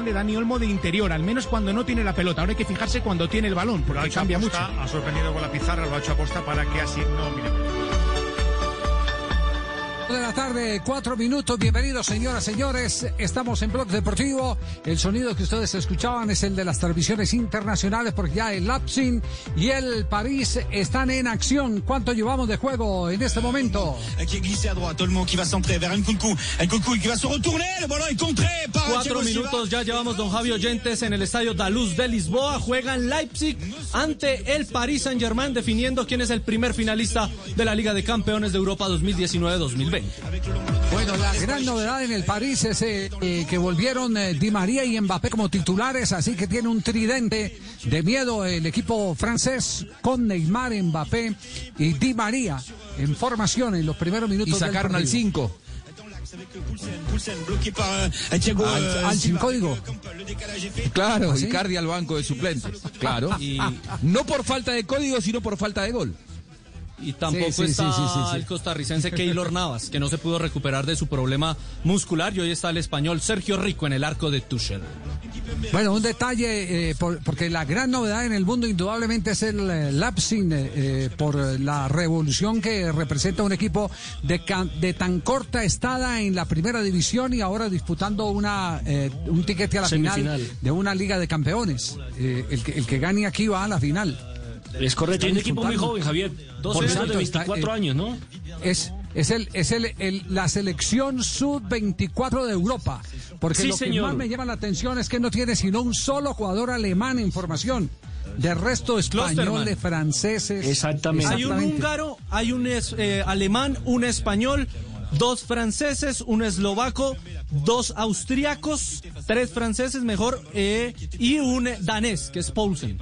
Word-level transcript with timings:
Posición 0.00 0.04
de 0.04 0.12
Dani 0.12 0.36
Olmo 0.36 0.58
de 0.58 0.66
interior, 0.66 1.12
al 1.12 1.22
menos 1.22 1.46
cuando 1.46 1.72
no 1.72 1.84
tiene 1.84 2.04
la 2.04 2.14
pelota. 2.14 2.40
Ahora 2.40 2.52
hay 2.52 2.56
que 2.56 2.64
fijarse 2.64 3.00
cuando 3.00 3.28
tiene 3.28 3.48
el 3.48 3.54
balón, 3.54 3.80
Lo 3.80 3.86
porque 3.86 4.06
hecho 4.06 4.20
cambia 4.20 4.38
aposta, 4.38 4.68
mucho. 4.68 4.80
Ha 4.80 4.88
sorprendido 4.88 5.32
con 5.32 5.42
la 5.42 5.50
pizarra, 5.50 5.86
lo 5.86 5.94
ha 5.94 5.98
hecho 5.98 6.12
aposta 6.12 6.44
para 6.44 6.64
que 6.64 6.80
así 6.80 7.00
no 7.00 7.30
mire. 7.30 7.89
De 10.12 10.20
la 10.20 10.32
tarde, 10.32 10.82
cuatro 10.84 11.16
minutos. 11.16 11.58
Bienvenidos, 11.58 12.06
señoras, 12.06 12.42
señores. 12.42 13.06
Estamos 13.18 13.62
en 13.62 13.70
Blog 13.70 13.86
Deportivo. 13.88 14.58
El 14.84 14.98
sonido 14.98 15.36
que 15.36 15.44
ustedes 15.44 15.74
escuchaban 15.74 16.30
es 16.30 16.42
el 16.42 16.56
de 16.56 16.64
las 16.64 16.80
televisiones 16.80 17.32
internacionales, 17.32 18.12
porque 18.12 18.34
ya 18.34 18.52
el 18.52 18.66
Lapsin 18.66 19.22
y 19.56 19.68
el 19.68 20.06
París 20.06 20.58
están 20.72 21.10
en 21.10 21.28
acción. 21.28 21.82
¿Cuánto 21.82 22.12
llevamos 22.12 22.48
de 22.48 22.56
juego 22.56 23.08
en 23.10 23.22
este 23.22 23.40
momento? 23.40 23.96
Cuatro 28.90 29.22
minutos 29.22 29.70
ya 29.70 29.82
llevamos 29.82 30.16
don 30.16 30.30
Javi 30.30 30.50
Oyentes 30.50 31.02
en 31.02 31.12
el 31.12 31.22
estadio 31.22 31.54
Daluz 31.54 31.96
de 31.96 32.08
Lisboa. 32.08 32.58
Juegan 32.58 33.08
Leipzig 33.08 33.56
ante 33.92 34.56
el 34.56 34.66
Paris 34.66 35.02
Saint 35.02 35.20
Germain 35.20 35.54
definiendo 35.54 36.06
quién 36.06 36.20
es 36.20 36.30
el 36.30 36.42
primer 36.42 36.74
finalista 36.74 37.30
de 37.54 37.64
la 37.64 37.74
Liga 37.74 37.94
de 37.94 38.02
Campeones 38.02 38.52
de 38.52 38.58
Europa 38.58 38.88
2019-2020. 38.88 39.99
Bueno, 40.92 41.16
la 41.16 41.34
gran 41.34 41.64
novedad 41.64 42.02
en 42.04 42.12
el 42.12 42.24
París 42.24 42.64
es 42.64 42.82
eh, 42.82 43.10
eh, 43.20 43.46
que 43.48 43.58
volvieron 43.58 44.16
eh, 44.16 44.34
Di 44.34 44.50
María 44.50 44.84
y 44.84 45.00
Mbappé 45.00 45.30
como 45.30 45.48
titulares, 45.48 46.12
así 46.12 46.34
que 46.34 46.46
tiene 46.46 46.68
un 46.68 46.82
tridente 46.82 47.58
de 47.84 48.02
miedo 48.02 48.44
el 48.44 48.66
equipo 48.66 49.14
francés 49.14 49.86
con 50.00 50.26
Neymar, 50.26 50.72
Mbappé 50.82 51.34
y 51.78 51.92
Di 51.94 52.14
María 52.14 52.62
en 52.98 53.14
formación 53.16 53.74
en 53.76 53.86
los 53.86 53.96
primeros 53.96 54.28
minutos. 54.28 54.54
Y 54.54 54.58
sacaron 54.58 54.92
del 54.92 55.02
al 55.02 55.04
partido. 55.04 55.50
5. 55.50 55.56
Poulsen 57.08 57.34
bloqué 57.46 57.72
par 57.72 58.10
euh, 58.32 58.38
Thiago 58.38 58.64
Al- 58.66 59.18
sin 59.18 59.36
código. 59.36 59.76
Claro, 60.92 61.32
¿Ah, 61.32 61.36
sí? 61.36 61.46
Icardi 61.46 61.76
al 61.76 61.86
banco 61.86 62.16
de 62.16 62.22
suplentes. 62.24 62.80
Claro. 62.98 63.36
Y 63.40 63.58
no 64.02 64.24
por 64.24 64.44
falta 64.44 64.72
de 64.72 64.84
código, 64.84 65.20
sino 65.20 65.40
por 65.40 65.56
falta 65.56 65.82
de 65.82 65.90
gol. 65.92 66.14
Y 67.02 67.12
tampoco 67.14 67.46
Sí, 67.52 67.64
sí, 67.64 67.70
está 67.70 67.92
sí, 67.92 67.98
sí, 68.02 68.08
sí, 68.14 68.20
sí. 68.30 68.36
el 68.36 68.46
costarricense 68.46 69.10
Keylor 69.10 69.52
Navas, 69.52 69.90
que 69.90 69.98
no 70.00 70.08
se 70.08 70.18
pudo 70.18 70.38
recuperar 70.38 70.86
de 70.86 70.96
su 70.96 71.06
problema 71.06 71.56
muscular. 71.84 72.34
Y 72.36 72.40
hoy 72.40 72.50
está 72.50 72.70
el 72.70 72.76
español 72.76 73.20
Sergio 73.20 73.56
Rico 73.56 73.86
en 73.86 73.92
el 73.94 74.04
arco 74.04 74.30
de 74.30 74.40
Tuchel. 74.40 74.80
Bueno, 75.72 75.92
un 75.94 76.02
detalle, 76.02 76.90
eh, 76.90 76.94
por- 76.94 77.18
porque 77.22 77.50
la 77.50 77.64
gran 77.64 77.90
novedad 77.90 78.24
en 78.24 78.32
el 78.32 78.44
mundo 78.44 78.66
indudablemente 78.66 79.32
es 79.32 79.42
el 79.42 79.68
eh, 79.70 79.92
Lapsin, 79.92 80.52
eh, 80.52 80.70
eh, 80.74 81.10
por 81.16 81.36
la 81.60 81.88
revolución 81.88 82.60
que 82.60 82.90
representa 82.92 83.42
un 83.42 83.52
equipo 83.52 83.90
de, 84.22 84.44
can- 84.44 84.70
de 84.80 84.94
tan 84.94 85.20
corta 85.20 85.64
estada 85.64 86.20
en 86.20 86.34
la 86.34 86.44
primera 86.44 86.82
división 86.82 87.34
y 87.34 87.40
ahora 87.40 87.68
disputando 87.68 88.26
una, 88.26 88.80
eh, 88.86 89.10
un 89.26 89.44
tiquete 89.44 89.78
a 89.78 89.82
la 89.82 89.88
Semifinal. 89.88 90.40
final 90.40 90.48
de 90.60 90.70
una 90.70 90.94
liga 90.94 91.18
de 91.18 91.28
campeones. 91.28 91.96
Eh, 92.18 92.46
el, 92.50 92.62
que, 92.62 92.72
el 92.72 92.86
que 92.86 92.98
gane 92.98 93.26
aquí 93.26 93.46
va 93.48 93.64
a 93.64 93.68
la 93.68 93.78
final. 93.80 94.18
Es 94.78 94.94
correcto, 94.94 95.26
un 95.26 95.36
equipo 95.38 95.64
muy 95.64 95.76
joven, 95.76 96.02
Javier. 96.02 96.30
12 96.60 96.60
Por 96.62 96.84
años 96.84 96.84
de 96.84 96.90
cierto, 97.04 97.20
está, 97.20 97.38
24 97.40 97.70
eh, 97.70 97.74
años, 97.74 97.96
¿no? 97.96 98.16
Es, 98.62 98.92
es, 99.14 99.30
el, 99.30 99.48
es 99.52 99.72
el, 99.72 99.94
el- 99.98 100.24
la 100.28 100.48
selección 100.48 101.22
sub-24 101.24 102.44
de 102.46 102.52
Europa. 102.52 103.02
Porque 103.40 103.62
Sí, 103.62 103.68
lo 103.68 103.76
que 103.76 104.00
más 104.02 104.14
me 104.14 104.28
llama 104.28 104.44
la 104.44 104.52
atención 104.54 104.98
es 104.98 105.08
que 105.08 105.18
no 105.18 105.30
tiene 105.30 105.56
sino 105.56 105.80
un 105.82 105.94
solo 105.94 106.34
jugador 106.34 106.70
alemán 106.70 107.18
en 107.18 107.32
formación. 107.32 107.90
De 108.36 108.54
resto, 108.54 108.98
españoles, 108.98 109.76
franceses. 109.78 110.66
Exactamente. 110.66 111.34
Hay 111.34 111.44
un 111.44 111.58
húngaro, 111.58 112.16
hay 112.30 112.52
un 112.52 112.66
es- 112.66 112.94
eh, 112.96 113.22
alemán, 113.26 113.76
un 113.84 114.04
español, 114.04 114.68
dos 115.12 115.42
franceses, 115.42 116.20
un 116.20 116.42
eslovaco, 116.42 117.16
dos 117.50 117.92
austriacos, 117.96 119.02
tres 119.26 119.50
franceses 119.50 120.02
mejor 120.02 120.42
eh, 120.54 120.94
y 121.18 121.38
un 121.38 121.68
danés, 121.80 122.30
que 122.32 122.38
es 122.40 122.50
Poulsen. 122.50 122.98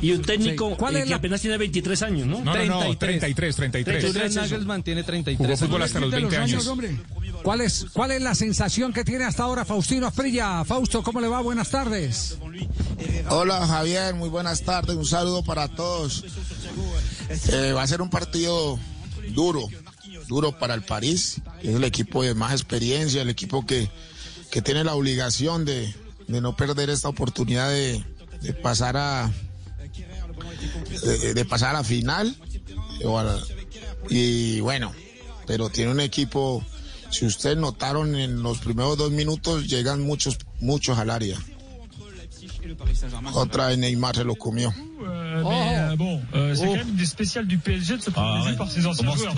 Y 0.00 0.12
un 0.12 0.22
técnico 0.22 0.70
Sí. 0.70 0.76
¿Cuál 0.78 0.96
eh, 0.96 0.98
es 1.00 1.04
que 1.04 1.10
la- 1.10 1.16
apenas 1.16 1.40
tiene 1.40 1.56
23 1.58 2.02
años, 2.02 2.26
¿no? 2.26 2.40
No, 2.44 2.54
no, 2.54 2.64
no, 2.66 2.96
33. 2.96 3.56
33, 3.56 3.56
33. 3.56 4.04
Julian 4.12 4.34
Nagelsmann 4.34 4.82
tiene 4.82 5.02
33. 5.02 5.38
Jugó 5.38 5.56
fútbol 5.56 5.82
hasta 5.82 6.00
los 6.00 6.10
De 6.10 6.16
20 6.18 6.36
años. 6.36 6.66
hombre. 6.66 6.98
¿Cuál 7.42 7.62
es, 7.62 7.86
¿Cuál 7.92 8.10
es 8.10 8.20
la 8.22 8.34
sensación 8.34 8.92
que 8.92 9.02
tiene 9.02 9.24
hasta 9.24 9.44
ahora 9.44 9.64
Faustino 9.64 10.06
Asprilla? 10.06 10.62
Fausto, 10.64 11.02
¿cómo 11.02 11.20
le 11.20 11.28
va? 11.28 11.40
Buenas 11.40 11.70
tardes. 11.70 12.36
Hola 13.30 13.66
Javier, 13.66 14.14
muy 14.14 14.28
buenas 14.28 14.62
tardes, 14.62 14.94
un 14.96 15.06
saludo 15.06 15.42
para 15.42 15.68
todos. 15.68 16.24
Eh, 17.52 17.72
va 17.72 17.82
a 17.82 17.86
ser 17.86 18.02
un 18.02 18.10
partido 18.10 18.78
duro, 19.30 19.68
duro 20.30 20.56
para 20.56 20.74
el 20.74 20.82
París, 20.82 21.42
es 21.60 21.74
el 21.74 21.82
equipo 21.82 22.22
de 22.22 22.34
más 22.34 22.52
experiencia, 22.52 23.20
el 23.20 23.30
equipo 23.30 23.66
que, 23.66 23.90
que 24.52 24.62
tiene 24.62 24.84
la 24.84 24.94
obligación 24.94 25.64
de, 25.64 25.92
de 26.28 26.40
no 26.40 26.54
perder 26.56 26.88
esta 26.88 27.08
oportunidad 27.08 27.68
de, 27.68 28.04
de 28.40 28.52
pasar 28.52 28.96
a 28.96 29.28
de, 31.02 31.34
de 31.34 31.44
pasar 31.44 31.74
a 31.74 31.82
final. 31.82 32.36
y 34.08 34.60
bueno, 34.60 34.92
pero 35.48 35.68
tiene 35.68 35.90
un 35.90 36.00
equipo, 36.00 36.64
si 37.10 37.26
ustedes 37.26 37.56
notaron 37.56 38.14
en 38.14 38.40
los 38.40 38.58
primeros 38.58 38.96
dos 38.96 39.10
minutos, 39.10 39.66
llegan 39.66 40.00
muchos, 40.00 40.38
muchos 40.60 40.96
al 40.96 41.10
área. 41.10 41.36
Otra 43.34 43.66
vez 43.66 43.78
Neymar 43.78 44.14
se 44.14 44.22
lo 44.24 44.36
comió. 44.36 44.72
Euh, 45.02 45.42
mais 45.44 45.78
euh, 45.78 45.96
bon, 45.96 46.20
euh, 46.34 46.54
c'est 46.54 46.66
quand 46.66 46.74
même 46.74 46.94
des 46.94 47.06
spéciales 47.06 47.46
du 47.46 47.56
PSG 47.58 47.96
de 47.96 48.02
se 48.02 48.10
faire 48.10 48.22
baiser 48.44 48.56
par 48.56 48.70
ses 48.70 48.84
anciens 48.86 49.14
joueurs. 49.16 49.34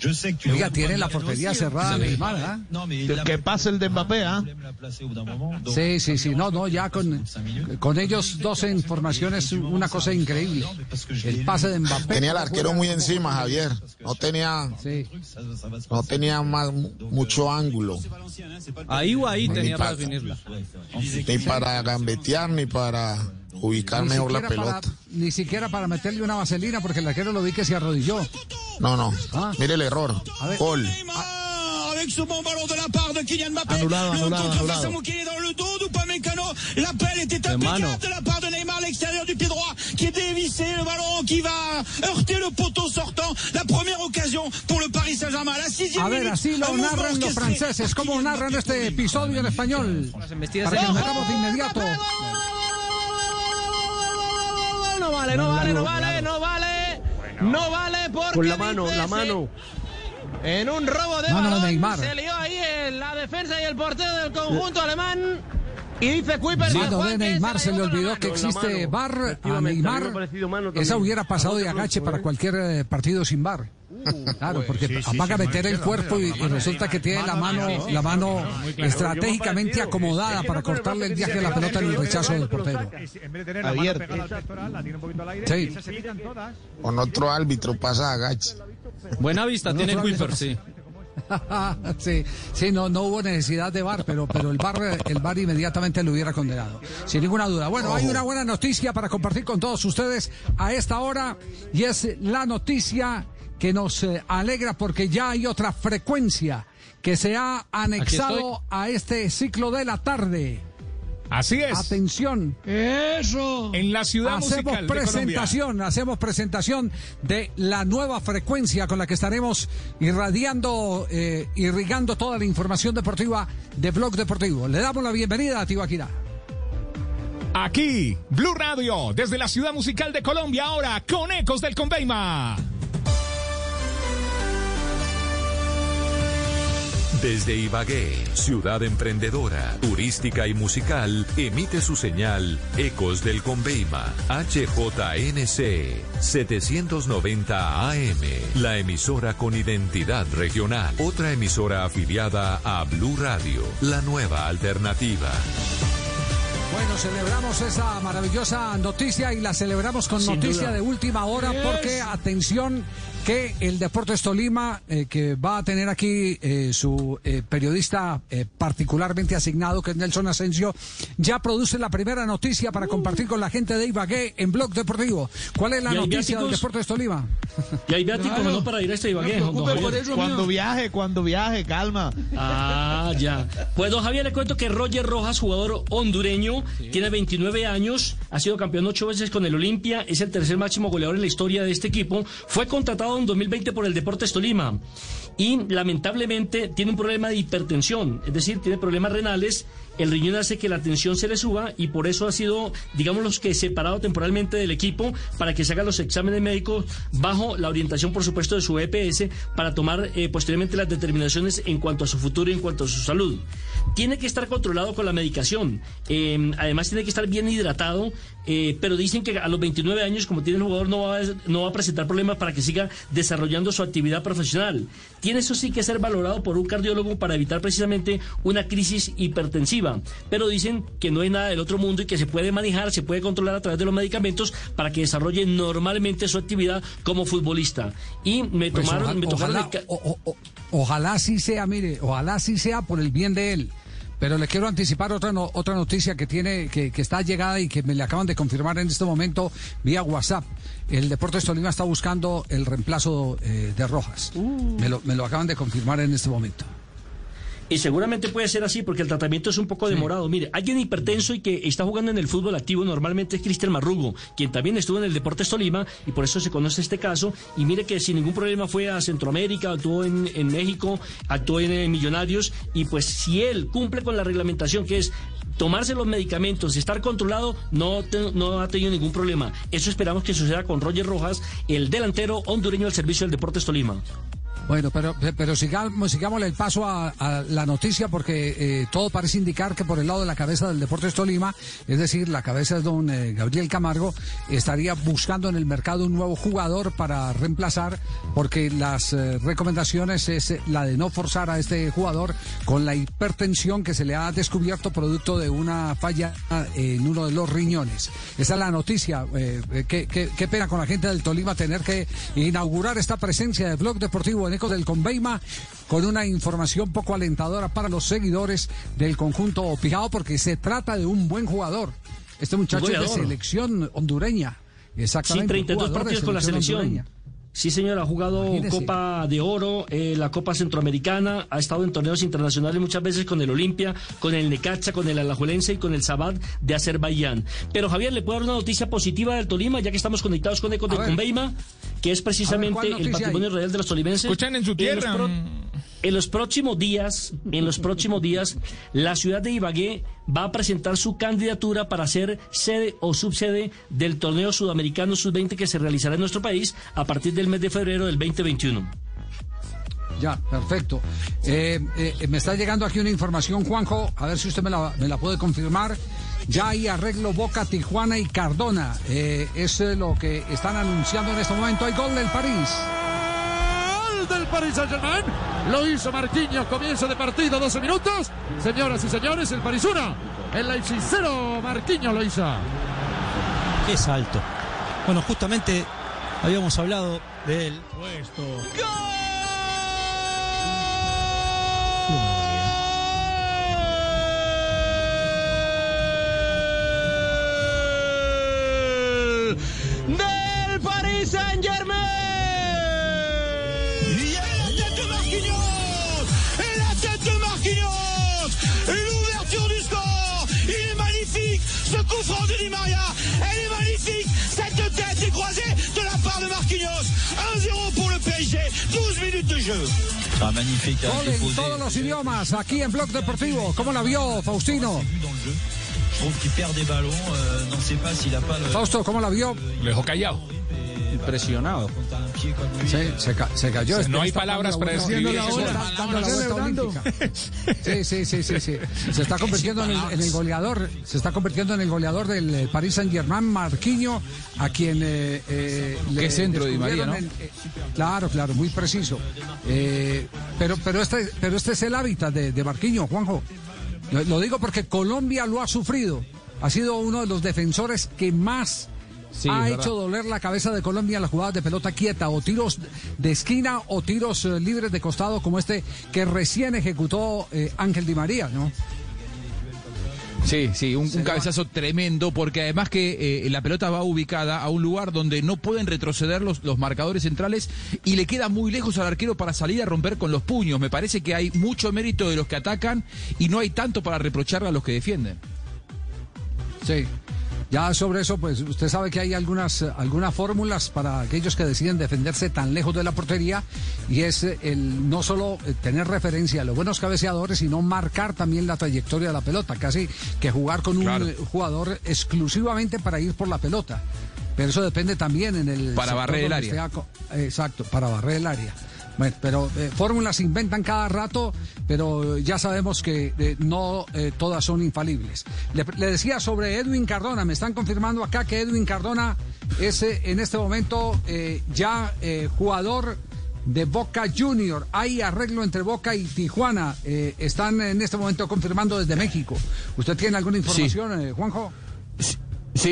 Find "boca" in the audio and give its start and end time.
367.32-367.64, 523.84-524.24, 525.82-526.14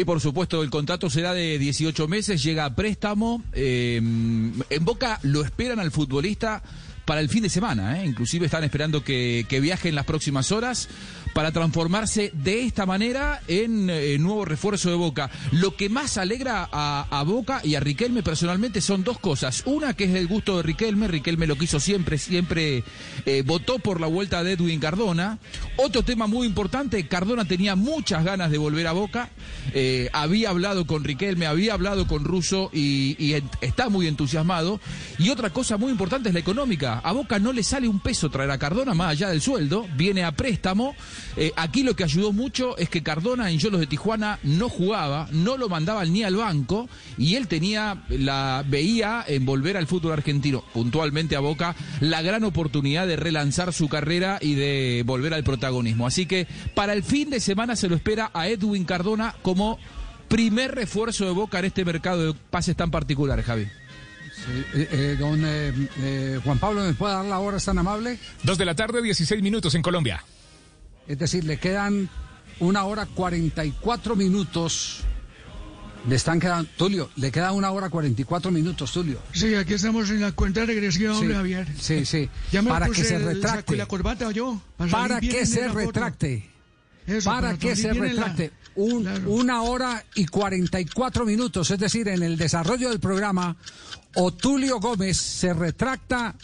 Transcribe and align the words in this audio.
por 0.04 0.20
supuesto, 0.20 0.62
el 0.62 0.68
contrato 0.68 1.08
será 1.08 1.32
de 1.32 1.58
18 1.58 2.08
meses, 2.08 2.42
llega 2.42 2.66
a 2.66 2.74
préstamo. 2.74 3.42
eh, 3.54 3.96
en 3.96 4.84
Boca 4.84 5.18
lo 5.22 5.42
esperan 5.42 5.80
al 5.80 5.90
futbolista 5.90 6.62
para 7.06 7.22
el 7.22 7.30
fin 7.30 7.42
de 7.42 7.48
semana, 7.48 7.98
¿eh? 7.98 8.06
inclusive 8.06 8.44
están 8.44 8.64
esperando 8.64 9.02
que 9.02 9.46
viaje 9.62 9.88
en 9.88 9.94
las 9.94 10.04
próximas 10.04 10.52
horas 10.52 10.90
para 11.32 11.52
transformarse 11.52 12.30
de 12.34 12.62
esta 12.62 12.86
manera 12.86 13.40
en 13.48 13.90
eh, 13.90 14.18
nuevo 14.18 14.44
refuerzo 14.44 14.90
de 14.90 14.96
Boca. 14.96 15.30
Lo 15.52 15.76
que 15.76 15.88
más 15.88 16.18
alegra 16.18 16.68
a, 16.70 17.06
a 17.10 17.22
Boca 17.22 17.60
y 17.64 17.74
a 17.74 17.80
Riquelme 17.80 18.22
personalmente 18.22 18.80
son 18.80 19.04
dos 19.04 19.18
cosas. 19.18 19.62
Una 19.66 19.94
que 19.94 20.04
es 20.04 20.14
el 20.14 20.26
gusto 20.26 20.56
de 20.56 20.62
Riquelme, 20.62 21.08
Riquelme 21.08 21.46
lo 21.46 21.56
quiso 21.56 21.80
siempre, 21.80 22.18
siempre 22.18 22.84
eh, 23.26 23.42
votó 23.44 23.78
por 23.78 24.00
la 24.00 24.06
vuelta 24.06 24.42
de 24.42 24.52
Edwin 24.52 24.80
Cardona. 24.80 25.38
Otro 25.76 26.02
tema 26.02 26.26
muy 26.26 26.46
importante, 26.46 27.06
Cardona 27.06 27.44
tenía 27.44 27.76
muchas 27.76 28.24
ganas 28.24 28.50
de 28.50 28.58
volver 28.58 28.86
a 28.86 28.92
Boca, 28.92 29.30
eh, 29.74 30.08
había 30.12 30.50
hablado 30.50 30.86
con 30.86 31.04
Riquelme, 31.04 31.46
había 31.46 31.74
hablado 31.74 32.06
con 32.06 32.24
Russo 32.24 32.70
y, 32.72 33.16
y 33.18 33.42
está 33.60 33.88
muy 33.88 34.06
entusiasmado. 34.06 34.80
Y 35.18 35.30
otra 35.30 35.50
cosa 35.50 35.76
muy 35.76 35.90
importante 35.90 36.28
es 36.28 36.34
la 36.34 36.40
económica. 36.40 36.98
A 36.98 37.12
Boca 37.12 37.38
no 37.38 37.52
le 37.52 37.62
sale 37.62 37.88
un 37.88 38.00
peso 38.00 38.30
traer 38.30 38.50
a 38.50 38.58
Cardona 38.58 38.94
más 38.94 39.10
allá 39.10 39.28
del 39.28 39.40
sueldo, 39.40 39.86
viene 39.96 40.24
a 40.24 40.32
préstamo. 40.32 40.94
Eh, 41.40 41.52
aquí 41.54 41.84
lo 41.84 41.94
que 41.94 42.02
ayudó 42.02 42.32
mucho 42.32 42.76
es 42.78 42.88
que 42.88 43.04
Cardona 43.04 43.48
en 43.48 43.60
Yolos 43.60 43.78
de 43.78 43.86
Tijuana 43.86 44.40
no 44.42 44.68
jugaba, 44.68 45.28
no 45.30 45.56
lo 45.56 45.68
mandaban 45.68 46.12
ni 46.12 46.24
al 46.24 46.34
banco 46.34 46.88
y 47.16 47.36
él 47.36 47.46
tenía 47.46 48.02
la 48.08 48.64
veía 48.66 49.24
en 49.24 49.46
volver 49.46 49.76
al 49.76 49.86
fútbol 49.86 50.14
argentino, 50.14 50.64
puntualmente 50.74 51.36
a 51.36 51.40
Boca, 51.40 51.76
la 52.00 52.22
gran 52.22 52.42
oportunidad 52.42 53.06
de 53.06 53.14
relanzar 53.14 53.72
su 53.72 53.88
carrera 53.88 54.38
y 54.40 54.54
de 54.54 55.04
volver 55.06 55.32
al 55.32 55.44
protagonismo. 55.44 56.08
Así 56.08 56.26
que 56.26 56.48
para 56.74 56.92
el 56.92 57.04
fin 57.04 57.30
de 57.30 57.38
semana 57.38 57.76
se 57.76 57.88
lo 57.88 57.94
espera 57.94 58.32
a 58.34 58.48
Edwin 58.48 58.84
Cardona 58.84 59.36
como 59.42 59.78
primer 60.26 60.74
refuerzo 60.74 61.24
de 61.24 61.30
Boca 61.30 61.60
en 61.60 61.66
este 61.66 61.84
mercado 61.84 62.32
de 62.32 62.38
pases 62.50 62.74
tan 62.74 62.90
particular, 62.90 63.40
Javi. 63.44 63.62
Eh, 63.62 64.88
eh, 64.90 65.16
don 65.16 65.40
eh, 65.44 65.72
eh, 66.00 66.40
Juan 66.42 66.58
Pablo, 66.58 66.82
¿me 66.82 66.94
puede 66.94 67.14
dar 67.14 67.24
la 67.24 67.38
hora? 67.38 67.58
¿Es 67.58 67.64
tan 67.64 67.78
amable? 67.78 68.18
Dos 68.42 68.58
de 68.58 68.64
la 68.64 68.74
tarde, 68.74 69.02
16 69.02 69.40
minutos 69.40 69.74
en 69.76 69.82
Colombia. 69.82 70.24
Es 71.08 71.18
decir, 71.18 71.44
le 71.44 71.58
quedan 71.58 72.08
una 72.60 72.84
hora 72.84 73.06
44 73.06 74.14
minutos. 74.16 75.00
Le 76.08 76.14
están 76.14 76.38
quedando. 76.38 76.70
Tulio, 76.76 77.10
le 77.16 77.30
queda 77.32 77.52
una 77.52 77.70
hora 77.70 77.90
44 77.90 78.50
minutos, 78.50 78.92
Tulio. 78.92 79.18
Sí, 79.32 79.54
aquí 79.54 79.74
estamos 79.74 80.08
en 80.10 80.20
la 80.20 80.32
cuenta 80.32 80.64
regresiva, 80.64 81.12
hombre, 81.12 81.28
Sí, 81.30 81.34
Javier. 81.34 81.68
Sí, 81.78 82.04
sí. 82.06 82.30
Ya 82.52 82.62
me 82.62 82.70
para 82.70 82.86
puse 82.86 83.02
que 83.02 83.08
se 83.08 83.18
retracte. 83.18 83.76
la 83.76 83.86
corbata 83.86 84.30
yo. 84.30 84.60
para 84.76 85.20
que 85.20 85.44
se 85.44 85.66
retracte. 85.68 86.48
Eso, 87.06 87.30
para 87.30 87.56
que 87.58 87.74
se 87.74 87.92
la- 87.94 88.00
retracte. 88.00 88.52
Un- 88.76 89.08
Una 89.26 89.62
hora 89.62 90.04
y 90.14 90.26
44 90.26 91.24
minutos. 91.24 91.70
Es 91.72 91.78
decir, 91.80 92.06
en 92.06 92.22
el 92.22 92.36
desarrollo 92.36 92.90
del 92.90 93.00
programa, 93.00 93.56
o 94.14 94.32
Tulio 94.32 94.78
Gómez 94.78 95.16
se 95.16 95.52
retracta 95.52 96.36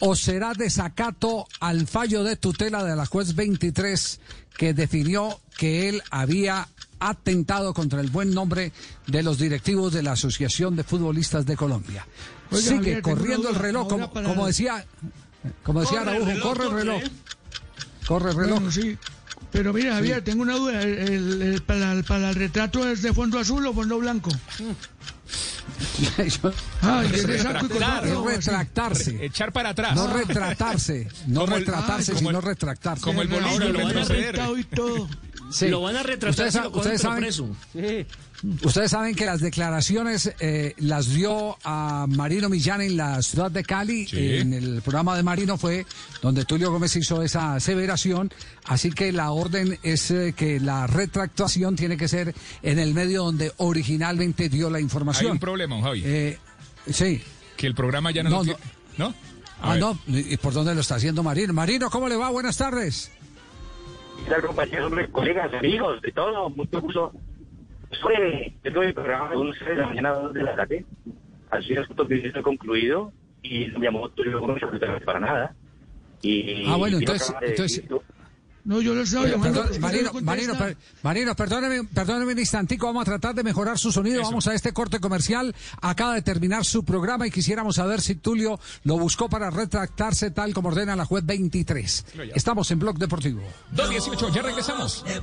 o 0.00 0.14
será 0.16 0.52
desacato 0.54 1.46
al 1.60 1.86
fallo 1.86 2.22
de 2.24 2.36
tutela 2.36 2.84
de 2.84 2.94
la 2.96 3.06
juez 3.06 3.34
23 3.34 4.20
que 4.56 4.74
definió 4.74 5.40
que 5.56 5.88
él 5.88 6.02
había 6.10 6.68
atentado 7.00 7.72
contra 7.74 8.00
el 8.00 8.08
buen 8.10 8.34
nombre 8.34 8.72
de 9.06 9.22
los 9.22 9.38
directivos 9.38 9.92
de 9.92 10.02
la 10.02 10.12
Asociación 10.12 10.74
de 10.76 10.82
Futbolistas 10.84 11.46
de 11.46 11.56
Colombia. 11.56 12.06
Oiga, 12.50 12.62
Sigue 12.62 12.76
Javier, 12.78 13.02
corriendo 13.02 13.48
el 13.50 13.54
reloj, 13.54 13.88
como, 13.88 14.12
para- 14.12 14.28
como 14.28 14.46
decía, 14.46 14.84
como 15.62 15.80
decía 15.80 16.00
Corre 16.04 16.16
el 16.16 16.24
reloj, 16.26 16.42
corre 16.42 16.64
el 16.66 16.72
reloj. 16.72 17.02
Corre 18.06 18.30
el 18.30 18.36
reloj. 18.36 18.58
Bueno, 18.58 18.72
sí. 18.72 18.98
Pero 19.50 19.72
mira, 19.72 19.94
Javier, 19.94 20.22
tengo 20.22 20.42
una 20.42 20.54
duda. 20.56 20.82
El, 20.82 20.98
el- 20.98 21.42
el- 21.42 21.62
para, 21.62 21.92
el- 21.92 22.04
para 22.04 22.28
el 22.30 22.34
retrato 22.34 22.86
es 22.88 23.02
de 23.02 23.12
fondo 23.14 23.38
azul 23.38 23.66
o 23.66 23.72
fondo 23.72 23.98
blanco. 23.98 24.30
Ah, 26.82 27.04
es 27.04 27.26
de 27.26 27.38
saco 27.38 27.66
y 27.66 27.68
corbata, 27.68 28.06
Es 28.08 28.12
o 28.14 28.26
así. 28.28 28.36
retractarse. 28.36 29.24
Echar 29.24 29.52
para 29.52 29.70
atrás. 29.70 29.94
No 29.94 30.06
retratarse. 30.12 31.06
No 31.26 31.40
Como 31.42 31.56
retratarse, 31.56 32.12
el- 32.12 32.18
sino 32.18 32.40
retractarse. 32.40 33.02
como 33.02 33.22
el 33.22 33.28
bolillo, 33.28 33.68
lo 33.72 33.84
van 33.84 33.98
a. 33.98 34.04
Sí. 35.52 35.68
Lo 35.68 35.80
van 35.82 35.96
a 35.96 36.02
retratar 36.02 36.30
Ustedes 36.30 36.52
si 36.54 36.60
lo 36.60 36.70
ustedes 36.70 37.00
saben- 37.00 37.20
preso. 37.20 37.48
Ustedes 38.62 38.92
saben 38.92 39.14
que 39.16 39.26
las 39.26 39.40
declaraciones 39.40 40.32
eh, 40.38 40.74
las 40.78 41.12
dio 41.12 41.56
a 41.64 42.06
Marino 42.08 42.48
Millán 42.48 42.80
en 42.82 42.96
la 42.96 43.20
ciudad 43.20 43.50
de 43.50 43.64
Cali. 43.64 44.06
Sí. 44.06 44.36
En 44.36 44.52
el 44.52 44.80
programa 44.82 45.16
de 45.16 45.24
Marino 45.24 45.58
fue 45.58 45.84
donde 46.22 46.44
Tulio 46.44 46.70
Gómez 46.70 46.94
hizo 46.96 47.22
esa 47.22 47.54
aseveración. 47.54 48.30
Así 48.66 48.90
que 48.92 49.10
la 49.10 49.32
orden 49.32 49.78
es 49.82 50.10
eh, 50.12 50.34
que 50.36 50.60
la 50.60 50.86
retractación 50.86 51.74
tiene 51.74 51.96
que 51.96 52.06
ser 52.06 52.32
en 52.62 52.78
el 52.78 52.94
medio 52.94 53.24
donde 53.24 53.52
originalmente 53.56 54.48
dio 54.48 54.70
la 54.70 54.78
Hay 54.78 54.84
información. 54.84 55.32
un 55.32 55.38
problema, 55.40 55.80
Javi. 55.82 56.02
Eh, 56.04 56.38
sí. 56.90 57.20
que 57.56 57.66
el 57.66 57.74
programa 57.74 58.12
ya 58.12 58.22
no, 58.22 58.30
No, 58.30 58.36
lo 58.36 58.44
no. 58.44 58.54
tiene- 58.56 58.72
¿No? 58.98 59.14
Ah, 59.60 59.72
ver. 59.72 59.80
no. 59.80 59.98
¿Y 60.06 60.36
por 60.36 60.52
dónde 60.52 60.74
lo 60.76 60.80
está 60.82 60.94
haciendo 60.94 61.24
Marino? 61.24 61.52
Marino, 61.52 61.90
¿cómo 61.90 62.08
le 62.08 62.14
va? 62.14 62.30
Buenas 62.30 62.56
tardes. 62.56 63.10
¿Qué 64.24 64.30
tal, 64.30 64.42
compañeros, 64.42 64.86
hombre, 64.86 65.10
colegas, 65.10 65.52
amigos, 65.54 66.00
de 66.02 66.12
todo? 66.12 66.50
Mucho 66.50 66.80
gusto. 66.80 67.12
Fue, 68.02 68.54
yo 68.64 68.72
tuve 68.72 68.86
el 68.88 68.94
programa 68.94 69.30
de 69.30 69.36
11 69.36 69.64
de 69.64 69.74
la 69.76 69.86
mañana 69.86 70.10
a 70.10 70.14
2 70.14 70.34
de 70.34 70.42
la 70.42 70.56
tarde. 70.56 70.84
Así 71.50 71.72
es, 71.72 71.86
justo 71.86 72.06
que 72.06 72.26
estoy 72.26 72.42
concluido 72.42 73.12
y 73.42 73.66
me 73.78 73.86
llamó 73.86 74.08
Tulio 74.10 74.40
Gómez 74.40 74.62
para 75.04 75.20
nada. 75.20 75.54
Y, 76.20 76.66
Ah, 76.66 76.76
bueno, 76.76 77.00
y 77.00 77.04
no 77.04 77.12
entonces- 77.12 77.34
entonces-. 77.42 77.84
No, 78.64 78.82
yo 78.82 78.92
lo 78.94 79.00
estaba 79.00 79.26
llamando. 79.26 79.64
Marino. 79.80 80.10
Marino, 80.20 80.58
per- 80.58 80.76
Marino, 81.02 81.34
perdóneme, 81.34 81.84
perdóneme 81.84 82.32
un 82.32 82.38
instantico, 82.38 82.86
vamos 82.86 83.02
a 83.02 83.04
tratar 83.06 83.34
de 83.34 83.42
mejorar 83.42 83.78
su 83.78 83.90
sonido, 83.90 84.20
vamos 84.22 84.46
a 84.46 84.52
este 84.52 84.72
corte 84.74 85.00
comercial, 85.00 85.54
acaba 85.80 86.12
de 86.14 86.20
terminar 86.20 86.66
su 86.66 86.84
programa 86.84 87.26
y 87.26 87.30
quisiéramos 87.30 87.76
saber 87.76 88.02
si 88.02 88.16
Tulio 88.16 88.60
lo 88.84 88.98
buscó 88.98 89.30
para 89.30 89.48
retractarse 89.48 90.32
tal 90.32 90.52
como 90.52 90.68
ordena 90.68 90.96
la 90.96 91.06
juez 91.06 91.24
23. 91.24 92.04
Estamos 92.34 92.70
en 92.70 92.78
Blog 92.80 92.98
Deportivo. 92.98 93.40
2.18, 93.74 94.34
ya 94.34 94.42
regresamos. 94.42 95.02
En 95.06 95.22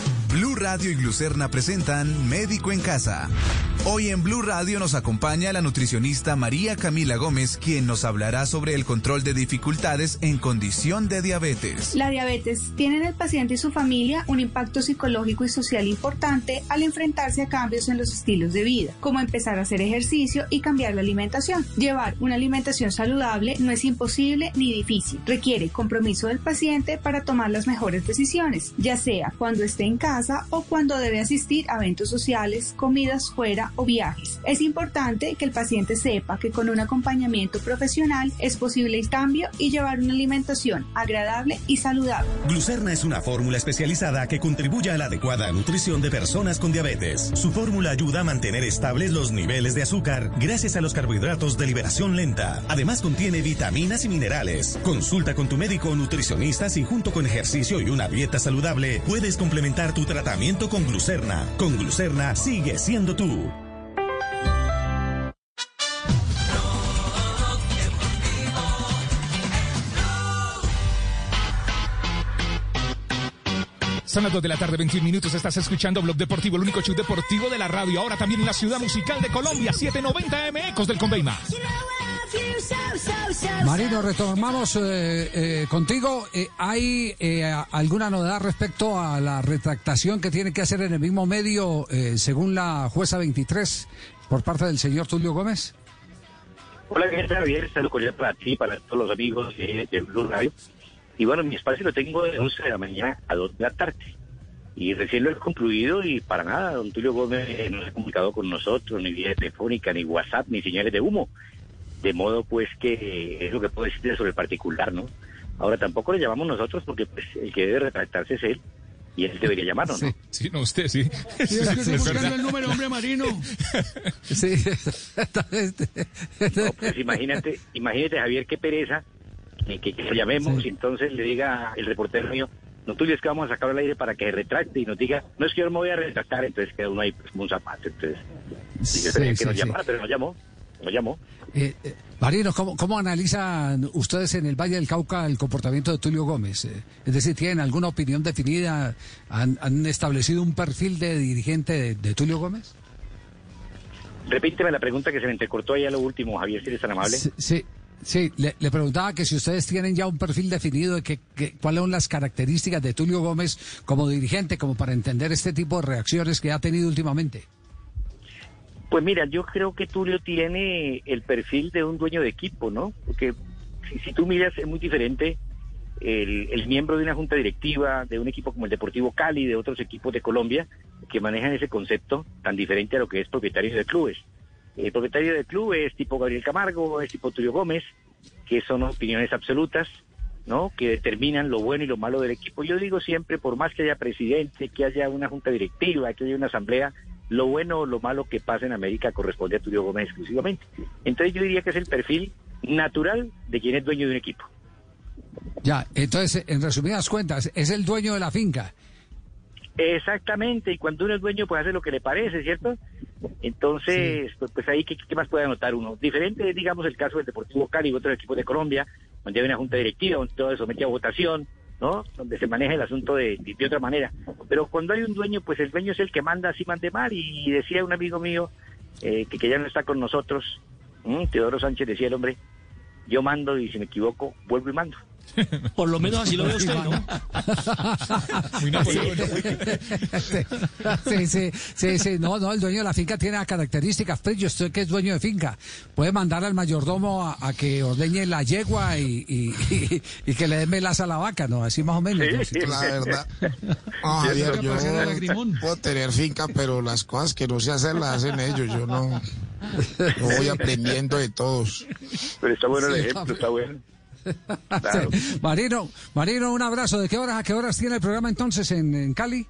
Blue 0.31 0.55
Radio 0.55 0.89
y 0.89 0.95
Glucerna 0.95 1.49
presentan 1.51 2.29
Médico 2.29 2.71
en 2.71 2.79
Casa. 2.79 3.27
Hoy 3.83 4.09
en 4.09 4.21
Blue 4.21 4.43
Radio 4.43 4.79
nos 4.79 4.93
acompaña 4.93 5.51
la 5.51 5.61
nutricionista 5.61 6.35
María 6.35 6.75
Camila 6.75 7.17
Gómez, 7.17 7.57
quien 7.57 7.87
nos 7.87 8.05
hablará 8.05 8.45
sobre 8.45 8.75
el 8.75 8.85
control 8.85 9.23
de 9.23 9.33
dificultades 9.33 10.19
en 10.21 10.37
condición 10.37 11.09
de 11.09 11.23
diabetes. 11.23 11.95
La 11.95 12.11
diabetes 12.11 12.73
tiene 12.75 12.97
en 12.97 13.05
el 13.07 13.15
paciente 13.15 13.55
y 13.55 13.57
su 13.57 13.71
familia 13.71 14.23
un 14.27 14.39
impacto 14.39 14.83
psicológico 14.83 15.45
y 15.45 15.49
social 15.49 15.87
importante 15.87 16.63
al 16.69 16.83
enfrentarse 16.83 17.41
a 17.41 17.49
cambios 17.49 17.89
en 17.89 17.97
los 17.97 18.13
estilos 18.13 18.53
de 18.53 18.63
vida, 18.63 18.93
como 18.99 19.19
empezar 19.19 19.57
a 19.57 19.63
hacer 19.63 19.81
ejercicio 19.81 20.45
y 20.51 20.61
cambiar 20.61 20.93
la 20.93 21.01
alimentación. 21.01 21.65
Llevar 21.75 22.15
una 22.19 22.35
alimentación 22.35 22.91
saludable 22.91 23.55
no 23.59 23.71
es 23.71 23.83
imposible 23.83 24.51
ni 24.55 24.71
difícil, 24.71 25.19
requiere 25.25 25.69
compromiso 25.69 26.27
del 26.27 26.39
paciente 26.39 26.99
para 26.99 27.23
tomar 27.23 27.49
las 27.49 27.65
mejores 27.65 28.05
decisiones, 28.05 28.73
ya 28.77 28.95
sea 28.95 29.33
cuando 29.39 29.63
esté 29.63 29.85
en 29.85 29.97
o 30.49 30.63
cuando 30.63 30.97
debe 30.97 31.19
asistir 31.19 31.69
a 31.69 31.75
eventos 31.75 32.09
sociales, 32.09 32.73
comidas 32.75 33.31
fuera 33.31 33.71
o 33.75 33.85
viajes. 33.85 34.39
Es 34.45 34.61
importante 34.61 35.35
que 35.35 35.45
el 35.45 35.51
paciente 35.51 35.95
sepa 35.95 36.37
que 36.37 36.51
con 36.51 36.69
un 36.69 36.79
acompañamiento 36.79 37.59
profesional 37.59 38.31
es 38.39 38.57
posible 38.57 38.99
el 38.99 39.09
cambio 39.09 39.49
y 39.57 39.71
llevar 39.71 39.99
una 39.99 40.13
alimentación 40.13 40.85
agradable 40.93 41.59
y 41.67 41.77
saludable. 41.77 42.29
Glucerna 42.47 42.93
es 42.93 43.03
una 43.03 43.21
fórmula 43.21 43.57
especializada 43.57 44.27
que 44.27 44.39
contribuye 44.39 44.91
a 44.91 44.97
la 44.97 45.05
adecuada 45.05 45.51
nutrición 45.51 46.01
de 46.01 46.11
personas 46.11 46.59
con 46.59 46.71
diabetes. 46.71 47.31
Su 47.33 47.51
fórmula 47.51 47.91
ayuda 47.91 48.21
a 48.21 48.23
mantener 48.23 48.63
estables 48.63 49.11
los 49.11 49.31
niveles 49.31 49.75
de 49.75 49.83
azúcar 49.83 50.31
gracias 50.39 50.75
a 50.75 50.81
los 50.81 50.93
carbohidratos 50.93 51.57
de 51.57 51.67
liberación 51.67 52.15
lenta. 52.15 52.61
Además 52.67 53.01
contiene 53.01 53.41
vitaminas 53.41 54.05
y 54.05 54.09
minerales. 54.09 54.79
Consulta 54.83 55.35
con 55.35 55.47
tu 55.47 55.57
médico 55.57 55.89
o 55.89 55.95
nutricionista 55.95 56.69
si 56.69 56.83
junto 56.83 57.11
con 57.11 57.25
ejercicio 57.25 57.81
y 57.81 57.89
una 57.89 58.07
dieta 58.07 58.39
saludable 58.39 59.01
puedes 59.07 59.37
complementar 59.37 59.93
tu 59.93 60.05
tratamiento 60.11 60.67
con 60.67 60.85
glucerna. 60.85 61.47
Con 61.57 61.77
glucerna 61.77 62.35
sigue 62.35 62.77
siendo 62.77 63.15
tú. 63.15 63.49
Son 74.03 74.23
las 74.23 74.33
2 74.33 74.41
de 74.41 74.49
la 74.49 74.57
tarde, 74.57 74.75
21 74.75 75.01
minutos. 75.05 75.33
Estás 75.33 75.55
escuchando 75.55 76.01
Blog 76.01 76.17
Deportivo, 76.17 76.57
el 76.57 76.63
único 76.63 76.81
show 76.81 76.93
deportivo 76.93 77.49
de 77.49 77.57
la 77.57 77.69
radio. 77.69 78.01
Ahora 78.01 78.17
también 78.17 78.41
en 78.41 78.47
la 78.47 78.53
ciudad 78.53 78.79
musical 78.79 79.21
de 79.21 79.29
Colombia, 79.29 79.71
790 79.71 80.47
M 80.49 80.67
Ecos 80.67 80.87
del 80.89 80.97
Conveima. 80.97 81.39
Marino, 83.65 84.01
retomamos 84.01 84.75
eh, 84.75 84.81
eh, 85.33 85.65
contigo. 85.69 86.27
Eh, 86.33 86.47
¿Hay 86.57 87.15
eh, 87.19 87.53
alguna 87.71 88.09
novedad 88.09 88.41
respecto 88.41 88.99
a 88.99 89.19
la 89.19 89.41
retractación 89.41 90.19
que 90.19 90.31
tiene 90.31 90.51
que 90.53 90.61
hacer 90.61 90.81
en 90.81 90.93
el 90.93 90.99
mismo 90.99 91.25
medio, 91.25 91.87
eh, 91.89 92.17
según 92.17 92.53
la 92.55 92.89
jueza 92.89 93.17
23, 93.17 93.87
por 94.29 94.43
parte 94.43 94.65
del 94.65 94.77
señor 94.77 95.07
Tulio 95.07 95.33
Gómez? 95.33 95.73
Hola, 96.89 97.09
¿qué 97.09 97.23
tal, 97.23 97.37
Javier? 97.37 97.69
Saludos 97.71 97.91
cordial 97.91 98.13
para 98.13 98.33
ti, 98.33 98.55
para 98.57 98.77
todos 98.79 99.05
los 99.05 99.11
amigos 99.11 99.55
de, 99.55 99.87
de 99.89 100.01
Blue 100.01 100.27
Radio. 100.27 100.51
Y 101.17 101.25
bueno, 101.25 101.43
mi 101.43 101.55
espacio 101.55 101.85
lo 101.85 101.93
tengo 101.93 102.23
de 102.23 102.39
11 102.39 102.63
de 102.63 102.69
la 102.69 102.77
mañana 102.77 103.19
a 103.27 103.35
2 103.35 103.57
de 103.57 103.63
la 103.63 103.71
tarde. 103.71 104.17
Y 104.75 104.93
recién 104.93 105.23
lo 105.23 105.31
he 105.31 105.35
concluido 105.35 106.03
y 106.03 106.21
para 106.21 106.43
nada, 106.43 106.73
don 106.73 106.91
Tulio 106.91 107.13
Gómez 107.13 107.71
no 107.71 107.81
se 107.81 107.89
ha 107.89 107.93
comunicado 107.93 108.31
con 108.31 108.49
nosotros, 108.49 109.01
ni 109.01 109.13
vía 109.13 109.35
telefónica, 109.35 109.93
ni 109.93 110.03
WhatsApp, 110.03 110.47
ni 110.49 110.61
señales 110.61 110.91
de 110.91 111.01
humo. 111.01 111.29
De 112.01 112.13
modo 112.13 112.43
pues 112.43 112.67
que 112.79 113.37
es 113.41 113.53
lo 113.53 113.61
que 113.61 113.69
puedo 113.69 113.85
decirte 113.85 114.15
sobre 114.15 114.29
el 114.29 114.35
particular, 114.35 114.91
¿no? 114.91 115.05
Ahora 115.59 115.77
tampoco 115.77 116.13
le 116.13 116.19
llamamos 116.19 116.47
nosotros 116.47 116.83
porque 116.85 117.05
pues 117.05 117.25
el 117.39 117.53
que 117.53 117.67
debe 117.67 117.79
retractarse 117.79 118.35
es 118.35 118.43
él 118.43 118.61
y 119.15 119.25
él 119.25 119.39
debería 119.39 119.65
llamarnos, 119.65 120.01
¿no? 120.01 120.11
Sí, 120.29 120.49
no, 120.51 120.61
usted 120.61 120.87
sí. 120.87 121.03
Sí, 121.03 121.59
es 121.59 121.69
que 121.69 121.81
estoy 121.81 121.97
buscando 121.97 122.35
el 122.35 122.41
número, 122.41 122.69
hombre, 122.69 122.89
Marino. 122.89 123.25
Sí, 124.23 124.55
No, 126.55 126.73
pues 126.73 126.97
imagínate, 126.97 127.59
imagínate 127.73 128.17
Javier, 128.17 128.45
qué 128.45 128.57
pereza 128.57 129.03
que, 129.65 129.79
que 129.79 130.03
lo 130.03 130.13
llamemos 130.13 130.65
y 130.65 130.69
entonces 130.69 131.11
le 131.13 131.23
diga 131.23 131.73
el 131.75 131.85
reportero 131.85 132.29
mío, 132.29 132.49
no 132.87 132.95
tú 132.95 133.05
es 133.05 133.21
que 133.21 133.27
vamos 133.27 133.45
a 133.45 133.53
sacarlo 133.53 133.73
al 133.73 133.79
aire 133.79 133.95
para 133.95 134.15
que 134.15 134.25
se 134.25 134.31
retracte 134.31 134.79
y 134.79 134.85
nos 134.85 134.97
diga, 134.97 135.23
no 135.37 135.45
es 135.45 135.53
que 135.53 135.61
yo 135.61 135.65
no 135.65 135.71
me 135.71 135.77
voy 135.77 135.89
a 135.89 135.95
retractar, 135.95 136.43
entonces 136.45 136.73
queda 136.73 136.89
uno 136.89 137.01
ahí 137.01 137.11
pues, 137.11 137.31
como 137.31 137.43
un 137.43 137.49
zapato, 137.49 137.87
entonces 137.87 138.17
y 138.79 139.05
yo 139.05 139.13
que 139.13 139.35
sí, 139.35 139.45
nos 139.45 139.53
sí. 139.53 139.59
llamara, 139.59 139.83
pero 139.85 139.99
no 139.99 140.07
llamó. 140.07 140.35
Me 140.83 140.91
llamó. 140.91 141.17
Eh, 141.53 141.73
eh, 141.83 141.95
Marino, 142.19 142.53
¿cómo, 142.53 142.75
¿cómo 142.77 142.97
analizan 142.99 143.89
ustedes 143.93 144.33
en 144.35 144.45
el 144.45 144.55
Valle 144.55 144.75
del 144.75 144.87
Cauca 144.87 145.25
el 145.25 145.37
comportamiento 145.37 145.91
de 145.91 145.97
Tulio 145.97 146.23
Gómez? 146.23 146.65
Eh, 146.65 146.83
es 147.05 147.13
decir, 147.13 147.35
¿tienen 147.35 147.59
alguna 147.59 147.87
opinión 147.87 148.23
definida? 148.23 148.95
¿Han, 149.29 149.57
han 149.61 149.85
establecido 149.85 150.41
un 150.41 150.53
perfil 150.53 150.99
de 150.99 151.17
dirigente 151.17 151.73
de, 151.73 151.95
de 151.95 152.13
Tulio 152.13 152.37
Gómez? 152.39 152.73
Repíteme 154.29 154.71
la 154.71 154.79
pregunta 154.79 155.11
que 155.11 155.19
se 155.19 155.25
me 155.25 155.31
entrecortó 155.33 155.73
ahí 155.73 155.85
a 155.85 155.91
lo 155.91 155.99
último, 155.99 156.37
Javier, 156.39 156.61
si 156.61 156.69
eres 156.69 156.81
tan 156.81 156.91
amable. 156.91 157.17
Sí, 157.17 157.31
sí, 157.37 157.65
sí, 158.03 158.31
le, 158.37 158.55
le 158.59 158.71
preguntaba 158.71 159.13
que 159.13 159.25
si 159.25 159.35
ustedes 159.35 159.65
tienen 159.65 159.95
ya 159.95 160.07
un 160.07 160.17
perfil 160.17 160.49
definido 160.49 160.95
de 160.95 161.01
que, 161.01 161.19
que- 161.35 161.53
cuáles 161.53 161.81
son 161.81 161.91
las 161.91 162.07
características 162.07 162.81
de 162.81 162.93
Tulio 162.93 163.19
Gómez 163.21 163.57
como 163.83 164.07
dirigente, 164.07 164.57
como 164.57 164.75
para 164.75 164.93
entender 164.93 165.31
este 165.31 165.53
tipo 165.53 165.81
de 165.81 165.87
reacciones 165.87 166.39
que 166.39 166.51
ha 166.51 166.59
tenido 166.59 166.87
últimamente. 166.87 167.45
Pues 168.91 169.05
mira, 169.05 169.23
yo 169.23 169.45
creo 169.45 169.73
que 169.73 169.87
Tulio 169.87 170.19
tiene 170.19 171.01
el 171.05 171.21
perfil 171.21 171.69
de 171.69 171.85
un 171.85 171.97
dueño 171.97 172.21
de 172.21 172.27
equipo, 172.27 172.69
¿no? 172.69 172.91
Porque 173.05 173.33
si, 173.89 173.99
si 173.99 174.11
tú 174.11 174.27
miras, 174.27 174.51
es 174.57 174.67
muy 174.67 174.79
diferente 174.79 175.37
el, 176.01 176.49
el 176.51 176.67
miembro 176.67 176.97
de 176.97 177.03
una 177.03 177.15
junta 177.15 177.37
directiva, 177.37 178.03
de 178.03 178.19
un 178.19 178.27
equipo 178.27 178.51
como 178.51 178.65
el 178.65 178.69
Deportivo 178.69 179.13
Cali, 179.13 179.45
de 179.45 179.55
otros 179.55 179.79
equipos 179.79 180.11
de 180.11 180.19
Colombia, 180.19 180.67
que 181.09 181.21
manejan 181.21 181.53
ese 181.53 181.69
concepto 181.69 182.25
tan 182.43 182.57
diferente 182.57 182.97
a 182.97 182.99
lo 182.99 183.07
que 183.07 183.21
es 183.21 183.29
propietario 183.29 183.73
de 183.73 183.85
clubes. 183.85 184.17
El 184.75 184.91
propietario 184.91 185.35
de 185.35 185.45
club 185.45 185.71
es 185.71 185.95
tipo 185.95 186.19
Gabriel 186.19 186.43
Camargo, 186.43 186.99
es 186.99 187.09
tipo 187.09 187.31
Tulio 187.31 187.53
Gómez, 187.53 187.85
que 188.45 188.59
son 188.59 188.83
opiniones 188.83 189.31
absolutas, 189.31 189.87
¿no? 190.45 190.69
Que 190.75 190.89
determinan 190.89 191.49
lo 191.49 191.59
bueno 191.59 191.85
y 191.85 191.87
lo 191.87 191.95
malo 191.95 192.19
del 192.19 192.31
equipo. 192.31 192.65
Yo 192.65 192.77
digo 192.77 192.99
siempre, 192.99 193.37
por 193.37 193.55
más 193.55 193.73
que 193.73 193.83
haya 193.83 193.95
presidente, 193.95 194.67
que 194.67 194.83
haya 194.83 195.07
una 195.07 195.29
junta 195.29 195.49
directiva, 195.49 196.13
que 196.13 196.25
haya 196.25 196.35
una 196.35 196.47
asamblea, 196.47 196.91
lo 197.31 197.47
bueno 197.47 197.79
o 197.79 197.85
lo 197.85 198.01
malo 198.01 198.25
que 198.25 198.41
pasa 198.41 198.65
en 198.65 198.73
América 198.73 199.13
corresponde 199.13 199.55
a 199.55 199.59
Tulio 199.59 199.83
Gómez 199.83 200.07
exclusivamente. 200.07 200.65
Entonces 201.05 201.33
yo 201.33 201.41
diría 201.41 201.61
que 201.61 201.69
es 201.69 201.77
el 201.77 201.85
perfil 201.85 202.33
natural 202.61 203.31
de 203.47 203.61
quien 203.61 203.75
es 203.75 203.85
dueño 203.85 204.05
de 204.05 204.11
un 204.11 204.17
equipo. 204.17 204.43
Ya, 205.63 205.87
entonces, 205.95 206.43
en 206.45 206.61
resumidas 206.61 207.07
cuentas, 207.07 207.49
es 207.55 207.69
el 207.69 207.85
dueño 207.85 208.15
de 208.15 208.19
la 208.19 208.31
finca. 208.31 208.73
Exactamente, 209.77 210.73
y 210.73 210.77
cuando 210.77 211.05
uno 211.05 211.15
es 211.15 211.21
dueño 211.21 211.47
puede 211.47 211.61
hacer 211.61 211.73
lo 211.73 211.81
que 211.81 211.91
le 211.91 212.01
parece, 212.01 212.43
¿cierto? 212.43 212.77
Entonces, 213.41 214.33
pues, 214.37 214.51
pues 214.51 214.67
ahí, 214.67 214.83
¿qué, 214.83 214.97
qué 214.97 215.15
más 215.15 215.29
puede 215.29 215.45
anotar 215.45 215.73
uno? 215.73 215.97
Diferente 216.01 216.49
es, 216.49 216.53
digamos, 216.53 216.85
el 216.85 216.97
caso 216.97 217.15
del 217.15 217.25
Deportivo 217.25 217.69
Cali 217.69 217.89
y 217.89 217.93
otros 217.93 218.15
equipos 218.15 218.35
de 218.35 218.43
Colombia, 218.43 218.85
donde 219.23 219.39
hay 219.39 219.45
una 219.45 219.55
junta 219.55 219.77
directiva, 219.77 220.17
donde 220.17 220.33
todo 220.35 220.51
se 220.51 220.57
somete 220.57 220.83
a 220.83 220.87
votación, 220.87 221.47
¿no? 221.81 222.05
Donde 222.15 222.37
se 222.37 222.47
maneja 222.47 222.75
el 222.75 222.81
asunto 222.81 223.15
de, 223.15 223.37
de, 223.37 223.65
otra 223.65 223.79
manera. 223.79 224.11
Pero 224.47 224.67
cuando 224.67 224.93
hay 224.93 225.01
un 225.01 225.13
dueño, 225.13 225.41
pues 225.41 225.59
el 225.59 225.71
dueño 225.71 225.91
es 225.91 225.99
el 225.99 226.11
que 226.11 226.21
manda, 226.21 226.49
así 226.49 226.63
mande 226.65 226.91
mal, 226.91 227.11
y 227.11 227.49
decía 227.51 227.83
un 227.83 227.91
amigo 227.91 228.19
mío, 228.19 228.49
eh, 229.01 229.25
que, 229.25 229.37
que 229.37 229.49
ya 229.49 229.57
no 229.57 229.65
está 229.65 229.83
con 229.83 229.99
nosotros. 229.99 230.61
Teodoro 231.31 231.59
Sánchez 231.59 231.87
decía 231.87 232.07
el 232.07 232.13
hombre, 232.13 232.37
yo 233.07 233.23
mando 233.23 233.57
y 233.57 233.69
si 233.69 233.79
me 233.79 233.85
equivoco, 233.85 234.35
vuelvo 234.47 234.69
y 234.69 234.73
mando. 234.73 234.97
Por 235.75 235.89
lo 235.89 235.99
menos 235.99 236.19
así 236.21 236.35
lo 236.35 236.43
ve 236.45 236.55
usted, 236.55 236.73
¿no? 236.73 236.91
Muy 238.61 238.71
Sí, 241.07 241.27
sí, 241.27 241.51
sí, 241.75 241.99
sí, 241.99 242.19
no, 242.19 242.37
no, 242.39 242.51
el 242.53 242.59
dueño 242.59 242.79
de 242.79 242.83
la 242.83 242.93
finca 242.93 243.17
tiene 243.17 243.37
las 243.37 243.47
características. 243.47 244.19
Pues 244.19 244.37
yo 244.37 244.47
estoy 244.47 244.71
que 244.71 244.81
es 244.81 244.87
dueño 244.87 245.13
de 245.13 245.19
finca. 245.19 245.57
Puede 245.95 246.11
mandar 246.11 246.43
al 246.43 246.53
mayordomo 246.53 247.27
a, 247.27 247.37
a 247.39 247.53
que 247.53 247.83
ordeñe 247.83 248.25
la 248.25 248.43
yegua 248.43 248.97
y, 248.97 249.25
y, 249.27 249.55
y- 249.73 250.01
y 250.25 250.35
que 250.35 250.47
le 250.47 250.57
dé 250.57 250.65
melaza 250.65 251.03
a 251.05 251.07
la 251.07 251.17
vaca, 251.17 251.47
¿no? 251.47 251.63
Así 251.63 251.83
más 251.83 251.97
o 251.97 252.01
menos. 252.01 252.25
¿no? 252.31 252.43
Sí, 252.43 252.59
La 252.67 252.79
verdad. 252.81 253.27
No, 254.03 254.19
Javier, 254.21 254.61
yo 254.61 254.75
puedo 255.59 255.75
tener 255.77 256.11
finca, 256.11 256.47
pero 256.47 256.81
las 256.81 257.03
cosas 257.03 257.33
que 257.33 257.47
no 257.47 257.59
sé 257.59 257.71
hacer 257.71 257.95
las 257.95 258.17
hacen 258.23 258.39
ellos. 258.39 258.67
Yo 258.67 258.85
no, 258.87 259.09
no 259.09 260.25
voy 260.37 260.47
aprendiendo 260.49 261.17
de 261.17 261.29
todos. 261.29 261.85
Pero 262.39 262.53
está 262.53 262.67
bueno 262.67 262.87
el 262.87 262.95
ejemplo, 263.05 263.33
está 263.33 263.49
bueno. 263.49 263.79
Sí. 264.91 265.39
Marino, 265.41 265.89
Marino, 266.13 266.51
un 266.53 266.61
abrazo. 266.61 266.99
¿De 266.99 267.07
qué 267.09 267.17
horas 267.17 267.37
a 267.37 267.43
qué 267.43 267.53
horas 267.53 267.77
tiene 267.77 267.95
el 267.95 268.01
programa 268.01 268.29
entonces 268.29 268.71
en, 268.71 268.93
en 268.95 269.13
Cali? 269.13 269.45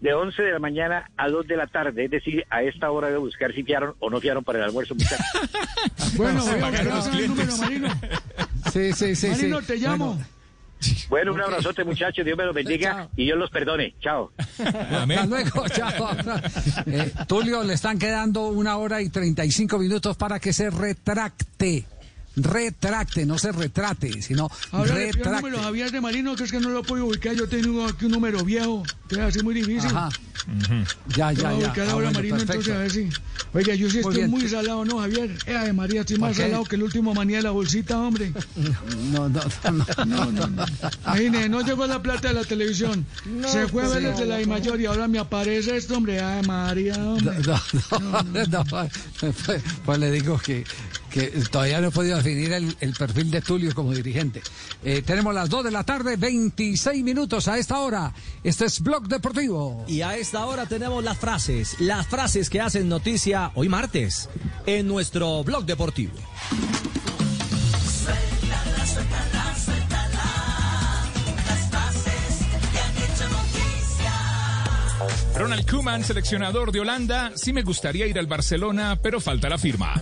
De 0.00 0.12
11 0.12 0.42
de 0.42 0.52
la 0.52 0.58
mañana 0.58 1.10
a 1.16 1.28
2 1.28 1.46
de 1.46 1.56
la 1.56 1.66
tarde, 1.66 2.04
es 2.04 2.10
decir, 2.10 2.44
a 2.50 2.62
esta 2.62 2.90
hora 2.90 3.08
de 3.08 3.16
buscar 3.16 3.52
si 3.54 3.62
fiaron 3.62 3.94
o 3.98 4.10
no 4.10 4.20
fiaron 4.20 4.44
para 4.44 4.58
el 4.58 4.64
almuerzo, 4.64 4.94
muchachos. 4.94 5.26
Bueno, 6.16 6.44
el 6.50 7.28
número. 7.28 7.56
Marino. 7.56 7.88
Sí, 8.72 8.92
sí, 8.92 9.16
sí. 9.16 9.28
Marino, 9.28 9.60
sí. 9.60 9.66
te 9.66 9.76
llamo. 9.76 10.18
Bueno, 11.08 11.32
un 11.32 11.40
abrazote, 11.40 11.84
muchachos, 11.84 12.24
Dios 12.24 12.36
me 12.36 12.44
los 12.44 12.54
bendiga 12.54 13.08
y 13.16 13.24
Dios 13.24 13.38
los 13.38 13.50
perdone. 13.50 13.94
Chao. 14.00 14.30
Hasta 14.58 15.26
luego, 15.26 15.68
chao. 15.68 16.10
Eh, 16.86 17.12
Tulio, 17.26 17.62
le 17.64 17.74
están 17.74 17.98
quedando 17.98 18.48
una 18.48 18.76
hora 18.76 19.00
y 19.00 19.08
35 19.08 19.78
minutos 19.78 20.16
para 20.16 20.38
que 20.38 20.52
se 20.52 20.70
retracte. 20.70 21.86
Retracte, 22.36 23.24
no 23.24 23.38
se 23.38 23.50
retrate, 23.50 24.20
sino 24.20 24.50
Ahora 24.70 24.94
le 24.94 25.00
pido 25.00 25.06
el 25.08 25.12
retracte. 25.14 25.40
número 25.42 25.58
a 25.60 25.62
Javier 25.64 25.90
de 25.90 26.00
Marino, 26.02 26.36
que 26.36 26.44
es 26.44 26.50
que 26.52 26.60
no 26.60 26.68
lo 26.68 26.82
puedo 26.82 27.06
ubicar. 27.06 27.34
Yo 27.34 27.48
tengo 27.48 27.86
aquí 27.86 28.04
un 28.04 28.12
número 28.12 28.44
viejo. 28.44 28.82
Que 29.08 29.14
es 29.16 29.20
así 29.22 29.42
muy 29.42 29.54
difícil. 29.54 29.90
Ajá. 29.90 30.08
Ya, 31.16 31.32
Yo 31.32 31.42
ya, 31.42 31.50
voy 31.50 31.58
a 31.58 31.60
ya. 31.62 31.68
ubicar 31.70 31.86
Ah, 31.88 31.92
ahora 31.92 32.10
bueno, 32.10 32.10
Marino, 32.12 32.36
perfecto. 32.36 32.52
entonces 32.70 32.74
a 32.74 32.78
ver 32.78 32.90
si. 32.90 33.08
Oiga, 33.54 33.74
yo 33.74 33.88
sí 33.88 33.94
Muy 33.96 34.00
estoy 34.00 34.16
bien. 34.16 34.30
muy 34.30 34.48
salado, 34.48 34.84
¿no, 34.84 34.98
Javier? 34.98 35.30
Eh, 35.46 35.52
de 35.52 35.72
María, 35.72 36.00
estoy 36.02 36.18
más 36.18 36.36
salado 36.36 36.64
que 36.64 36.76
el 36.76 36.82
último 36.82 37.14
manía 37.14 37.38
de 37.38 37.42
la 37.44 37.50
bolsita, 37.52 37.98
hombre. 37.98 38.32
No, 39.12 39.28
no, 39.28 39.40
no. 39.72 40.04
No, 40.04 40.24
no, 40.32 40.46
no. 40.48 40.64
Imagine, 41.06 41.48
no 41.48 41.62
llegó 41.62 41.86
la 41.86 42.02
plata 42.02 42.28
de 42.28 42.34
la 42.34 42.44
televisión. 42.44 43.06
Se 43.46 43.66
fue 43.68 43.84
a 43.84 43.88
ver 43.88 44.02
desde 44.02 44.26
la 44.26 44.40
I 44.42 44.46
mayor 44.46 44.80
y 44.80 44.86
ahora 44.86 45.08
me 45.08 45.18
aparece 45.18 45.76
esto, 45.76 45.96
hombre. 45.96 46.20
Ay, 46.20 46.44
María, 46.46 46.96
hombre. 46.98 47.34
No, 47.46 47.60
no, 48.00 48.46
no, 48.46 48.64
pues, 48.64 48.92
pues 49.84 49.98
le 49.98 50.10
digo 50.10 50.38
que, 50.38 50.64
que 51.16 51.28
todavía 51.50 51.80
no 51.80 51.88
he 51.88 51.90
podido 51.90 52.18
definir 52.18 52.52
el, 52.52 52.76
el 52.78 52.92
perfil 52.92 53.30
de 53.30 53.40
Tulio 53.40 53.74
como 53.74 53.94
dirigente. 53.94 54.42
Eh, 54.84 55.00
tenemos 55.00 55.32
las 55.34 55.48
2 55.48 55.64
de 55.64 55.70
la 55.70 55.82
tarde, 55.82 56.16
26 56.16 57.02
minutos 57.02 57.48
a 57.48 57.56
esta 57.56 57.78
hora. 57.78 58.12
Este 58.44 58.66
es 58.66 58.82
Blog 58.82 59.08
Deportivo. 59.08 59.82
Y 59.88 60.02
a 60.02 60.14
esta 60.18 60.44
hora 60.44 60.66
tenemos 60.66 61.02
las 61.02 61.16
frases, 61.16 61.76
las 61.80 62.06
frases 62.06 62.50
que 62.50 62.60
hacen 62.60 62.90
noticia 62.90 63.50
hoy 63.54 63.70
martes 63.70 64.28
en 64.66 64.86
nuestro 64.86 65.42
blog 65.42 65.64
deportivo. 65.64 66.12
Suéltala, 68.04 68.86
suéltala, 68.86 69.56
suéltala. 69.64 71.02
Las 71.46 71.70
frases 71.70 72.44
que 72.72 72.78
han 72.78 72.96
hecho 72.98 73.28
noticia. 73.30 74.12
Ronald 75.34 75.70
Koeman, 75.70 76.04
seleccionador 76.04 76.72
de 76.72 76.80
Holanda, 76.80 77.32
sí 77.36 77.54
me 77.54 77.62
gustaría 77.62 78.06
ir 78.06 78.18
al 78.18 78.26
Barcelona, 78.26 78.98
pero 79.02 79.18
falta 79.18 79.48
la 79.48 79.56
firma. 79.56 79.94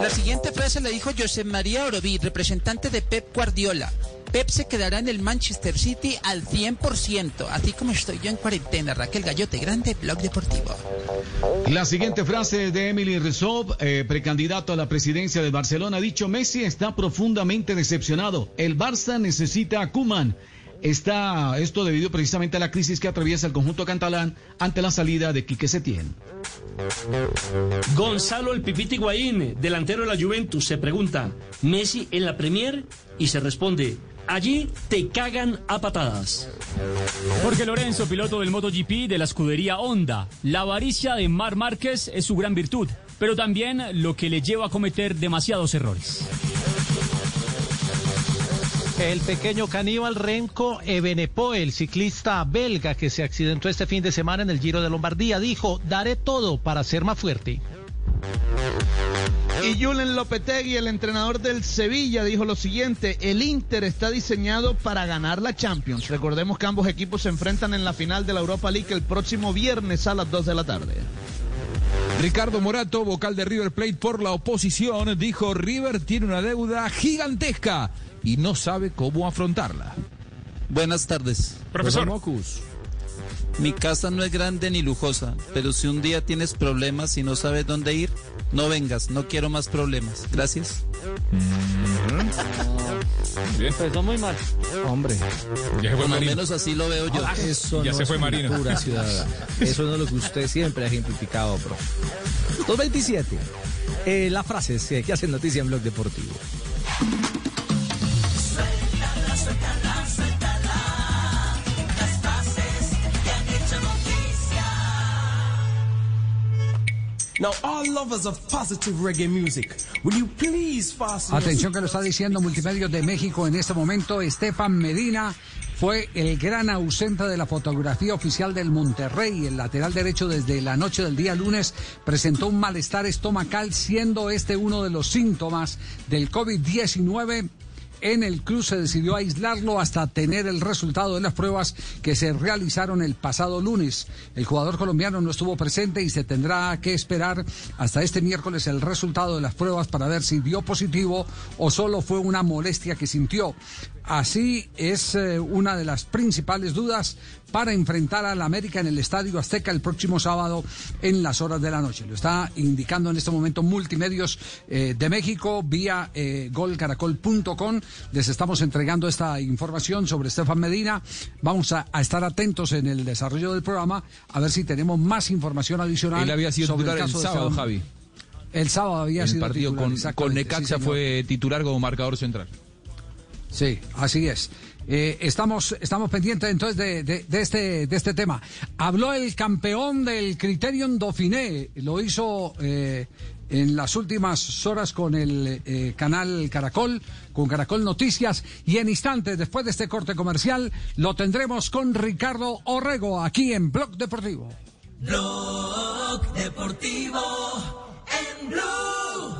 La 0.00 0.08
siguiente 0.08 0.50
frase 0.50 0.80
la 0.80 0.88
dijo 0.88 1.10
José 1.16 1.44
María 1.44 1.84
Oroví, 1.84 2.16
representante 2.16 2.88
de 2.88 3.02
Pep 3.02 3.34
Guardiola. 3.34 3.92
Pep 4.32 4.48
se 4.48 4.66
quedará 4.66 4.98
en 4.98 5.08
el 5.08 5.18
Manchester 5.20 5.76
City 5.76 6.16
al 6.22 6.42
100%, 6.42 7.46
así 7.50 7.72
como 7.72 7.92
estoy 7.92 8.18
yo 8.22 8.30
en 8.30 8.36
cuarentena. 8.36 8.94
Raquel 8.94 9.22
Gallote, 9.22 9.58
grande 9.58 9.94
blog 10.00 10.22
deportivo. 10.22 10.74
La 11.68 11.84
siguiente 11.84 12.24
frase 12.24 12.70
de 12.70 12.88
Emily 12.88 13.18
Rizov, 13.18 13.76
eh, 13.78 14.06
precandidato 14.08 14.72
a 14.72 14.76
la 14.76 14.88
presidencia 14.88 15.42
de 15.42 15.50
Barcelona, 15.50 15.98
ha 15.98 16.00
dicho 16.00 16.28
Messi 16.28 16.64
está 16.64 16.96
profundamente 16.96 17.74
decepcionado. 17.74 18.48
El 18.56 18.78
Barça 18.78 19.20
necesita 19.20 19.82
a 19.82 19.92
Kuman. 19.92 20.34
Está 20.82 21.58
esto 21.58 21.84
debido 21.84 22.10
precisamente 22.10 22.56
a 22.56 22.60
la 22.60 22.70
crisis 22.70 23.00
que 23.00 23.08
atraviesa 23.08 23.46
el 23.46 23.52
conjunto 23.52 23.84
catalán 23.84 24.36
ante 24.58 24.80
la 24.80 24.90
salida 24.90 25.32
de 25.32 25.44
Quique 25.44 25.68
Setién. 25.68 26.14
Gonzalo 27.94 28.52
el 28.52 28.62
Pipiti 28.62 28.94
Higuaín, 28.94 29.56
delantero 29.60 30.02
de 30.02 30.08
la 30.08 30.20
Juventus, 30.20 30.64
se 30.64 30.78
pregunta, 30.78 31.32
¿Messi 31.62 32.08
en 32.10 32.24
la 32.24 32.36
Premier? 32.36 32.84
Y 33.18 33.26
se 33.26 33.40
responde, 33.40 33.98
allí 34.26 34.70
te 34.88 35.08
cagan 35.08 35.60
a 35.68 35.80
patadas. 35.80 36.48
Jorge 37.42 37.66
Lorenzo, 37.66 38.06
piloto 38.06 38.40
del 38.40 38.50
MotoGP 38.50 39.08
de 39.08 39.18
la 39.18 39.24
escudería 39.24 39.78
Honda. 39.78 40.28
La 40.42 40.60
avaricia 40.60 41.14
de 41.14 41.28
Mar 41.28 41.56
Márquez 41.56 42.10
es 42.14 42.24
su 42.24 42.36
gran 42.36 42.54
virtud, 42.54 42.88
pero 43.18 43.36
también 43.36 43.82
lo 44.02 44.16
que 44.16 44.30
le 44.30 44.40
lleva 44.40 44.66
a 44.66 44.70
cometer 44.70 45.14
demasiados 45.16 45.74
errores. 45.74 46.26
El 49.00 49.20
pequeño 49.20 49.66
caníbal 49.66 50.14
Renko 50.14 50.78
Ebenepoel, 50.84 51.62
el 51.62 51.72
ciclista 51.72 52.44
belga 52.44 52.94
que 52.94 53.08
se 53.08 53.22
accidentó 53.22 53.70
este 53.70 53.86
fin 53.86 54.02
de 54.02 54.12
semana 54.12 54.42
en 54.42 54.50
el 54.50 54.60
Giro 54.60 54.82
de 54.82 54.90
Lombardía, 54.90 55.40
dijo, 55.40 55.80
daré 55.88 56.16
todo 56.16 56.58
para 56.58 56.84
ser 56.84 57.02
más 57.02 57.18
fuerte. 57.18 57.62
Y 59.64 59.82
Julen 59.82 60.14
Lopetegui, 60.14 60.76
el 60.76 60.86
entrenador 60.86 61.40
del 61.40 61.64
Sevilla, 61.64 62.24
dijo 62.24 62.44
lo 62.44 62.54
siguiente, 62.54 63.16
el 63.22 63.40
Inter 63.40 63.84
está 63.84 64.10
diseñado 64.10 64.74
para 64.74 65.06
ganar 65.06 65.40
la 65.40 65.56
Champions. 65.56 66.08
Recordemos 66.08 66.58
que 66.58 66.66
ambos 66.66 66.86
equipos 66.86 67.22
se 67.22 67.30
enfrentan 67.30 67.72
en 67.72 67.84
la 67.84 67.94
final 67.94 68.26
de 68.26 68.34
la 68.34 68.40
Europa 68.40 68.70
League 68.70 68.92
el 68.92 69.02
próximo 69.02 69.54
viernes 69.54 70.06
a 70.06 70.14
las 70.14 70.30
2 70.30 70.44
de 70.44 70.54
la 70.54 70.64
tarde. 70.64 70.94
Ricardo 72.20 72.60
Morato, 72.60 73.02
vocal 73.06 73.34
de 73.34 73.46
River 73.46 73.70
Plate 73.70 73.94
por 73.94 74.22
la 74.22 74.32
oposición, 74.32 75.18
dijo 75.18 75.54
River 75.54 76.00
tiene 76.00 76.26
una 76.26 76.42
deuda 76.42 76.88
gigantesca 76.90 77.90
y 78.22 78.36
no 78.36 78.54
sabe 78.54 78.90
cómo 78.90 79.26
afrontarla. 79.26 79.94
Buenas 80.68 81.06
tardes. 81.06 81.56
Profesor. 81.72 82.06
Mocus. 82.06 82.60
Mi 83.58 83.72
casa 83.72 84.10
no 84.10 84.22
es 84.22 84.30
grande 84.32 84.70
ni 84.70 84.82
lujosa, 84.82 85.34
pero 85.52 85.72
si 85.72 85.86
un 85.88 86.00
día 86.00 86.24
tienes 86.24 86.54
problemas 86.54 87.16
y 87.18 87.22
no 87.22 87.36
sabes 87.36 87.66
dónde 87.66 87.92
ir, 87.94 88.10
no 88.52 88.68
vengas, 88.68 89.10
no 89.10 89.28
quiero 89.28 89.50
más 89.50 89.68
problemas. 89.68 90.26
Gracias. 90.32 90.84
Bien. 93.58 93.72
Empezó 93.72 94.02
muy 94.02 94.16
mal. 94.18 94.36
Hombre. 94.86 95.16
Ya 95.82 95.90
se 95.90 95.90
fue 95.90 95.90
Por 95.90 96.00
lo 96.00 96.08
Marino. 96.08 96.30
menos 96.32 96.50
así 96.50 96.74
lo 96.74 96.88
veo 96.88 97.08
yo. 97.12 97.26
Eso 97.38 97.82
Ya 97.84 97.90
no 97.90 97.96
se 97.96 98.02
es 98.04 98.08
fue 98.08 98.18
Marino. 98.18 98.56
pura 98.56 98.76
ciudadana. 98.76 99.26
Eso 99.60 99.82
no 99.82 99.94
es 99.94 100.00
lo 100.00 100.06
que 100.06 100.14
usted 100.14 100.48
siempre 100.48 100.84
ha 100.84 100.86
ejemplificado, 100.86 101.58
bro. 101.58 101.76
227. 102.66 103.36
Eh, 104.06 104.28
las 104.30 104.46
frases 104.46 104.86
que, 104.86 105.02
que 105.02 105.12
hacen 105.12 105.30
noticia 105.30 105.60
en 105.60 105.66
Blog 105.68 105.82
Deportivo. 105.82 106.32
Now, 117.40 117.52
all 117.62 117.90
lovers 117.90 118.26
of 118.26 118.38
positive 118.50 118.94
reggae 118.96 119.26
music, 119.26 119.74
will 120.04 120.12
you 120.12 120.26
please 120.26 120.92
fasten 120.92 121.32
your 121.32 121.42
Atención 121.42 121.72
que 121.72 121.80
lo 121.80 121.86
está 121.86 122.02
diciendo 122.02 122.38
Multimedios 122.42 122.90
de 122.90 123.02
México 123.02 123.46
en 123.46 123.54
este 123.54 123.72
momento. 123.72 124.20
Estefan 124.20 124.76
Medina 124.76 125.34
fue 125.76 126.10
el 126.12 126.36
gran 126.36 126.68
ausente 126.68 127.24
de 127.24 127.38
la 127.38 127.46
fotografía 127.46 128.12
oficial 128.12 128.52
del 128.52 128.70
Monterrey. 128.70 129.46
El 129.46 129.56
lateral 129.56 129.94
derecho 129.94 130.28
desde 130.28 130.60
la 130.60 130.76
noche 130.76 131.02
del 131.02 131.16
día 131.16 131.34
lunes 131.34 131.72
presentó 132.04 132.48
un 132.48 132.60
malestar 132.60 133.06
estomacal, 133.06 133.72
siendo 133.72 134.28
este 134.28 134.58
uno 134.58 134.82
de 134.82 134.90
los 134.90 135.06
síntomas 135.06 135.78
del 136.10 136.30
COVID-19. 136.30 137.48
En 138.00 138.22
el 138.22 138.42
club 138.42 138.62
se 138.62 138.78
decidió 138.78 139.14
aislarlo 139.14 139.78
hasta 139.78 140.06
tener 140.06 140.46
el 140.46 140.60
resultado 140.60 141.14
de 141.14 141.20
las 141.20 141.34
pruebas 141.34 141.74
que 142.02 142.16
se 142.16 142.32
realizaron 142.32 143.02
el 143.02 143.14
pasado 143.14 143.60
lunes. 143.60 144.06
El 144.34 144.44
jugador 144.44 144.78
colombiano 144.78 145.20
no 145.20 145.30
estuvo 145.30 145.56
presente 145.56 146.02
y 146.02 146.08
se 146.10 146.24
tendrá 146.24 146.80
que 146.80 146.94
esperar 146.94 147.44
hasta 147.78 148.02
este 148.02 148.22
miércoles 148.22 148.66
el 148.66 148.80
resultado 148.80 149.36
de 149.36 149.42
las 149.42 149.54
pruebas 149.54 149.88
para 149.88 150.08
ver 150.08 150.22
si 150.22 150.40
dio 150.40 150.62
positivo 150.62 151.26
o 151.58 151.70
solo 151.70 152.00
fue 152.00 152.18
una 152.18 152.42
molestia 152.42 152.94
que 152.94 153.06
sintió. 153.06 153.54
Así 154.04 154.68
es 154.76 155.14
eh, 155.14 155.38
una 155.38 155.76
de 155.76 155.84
las 155.84 156.04
principales 156.04 156.74
dudas 156.74 157.16
para 157.50 157.72
enfrentar 157.72 158.24
al 158.24 158.40
América 158.42 158.80
en 158.80 158.86
el 158.86 158.98
Estadio 158.98 159.38
Azteca 159.38 159.70
el 159.70 159.80
próximo 159.80 160.20
sábado 160.20 160.64
en 161.02 161.22
las 161.22 161.40
horas 161.40 161.60
de 161.60 161.70
la 161.70 161.80
noche. 161.80 162.06
Lo 162.06 162.14
está 162.14 162.50
indicando 162.56 163.10
en 163.10 163.16
este 163.16 163.30
momento 163.30 163.62
Multimedios 163.62 164.38
eh, 164.68 164.94
de 164.98 165.08
México 165.08 165.62
vía 165.62 166.10
eh, 166.14 166.48
golcaracol.com. 166.52 167.80
Les 168.12 168.28
estamos 168.28 168.60
entregando 168.62 169.08
esta 169.08 169.40
información 169.40 170.06
sobre 170.06 170.28
Estefan 170.28 170.58
Medina. 170.58 171.02
Vamos 171.42 171.72
a, 171.72 171.86
a 171.92 172.00
estar 172.00 172.22
atentos 172.24 172.72
en 172.72 172.86
el 172.86 173.04
desarrollo 173.04 173.52
del 173.52 173.62
programa 173.62 174.02
a 174.28 174.40
ver 174.40 174.50
si 174.50 174.64
tenemos 174.64 174.98
más 174.98 175.30
información 175.30 175.80
adicional. 175.80 176.22
Él 176.22 176.30
había 176.30 176.52
sido 176.52 176.68
sobre 176.68 176.84
titular 176.84 176.98
el 176.98 177.04
caso 177.04 177.18
de 177.18 177.22
sábado, 177.24 177.48
Esteban- 177.50 177.56
Javi. 177.56 177.82
El 178.52 178.68
sábado 178.68 178.96
había 179.02 179.22
el 179.22 179.28
sido 179.28 179.40
partido 179.42 179.70
titular, 179.72 180.14
con, 180.14 180.26
con 180.26 180.34
Necaxa 180.34 180.78
fue 180.80 181.24
titular 181.26 181.62
como 181.62 181.78
marcador 181.78 182.16
central. 182.16 182.48
Sí, 183.50 183.78
así 183.94 184.28
es. 184.28 184.50
Eh, 184.92 185.18
estamos, 185.20 185.76
estamos 185.80 186.10
pendientes 186.10 186.50
entonces 186.50 186.76
de, 186.76 187.24
este, 187.40 187.86
de 187.86 187.96
este 187.96 188.12
tema. 188.12 188.42
Habló 188.76 189.12
el 189.12 189.36
campeón 189.36 190.04
del 190.04 190.36
Criterion 190.36 190.98
Dauphiné, 190.98 191.70
lo 191.76 192.00
hizo 192.00 192.54
eh, 192.60 193.06
en 193.50 193.76
las 193.76 193.94
últimas 193.94 194.66
horas 194.66 194.92
con 194.92 195.14
el 195.14 195.62
eh, 195.64 195.94
canal 195.96 196.48
Caracol, 196.50 197.00
con 197.32 197.46
Caracol 197.46 197.84
Noticias, 197.84 198.42
y 198.66 198.78
en 198.78 198.88
instantes, 198.88 199.38
después 199.38 199.64
de 199.64 199.70
este 199.70 199.86
corte 199.86 200.16
comercial, 200.16 200.72
lo 200.96 201.14
tendremos 201.14 201.70
con 201.70 201.94
Ricardo 201.94 202.58
Orrego 202.64 203.22
aquí 203.22 203.52
en 203.52 203.70
Blog 203.70 203.96
Deportivo. 203.96 204.48
Blog 204.98 206.32
Deportivo 206.34 207.20
en 208.40 208.48
Blue. 208.50 209.39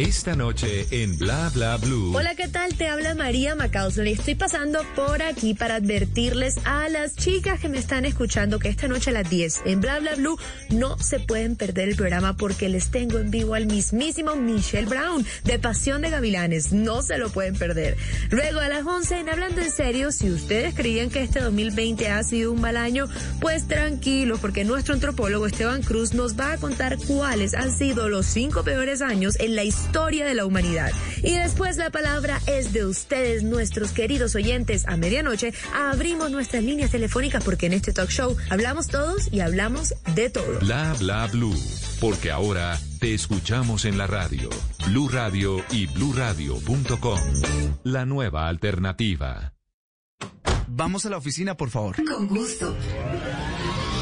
Esta 0.00 0.34
noche 0.34 0.86
en 0.92 1.18
Bla 1.18 1.50
Bla 1.52 1.76
Blue. 1.76 2.16
Hola, 2.16 2.34
¿qué 2.34 2.48
tal? 2.48 2.74
Te 2.74 2.88
habla 2.88 3.14
María 3.14 3.54
Macausland 3.54 4.08
y 4.08 4.12
estoy 4.12 4.34
pasando 4.34 4.80
por 4.96 5.20
aquí 5.20 5.52
para 5.52 5.74
advertirles 5.74 6.56
a 6.64 6.88
las 6.88 7.16
chicas 7.16 7.60
que 7.60 7.68
me 7.68 7.76
están 7.76 8.06
escuchando 8.06 8.58
que 8.58 8.70
esta 8.70 8.88
noche 8.88 9.10
a 9.10 9.12
las 9.12 9.28
10 9.28 9.60
en 9.66 9.82
Bla 9.82 10.00
Bla 10.00 10.14
Blue 10.14 10.38
no 10.70 10.98
se 10.98 11.20
pueden 11.20 11.54
perder 11.54 11.90
el 11.90 11.96
programa 11.96 12.34
porque 12.34 12.70
les 12.70 12.90
tengo 12.90 13.18
en 13.18 13.30
vivo 13.30 13.52
al 13.52 13.66
mismísimo 13.66 14.36
Michelle 14.36 14.88
Brown 14.88 15.26
de 15.44 15.58
Pasión 15.58 16.00
de 16.00 16.08
Gavilanes. 16.08 16.72
No 16.72 17.02
se 17.02 17.18
lo 17.18 17.28
pueden 17.28 17.56
perder. 17.56 17.98
Luego 18.30 18.60
a 18.60 18.70
las 18.70 18.86
11 18.86 19.20
en 19.20 19.28
Hablando 19.28 19.60
en 19.60 19.70
Serio, 19.70 20.12
si 20.12 20.30
ustedes 20.30 20.74
creían 20.74 21.10
que 21.10 21.22
este 21.22 21.40
2020 21.40 22.08
ha 22.08 22.22
sido 22.22 22.52
un 22.52 22.62
mal 22.62 22.78
año, 22.78 23.06
pues 23.38 23.68
tranquilos 23.68 24.40
porque 24.40 24.64
nuestro 24.64 24.94
antropólogo 24.94 25.46
Esteban 25.46 25.82
Cruz 25.82 26.14
nos 26.14 26.40
va 26.40 26.52
a 26.52 26.56
contar 26.56 26.96
cuáles 27.06 27.52
han 27.52 27.70
sido 27.70 28.08
los 28.08 28.24
cinco 28.24 28.64
peores 28.64 29.02
años 29.02 29.38
en 29.38 29.56
la 29.56 29.62
historia 29.62 29.89
de 29.90 30.34
la 30.34 30.46
humanidad. 30.46 30.92
Y 31.22 31.36
después 31.36 31.76
la 31.76 31.90
palabra 31.90 32.40
es 32.46 32.72
de 32.72 32.84
ustedes, 32.84 33.42
nuestros 33.42 33.92
queridos 33.92 34.34
oyentes. 34.34 34.86
A 34.86 34.96
medianoche 34.96 35.52
abrimos 35.74 36.30
nuestras 36.30 36.62
líneas 36.62 36.90
telefónicas 36.90 37.42
porque 37.44 37.66
en 37.66 37.74
este 37.74 37.92
talk 37.92 38.08
show 38.08 38.36
hablamos 38.50 38.88
todos 38.88 39.32
y 39.32 39.40
hablamos 39.40 39.94
de 40.14 40.30
todo. 40.30 40.58
Bla 40.60 40.94
Bla 40.98 41.26
Blue. 41.26 41.56
Porque 42.00 42.30
ahora 42.30 42.78
te 42.98 43.14
escuchamos 43.14 43.84
en 43.84 43.98
la 43.98 44.06
radio. 44.06 44.48
Blue 44.86 45.08
Radio 45.08 45.62
y 45.70 45.86
bluradio.com. 45.86 47.20
La 47.84 48.06
nueva 48.06 48.48
alternativa. 48.48 49.52
Vamos 50.68 51.04
a 51.04 51.10
la 51.10 51.18
oficina, 51.18 51.56
por 51.56 51.70
favor. 51.70 51.96
Con 52.04 52.28
gusto. 52.28 52.74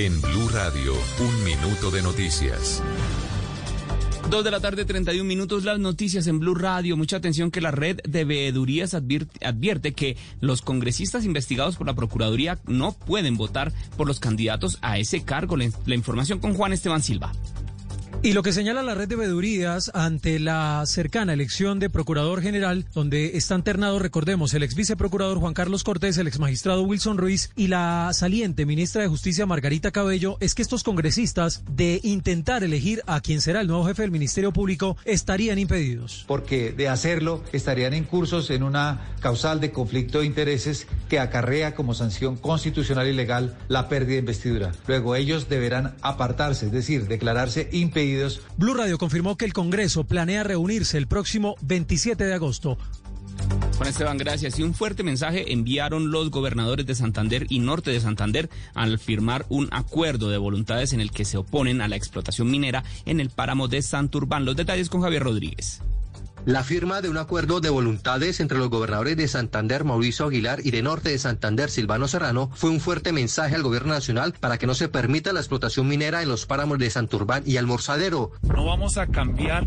En 0.00 0.20
Blue 0.20 0.48
Radio, 0.50 0.92
un 1.18 1.42
minuto 1.42 1.90
de 1.90 2.02
noticias. 2.02 2.80
Dos 4.30 4.44
de 4.44 4.52
la 4.52 4.60
tarde, 4.60 4.84
31 4.84 5.24
minutos, 5.24 5.64
las 5.64 5.80
noticias 5.80 6.28
en 6.28 6.38
Blue 6.38 6.54
Radio. 6.54 6.96
Mucha 6.96 7.16
atención 7.16 7.50
que 7.50 7.60
la 7.60 7.72
red 7.72 7.98
de 8.04 8.24
veedurías 8.24 8.94
advierte, 8.94 9.94
que 9.94 10.16
los 10.38 10.62
congresistas 10.62 11.24
investigados 11.24 11.74
por 11.74 11.88
la 11.88 11.94
Procuraduría 11.94 12.60
no 12.68 12.92
pueden 12.92 13.36
votar 13.36 13.72
por 13.96 14.06
los 14.06 14.20
candidatos 14.20 14.78
a 14.82 14.98
ese 14.98 15.24
cargo. 15.24 15.56
La 15.56 15.94
información 15.96 16.38
con 16.38 16.54
Juan 16.54 16.72
Esteban 16.72 17.02
Silva. 17.02 17.32
Y 18.20 18.32
lo 18.32 18.42
que 18.42 18.52
señala 18.52 18.82
la 18.82 18.96
red 18.96 19.06
de 19.06 19.14
veedurías 19.14 19.92
ante 19.94 20.40
la 20.40 20.82
cercana 20.86 21.32
elección 21.32 21.78
de 21.78 21.88
Procurador 21.88 22.42
General, 22.42 22.84
donde 22.92 23.36
están 23.36 23.62
ternados, 23.62 24.02
recordemos, 24.02 24.52
el 24.54 24.64
ex 24.64 24.74
viceprocurador 24.74 25.38
Juan 25.38 25.54
Carlos 25.54 25.84
Cortés, 25.84 26.18
el 26.18 26.26
ex 26.26 26.40
magistrado 26.40 26.82
Wilson 26.82 27.16
Ruiz 27.16 27.50
y 27.54 27.68
la 27.68 28.10
saliente 28.12 28.66
ministra 28.66 29.02
de 29.02 29.08
Justicia 29.08 29.46
Margarita 29.46 29.92
Cabello, 29.92 30.36
es 30.40 30.56
que 30.56 30.62
estos 30.62 30.82
congresistas, 30.82 31.62
de 31.70 32.00
intentar 32.02 32.64
elegir 32.64 33.02
a 33.06 33.20
quien 33.20 33.40
será 33.40 33.60
el 33.60 33.68
nuevo 33.68 33.86
jefe 33.86 34.02
del 34.02 34.10
Ministerio 34.10 34.52
Público, 34.52 34.96
estarían 35.04 35.60
impedidos. 35.60 36.24
Porque 36.26 36.72
de 36.72 36.88
hacerlo 36.88 37.44
estarían 37.52 37.94
incursos 37.94 38.50
en 38.50 38.64
una 38.64 39.14
causal 39.20 39.60
de 39.60 39.70
conflicto 39.70 40.20
de 40.20 40.26
intereses 40.26 40.88
que 41.08 41.20
acarrea 41.20 41.76
como 41.76 41.94
sanción 41.94 42.36
constitucional 42.36 43.06
y 43.06 43.12
legal 43.12 43.56
la 43.68 43.88
pérdida 43.88 44.14
de 44.14 44.20
investidura. 44.20 44.72
Luego 44.88 45.14
ellos 45.14 45.48
deberán 45.48 45.94
apartarse, 46.02 46.66
es 46.66 46.72
decir, 46.72 47.06
declararse 47.06 47.68
impedidos 47.70 48.07
Blue 48.56 48.74
Radio 48.74 48.98
confirmó 48.98 49.36
que 49.36 49.44
el 49.44 49.52
Congreso 49.52 50.04
planea 50.04 50.44
reunirse 50.44 50.98
el 50.98 51.06
próximo 51.06 51.56
27 51.62 52.24
de 52.24 52.34
agosto. 52.34 52.78
Juan 53.76 53.90
Esteban, 53.90 54.18
gracias. 54.18 54.58
Y 54.58 54.62
un 54.62 54.74
fuerte 54.74 55.02
mensaje 55.02 55.52
enviaron 55.52 56.10
los 56.10 56.30
gobernadores 56.30 56.86
de 56.86 56.94
Santander 56.94 57.46
y 57.48 57.60
Norte 57.60 57.92
de 57.92 58.00
Santander 58.00 58.50
al 58.74 58.98
firmar 58.98 59.46
un 59.48 59.68
acuerdo 59.70 60.30
de 60.30 60.38
voluntades 60.38 60.92
en 60.92 61.00
el 61.00 61.12
que 61.12 61.24
se 61.24 61.38
oponen 61.38 61.80
a 61.80 61.88
la 61.88 61.96
explotación 61.96 62.50
minera 62.50 62.82
en 63.06 63.20
el 63.20 63.30
páramo 63.30 63.68
de 63.68 63.82
Santurbán. 63.82 64.44
Los 64.44 64.56
detalles 64.56 64.88
con 64.88 65.02
Javier 65.02 65.22
Rodríguez. 65.22 65.82
La 66.48 66.64
firma 66.64 67.02
de 67.02 67.10
un 67.10 67.18
acuerdo 67.18 67.60
de 67.60 67.68
voluntades 67.68 68.40
entre 68.40 68.56
los 68.56 68.70
gobernadores 68.70 69.18
de 69.18 69.28
Santander, 69.28 69.84
Mauricio 69.84 70.24
Aguilar, 70.24 70.60
y 70.64 70.70
de 70.70 70.80
Norte 70.80 71.10
de 71.10 71.18
Santander, 71.18 71.68
Silvano 71.68 72.08
Serrano, 72.08 72.50
fue 72.54 72.70
un 72.70 72.80
fuerte 72.80 73.12
mensaje 73.12 73.54
al 73.54 73.62
gobierno 73.62 73.92
nacional 73.92 74.32
para 74.40 74.56
que 74.56 74.66
no 74.66 74.74
se 74.74 74.88
permita 74.88 75.34
la 75.34 75.40
explotación 75.40 75.86
minera 75.86 76.22
en 76.22 76.30
los 76.30 76.46
páramos 76.46 76.78
de 76.78 76.88
Santurbán 76.88 77.42
y 77.44 77.58
Almorzadero. 77.58 78.32
No 78.44 78.64
vamos 78.64 78.96
a 78.96 79.06
cambiar 79.08 79.66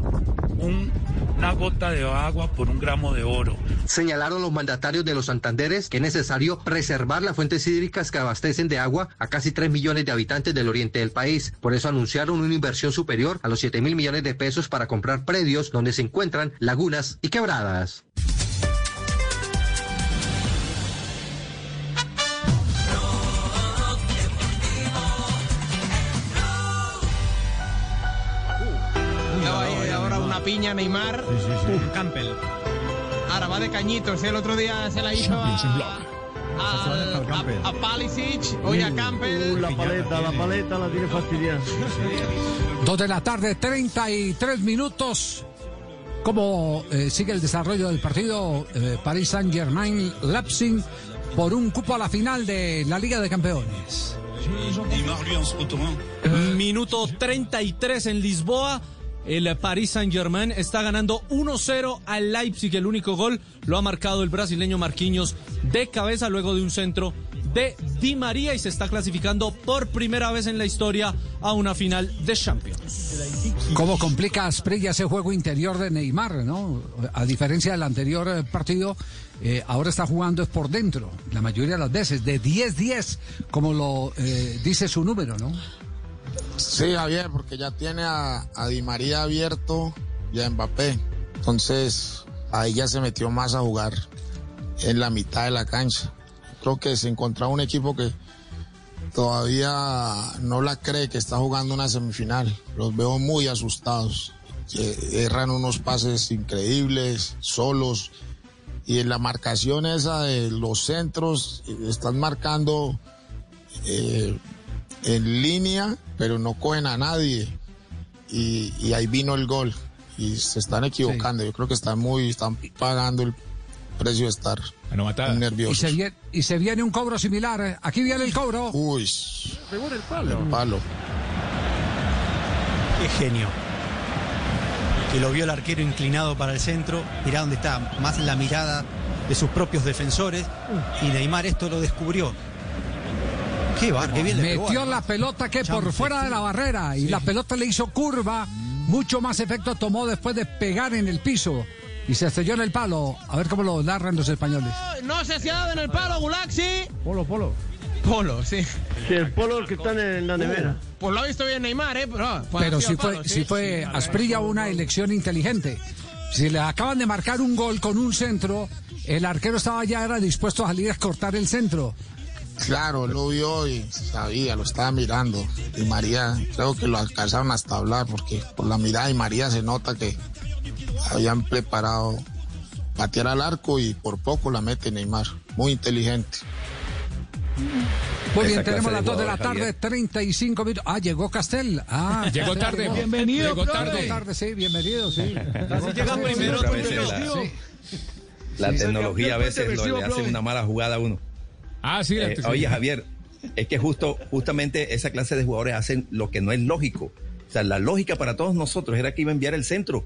un- 0.57 0.91
una 1.37 1.51
gota 1.53 1.91
de 1.91 2.03
agua 2.03 2.51
por 2.51 2.67
un 2.69 2.79
gramo 2.79 3.13
de 3.13 3.23
oro. 3.23 3.57
Señalaron 3.85 4.41
los 4.41 4.51
mandatarios 4.51 5.05
de 5.05 5.13
los 5.15 5.25
Santanderes 5.27 5.87
que 5.89 5.97
es 5.97 6.03
necesario 6.03 6.59
preservar 6.59 7.21
las 7.21 7.35
fuentes 7.35 7.65
hídricas 7.67 8.09
que 8.11 8.17
abastecen 8.19 8.67
de 8.67 8.79
agua 8.79 9.09
a 9.19 9.27
casi 9.27 9.51
3 9.51 9.69
millones 9.69 10.05
de 10.05 10.11
habitantes 10.11 10.53
del 10.55 10.67
oriente 10.69 10.97
del 10.99 11.11
país. 11.11 11.53
Por 11.61 11.73
eso 11.75 11.89
anunciaron 11.89 12.39
una 12.41 12.53
inversión 12.53 12.91
superior 12.91 13.39
a 13.43 13.47
los 13.49 13.59
7 13.59 13.81
mil 13.81 13.95
millones 13.95 14.23
de 14.23 14.33
pesos 14.35 14.67
para 14.67 14.87
comprar 14.87 15.25
predios 15.25 15.71
donde 15.71 15.93
se 15.93 16.01
encuentran 16.03 16.53
lagunas 16.71 17.19
y 17.21 17.27
quebradas. 17.27 18.05
ahora 29.93 30.19
una 30.19 30.41
piña 30.45 30.73
Neymar. 30.73 31.25
Campbell. 31.93 32.29
Ahora 33.34 33.47
va 33.49 33.60
de 33.60 33.69
cañitos. 33.69 34.23
El 34.23 34.38
otro 34.38 34.55
día 34.55 34.89
se 34.91 35.01
la 35.01 35.13
hizo 35.13 35.34
a, 35.34 35.99
a, 36.57 37.67
a 37.67 37.73
Palisic, 37.73 38.57
hoy 38.63 38.81
a 38.81 38.95
Campbell. 38.95 39.60
la 39.60 39.75
paleta, 39.75 40.21
la 40.21 40.31
paleta 40.31 40.79
la 40.79 40.88
tiene 40.88 41.07
fastidiada. 41.07 41.60
Dos 42.86 42.97
de 42.97 43.07
la 43.10 43.21
tarde, 43.21 43.55
33 43.55 44.60
minutos. 44.62 45.45
¿Cómo 46.23 46.86
eh, 46.91 47.10
sigue 47.10 47.34
el 47.34 47.41
desarrollo 47.41 47.88
del 47.88 47.99
partido 47.99 48.67
eh, 48.75 48.97
Paris 49.03 49.29
Saint-Germain 49.29 50.13
Leipzig 50.21 50.84
por 51.36 51.53
un 51.53 51.71
cupo 51.71 51.95
a 51.95 51.97
la 51.97 52.10
final 52.10 52.45
de 52.45 52.86
la 52.88 52.99
Liga 52.99 53.19
de 53.19 53.29
Campeones? 53.29 54.15
Minuto 56.55 57.07
33 57.07 58.05
en 58.05 58.21
Lisboa. 58.21 58.81
El 59.25 59.55
Paris 59.57 59.91
Saint-Germain 59.91 60.51
está 60.51 60.81
ganando 60.84 61.21
1-0 61.29 62.01
al 62.05 62.31
Leipzig. 62.31 62.75
El 62.75 62.86
único 62.86 63.15
gol 63.15 63.39
lo 63.65 63.77
ha 63.77 63.81
marcado 63.81 64.23
el 64.23 64.29
brasileño 64.29 64.77
Marquinhos 64.77 65.36
de 65.63 65.88
cabeza 65.88 66.29
luego 66.29 66.53
de 66.53 66.62
un 66.62 66.71
centro 66.71 67.13
de 67.53 67.75
Di 67.99 68.15
María 68.15 68.53
y 68.53 68.59
se 68.59 68.69
está 68.69 68.87
clasificando 68.87 69.51
por 69.53 69.87
primera 69.87 70.31
vez 70.31 70.47
en 70.47 70.57
la 70.57 70.65
historia 70.65 71.13
a 71.41 71.53
una 71.53 71.75
final 71.75 72.25
de 72.25 72.33
Champions. 72.33 73.53
¿Cómo 73.73 73.97
complica 73.97 74.45
Asprilla 74.45 74.91
ese 74.91 75.05
juego 75.05 75.33
interior 75.33 75.77
de 75.77 75.91
Neymar, 75.91 76.45
no? 76.45 76.81
A 77.13 77.25
diferencia 77.25 77.71
del 77.71 77.83
anterior 77.83 78.27
eh, 78.27 78.43
partido, 78.43 78.95
eh, 79.41 79.63
ahora 79.67 79.89
está 79.89 80.05
jugando 80.05 80.43
es 80.43 80.49
por 80.49 80.69
dentro, 80.69 81.11
la 81.31 81.41
mayoría 81.41 81.73
de 81.73 81.79
las 81.79 81.91
veces, 81.91 82.23
de 82.23 82.41
10-10, 82.41 83.17
como 83.49 83.73
lo 83.73 84.13
eh, 84.17 84.59
dice 84.63 84.87
su 84.87 85.03
número, 85.03 85.37
¿no? 85.37 85.51
Sí, 86.57 86.93
Javier, 86.93 87.29
porque 87.31 87.57
ya 87.57 87.71
tiene 87.71 88.03
a, 88.03 88.47
a 88.55 88.67
Di 88.67 88.81
María 88.81 89.23
abierto 89.23 89.93
y 90.31 90.41
a 90.41 90.49
Mbappé. 90.49 90.99
Entonces, 91.35 92.23
ahí 92.51 92.73
ya 92.73 92.87
se 92.87 93.01
metió 93.01 93.29
más 93.31 93.55
a 93.55 93.61
jugar 93.61 93.93
en 94.83 94.99
la 94.99 95.09
mitad 95.09 95.45
de 95.45 95.51
la 95.51 95.65
cancha. 95.65 96.13
Creo 96.62 96.78
que 96.78 96.95
se 96.95 97.10
encontraba 97.10 97.52
un 97.52 97.60
equipo 97.60 97.95
que 97.95 98.12
todavía 99.13 99.74
no 100.41 100.62
la 100.62 100.76
cree 100.76 101.10
que 101.10 101.17
está 101.17 101.38
jugando 101.38 101.74
una 101.74 101.89
semifinal. 101.89 102.56
Los 102.78 102.95
veo 102.95 103.19
muy 103.19 103.47
asustados. 103.47 104.34
Que 104.71 105.26
erran 105.26 105.50
unos 105.50 105.80
pases 105.80 106.32
increíbles, 106.32 107.36
solos. 107.39 108.12
Y 108.86 109.00
en 109.00 109.10
la 109.10 109.17
marcación 109.17 109.86
esa 109.86 110.21
de 110.21 110.50
los 110.52 110.86
centros, 110.86 111.63
eh, 111.67 111.78
están 111.88 112.19
marcando 112.19 113.00
eh, 113.86 114.38
en 115.04 115.41
línea, 115.41 115.97
pero 116.17 116.39
no 116.39 116.54
cogen 116.54 116.86
a 116.86 116.97
nadie. 116.97 117.47
Y, 118.30 118.74
y 118.80 118.93
ahí 118.93 119.08
vino 119.08 119.36
el 119.36 119.45
gol. 119.45 119.74
Y 120.17 120.38
se 120.38 120.60
están 120.60 120.84
equivocando. 120.84 121.43
Yo 121.43 121.52
creo 121.54 121.67
que 121.67 121.74
están 121.74 122.00
muy, 122.00 122.30
están 122.30 122.58
pagando 122.78 123.24
el 123.24 123.34
precio 124.01 124.25
de 124.25 124.31
estar 124.31 124.59
muy 124.95 125.13
Y 125.13 125.37
nerviosos. 125.37 125.77
se, 125.77 125.91
viene, 125.91 126.13
y 126.31 126.41
se 126.41 126.57
viene 126.57 126.81
un 126.81 126.89
cobro 126.89 127.19
similar. 127.19 127.79
Aquí 127.83 128.01
viene 128.01 128.23
el 128.23 128.33
cobro. 128.33 128.71
Uy. 128.73 129.07
Pegó 129.69 129.87
en 129.87 129.93
el 129.93 129.99
palo. 129.99 130.39
El 130.39 130.47
palo. 130.47 130.79
Qué 132.99 133.09
genio. 133.23 133.47
Que 135.11 135.19
lo 135.19 135.31
vio 135.31 135.43
el 135.43 135.49
arquero 135.51 135.81
inclinado 135.81 136.35
para 136.35 136.53
el 136.53 136.59
centro. 136.59 137.03
Mirá 137.25 137.41
dónde 137.41 137.55
está, 137.57 137.97
más 138.01 138.17
la 138.19 138.35
mirada 138.35 138.83
de 139.29 139.35
sus 139.35 139.49
propios 139.51 139.85
defensores. 139.85 140.45
Y 141.03 141.05
Neymar 141.05 141.45
esto 141.45 141.69
lo 141.69 141.79
descubrió. 141.79 142.33
Qué 143.79 143.91
bar, 143.91 144.13
qué 144.13 144.23
bien 144.23 144.37
le 144.37 144.43
pegó, 144.43 144.63
Metió 144.63 144.85
la 144.85 145.01
pelota 145.01 145.49
que 145.49 145.63
por 145.63 145.91
fuera 145.93 146.23
de 146.23 146.29
la 146.29 146.39
barrera 146.39 146.97
y 146.97 147.07
la 147.07 147.19
pelota 147.19 147.55
le 147.55 147.65
hizo 147.65 147.87
curva. 147.87 148.47
Mucho 148.87 149.21
más 149.21 149.39
efecto 149.39 149.75
tomó 149.75 150.07
después 150.07 150.35
de 150.35 150.45
pegar 150.45 150.93
en 150.95 151.07
el 151.07 151.19
piso 151.19 151.65
y 152.07 152.15
se 152.15 152.27
estrelló 152.27 152.53
en 152.55 152.61
el 152.61 152.71
palo. 152.71 153.17
A 153.27 153.37
ver 153.37 153.47
cómo 153.47 153.63
lo 153.63 153.81
narran 153.83 154.15
los 154.15 154.27
españoles. 154.29 154.73
No 155.03 155.23
se 155.25 155.35
ha 155.35 155.53
dado 155.53 155.73
en 155.73 155.79
el 155.79 155.89
palo, 155.89 156.19
Gulaxi. 156.19 156.87
Polo, 157.03 157.25
polo. 157.25 157.53
Polo, 158.03 158.43
sí. 158.43 158.63
Sí, 159.07 159.13
el 159.13 159.31
polo 159.31 159.65
que 159.65 159.75
está 159.75 159.91
en 159.91 160.27
la 160.27 160.37
nevera. 160.37 160.77
Pues 160.99 161.13
lo 161.13 161.19
ha 161.21 161.27
visto 161.27 161.45
bien 161.45 161.61
Neymar, 161.61 161.97
¿eh? 161.97 162.07
Pero, 162.07 162.43
Pero 162.57 162.81
sí 162.81 162.93
a 162.93 162.97
fue, 162.97 163.13
palo, 163.13 163.23
sí 163.23 163.45
fue 163.45 163.85
Asprilla 163.85 164.39
una 164.39 164.69
elección 164.69 165.11
inteligente. 165.11 165.77
Si 166.31 166.49
le 166.49 166.59
acaban 166.59 166.97
de 166.97 167.05
marcar 167.05 167.41
un 167.41 167.55
gol 167.55 167.79
con 167.79 167.97
un 167.97 168.13
centro, 168.13 168.69
el 169.05 169.25
arquero 169.25 169.57
estaba 169.57 169.83
ya 169.83 170.03
era 170.05 170.19
dispuesto 170.19 170.63
a 170.63 170.67
salir 170.67 170.89
a 170.89 170.95
cortar 170.95 171.35
el 171.35 171.47
centro. 171.47 171.93
Claro, 172.65 173.07
lo 173.07 173.29
vio 173.29 173.67
y 173.67 173.85
sabía, 173.91 174.55
lo 174.55 174.63
estaba 174.63 174.91
mirando. 174.91 175.45
Y 175.75 175.83
María, 175.83 176.35
creo 176.55 176.75
que 176.75 176.87
lo 176.87 176.97
alcanzaron 176.97 177.51
hasta 177.51 177.77
hablar, 177.77 178.05
porque 178.05 178.41
por 178.55 178.67
la 178.67 178.77
mirada 178.77 179.07
de 179.07 179.13
María 179.13 179.49
se 179.49 179.63
nota 179.63 179.95
que 179.95 180.15
habían 181.12 181.43
preparado 181.43 182.17
patear 182.95 183.27
al 183.27 183.41
arco 183.41 183.80
y 183.80 183.93
por 183.93 184.17
poco 184.19 184.51
la 184.51 184.62
mete 184.62 184.91
Neymar. 184.91 185.25
Muy 185.58 185.71
inteligente. 185.73 186.39
Muy 188.36 188.47
bien, 188.47 188.63
tenemos 188.63 188.91
las 188.91 189.04
de 189.04 189.10
2 189.12 189.19
de 189.19 189.25
la 189.25 189.38
tarde, 189.38 189.73
35 189.73 190.63
minutos. 190.63 190.84
Ah, 190.88 190.99
llegó 190.99 191.30
Castel. 191.30 191.82
Ah, 191.89 192.30
Llegó 192.34 192.56
tarde. 192.56 192.84
llegó. 192.84 192.95
Bienvenido, 192.95 193.49
Llegó 193.49 193.65
tarde. 193.65 194.01
Llegó 194.04 194.13
tarde, 194.15 194.34
sí, 194.34 194.54
bienvenido, 194.54 195.12
sí. 195.12 195.21
Llega 195.95 196.17
primero, 196.17 196.62
la- 196.62 196.71
Sí. 196.71 197.51
La 198.58 198.71
Sí. 198.71 198.77
tecnología 198.80 199.36
a 199.36 199.38
veces 199.38 199.75
lo- 199.75 199.97
le 199.99 200.06
hace 200.06 200.21
una 200.21 200.41
mala 200.41 200.63
jugada 200.63 200.95
a 200.95 200.99
uno. 200.99 201.19
Ah, 201.82 202.04
sí. 202.04 202.17
Eh, 202.19 202.36
sí. 202.38 202.43
oye, 202.47 202.67
Javier, 202.67 203.06
es 203.56 203.67
que 203.67 203.77
justo, 203.77 204.17
justamente 204.30 204.93
esa 204.93 205.10
clase 205.10 205.36
de 205.36 205.43
jugadores 205.43 205.75
hacen 205.75 206.08
lo 206.12 206.32
que 206.32 206.41
no 206.41 206.51
es 206.51 206.60
lógico. 206.60 207.06
O 207.06 207.51
sea, 207.51 207.63
la 207.63 207.80
lógica 207.80 208.15
para 208.15 208.36
todos 208.38 208.56
nosotros 208.56 208.97
era 208.97 209.13
que 209.13 209.23
iba 209.23 209.32
a 209.32 209.34
enviar 209.34 209.54
el 209.56 209.65
centro. 209.65 210.06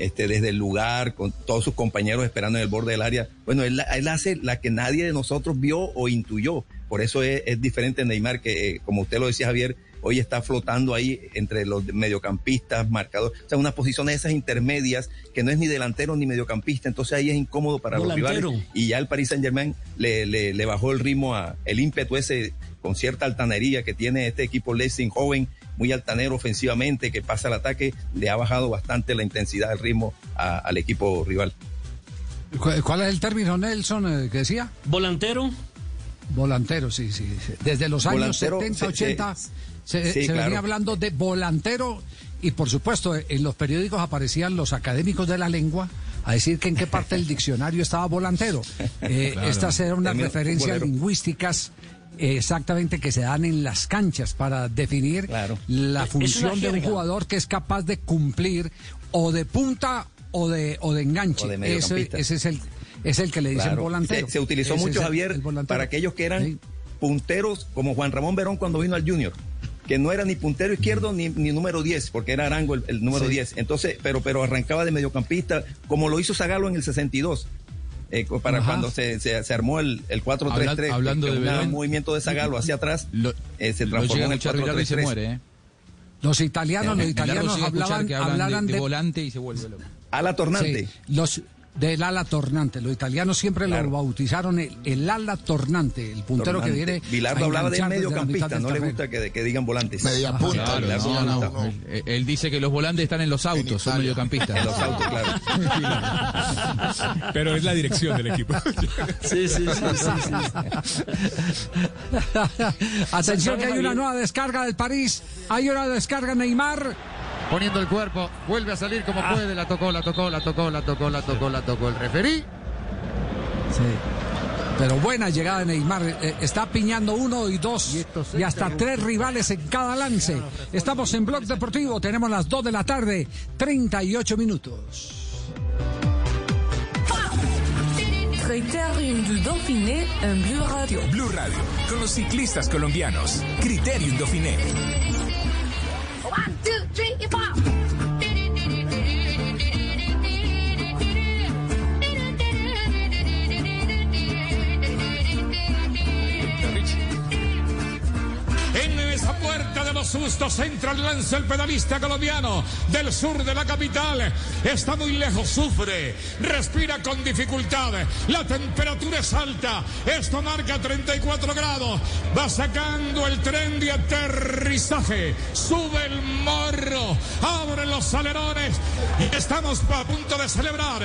Este, 0.00 0.26
desde 0.26 0.48
el 0.48 0.56
lugar, 0.56 1.14
con 1.14 1.30
todos 1.30 1.62
sus 1.62 1.74
compañeros 1.74 2.24
esperando 2.24 2.58
en 2.58 2.62
el 2.62 2.68
borde 2.68 2.92
del 2.92 3.02
área. 3.02 3.28
Bueno, 3.44 3.64
él, 3.64 3.82
él 3.94 4.08
hace 4.08 4.34
la 4.34 4.58
que 4.58 4.70
nadie 4.70 5.04
de 5.04 5.12
nosotros 5.12 5.60
vio 5.60 5.78
o 5.78 6.08
intuyó. 6.08 6.64
Por 6.88 7.02
eso 7.02 7.22
es, 7.22 7.42
es 7.44 7.60
diferente 7.60 8.04
Neymar, 8.06 8.40
que 8.40 8.70
eh, 8.70 8.80
como 8.82 9.02
usted 9.02 9.18
lo 9.18 9.26
decía, 9.26 9.46
Javier, 9.46 9.76
hoy 10.00 10.18
está 10.18 10.40
flotando 10.40 10.94
ahí 10.94 11.20
entre 11.34 11.66
los 11.66 11.84
mediocampistas, 11.84 12.88
marcadores, 12.88 13.38
o 13.44 13.48
sea, 13.48 13.58
unas 13.58 13.74
posiciones 13.74 14.16
esas 14.16 14.32
intermedias 14.32 15.10
que 15.34 15.42
no 15.42 15.50
es 15.50 15.58
ni 15.58 15.66
delantero 15.66 16.16
ni 16.16 16.26
mediocampista, 16.26 16.88
entonces 16.88 17.18
ahí 17.18 17.28
es 17.28 17.36
incómodo 17.36 17.78
para 17.78 17.98
Volantero. 17.98 18.30
los 18.30 18.52
rivales. 18.52 18.68
Y 18.74 18.88
ya 18.88 18.98
el 18.98 19.06
Paris 19.06 19.28
Saint 19.28 19.44
Germain 19.44 19.74
le, 19.98 20.24
le, 20.24 20.54
le 20.54 20.64
bajó 20.64 20.92
el 20.92 21.00
ritmo 21.00 21.34
a 21.34 21.56
el 21.64 21.78
ímpetu 21.78 22.16
ese 22.16 22.54
con 22.80 22.96
cierta 22.96 23.26
altanería 23.26 23.82
que 23.82 23.92
tiene 23.92 24.26
este 24.26 24.42
equipo 24.42 24.72
Leipzig 24.72 25.10
joven, 25.10 25.48
muy 25.80 25.90
altanero 25.92 26.34
ofensivamente, 26.36 27.10
que 27.10 27.22
pasa 27.22 27.48
al 27.48 27.54
ataque, 27.54 27.94
le 28.14 28.28
ha 28.30 28.36
bajado 28.36 28.68
bastante 28.68 29.14
la 29.16 29.22
intensidad, 29.24 29.72
el 29.72 29.78
ritmo 29.80 30.12
a- 30.36 30.58
al 30.58 30.76
equipo 30.76 31.24
rival. 31.26 31.54
¿Cu- 32.58 32.70
¿Cuál 32.84 33.00
es 33.02 33.08
el 33.08 33.18
término, 33.18 33.56
Nelson, 33.56 34.24
eh, 34.24 34.28
que 34.30 34.38
decía? 34.38 34.70
Volantero. 34.84 35.50
Volantero, 36.34 36.90
sí, 36.90 37.10
sí. 37.10 37.26
sí. 37.44 37.54
Desde 37.64 37.88
los 37.88 38.06
años 38.06 38.38
Volantero, 38.40 38.60
70, 38.60 38.78
sí, 38.78 38.84
80 38.86 39.34
sí. 39.34 39.48
se, 39.84 40.12
Sí, 40.12 40.20
se 40.20 40.26
claro. 40.32 40.42
venía 40.44 40.58
hablando 40.58 40.96
de 40.96 41.10
volantero 41.10 42.02
y 42.42 42.50
por 42.52 42.68
supuesto 42.70 43.14
en 43.16 43.42
los 43.42 43.54
periódicos 43.54 44.00
aparecían 44.00 44.56
los 44.56 44.72
académicos 44.72 45.26
de 45.28 45.38
la 45.38 45.48
lengua 45.48 45.88
a 46.24 46.32
decir 46.32 46.58
que 46.58 46.68
en 46.68 46.76
qué 46.76 46.86
parte 46.86 47.14
del 47.16 47.26
diccionario 47.26 47.82
estaba 47.82 48.04
volantero. 48.06 48.60
Eh, 49.02 49.30
Claro. 49.32 49.48
Estas 49.48 49.80
eran 49.80 49.98
unas 49.98 50.16
referencias 50.16 50.62
futbolero. 50.78 50.86
lingüísticas 50.86 51.72
exactamente 52.20 53.00
que 53.00 53.12
se 53.12 53.22
dan 53.22 53.44
en 53.44 53.62
las 53.64 53.86
canchas 53.86 54.34
para 54.34 54.68
definir 54.68 55.28
la 55.68 56.06
función 56.06 56.60
de 56.60 56.68
un 56.70 56.80
jugador 56.82 57.26
que 57.26 57.36
es 57.36 57.46
capaz 57.46 57.82
de 57.82 57.98
cumplir 57.98 58.70
o 59.10 59.32
de 59.32 59.44
punta 59.44 60.06
o 60.32 60.48
de, 60.48 60.76
o 60.80 60.92
de 60.94 61.02
enganche. 61.02 61.44
O 61.46 61.48
de 61.48 61.76
ese, 61.76 62.08
es 62.12 62.44
el, 62.46 62.60
es 63.04 63.18
el 63.18 63.30
que 63.32 63.40
le 63.40 63.50
dicen 63.50 63.68
Claro. 63.68 63.82
volantero. 63.82 64.26
Se, 64.26 64.32
se 64.34 64.40
utilizó 64.40 64.74
Ese 64.74 64.86
mucho, 64.86 65.02
Javier, 65.02 65.40
para 65.66 65.84
aquellos 65.84 66.14
que 66.14 66.24
eran 66.24 66.60
punteros, 67.00 67.66
como 67.74 67.94
Juan 67.94 68.12
Ramón 68.12 68.36
Verón 68.36 68.56
cuando 68.56 68.78
vino 68.80 68.94
al 68.94 69.08
Junior, 69.08 69.32
que 69.88 69.98
no 69.98 70.12
era 70.12 70.24
ni 70.24 70.36
puntero 70.36 70.72
izquierdo 70.72 71.12
ni, 71.12 71.30
ni 71.30 71.50
número 71.50 71.82
10, 71.82 72.10
porque 72.10 72.32
era 72.32 72.46
Arango 72.46 72.74
el, 72.74 72.84
el 72.86 73.02
número 73.04 73.24
Sí. 73.26 73.32
10. 73.32 73.54
Entonces, 73.56 73.98
pero, 74.02 74.20
pero 74.20 74.42
arrancaba 74.42 74.84
de 74.84 74.90
mediocampista, 74.92 75.64
como 75.88 76.08
lo 76.08 76.20
hizo 76.20 76.34
Zagalo 76.34 76.68
en 76.68 76.76
el 76.76 76.82
62. 76.82 77.48
Eh, 78.10 78.26
para 78.42 78.58
Ajá. 78.58 78.66
cuando 78.66 78.90
se, 78.90 79.20
se, 79.20 79.42
se 79.44 79.54
armó 79.54 79.80
el, 79.80 80.02
el 80.08 80.24
4-3-3, 80.24 80.50
Hablan- 80.52 80.92
hablando 80.92 81.26
que 81.28 81.32
de 81.32 81.38
un 81.66 81.70
movimiento 81.70 82.14
de 82.14 82.20
Zagalo 82.20 82.56
hacia 82.58 82.74
atrás, 82.76 83.08
eh, 83.58 83.72
se 83.72 83.86
transformó 83.86 84.22
a 84.22 84.26
en 84.26 84.32
el 84.32 84.38
escuchar 84.38 84.56
Bilardo 84.56 84.80
y 84.80 84.86
se 84.86 84.96
4-3-3. 84.96 85.02
muere, 85.02 85.24
¿eh? 85.32 85.40
Los 86.22 86.40
italianos, 86.40 86.98
los 86.98 87.06
italianos 87.08 87.62
a 87.62 87.66
hablaban, 87.66 88.06
que 88.06 88.14
hablan 88.14 88.32
hablaran 88.32 88.66
de, 88.66 88.72
de, 88.72 88.76
de 88.76 88.80
volante 88.80 89.22
y 89.24 89.30
se 89.30 89.38
vuelve 89.38 89.68
loco. 89.70 89.82
Ala 90.10 90.36
tornante. 90.36 90.86
Sí, 90.86 90.92
los 91.08 91.40
del 91.74 92.02
ala 92.02 92.24
tornante. 92.24 92.80
Los 92.80 92.92
italianos 92.92 93.38
siempre 93.38 93.68
lo 93.68 93.90
bautizaron 93.90 94.58
el, 94.58 94.76
el 94.84 95.08
ala 95.08 95.36
tornante, 95.36 96.12
el 96.12 96.22
puntero 96.24 96.58
Tornante. 96.58 96.70
que 96.70 96.84
viene. 96.84 97.02
Bilardo 97.10 97.44
hablaba 97.46 97.70
de 97.70 97.82
mediocampista, 97.86 98.58
no 98.58 98.70
le 98.70 98.80
gusta 98.80 99.08
que, 99.08 99.30
que 99.30 99.44
digan 99.44 99.64
volantes. 99.64 100.02
Media 100.04 100.36
punta. 100.36 100.64
Claro, 100.64 100.86
no, 100.86 101.24
no, 101.24 101.24
no, 101.24 101.50
no. 101.50 101.64
Él, 101.64 102.02
él 102.06 102.26
dice 102.26 102.50
que 102.50 102.60
los 102.60 102.70
volantes 102.70 103.04
están 103.04 103.20
en 103.20 103.30
los 103.30 103.46
autos, 103.46 103.82
son 103.82 103.98
mediocampistas. 103.98 104.56
En 104.58 104.64
los 104.64 104.78
autos, 104.78 105.06
claro. 105.06 105.28
Pero 107.32 107.54
es 107.54 107.64
la 107.64 107.74
dirección 107.74 108.16
del 108.16 108.28
equipo. 108.28 108.54
Sí, 109.22 109.48
sí, 109.48 109.64
sí, 109.66 109.84
sí, 109.96 110.08
Atención 113.12 113.58
que 113.58 113.66
hay 113.66 113.78
una 113.78 113.94
nueva 113.94 114.14
descarga 114.14 114.64
del 114.64 114.74
París. 114.74 115.22
Hay 115.48 115.68
una 115.68 115.86
descarga 115.88 116.34
Neymar. 116.34 116.96
Poniendo 117.50 117.80
el 117.80 117.88
cuerpo, 117.88 118.30
vuelve 118.46 118.72
a 118.72 118.76
salir 118.76 119.02
como 119.04 119.20
puede, 119.28 119.54
la 119.54 119.66
tocó, 119.66 119.90
la 119.90 120.02
tocó, 120.02 120.30
la 120.30 120.40
tocó, 120.40 120.70
la 120.70 120.82
tocó, 120.82 121.10
la 121.10 121.22
tocó, 121.22 121.50
la 121.50 121.62
tocó 121.62 121.88
el 121.88 121.96
referí. 121.96 122.44
Pero 124.78 124.96
buena 124.96 125.28
llegada 125.28 125.58
de 125.58 125.66
Neymar. 125.66 126.02
Eh, 126.22 126.36
está 126.40 126.66
piñando 126.66 127.14
uno 127.14 127.48
y 127.48 127.58
dos 127.58 127.94
y, 128.34 128.42
hasta 128.42 128.70
tres 128.70 129.02
rivales 129.02 129.50
en 129.50 129.60
cada 129.68 129.94
lance. 129.96 130.40
Estamos 130.72 131.12
en 131.12 131.26
Blog 131.26 131.44
Deportivo. 131.44 132.00
Tenemos 132.00 132.30
las 132.30 132.48
2 132.48 132.64
de 132.64 132.72
la 132.72 132.84
tarde, 132.84 133.28
38 133.56 134.36
minutos. 134.36 135.16
Criterium 138.46 139.24
du 139.26 139.42
Dauphiné 139.44 140.06
en 140.22 140.42
Blue 140.42 140.66
Radio. 140.66 141.00
Blue 141.12 141.28
Radio, 141.28 141.58
con 141.88 142.00
los 142.00 142.10
ciclistas 142.10 142.68
colombianos. 142.68 143.42
Criterium 143.60 144.16
Dauphiné. 144.18 144.56
Puerta 159.34 159.79
los 160.00 160.08
sustos 160.08 160.58
entra 160.60 160.92
el 160.92 161.02
lance 161.02 161.36
el 161.36 161.44
pedalista 161.44 162.00
colombiano 162.00 162.64
del 162.88 163.12
sur 163.12 163.44
de 163.44 163.54
la 163.54 163.66
capital. 163.66 164.32
Está 164.64 164.96
muy 164.96 165.12
lejos, 165.12 165.46
sufre, 165.46 166.14
respira 166.40 167.02
con 167.02 167.22
dificultad. 167.22 167.92
La 168.28 168.42
temperatura 168.46 169.18
es 169.18 169.34
alta. 169.34 169.84
Esto 170.06 170.40
marca 170.40 170.78
34 170.80 171.52
grados. 171.54 172.00
Va 172.36 172.48
sacando 172.48 173.26
el 173.26 173.40
tren 173.40 173.78
de 173.78 173.92
aterrizaje. 173.92 175.34
Sube 175.52 176.06
el 176.06 176.22
morro. 176.22 177.18
Abre 177.42 177.84
los 177.84 178.14
alerones. 178.14 178.76
Y 179.18 179.36
estamos 179.36 179.82
a 179.92 180.04
punto 180.04 180.38
de 180.38 180.48
celebrar 180.48 181.02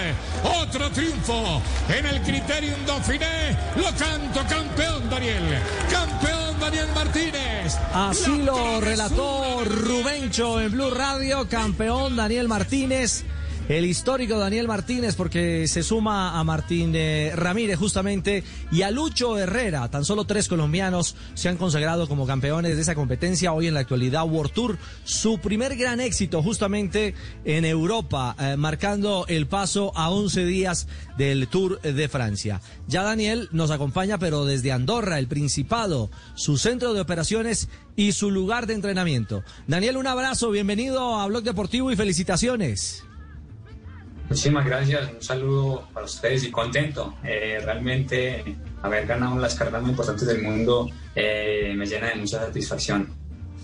otro 0.61 0.89
triunfo 0.91 1.61
en 1.89 2.05
el 2.05 2.21
Criterium 2.21 2.85
Dauphiné. 2.85 3.57
Lo 3.75 3.93
canto 3.97 4.41
campeón, 4.47 5.09
Daniel. 5.09 5.61
Campeón, 5.91 6.59
Daniel 6.61 6.87
Martínez. 6.95 7.75
Así 7.93 8.37
lo 8.43 8.84
relató 8.85 9.63
Rubencho 9.65 10.61
en 10.61 10.71
Blue 10.71 10.91
Radio, 10.91 11.47
campeón 11.49 12.15
Daniel 12.15 12.47
Martínez. 12.47 13.25
El 13.67 13.85
histórico 13.85 14.37
Daniel 14.37 14.67
Martínez, 14.67 15.15
porque 15.15 15.67
se 15.67 15.81
suma 15.81 16.39
a 16.39 16.43
Martín 16.43 16.91
eh, 16.93 17.31
Ramírez 17.35 17.79
justamente 17.79 18.43
y 18.71 18.83
a 18.83 18.91
Lucho 18.91 19.39
Herrera. 19.39 19.89
Tan 19.89 20.05
solo 20.05 20.25
tres 20.25 20.47
colombianos 20.47 21.15
se 21.33 21.49
han 21.49 21.57
consagrado 21.57 22.07
como 22.07 22.27
campeones 22.27 22.75
de 22.75 22.83
esa 22.83 22.93
competencia 22.93 23.53
hoy 23.53 23.65
en 23.65 23.73
la 23.73 23.79
actualidad 23.79 24.29
World 24.29 24.53
Tour. 24.53 24.77
Su 25.03 25.39
primer 25.39 25.75
gran 25.77 25.99
éxito 25.99 26.43
justamente 26.43 27.15
en 27.43 27.65
Europa, 27.65 28.35
eh, 28.39 28.55
marcando 28.55 29.25
el 29.27 29.47
paso 29.47 29.91
a 29.95 30.11
11 30.11 30.45
días 30.45 30.87
del 31.17 31.47
Tour 31.47 31.81
de 31.81 32.07
Francia. 32.07 32.61
Ya 32.87 33.01
Daniel 33.01 33.49
nos 33.51 33.71
acompaña, 33.71 34.19
pero 34.19 34.45
desde 34.45 34.73
Andorra, 34.73 35.17
el 35.17 35.27
Principado, 35.27 36.11
su 36.35 36.59
centro 36.59 36.93
de 36.93 37.01
operaciones 37.01 37.67
y 37.95 38.11
su 38.11 38.29
lugar 38.29 38.67
de 38.67 38.75
entrenamiento. 38.75 39.43
Daniel, 39.65 39.97
un 39.97 40.05
abrazo, 40.05 40.51
bienvenido 40.51 41.15
a 41.15 41.25
Blog 41.25 41.43
Deportivo 41.43 41.91
y 41.91 41.95
felicitaciones. 41.95 43.03
Muchísimas 44.29 44.65
gracias, 44.65 45.11
un 45.13 45.21
saludo 45.21 45.87
para 45.93 46.05
ustedes 46.05 46.43
y 46.43 46.51
contento. 46.51 47.15
Eh, 47.23 47.59
realmente 47.63 48.43
haber 48.81 49.05
ganado 49.05 49.37
las 49.37 49.55
carreras 49.55 49.81
más 49.81 49.91
importantes 49.91 50.27
del 50.27 50.41
mundo 50.41 50.89
eh, 51.15 51.73
me 51.75 51.85
llena 51.85 52.09
de 52.09 52.15
mucha 52.15 52.39
satisfacción. 52.39 53.09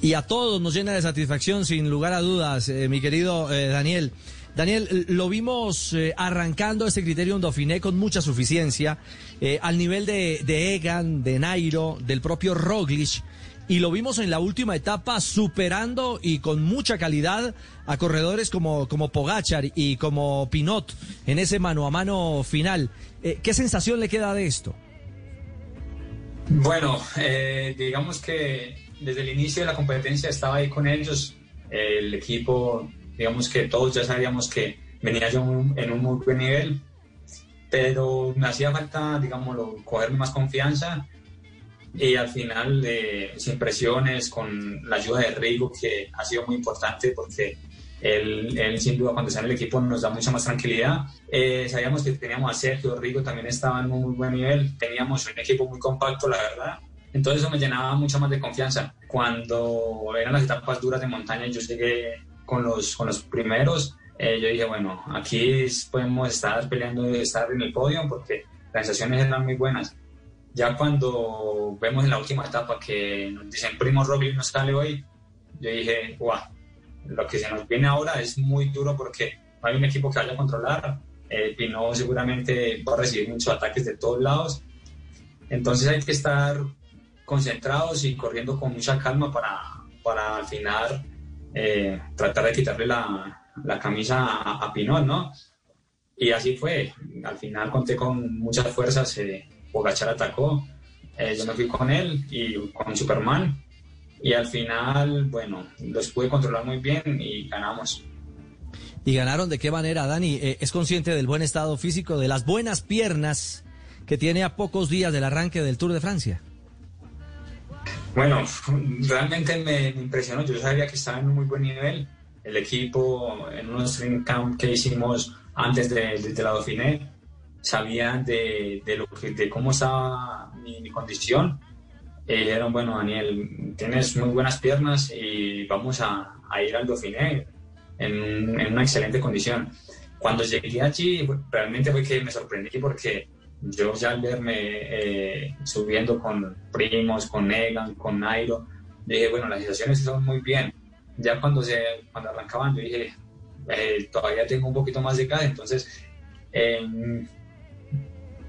Y 0.01 0.14
a 0.14 0.22
todos 0.24 0.62
nos 0.62 0.74
llena 0.74 0.93
de 0.93 1.01
satisfacción, 1.01 1.66
sin 1.66 1.89
lugar 1.89 2.14
a 2.14 2.22
dudas, 2.22 2.70
eh, 2.70 2.88
mi 2.89 3.01
querido 3.01 3.51
eh, 3.53 3.68
Daniel. 3.68 4.12
Daniel, 4.55 5.05
lo 5.07 5.30
vimos 5.30 5.93
eh, 5.93 6.14
arrancando 6.18 6.86
este 6.86 7.03
criterio 7.03 7.39
Dauphiné 7.39 7.80
con 7.80 7.97
mucha 7.97 8.22
suficiencia, 8.22 8.97
eh, 9.39 9.59
al 9.62 9.78
nivel 9.78 10.05
de, 10.05 10.41
de 10.45 10.76
Egan, 10.76 11.24
de 11.24 11.39
Nairo, 11.39 11.97
del 12.05 12.20
propio 12.20 12.53
Roglic, 12.53 13.24
y 13.68 13.80
lo 13.80 13.91
vimos 13.91 14.20
en 14.20 14.30
la 14.30 14.39
última 14.39 14.76
etapa 14.76 15.22
superando 15.22 16.20
y 16.22 16.39
con 16.39 16.62
mucha 16.64 16.97
calidad 16.97 17.53
a 17.86 17.97
corredores 17.97 18.49
como, 18.49 18.88
como 18.88 19.09
Pogachar 19.09 19.66
y 19.76 19.95
como 19.97 20.49
Pinot 20.51 20.93
en 21.26 21.39
ese 21.39 21.59
mano 21.59 21.88
a 21.88 21.91
mano 21.91 22.43
final. 22.43 22.89
Eh, 23.24 23.39
¿Qué 23.41 23.53
sensación 23.53 23.99
le 23.99 24.09
queda 24.09 24.34
de 24.34 24.45
esto? 24.45 24.76
Bueno, 26.49 26.99
eh, 27.18 27.76
digamos 27.78 28.20
que 28.22 28.76
desde 28.99 29.22
el 29.22 29.30
inicio 29.30 29.62
de 29.64 29.68
la 29.68 29.76
competencia 29.76 30.30
estaba 30.30 30.55
ahí 30.55 30.70
con 30.70 30.88
ellos. 30.88 31.36
El 31.70 32.14
equipo, 32.14 32.89
digamos 33.18 33.47
que 33.47 33.64
todos 33.70 33.93
ya 33.93 34.03
sabíamos 34.03 34.49
que 34.49 34.78
venía 35.01 35.30
yo 35.30 35.39
en 35.41 35.91
un- 35.91 36.01
muy 36.01 36.18
buen 36.26 36.38
nivel, 36.38 36.82
pero 37.70 38.34
me 38.36 38.47
hacía 38.47 38.72
falta, 38.72 39.18
digámoslo, 39.20 39.78
cogerme 39.86 40.18
más 40.18 40.32
confianza 40.32 41.07
y 41.94 42.16
al 42.16 42.30
final, 42.30 42.84
eh, 42.86 43.34
sin 43.38 43.60
presiones, 43.60 44.30
con 44.30 44.82
la 44.89 44.96
ayuda 44.96 45.20
de 45.20 45.32
Rigo, 45.36 45.72
que 45.72 46.10
ha 46.14 46.24
sido 46.24 46.46
muy 46.48 46.56
importante 46.56 47.12
porque 47.16 47.58
él, 48.02 48.58
él 48.58 48.80
sin 48.80 48.98
duda 48.98 49.14
cuando 49.14 49.30
está 49.30 49.42
en 49.42 49.48
el 49.48 49.52
equipo 49.52 49.80
nos 49.80 50.02
da 50.02 50.10
mucha 50.10 50.32
más 50.32 50.44
tranquilidad. 50.44 51.06
Eh, 51.30 51.68
sabíamos 51.70 52.04
que 52.04 52.14
teníamos 52.14 52.52
a 52.52 52.54
Sergio, 52.54 52.96
Rigo 52.96 53.22
también 53.22 53.48
estaba 53.48 53.82
en 53.82 53.92
un 53.92 54.02
muy 54.04 54.16
buen 54.16 54.34
nivel, 54.34 54.78
teníamos 54.78 55.26
un 55.28 55.38
equipo 55.38 55.68
muy 55.68 55.80
compacto, 55.80 56.28
la 56.28 56.38
verdad. 56.38 56.80
Entonces 57.14 57.42
eso 57.42 57.52
me 57.52 57.60
llenaba 57.60 57.94
mucho 57.96 58.20
más 58.20 58.30
de 58.30 58.39
confianza. 58.39 58.94
Cuando 59.08 60.14
eran 60.20 60.34
las 60.34 60.44
etapas 60.44 60.80
duras 60.80 61.02
de 61.02 61.08
montaña, 61.08 61.46
yo 61.48 61.60
llegué 61.60 62.24
con 62.46 62.64
los, 62.64 62.96
con 62.96 63.08
los 63.08 63.22
primeros, 63.24 63.96
eh, 64.18 64.39
yo 64.42 64.48
dije, 64.48 64.66
bueno, 64.66 65.04
aquí 65.14 65.66
podemos 65.92 66.30
estar 66.30 66.68
peleando, 66.70 67.06
estar 67.10 67.52
en 67.52 67.62
el 67.62 67.74
podio 67.74 68.02
porque 68.08 68.44
las 68.74 68.88
sensaciones 68.88 69.26
eran 69.26 69.44
muy 69.44 69.56
buenas. 69.56 69.96
Ya 70.54 70.76
cuando 70.76 71.78
vemos 71.80 72.04
en 72.04 72.10
la 72.10 72.18
última 72.18 72.45
etapa 72.45 72.78
que 72.80 73.32
nos 73.32 73.49
dicen 73.49 73.78
Primo 73.78 74.04
Roglic 74.04 74.36
no 74.36 74.43
sale 74.43 74.74
hoy, 74.74 75.06
yo 75.60 75.70
dije, 75.70 76.16
guau, 76.18 76.39
lo 77.06 77.26
que 77.28 77.39
se 77.39 77.49
nos 77.49 77.68
viene 77.68 77.88
ahora 77.88 78.20
es 78.22 78.38
muy 78.38 78.70
duro 78.70 78.95
porque 78.95 79.39
no 79.62 79.70
hay 79.70 79.76
un 79.76 79.86
equipo 79.86 80.10
que 80.10 80.20
vaya 80.20 80.34
a 80.34 80.38
controlar. 80.38 80.99
Eh, 81.30 81.56
Pinot 81.58 81.95
seguramente 81.95 82.84
va 82.84 82.95
a 82.95 82.97
recibir 82.97 83.30
muchos 83.30 83.54
ataques 83.54 83.86
de 83.86 83.97
todos 83.97 84.22
lados. 84.22 84.64
Entonces 85.49 85.88
hay 85.88 86.02
que 86.02 86.12
estar 86.12 86.58
concentrados 87.26 88.04
y 88.04 88.16
corriendo 88.16 88.60
con 88.60 88.74
mucha 88.74 88.97
calma 88.97 89.32
para, 89.32 89.62
para 90.04 90.38
al 90.38 90.45
final 90.45 91.06
eh, 91.54 92.02
tratar 92.16 92.45
de 92.45 92.52
quitarle 92.52 92.88
la, 92.88 93.41
la 93.64 93.80
camisa 93.80 94.26
a, 94.26 94.66
a 94.66 94.74
Pinot, 94.74 95.06
¿no? 95.06 95.32
Y 96.18 96.32
así 96.32 96.58
fue. 96.58 96.93
Al 97.24 97.38
final 97.38 97.72
conté 97.72 97.95
con 97.95 98.39
muchas 98.39 98.68
fuerzas. 98.68 99.18
Eh, 99.20 99.47
Pogachar 99.72 100.10
atacó. 100.10 100.68
eh, 101.18 101.36
yo 101.38 101.46
me 101.46 101.54
fui 101.54 101.68
con 101.68 101.90
él 101.90 102.26
y 102.30 102.56
con 102.70 102.96
Superman. 102.96 103.62
Y 104.24 104.34
al 104.34 104.46
final, 104.46 105.26
bueno, 105.26 105.66
los 105.80 106.10
pude 106.10 106.30
controlar 106.30 106.64
muy 106.64 106.78
bien 106.78 107.20
y 107.20 107.48
ganamos. 107.48 108.04
¿Y 109.04 109.16
ganaron 109.16 109.50
de 109.50 109.58
qué 109.58 109.72
manera, 109.72 110.06
Dani? 110.06 110.36
Eh, 110.36 110.58
¿Es 110.62 110.72
consciente 110.72 111.12
del 111.12 111.26
buen 111.26 111.42
estado 111.42 111.76
físico, 111.78 112.20
de 112.20 112.28
las 112.28 112.46
buenas 112.46 112.82
piernas 112.82 113.64
que 114.06 114.18
tiene 114.18 114.44
a 114.44 114.56
pocos 114.56 114.90
días 114.90 115.12
del 115.12 115.24
arranque 115.24 115.62
del 115.62 115.78
Tour 115.78 115.94
de 115.94 116.02
Francia? 116.02 116.42
Bueno, 118.16 118.44
realmente 119.08 119.58
me, 119.58 119.90
impresionó. 119.90 120.46
Yo 120.46 120.60
sabía 120.60 120.86
que 120.86 120.96
estaba 120.96 121.20
en 121.20 121.30
un 121.30 121.36
muy 121.36 121.46
buen 121.46 121.64
nivel. 121.64 122.08
El 122.44 122.58
equipo, 122.58 123.50
en 123.52 123.70
unos 123.70 123.98
training 123.98 124.24
camp 124.24 124.60
que 124.60 124.72
hicimos 124.72 125.36
antes 125.56 125.90
de, 125.90 126.20
de, 126.20 126.34
de 126.34 126.44
la 126.44 126.52
Dauphiné, 126.52 127.11
sabían 127.62 128.26
de, 128.26 128.82
de 128.86 128.97
lo 128.97 129.07
que, 129.07 129.32
de 129.32 129.49
cómo 129.49 129.72
estaba 129.72 130.51
mi, 130.55 130.82
mi 130.82 130.89
condición. 130.89 131.59
Y 132.28 132.36
dijeron, 132.36 132.72
bueno, 132.72 132.97
Daniel, 132.97 133.74
tienes 133.78 134.16
muy 134.16 134.30
buenas 134.30 134.59
piernas 134.59 135.12
y 135.16 135.66
vamos 135.66 136.01
a, 136.01 136.34
a 136.49 136.62
ir 136.62 136.76
al 136.76 136.86
Dauphiné 136.86 137.47
en, 137.97 138.74
una 138.74 138.82
excelente 138.82 139.20
condición. 139.20 139.70
Cuando 140.20 140.43
llegué 140.43 140.82
allí, 140.82 141.28
realmente 141.49 141.91
fue 141.91 142.03
que 142.03 142.22
me 142.22 142.32
sorprendí 142.32 142.78
porque 142.80 143.28
yo 143.62 143.93
ya 143.93 144.12
al 144.12 144.22
verme 144.22 144.53
eh, 144.55 145.55
subiendo 145.64 146.20
con 146.20 146.55
primos, 146.72 147.28
con 147.28 147.47
Negan, 147.47 147.95
con 147.95 148.20
Nairo, 148.20 148.68
dije, 149.05 149.30
bueno, 149.30 149.47
las 149.47 149.59
sensaciones 149.59 150.03
son 150.03 150.24
muy 150.24 150.41
bien. 150.41 150.74
Ya 151.18 151.39
cuando, 151.39 151.62
se, 151.62 151.80
cuando 152.12 152.30
arrancaban, 152.30 152.76
yo 152.76 152.82
dije, 152.82 153.14
eh, 153.70 154.09
todavía 154.12 154.45
tengo 154.45 154.68
un 154.68 154.74
poquito 154.74 155.01
más 155.01 155.18
de 155.18 155.28
gas, 155.28 155.43
entonces 155.43 156.03
eh, 156.51 156.80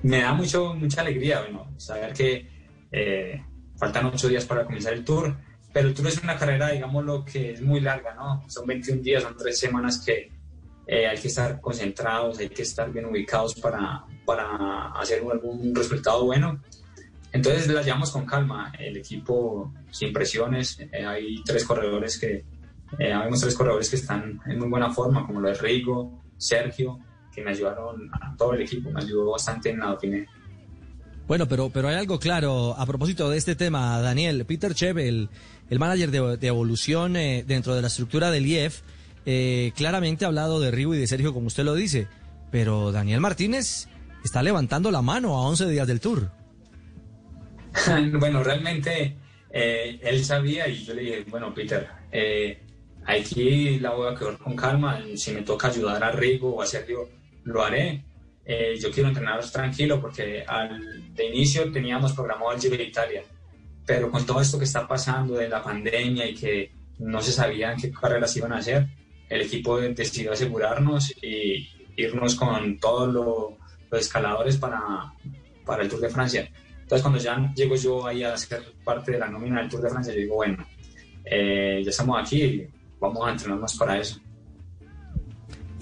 me 0.03 0.20
da 0.20 0.32
mucho, 0.32 0.74
mucha 0.74 1.00
alegría, 1.00 1.40
bueno, 1.40 1.72
saber 1.76 2.12
que 2.12 2.48
eh, 2.90 3.44
faltan 3.76 4.07
ocho 4.07 4.28
días 4.28 4.44
para 4.44 4.64
comenzar 4.64 4.92
el 4.92 5.05
tour, 5.05 5.36
pero 5.72 5.88
el 5.88 5.94
tour 5.94 6.09
es 6.09 6.22
una 6.22 6.36
carrera, 6.36 6.70
digamos, 6.70 7.05
lo 7.05 7.24
que 7.24 7.53
es 7.53 7.62
muy 7.62 7.80
larga, 7.80 8.14
¿no? 8.14 8.44
Son 8.48 8.66
21 8.66 9.03
días, 9.03 9.22
son 9.22 9.36
tres 9.36 9.59
semanas 9.59 10.03
que 10.05 10.30
eh, 10.86 11.07
hay 11.07 11.18
que 11.18 11.28
estar 11.28 11.61
concentrados, 11.61 12.38
hay 12.38 12.48
que 12.48 12.62
estar 12.62 12.92
bien 12.92 13.07
ubicados 13.07 13.55
para, 13.55 14.05
para 14.24 14.92
hacer 14.92 15.22
algún 15.30 15.74
resultado 15.74 16.24
bueno. 16.24 16.61
Entonces 17.32 17.66
la 17.68 17.82
llevamos 17.82 18.11
con 18.11 18.26
calma, 18.26 18.72
el 18.78 18.98
equipo 18.98 19.72
sin 19.90 20.12
presiones, 20.12 20.78
eh, 20.80 21.05
hay 21.07 21.42
tres 21.44 21.64
corredores 21.64 22.18
que, 22.18 22.44
eh, 22.98 23.12
habemos 23.12 23.40
tres 23.40 23.55
corredores 23.55 23.88
que 23.88 23.96
están 23.96 24.40
en 24.46 24.59
muy 24.59 24.68
buena 24.68 24.90
forma, 24.90 25.26
como 25.26 25.40
lo 25.40 25.48
de 25.48 25.55
Rigo, 25.55 26.22
Sergio, 26.36 26.98
que 27.35 27.43
me 27.43 27.51
ayudaron 27.51 28.11
a 28.12 28.37
todo 28.37 28.55
el 28.55 28.62
equipo, 28.62 28.91
me 28.91 29.01
ayudó 29.01 29.33
bastante 29.33 29.70
en 29.70 29.80
la 29.80 29.87
Dauphiné. 29.87 30.26
Bueno, 31.26 31.47
pero, 31.49 31.70
pero 31.70 31.89
hay 31.89 31.95
algo 31.95 32.18
claro 32.18 32.74
a 32.76 32.85
propósito 32.85 33.30
de 33.30 33.39
este 33.39 33.55
tema, 33.55 34.01
Daniel. 34.01 34.45
Peter 34.45 34.74
Chev, 34.74 34.99
el, 34.99 35.28
el 35.70 35.78
manager 35.78 36.11
de, 36.11 36.37
de 36.37 36.47
evolución 36.47 37.16
eh, 37.16 37.45
dentro 37.47 37.74
de 37.74 37.80
la 37.80 37.89
estructura 37.89 38.30
del 38.30 38.47
IEF, 38.47 38.83
eh, 39.24 39.72
claramente 39.76 40.24
ha 40.24 40.28
hablado 40.28 40.61
de 40.61 40.70
Rigo 40.70 40.95
y 40.95 40.99
de 40.99 41.07
Sergio, 41.07 41.33
como 41.33 41.47
usted 41.47 41.64
lo 41.64 41.74
dice. 41.74 42.09
Pero 42.51 42.93
Daniel 42.93 43.20
Martínez 43.20 43.89
está 44.24 44.43
levantando 44.43 44.91
la 44.91 45.01
mano 45.01 45.37
a 45.37 45.49
11 45.49 45.70
días 45.70 45.87
del 45.87 46.01
Tour. 46.01 46.30
bueno, 48.18 48.43
realmente 48.43 49.16
eh, 49.51 50.01
él 50.03 50.24
sabía 50.24 50.68
y 50.68 50.85
yo 50.85 50.93
le 50.93 51.03
dije, 51.03 51.24
bueno, 51.30 51.55
Peter, 51.55 51.89
aquí 53.07 53.78
la 53.78 53.95
voy 53.95 54.12
a 54.12 54.18
quedar 54.18 54.37
con 54.39 54.57
calma. 54.57 55.01
Si 55.14 55.30
me 55.30 55.43
toca 55.43 55.68
ayudar 55.68 56.03
a 56.05 56.11
Rigo 56.11 56.57
o 56.57 56.61
a 56.61 56.66
Sergio, 56.66 57.09
lo 57.45 57.62
haré. 57.64 58.05
Eh, 58.45 58.76
yo 58.80 58.90
quiero 58.90 59.09
entrenaros 59.09 59.53
tranquilo 59.53 60.01
porque 60.01 60.43
al, 60.47 61.14
de 61.14 61.26
inicio 61.26 61.70
teníamos 61.70 62.12
programado 62.12 62.53
el 62.53 62.61
Giro 62.61 62.76
de 62.76 62.84
Italia, 62.84 63.22
pero 63.86 64.11
con 64.11 64.26
todo 64.26 64.40
esto 64.40 64.59
que 64.59 64.64
está 64.64 64.86
pasando 64.86 65.34
de 65.34 65.49
la 65.49 65.62
pandemia 65.62 66.26
y 66.28 66.34
que 66.34 66.72
no 66.99 67.20
se 67.20 67.32
sabían 67.32 67.76
qué 67.80 67.90
carreras 67.93 68.36
iban 68.36 68.53
a 68.53 68.59
hacer, 68.59 68.86
el 69.28 69.40
equipo 69.43 69.78
decidió 69.80 70.32
asegurarnos 70.32 71.12
y 71.22 71.68
irnos 71.97 72.34
con 72.34 72.78
todos 72.78 73.12
lo- 73.12 73.59
los 73.90 74.01
escaladores 74.01 74.57
para, 74.57 75.12
para 75.64 75.82
el 75.82 75.88
Tour 75.88 76.01
de 76.01 76.09
Francia. 76.11 76.51
Entonces 76.80 77.03
cuando 77.03 77.18
ya 77.20 77.53
llego 77.55 77.76
yo 77.76 78.07
ahí 78.07 78.22
a 78.24 78.36
ser 78.36 78.62
parte 78.84 79.12
de 79.12 79.18
la 79.18 79.28
nómina 79.28 79.61
del 79.61 79.68
Tour 79.68 79.82
de 79.82 79.90
Francia, 79.90 80.12
yo 80.12 80.20
digo, 80.20 80.34
bueno, 80.36 80.66
eh, 81.24 81.80
ya 81.84 81.90
estamos 81.90 82.20
aquí 82.20 82.66
vamos 82.99 83.26
a 83.26 83.30
entrenarnos 83.32 83.76
para 83.76 83.99
eso. 83.99 84.20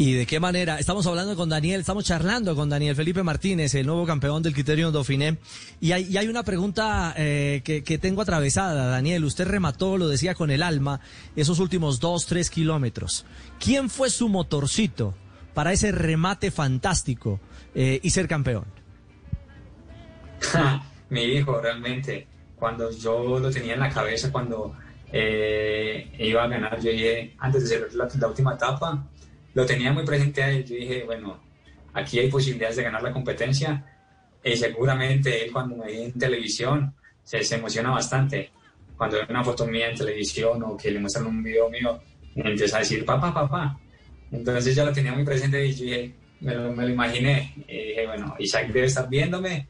¿Y 0.00 0.14
de 0.14 0.24
qué 0.24 0.40
manera? 0.40 0.78
Estamos 0.78 1.06
hablando 1.06 1.36
con 1.36 1.50
Daniel, 1.50 1.80
estamos 1.80 2.06
charlando 2.06 2.56
con 2.56 2.70
Daniel 2.70 2.96
Felipe 2.96 3.22
Martínez, 3.22 3.74
el 3.74 3.86
nuevo 3.86 4.06
campeón 4.06 4.42
del 4.42 4.54
Criterium 4.54 4.94
Dauphiné. 4.94 5.36
Y 5.78 5.92
hay, 5.92 6.26
una 6.26 6.42
pregunta 6.42 7.12
eh, 7.18 7.60
que, 7.62 7.98
tengo 7.98 8.22
atravesada, 8.22 8.86
Daniel. 8.86 9.26
Usted 9.26 9.46
remató, 9.46 9.98
lo 9.98 10.08
decía 10.08 10.34
con 10.34 10.50
el 10.50 10.62
alma, 10.62 11.00
esos 11.36 11.58
últimos 11.58 12.00
dos, 12.00 12.24
tres 12.24 12.48
kilómetros. 12.48 13.26
¿Quién 13.62 13.90
fue 13.90 14.08
su 14.08 14.30
motorcito 14.30 15.14
para 15.52 15.70
ese 15.70 15.92
remate 15.92 16.50
fantástico 16.50 17.38
eh, 17.74 18.00
y 18.02 18.08
ser 18.08 18.26
campeón? 18.26 18.64
Mi 21.10 21.24
hijo, 21.24 21.60
realmente, 21.60 22.26
cuando 22.56 22.90
yo 22.90 23.38
lo 23.38 23.50
tenía 23.50 23.74
en 23.74 23.80
la 23.80 23.90
cabeza, 23.90 24.32
cuando 24.32 24.74
eh, 25.12 26.10
iba 26.18 26.42
a 26.42 26.48
ganar, 26.48 26.80
yo 26.80 26.90
dije, 26.90 27.34
antes 27.38 27.64
de 27.64 27.68
ser 27.68 27.92
la, 27.92 28.08
la 28.18 28.28
última 28.28 28.54
etapa, 28.54 29.06
lo 29.54 29.66
tenía 29.66 29.92
muy 29.92 30.04
presente 30.04 30.42
a 30.42 30.50
él. 30.50 30.64
Yo 30.64 30.76
dije, 30.76 31.04
bueno, 31.04 31.40
aquí 31.92 32.18
hay 32.18 32.30
posibilidades 32.30 32.76
de 32.76 32.84
ganar 32.84 33.02
la 33.02 33.12
competencia. 33.12 33.84
Y 34.42 34.56
seguramente 34.56 35.44
él, 35.44 35.52
cuando 35.52 35.76
me 35.76 35.86
ve 35.86 36.04
en 36.04 36.18
televisión, 36.18 36.94
se, 37.22 37.42
se 37.42 37.56
emociona 37.56 37.90
bastante. 37.90 38.50
Cuando 38.96 39.16
ve 39.16 39.26
una 39.28 39.44
foto 39.44 39.66
mía 39.66 39.90
en 39.90 39.96
televisión 39.96 40.62
o 40.62 40.76
que 40.76 40.90
le 40.90 41.00
muestran 41.00 41.26
un 41.26 41.42
video 41.42 41.68
mío, 41.70 42.00
me 42.34 42.50
empieza 42.50 42.76
a 42.76 42.80
decir, 42.80 43.04
papá, 43.04 43.32
papá. 43.32 43.78
Entonces 44.30 44.74
ya 44.74 44.84
lo 44.84 44.92
tenía 44.92 45.12
muy 45.12 45.24
presente 45.24 45.64
y 45.64 45.74
yo 45.74 45.84
dije, 45.84 46.14
me 46.40 46.54
lo, 46.54 46.72
me 46.72 46.84
lo 46.84 46.90
imaginé. 46.90 47.54
Y 47.68 47.88
dije, 47.88 48.06
bueno, 48.06 48.34
Isaac 48.38 48.68
debe 48.68 48.86
estar 48.86 49.08
viéndome. 49.08 49.66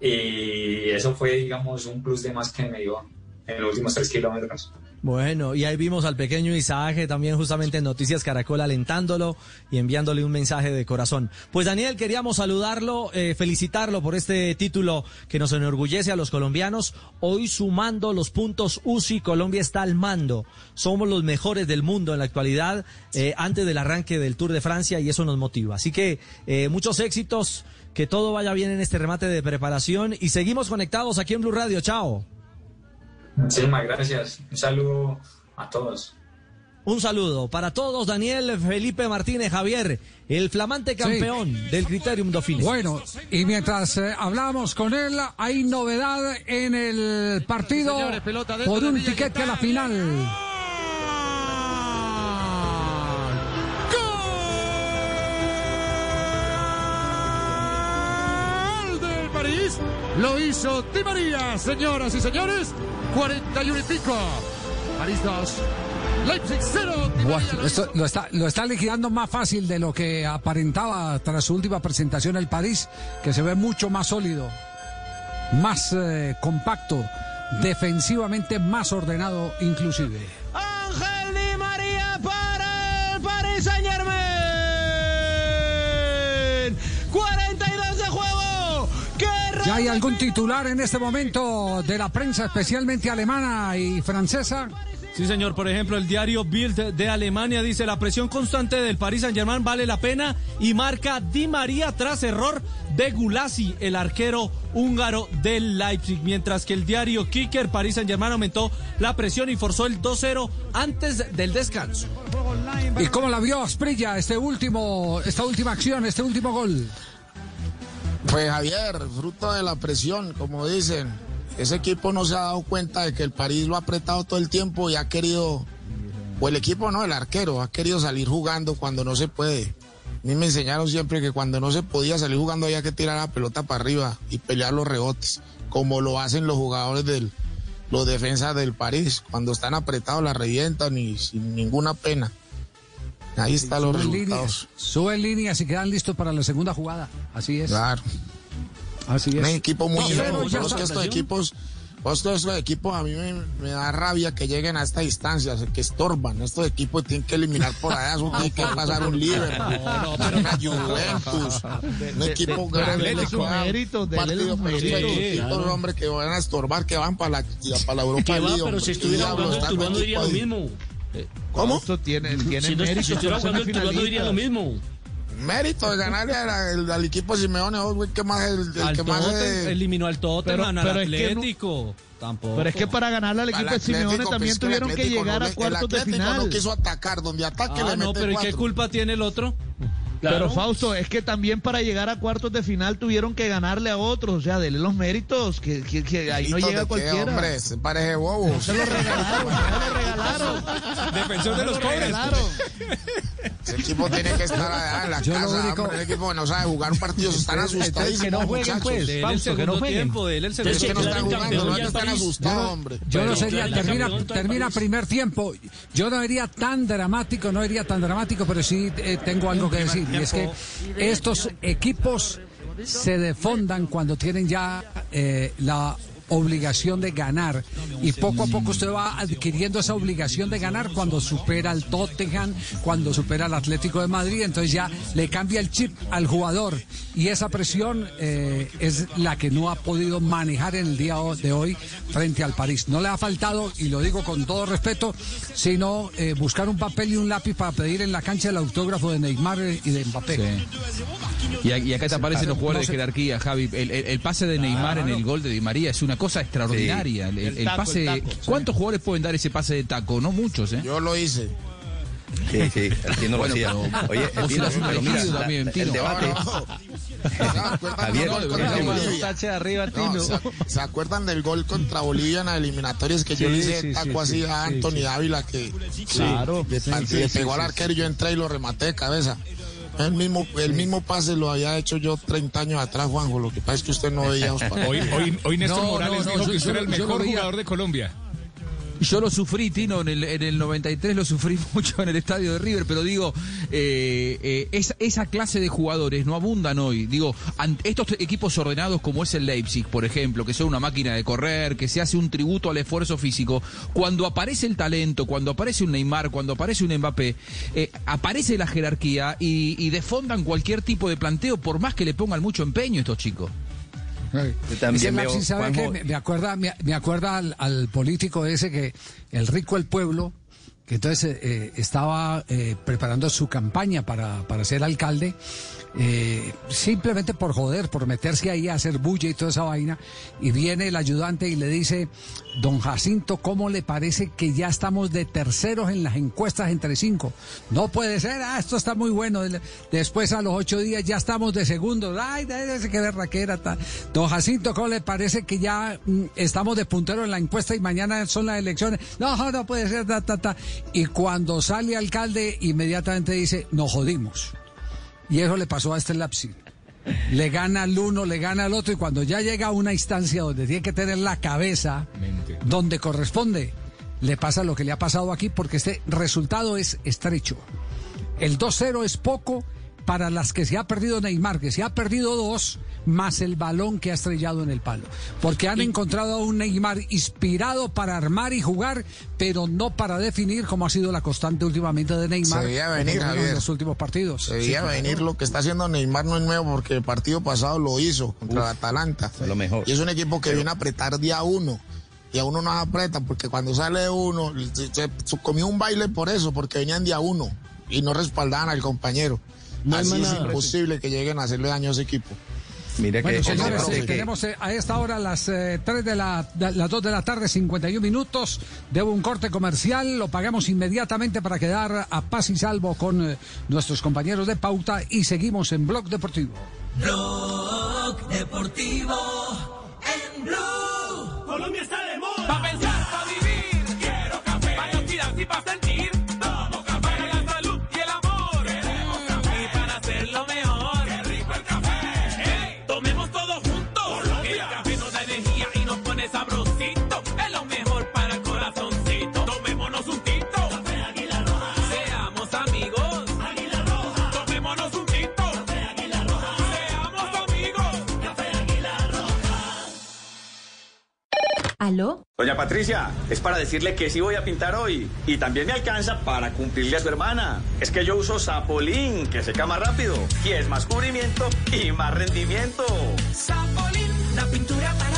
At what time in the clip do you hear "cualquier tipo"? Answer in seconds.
310.42-311.08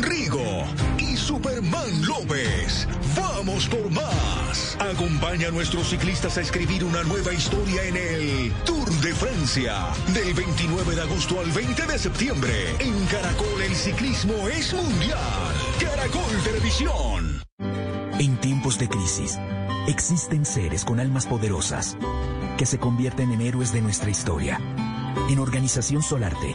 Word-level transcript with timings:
Rigo 0.00 0.64
y 0.98 1.16
Superman 1.16 2.06
López. 2.06 2.86
Vamos 3.16 3.66
por 3.68 3.90
más. 3.90 4.76
Acompaña 4.78 5.48
a 5.48 5.50
nuestros 5.50 5.88
ciclistas 5.88 6.38
a 6.38 6.40
escribir 6.40 6.84
una 6.84 7.02
nueva 7.02 7.32
historia 7.32 7.82
en 7.84 7.96
el 7.96 8.52
Tour 8.64 8.88
de 9.00 9.14
Francia. 9.14 9.88
Del 10.14 10.32
29 10.34 10.94
de 10.94 11.02
agosto 11.02 11.40
al 11.40 11.50
20 11.50 11.86
de 11.86 11.98
septiembre. 11.98 12.52
En 12.78 13.06
Caracol 13.06 13.62
el 13.62 13.74
ciclismo 13.74 14.48
es 14.48 14.72
mundial. 14.74 15.18
Caracol 15.80 16.42
Televisión. 16.44 17.42
En 18.18 18.36
tiempos 18.36 18.78
de 18.78 18.88
crisis, 18.88 19.38
existen 19.88 20.44
seres 20.44 20.84
con 20.84 21.00
almas 21.00 21.26
poderosas 21.26 21.96
que 22.58 22.66
se 22.66 22.78
convierten 22.78 23.32
en 23.32 23.40
héroes 23.40 23.72
de 23.72 23.80
nuestra 23.80 24.10
historia. 24.10 24.60
En 25.30 25.38
Organización 25.38 26.02
Solarte, 26.02 26.54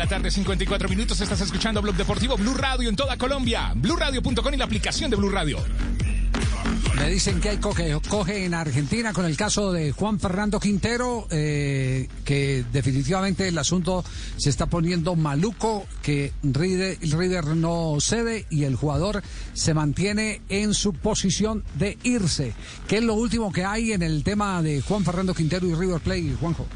La 0.00 0.06
tarde, 0.06 0.30
54 0.30 0.88
minutos. 0.88 1.20
Estás 1.20 1.42
escuchando 1.42 1.82
Blog 1.82 1.94
Deportivo 1.94 2.34
Blue 2.38 2.54
Radio 2.54 2.88
en 2.88 2.96
toda 2.96 3.18
Colombia. 3.18 3.74
BlueRadio.com 3.76 4.54
y 4.54 4.56
la 4.56 4.64
aplicación 4.64 5.10
de 5.10 5.16
Blue 5.18 5.28
Radio. 5.28 5.58
Me 6.96 7.10
dicen 7.10 7.38
que 7.38 7.50
hay 7.50 7.58
coge, 7.58 7.94
coge 8.08 8.46
en 8.46 8.54
Argentina 8.54 9.12
con 9.12 9.26
el 9.26 9.36
caso 9.36 9.72
de 9.72 9.92
Juan 9.92 10.18
Fernando 10.18 10.58
Quintero, 10.58 11.28
eh, 11.30 12.08
que 12.24 12.64
definitivamente 12.72 13.46
el 13.46 13.58
asunto 13.58 14.02
se 14.38 14.48
está 14.48 14.64
poniendo 14.64 15.16
maluco, 15.16 15.86
que 16.02 16.32
River, 16.42 16.96
River 17.02 17.48
no 17.48 17.98
cede 18.00 18.46
y 18.48 18.64
el 18.64 18.76
jugador 18.76 19.22
se 19.52 19.74
mantiene 19.74 20.40
en 20.48 20.72
su 20.72 20.94
posición 20.94 21.62
de 21.74 21.98
irse. 22.04 22.54
¿Qué 22.88 22.98
es 22.98 23.04
lo 23.04 23.12
último 23.12 23.52
que 23.52 23.66
hay 23.66 23.92
en 23.92 24.02
el 24.02 24.24
tema 24.24 24.62
de 24.62 24.80
Juan 24.80 25.04
Fernando 25.04 25.34
Quintero 25.34 25.66
y 25.66 25.74
River 25.74 26.00
Play, 26.00 26.34
Juanjo? 26.40 26.66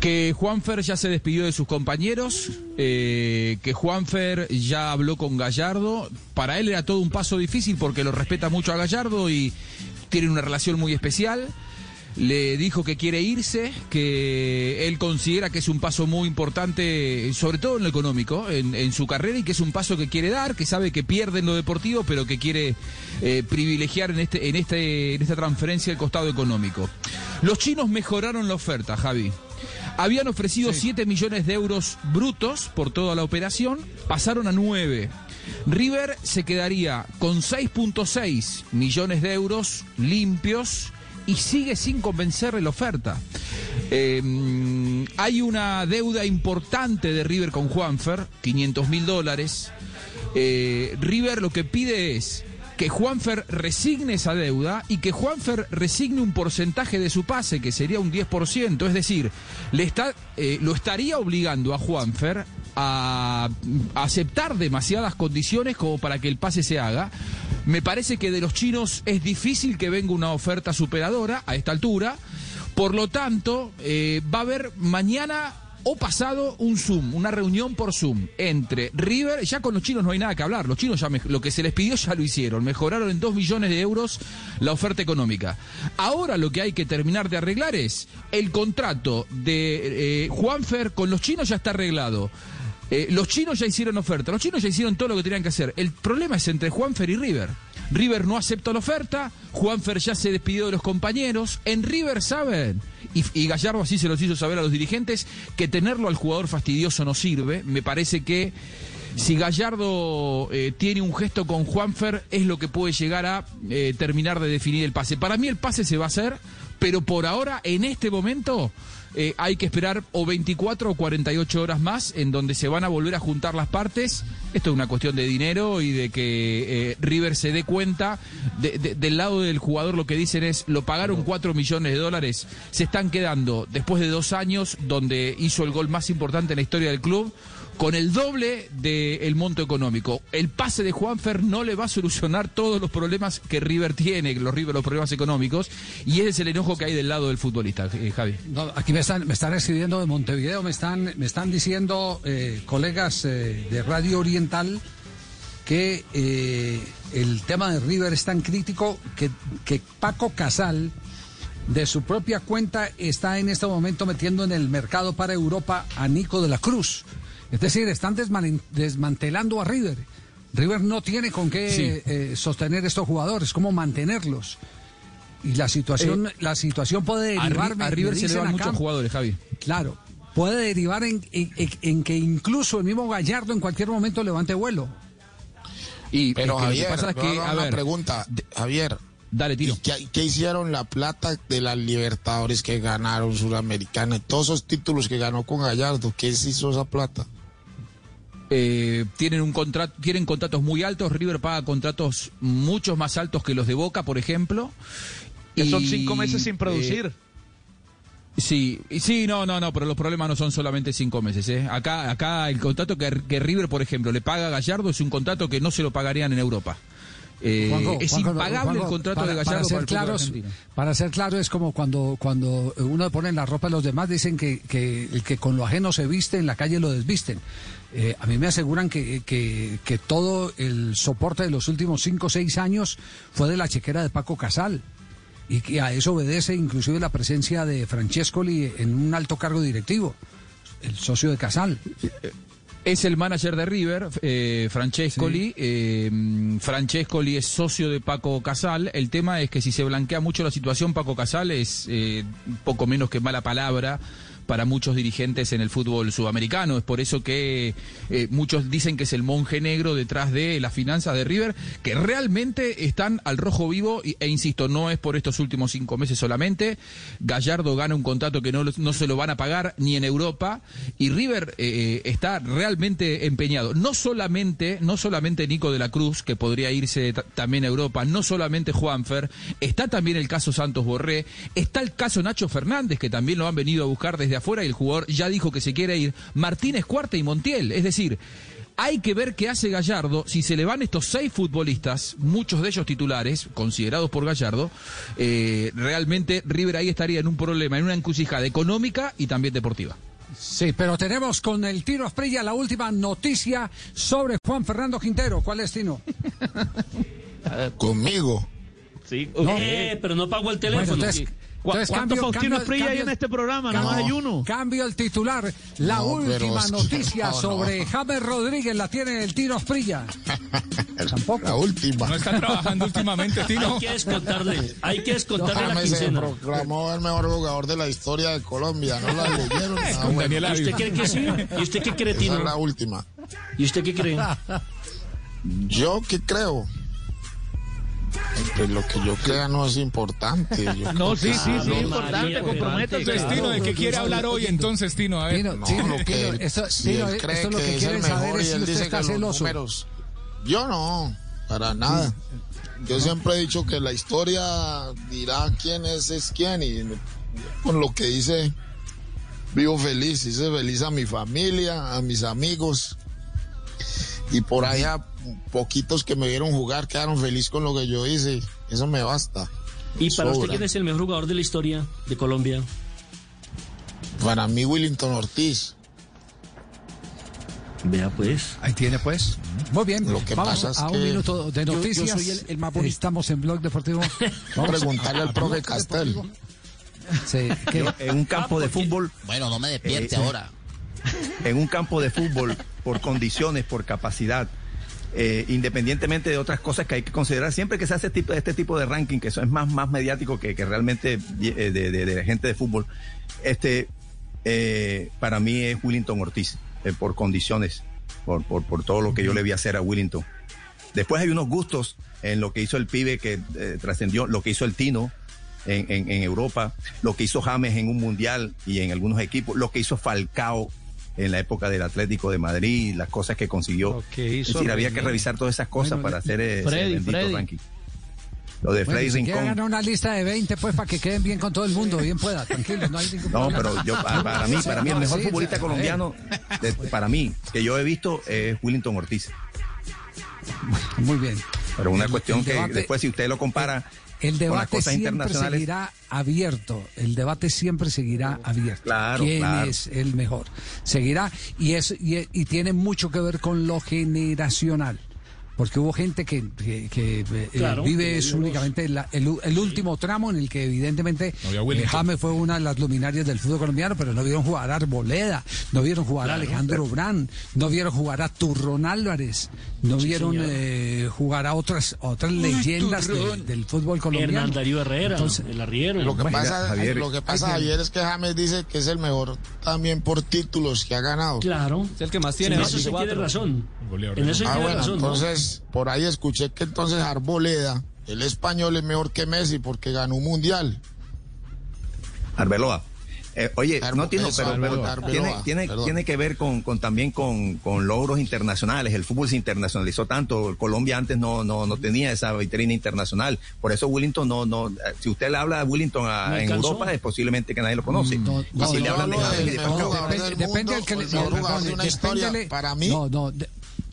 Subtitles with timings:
[0.00, 6.10] Que Juanfer ya se despidió de sus compañeros, eh, que Juanfer ya habló con Gallardo.
[6.34, 9.52] Para él era todo un paso difícil porque lo respeta mucho a Gallardo y
[10.10, 11.48] tienen una relación muy especial.
[12.16, 17.58] Le dijo que quiere irse, que él considera que es un paso muy importante, sobre
[17.58, 20.54] todo en lo económico, en, su carrera y que es un paso que quiere dar,
[20.54, 22.76] que sabe que pierde en lo deportivo, pero que quiere
[23.20, 26.88] eh, privilegiar en, este, en, este, en esta transferencia el costado económico.
[27.42, 29.32] Los chinos mejoraron la oferta, Javi.
[29.96, 33.78] Habían ofrecido 7 millones de euros brutos por toda la operación,
[34.08, 35.08] pasaron a 9.
[35.66, 40.92] River se quedaría con 6.6 millones de euros limpios
[41.26, 43.18] y sigue sin convencerle la oferta.
[43.90, 49.70] Eh, hay una deuda importante de River con Juanfer, 500 mil dólares.
[50.34, 52.44] Eh, River lo que pide es
[52.76, 57.72] que Juanfer resigne esa deuda y que Juanfer resigne un porcentaje de su pase, que
[57.72, 58.86] sería un 10%.
[58.86, 59.30] Es decir,
[59.72, 62.44] le está, eh, lo estaría obligando a Juanfer
[62.76, 63.48] a,
[63.94, 67.10] aceptar demasiadas condiciones como para que el pase se haga.
[67.66, 71.72] Me parece que de los chinos es difícil que venga una oferta superadora a esta
[71.72, 72.16] altura.
[72.74, 75.54] Por lo tanto, eh, va a haber mañana
[75.84, 80.10] o pasado un Zoom, una reunión por Zoom entre River, ya con los chinos no
[80.10, 82.22] hay nada que hablar, los chinos ya me- lo que se les pidió ya lo
[82.22, 84.18] hicieron, mejoraron en 2 millones de euros
[84.60, 85.56] la oferta económica.
[85.96, 91.10] Ahora lo que hay que terminar de arreglar es el contrato de eh, Juanfer con
[91.10, 92.30] los chinos ya está arreglado.
[92.90, 95.48] Eh, los chinos ya hicieron oferta, los chinos ya hicieron todo lo que tenían que
[95.48, 95.72] hacer.
[95.76, 97.48] El problema es entre Juanfer y River.
[97.90, 101.60] River no aceptó la oferta, Juanfer ya se despidió de los compañeros.
[101.64, 102.80] En River saben,
[103.14, 105.26] y, y Gallardo así se los hizo saber a los dirigentes,
[105.56, 107.62] que tenerlo al jugador fastidioso no sirve.
[107.64, 108.52] Me parece que
[109.16, 113.94] si Gallardo eh, tiene un gesto con Juanfer, es lo que puede llegar a eh,
[113.96, 115.16] terminar de definir el pase.
[115.16, 116.36] Para mí el pase se va a hacer,
[116.84, 118.70] pero por ahora, en este momento,
[119.14, 122.88] eh, hay que esperar o 24 o 48 horas más en donde se van a
[122.88, 124.22] volver a juntar las partes.
[124.52, 128.18] Esto es una cuestión de dinero y de que eh, River se dé cuenta.
[128.60, 131.98] De- de- del lado del jugador lo que dicen es, lo pagaron 4 millones de
[131.98, 136.56] dólares, se están quedando después de dos años donde hizo el gol más importante en
[136.58, 137.32] la historia del club.
[137.76, 140.22] Con el doble del monto económico.
[140.32, 144.34] El pase de Juanfer no le va a solucionar todos los problemas que River tiene,
[144.34, 145.70] los, River, los problemas económicos,
[146.06, 148.36] y ese es el enojo que hay del lado del futbolista, eh, Javi.
[148.76, 153.24] Aquí me están, me están escribiendo de Montevideo, me están, me están diciendo eh, colegas
[153.24, 154.80] eh, de Radio Oriental
[155.64, 156.80] que eh,
[157.12, 159.30] el tema de River es tan crítico que,
[159.64, 160.90] que Paco Casal,
[161.68, 166.06] de su propia cuenta, está en este momento metiendo en el mercado para Europa a
[166.08, 167.04] Nico de la Cruz.
[167.52, 169.96] Es decir, están desman- desmantelando a River.
[170.52, 172.02] River no tiene con qué Sí.
[172.10, 174.58] eh, sostener estos jugadores, cómo mantenerlos.
[175.42, 177.76] Y la situación, la situación puede Eh, A, derivar.
[177.80, 179.36] a River se le van muchos jugadores, Javi.
[179.60, 179.96] Claro,
[180.34, 184.54] puede derivar en, en- en- en que incluso el mismo Gallardo en cualquier momento levante
[184.54, 184.88] vuelo.
[186.10, 188.26] Y Pero es que lo Javier, que pasa es a a una ver, pregunta.
[188.56, 188.98] Javier.
[189.32, 189.74] Dale, tiro.
[189.74, 194.20] ¿y qué, qué hicieron la plata de las Libertadores que ganaron Suramericana?
[194.20, 197.26] Todos esos títulos que ganó con Gallardo, ¿qué se hizo esa plata?
[198.56, 201.10] Eh, tienen un contrato, tienen contratos muy altos.
[201.10, 204.70] River paga contratos muchos más altos que los de Boca, por ejemplo.
[205.56, 207.06] Que son Y, cinco meses sin producir.
[207.06, 207.12] eh,
[208.36, 211.48] Sí, y sí, no, no, no, pero los problemas no son solamente cinco meses.
[211.48, 211.66] ¿eh?
[211.70, 215.10] Acá, acá el contrato que, que River, por ejemplo, le paga a Gallardo es un
[215.10, 216.76] contrato que no se lo pagarían en Europa.
[217.40, 219.86] Eh, Juanjo, es Juanjo, impagable Juanjo, el contrato para, de para Gallardo ser para el
[219.88, 220.32] fútbol claros,
[220.74, 224.08] para ser claro es como cuando cuando uno pone en la ropa de los demás
[224.08, 227.40] dicen que, que el que con lo ajeno se viste en la calle lo desvisten.
[227.96, 232.26] Eh, a mí me aseguran que, que, que todo el soporte de los últimos cinco
[232.26, 232.98] o seis años
[233.32, 234.82] fue de la chequera de Paco Casal
[235.48, 240.14] y que a eso obedece inclusive la presencia de Francescoli en un alto cargo directivo,
[240.82, 241.78] el socio de Casal.
[242.84, 245.54] Es el manager de River, eh, Francescoli.
[245.56, 246.10] Eh,
[246.60, 248.90] Francescoli es socio de Paco Casal.
[248.92, 252.24] El tema es que si se blanquea mucho la situación, Paco Casal es eh,
[252.62, 254.00] poco menos que mala palabra
[254.46, 256.76] para muchos dirigentes en el fútbol sudamericano.
[256.76, 257.74] Es por eso que
[258.10, 261.94] eh, muchos dicen que es el monje negro detrás de las finanzas de River, que
[261.94, 266.78] realmente están al rojo vivo e insisto, no es por estos últimos cinco meses solamente.
[267.20, 270.60] Gallardo gana un contrato que no, no se lo van a pagar ni en Europa
[270.98, 273.74] y River eh, está realmente empeñado.
[273.74, 278.04] No solamente, no solamente Nico de la Cruz, que podría irse ta- también a Europa,
[278.04, 279.30] no solamente Juanfer,
[279.60, 283.54] está también el caso Santos Borré, está el caso Nacho Fernández, que también lo han
[283.54, 286.84] venido a buscar desde afuera y el jugador ya dijo que se quiere ir, Martínez
[286.84, 287.72] Cuarta y Montiel.
[287.72, 288.18] Es decir,
[288.76, 292.68] hay que ver qué hace Gallardo si se le van estos seis futbolistas, muchos de
[292.68, 294.70] ellos titulares, considerados por Gallardo.
[295.16, 299.96] eh, realmente River ahí estaría en un problema, en una encrucijada económica y también deportiva.
[300.36, 305.40] Sí, pero tenemos con el Tino Asprilla la última noticia sobre Juan Fernando Quintero.
[305.42, 306.00] ¿Cuál es, Tino?
[307.76, 308.48] Conmigo.
[309.04, 309.30] Sí.
[309.36, 310.86] Eh, pero no pagó el teléfono.
[310.86, 311.28] Bueno, entonces,
[311.64, 313.72] entonces ¿Cuántos cambio- Faustino Fría hay en este programa?
[313.72, 314.44] cambio- Nada más hay uno.
[314.46, 315.52] Cambio el titular.
[315.78, 317.40] La No, última es que- noticia no, no.
[317.40, 320.04] sobre James Rodríguez la tiene el Tino Asprilla.
[321.08, 321.44] Tampoco.
[321.44, 322.08] La última.
[322.08, 323.74] No está trabajando últimamente, Tino.
[323.74, 326.20] Hay que descontarle, hay que descontarle la James se quincena.
[326.20, 329.00] proclamó el mejor jugador de la historia de Colombia.
[329.00, 329.78] ¿No la leyeron?
[329.78, 330.20] Ah, Con bueno.
[330.34, 331.26] Daniel ¿Y usted cree que sí?
[331.58, 332.56] ¿Y usted qué cree, Esa es la Tino?
[332.58, 333.06] última.
[333.58, 334.18] ¿Y usted qué cree?
[335.68, 336.66] ¿Yo qué creo?
[338.56, 340.64] Pues lo que yo crea no es importante.
[340.76, 343.02] Yo No, sí, sí, sí, María, importante, comprométase.
[343.02, 345.20] Entonces, Tino, ¿de qué quiere hablar hoy entonces, Tino?
[345.20, 345.36] A ver.
[345.38, 347.76] Tino, No, Tino, lo que él- esto, si Tino, él cree esto lo que, que
[347.76, 349.38] es el mejor es y si él usted dice está que los celoso.
[349.40, 349.86] números.
[350.44, 351.16] Yo no,
[351.48, 352.12] para nada.
[352.86, 354.42] Yo siempre he dicho que la historia
[355.10, 356.82] dirá quién es, es quién y
[357.62, 358.52] con lo que hice
[359.54, 362.96] vivo feliz, hice feliz a mi familia, a mis amigos
[364.30, 365.04] y por allá
[365.52, 369.48] poquitos que me vieron jugar quedaron felices con lo que yo hice, eso me basta.
[369.98, 372.62] ¿Y para usted quién es el mejor jugador de la historia de Colombia?
[374.24, 375.74] Para mí Willington Ortiz.
[377.84, 378.56] Vea pues.
[378.62, 379.36] Ahí tiene pues.
[379.72, 380.10] Muy bien.
[380.10, 382.10] Lo que Vamos pasa es a un que minuto de yo- yo noticias.
[382.10, 382.92] soy el- el más bonito.
[382.92, 384.00] Estamos en Blog Deportivo.
[384.56, 386.16] Vamos a preguntarle al profe Castel.
[387.26, 387.48] Sí.
[387.98, 389.12] En un campo de fútbol.
[389.26, 390.50] Bueno, no me despierte Eh, ahora.
[391.44, 394.48] En un campo de fútbol, por condiciones, por capacidad,
[395.14, 398.54] eh, independientemente de otras cosas que hay que considerar, siempre que se hace tipo, este
[398.54, 402.24] tipo de ranking, que eso es más, más mediático que, que realmente eh, de, de-
[402.24, 402.86] gente de fútbol,
[403.44, 403.88] este,
[404.44, 406.58] eh, para mí es Willington Ortiz,
[406.98, 407.82] por condiciones,
[408.24, 410.24] por, por, por todo lo que yo le vi hacer a Willington.
[410.94, 413.38] Después hay unos gustos en lo que hizo el pibe que
[413.80, 415.10] trascendió, lo que hizo el Tino
[415.66, 419.70] en- en Europa, lo que hizo James en un mundial y en algunos equipos, lo
[419.70, 420.70] que hizo Falcao
[421.16, 424.02] en la época del Atlético de Madrid, las cosas que consiguió.
[424.14, 426.68] que hizo es decir, había que revisar todas esas cosas Bueno, para hacer eh, ese
[426.68, 427.32] Freddy, bendito Freddy.
[427.34, 427.56] ranking.
[428.62, 429.44] Lo de Bueno, Freddy quiere Rincón.
[429.46, 432.16] ganar una lista de 20, pues para que queden bien con todo el mundo, bien
[432.18, 435.18] pueda, tranquilo, no hay ningún No, pero yo, para, para mí, para mí el mejor
[435.20, 436.14] Sí, futbolista colombiano,
[436.62, 439.30] de- para mí, que yo he visto es Willington Ortiz.
[440.98, 441.36] Muy bien.
[441.76, 443.84] Pero una El- cuestión el que debate- después si usted lo compara
[444.20, 446.82] El debate siempre seguirá abierto.
[446.96, 448.82] El debate siempre seguirá abierto.
[448.84, 449.70] Claro, ¿Quién claro.
[449.70, 450.46] es el mejor?
[450.82, 454.98] Seguirá y es y, y tiene mucho que ver con lo generacional.
[455.56, 460.36] porque hubo gente que, que- que, eh, vive es únicamente la- el, último tramo en
[460.36, 461.86] el que evidentemente había eh.
[461.86, 465.44] James fue una de las luminarias del fútbol colombiano, pero no vieron jugar a Arboleda,
[465.70, 469.48] no vieron jugar a Alejandro Brand, no vieron jugar a Turrón Álvarez,
[469.88, 470.46] no vieron señor.
[470.50, 474.32] eh, jugar a otras otras leyendas de- del fútbol colombiano.
[474.38, 476.02] Hernán Darío Herrera, Entonces, el arriero.
[476.02, 476.96] Lo que pasa, Javier.
[476.96, 480.84] lo que pasa Javier, es que James dice que es el mejor también por títulos
[480.84, 481.40] que ha ganado.
[481.40, 481.86] Claro.
[481.94, 482.56] Es el que más Sí, tiene.
[482.56, 483.06] en eso sí 24.
[483.08, 483.68] tiene razón.
[484.16, 484.90] En eso sí Ah, tiene bueno, razón.
[485.00, 485.06] ¿no?
[485.14, 490.14] entonces por ahí escuché que entonces Arboleda, el español, es mejor que Messi porque ganó
[490.16, 490.80] un mundial.
[492.36, 492.82] Arbeloa.
[493.36, 496.78] Eh, oye, no tiene, pero, pero Arbeloa, tiene, Arbeloa, tiene, tiene que ver con, con
[496.78, 498.94] también con, con logros internacionales.
[498.94, 500.56] El fútbol se internacionalizó tanto.
[500.56, 503.38] Colombia antes no, no, no tenía esa vitrina internacional.
[503.60, 506.50] Por eso Willington no, no, eh, si usted le habla de Willington a- No en.
[506.50, 508.18] Europa es posiblemente que nadie lo conoce.
[508.18, 509.44] No, y no, si le no, hablan de depende,
[510.24, 512.30] del depende que le, el mejor no, jugador de perdone, una historia.
[512.30, 513.30] depéndele- Para mí- No, no.
[513.32, 513.48] de-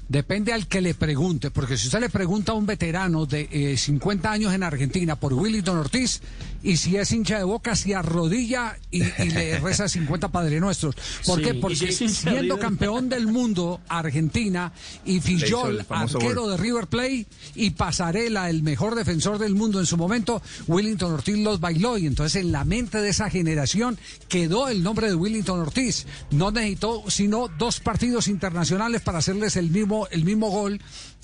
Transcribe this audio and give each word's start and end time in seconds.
Depende 0.08 0.52
al 0.52 0.68
que 0.68 0.82
le 0.82 0.94
pregunte, 0.94 1.52
porque 1.52 1.78
si 1.78 1.88
usted 1.88 2.02
le 2.02 2.10
pregunta 2.10 2.52
a 2.52 2.56
un 2.56 2.66
veterano 2.66 3.26
de 3.26 3.48
eh, 3.50 3.78
50 3.78 4.30
años 4.30 4.54
en 4.54 4.62
Argentina 4.62 5.16
por 5.16 5.34
Willington 5.34 5.78
Ortiz, 5.78 6.22
y 6.64 6.78
si 6.78 6.98
es 6.98 7.12
hincha 7.12 7.38
de 7.38 7.44
boca, 7.44 7.76
se 7.76 7.96
arrodilla 7.96 8.78
y, 8.92 9.04
y 9.04 9.30
le 9.32 9.60
reza 9.62 9.88
50 9.88 10.30
Padre 10.30 10.60
Nuestros. 10.60 10.96
¿Por 11.26 11.40
Sí, 11.40 11.46
qué? 11.46 11.54
Porque 11.56 11.92
siendo 11.92 12.60
campeón 12.60 13.10
del 13.10 13.28
mundo 13.28 13.82
Argentina 13.88 14.72
y 15.06 15.20
Fillol, 15.22 15.86
arquero 15.90 16.42
gol. 16.44 16.52
de 16.52 16.58
River 16.58 16.88
Plate, 16.88 17.26
y 17.56 17.72
Pasarela, 17.72 18.50
el 18.50 18.64
mejor 18.64 18.96
defensor 18.96 19.38
del 19.40 19.56
mundo 19.56 19.80
en 19.80 19.86
su 19.86 19.98
momento, 19.98 20.42
Willington 20.68 21.14
Ortiz 21.14 21.38
los 21.38 21.60
bailó 21.60 21.98
y 21.98 22.06
entonces 22.06 22.42
en 22.42 22.52
la 22.52 22.64
mente 22.64 23.00
de 23.02 23.10
esa 23.10 23.30
generación 23.30 23.98
quedó 24.28 24.68
el 24.68 24.84
nombre 24.84 25.08
de 25.08 25.16
Willington 25.16 25.60
Ortiz. 25.60 26.06
No 26.32 26.52
necesitó 26.52 27.04
sino 27.08 27.48
dos 27.48 27.80
partidos 27.80 28.28
internacionales 28.28 29.02
para 29.02 29.20
hacerles 29.20 29.56
el 29.56 29.70
mismo, 29.70 30.08
el 30.12 30.24
mismo 30.24 30.50
gol. 30.50 30.80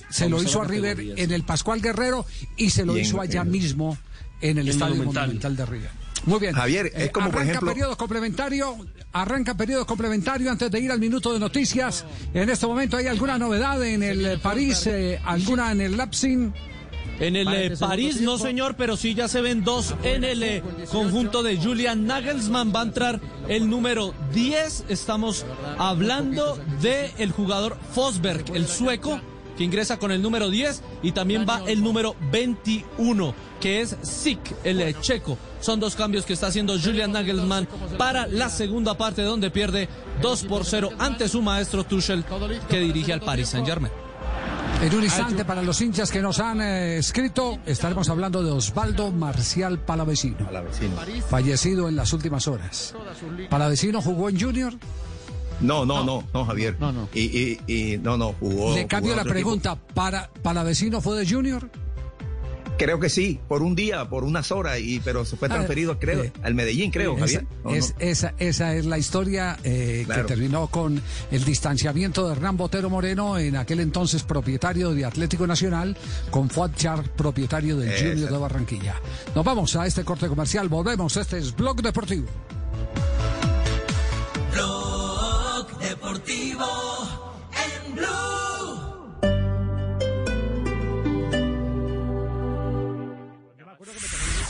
Se 0.09 0.23
Vamos 0.25 0.43
lo 0.43 0.49
hizo 0.49 0.61
a 0.61 0.65
River 0.65 0.99
en 1.17 1.31
el 1.31 1.43
Pascual 1.43 1.81
Guerrero 1.81 2.25
y 2.55 2.69
se 2.69 2.85
lo 2.85 2.97
hizo 2.97 3.19
allá 3.19 3.43
mismo 3.43 3.97
en 4.41 4.57
el 4.57 4.67
en 4.67 4.73
Estadio 4.73 4.95
Monumental. 4.95 5.23
Monumental 5.27 5.55
de 5.55 5.65
River. 5.65 5.89
Muy 6.25 6.39
bien. 6.39 6.53
Javier, 6.53 6.91
es 6.95 7.11
como, 7.11 7.27
por 7.27 7.38
arranca 7.38 7.51
ejemplo- 7.53 7.71
periodo 7.73 7.95
complementario, 7.97 8.77
arranca 9.13 9.55
periodo 9.55 9.85
complementario 9.85 10.51
antes 10.51 10.69
de 10.71 10.79
ir 10.79 10.91
al 10.91 10.99
minuto 10.99 11.31
de 11.31 11.39
noticias. 11.39 12.05
En 12.33 12.49
este 12.49 12.65
momento 12.67 12.97
hay 12.97 13.07
alguna 13.07 13.38
novedad 13.38 13.81
en 13.85 14.03
el 14.03 14.25
eh, 14.25 14.38
París, 14.38 14.85
eh, 14.88 15.19
alguna 15.23 15.71
en 15.71 15.81
el 15.81 15.95
Lapsin. 15.95 16.53
En 17.19 17.35
el 17.35 17.47
eh, 17.51 17.77
París, 17.79 18.21
no 18.21 18.38
señor, 18.38 18.75
pero 18.75 18.95
sí 18.95 19.15
ya 19.15 19.27
se 19.27 19.41
ven 19.41 19.63
dos 19.63 19.95
en 20.03 20.23
el 20.23 20.43
eh, 20.43 20.63
conjunto 20.91 21.41
de 21.43 21.57
Julian 21.57 22.05
Nagelsmann. 22.05 22.71
Va 22.75 22.81
a 22.81 22.83
entrar 22.83 23.21
el 23.47 23.69
número 23.69 24.13
10. 24.33 24.85
Estamos 24.89 25.43
hablando 25.79 26.59
del 26.81 27.11
el 27.17 27.31
jugador 27.31 27.77
Fosberg, 27.93 28.43
el 28.53 28.67
sueco, 28.67 29.19
que 29.57 29.63
ingresa 29.63 29.97
con 29.97 30.11
el 30.11 30.21
número 30.21 30.49
10. 30.51 30.83
Y 31.01 31.11
también 31.13 31.45
va 31.49 31.61
el 31.67 31.81
número 31.83 32.15
21, 32.31 33.33
que 33.60 33.82
es 33.82 33.95
Sik, 34.01 34.39
el 34.64 34.99
checo. 35.01 35.38
Son 35.60 35.80
dos 35.80 35.95
cambios 35.95 36.26
que 36.26 36.34
está 36.34 36.47
haciendo 36.47 36.80
Julian 36.80 37.12
Nagelsmann 37.12 37.68
para 37.97 38.28
la 38.28 38.49
segunda 38.49 38.97
parte, 38.97 39.22
donde 39.24 39.51
pierde 39.51 39.89
2 40.22 40.43
por 40.43 40.66
0 40.66 40.89
ante 40.99 41.28
su 41.28 41.41
maestro 41.41 41.84
Tuchel, 41.84 42.24
que 42.70 42.80
dirige 42.80 43.14
al 43.14 43.22
Paris 43.22 43.49
Saint-Germain. 43.49 43.91
En 44.82 44.93
un 44.93 45.03
instante, 45.03 45.43
para 45.43 45.64
los 45.64 45.82
hinchas 45.82 46.12
que 46.12 46.22
nos 46.22 46.39
han 46.39 46.62
eh, 46.62 46.97
escrito, 46.97 47.58
estaremos 47.66 48.10
hablando 48.10 48.43
de 48.43 48.51
Osvaldo 48.51 49.12
Marcial 49.12 49.80
Palavecino, 49.80 50.38
Palavecino. 50.45 50.95
fallecido 51.28 51.89
en 51.89 51.95
las 51.95 52.14
últimas 52.14 52.47
horas. 52.47 52.93
Palavecino 53.49 54.03
jugó 54.03 54.30
en 54.30 54.39
Junior. 54.39 54.74
No, 55.62 55.84
no, 55.84 56.03
no, 56.03 56.24
no, 56.32 56.45
Javier. 56.45 56.76
No, 56.80 56.91
no. 56.91 57.10
Y, 57.12 57.22
y, 57.22 57.60
y 57.66 57.97
no, 57.97 58.18
no, 58.18 58.34
jugó. 58.39 58.76
Le 58.76 58.86
cambio 58.86 59.14
jugó 59.14 59.16
la 59.16 59.22
equipo. 59.24 59.34
pregunta. 59.34 59.76
¿Para 59.95 60.30
Palavecino 60.43 61.01
fue 61.01 61.18
de 61.18 61.28
Junior? 61.28 61.68
Creo 62.78 62.99
que 62.99 63.09
sí, 63.09 63.39
por 63.47 63.63
un 63.63 63.75
día, 63.75 64.07
por 64.07 64.23
unas 64.23 64.51
horas, 64.51 64.80
y 64.80 64.99
pero 64.99 65.25
se 65.25 65.36
fue 65.36 65.47
Ah, 65.47 65.55
transferido, 65.55 65.97
creo, 65.99 66.23
eh, 66.23 66.32
al 66.43 66.53
Medellín, 66.53 66.91
creo, 66.91 67.13
Esa, 67.13 67.21
Javier. 67.21 67.45
¿O 67.63 67.73
es- 67.73 67.89
no? 67.91 67.95
esa, 68.05 68.34
esa 68.38 68.75
es 68.75 68.86
la 68.86 68.97
historia 68.97 69.57
eh, 69.63 70.03
Claro. 70.05 70.21
que 70.23 70.28
terminó 70.28 70.67
con 70.67 71.01
el 71.32 71.43
distanciamiento 71.43 72.25
de 72.28 72.34
Hernán 72.34 72.55
Botero 72.57 72.89
Moreno, 72.89 73.38
en 73.39 73.55
aquel 73.55 73.80
entonces 73.80 74.21
propietario 74.23 74.91
de 74.93 75.05
Atlético 75.05 75.47
Nacional, 75.47 75.97
con 76.30 76.49
Fuad 76.49 76.71
Char, 76.75 77.03
propietario 77.15 77.78
del 77.78 77.89
Exacto. 77.89 78.11
Junior 78.11 78.32
de 78.32 78.38
Barranquilla. 78.38 78.95
Nos 79.36 79.43
vamos 79.43 79.75
a 79.75 79.88
este 79.88 80.03
corte 80.03 80.28
comercial, 80.28 80.69
volvemos. 80.69 81.17
Este 81.17 81.39
es 81.39 81.55
Blog 81.55 81.82
Deportivo. 81.82 82.28
Blog 84.53 85.80
Deportivo 85.80 86.65
en 87.86 87.95
Blue. 87.95 88.05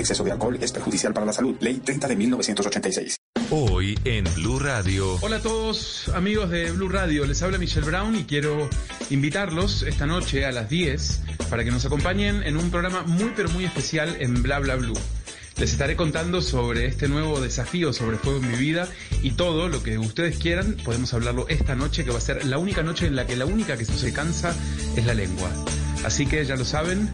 exceso 0.00 0.24
de 0.24 0.32
alcohol 0.32 0.58
es 0.60 0.72
perjudicial 0.72 1.12
para 1.12 1.26
la 1.26 1.32
salud. 1.32 1.56
Ley 1.60 1.80
30 1.84 2.08
de 2.08 2.16
1986. 2.16 3.16
Hoy 3.50 3.98
en 4.04 4.24
Blue 4.34 4.58
Radio. 4.58 5.16
Hola 5.22 5.36
a 5.36 5.40
todos 5.40 6.08
amigos 6.14 6.50
de 6.50 6.70
Blue 6.70 6.88
Radio, 6.88 7.26
les 7.26 7.42
habla 7.42 7.58
Michelle 7.58 7.86
Brown 7.86 8.14
y 8.14 8.24
quiero 8.24 8.68
invitarlos 9.10 9.82
esta 9.82 10.06
noche 10.06 10.44
a 10.44 10.52
las 10.52 10.68
10 10.68 11.22
para 11.48 11.64
que 11.64 11.70
nos 11.70 11.84
acompañen 11.84 12.42
en 12.44 12.56
un 12.56 12.70
programa 12.70 13.02
muy 13.02 13.32
pero 13.34 13.48
muy 13.50 13.64
especial 13.64 14.16
en 14.20 14.42
Bla 14.42 14.60
Bla 14.60 14.76
Blue. 14.76 14.98
Les 15.56 15.72
estaré 15.72 15.96
contando 15.96 16.40
sobre 16.40 16.86
este 16.86 17.08
nuevo 17.08 17.40
desafío 17.40 17.92
sobre 17.92 18.16
Fuego 18.16 18.38
en 18.38 18.50
mi 18.50 18.56
vida 18.56 18.88
y 19.20 19.32
todo 19.32 19.68
lo 19.68 19.82
que 19.82 19.98
ustedes 19.98 20.38
quieran, 20.38 20.76
podemos 20.84 21.12
hablarlo 21.12 21.46
esta 21.48 21.74
noche 21.74 22.04
que 22.04 22.10
va 22.12 22.18
a 22.18 22.22
ser 22.22 22.46
la 22.46 22.56
única 22.56 22.82
noche 22.82 23.06
en 23.06 23.16
la 23.16 23.26
que 23.26 23.36
la 23.36 23.46
única 23.46 23.76
que 23.76 23.84
se 23.84 24.12
cansa 24.12 24.54
es 24.96 25.04
la 25.04 25.12
lengua. 25.12 25.50
Así 26.04 26.24
que 26.24 26.44
ya 26.46 26.56
lo 26.56 26.64
saben, 26.64 27.10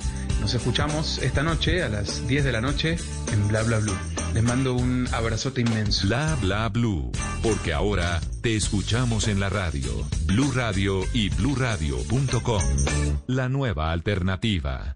nos 0.46 0.54
escuchamos 0.54 1.18
esta 1.18 1.42
noche 1.42 1.82
a 1.82 1.88
las 1.88 2.24
10 2.28 2.44
de 2.44 2.52
la 2.52 2.60
noche 2.60 2.96
en 3.32 3.48
Bla 3.48 3.64
Bla 3.64 3.80
Blue. 3.80 3.98
Les 4.32 4.44
mando 4.44 4.74
un 4.74 5.08
abrazote 5.12 5.60
inmenso. 5.60 6.06
Bla 6.06 6.36
bla 6.40 6.68
blue, 6.68 7.10
porque 7.42 7.72
ahora 7.72 8.20
te 8.42 8.54
escuchamos 8.54 9.26
en 9.26 9.40
la 9.40 9.48
radio, 9.48 9.90
Blue 10.26 10.52
Radio 10.54 11.02
y 11.12 11.30
bluradio.com. 11.30 12.62
La 13.26 13.48
nueva 13.48 13.90
alternativa. 13.90 14.95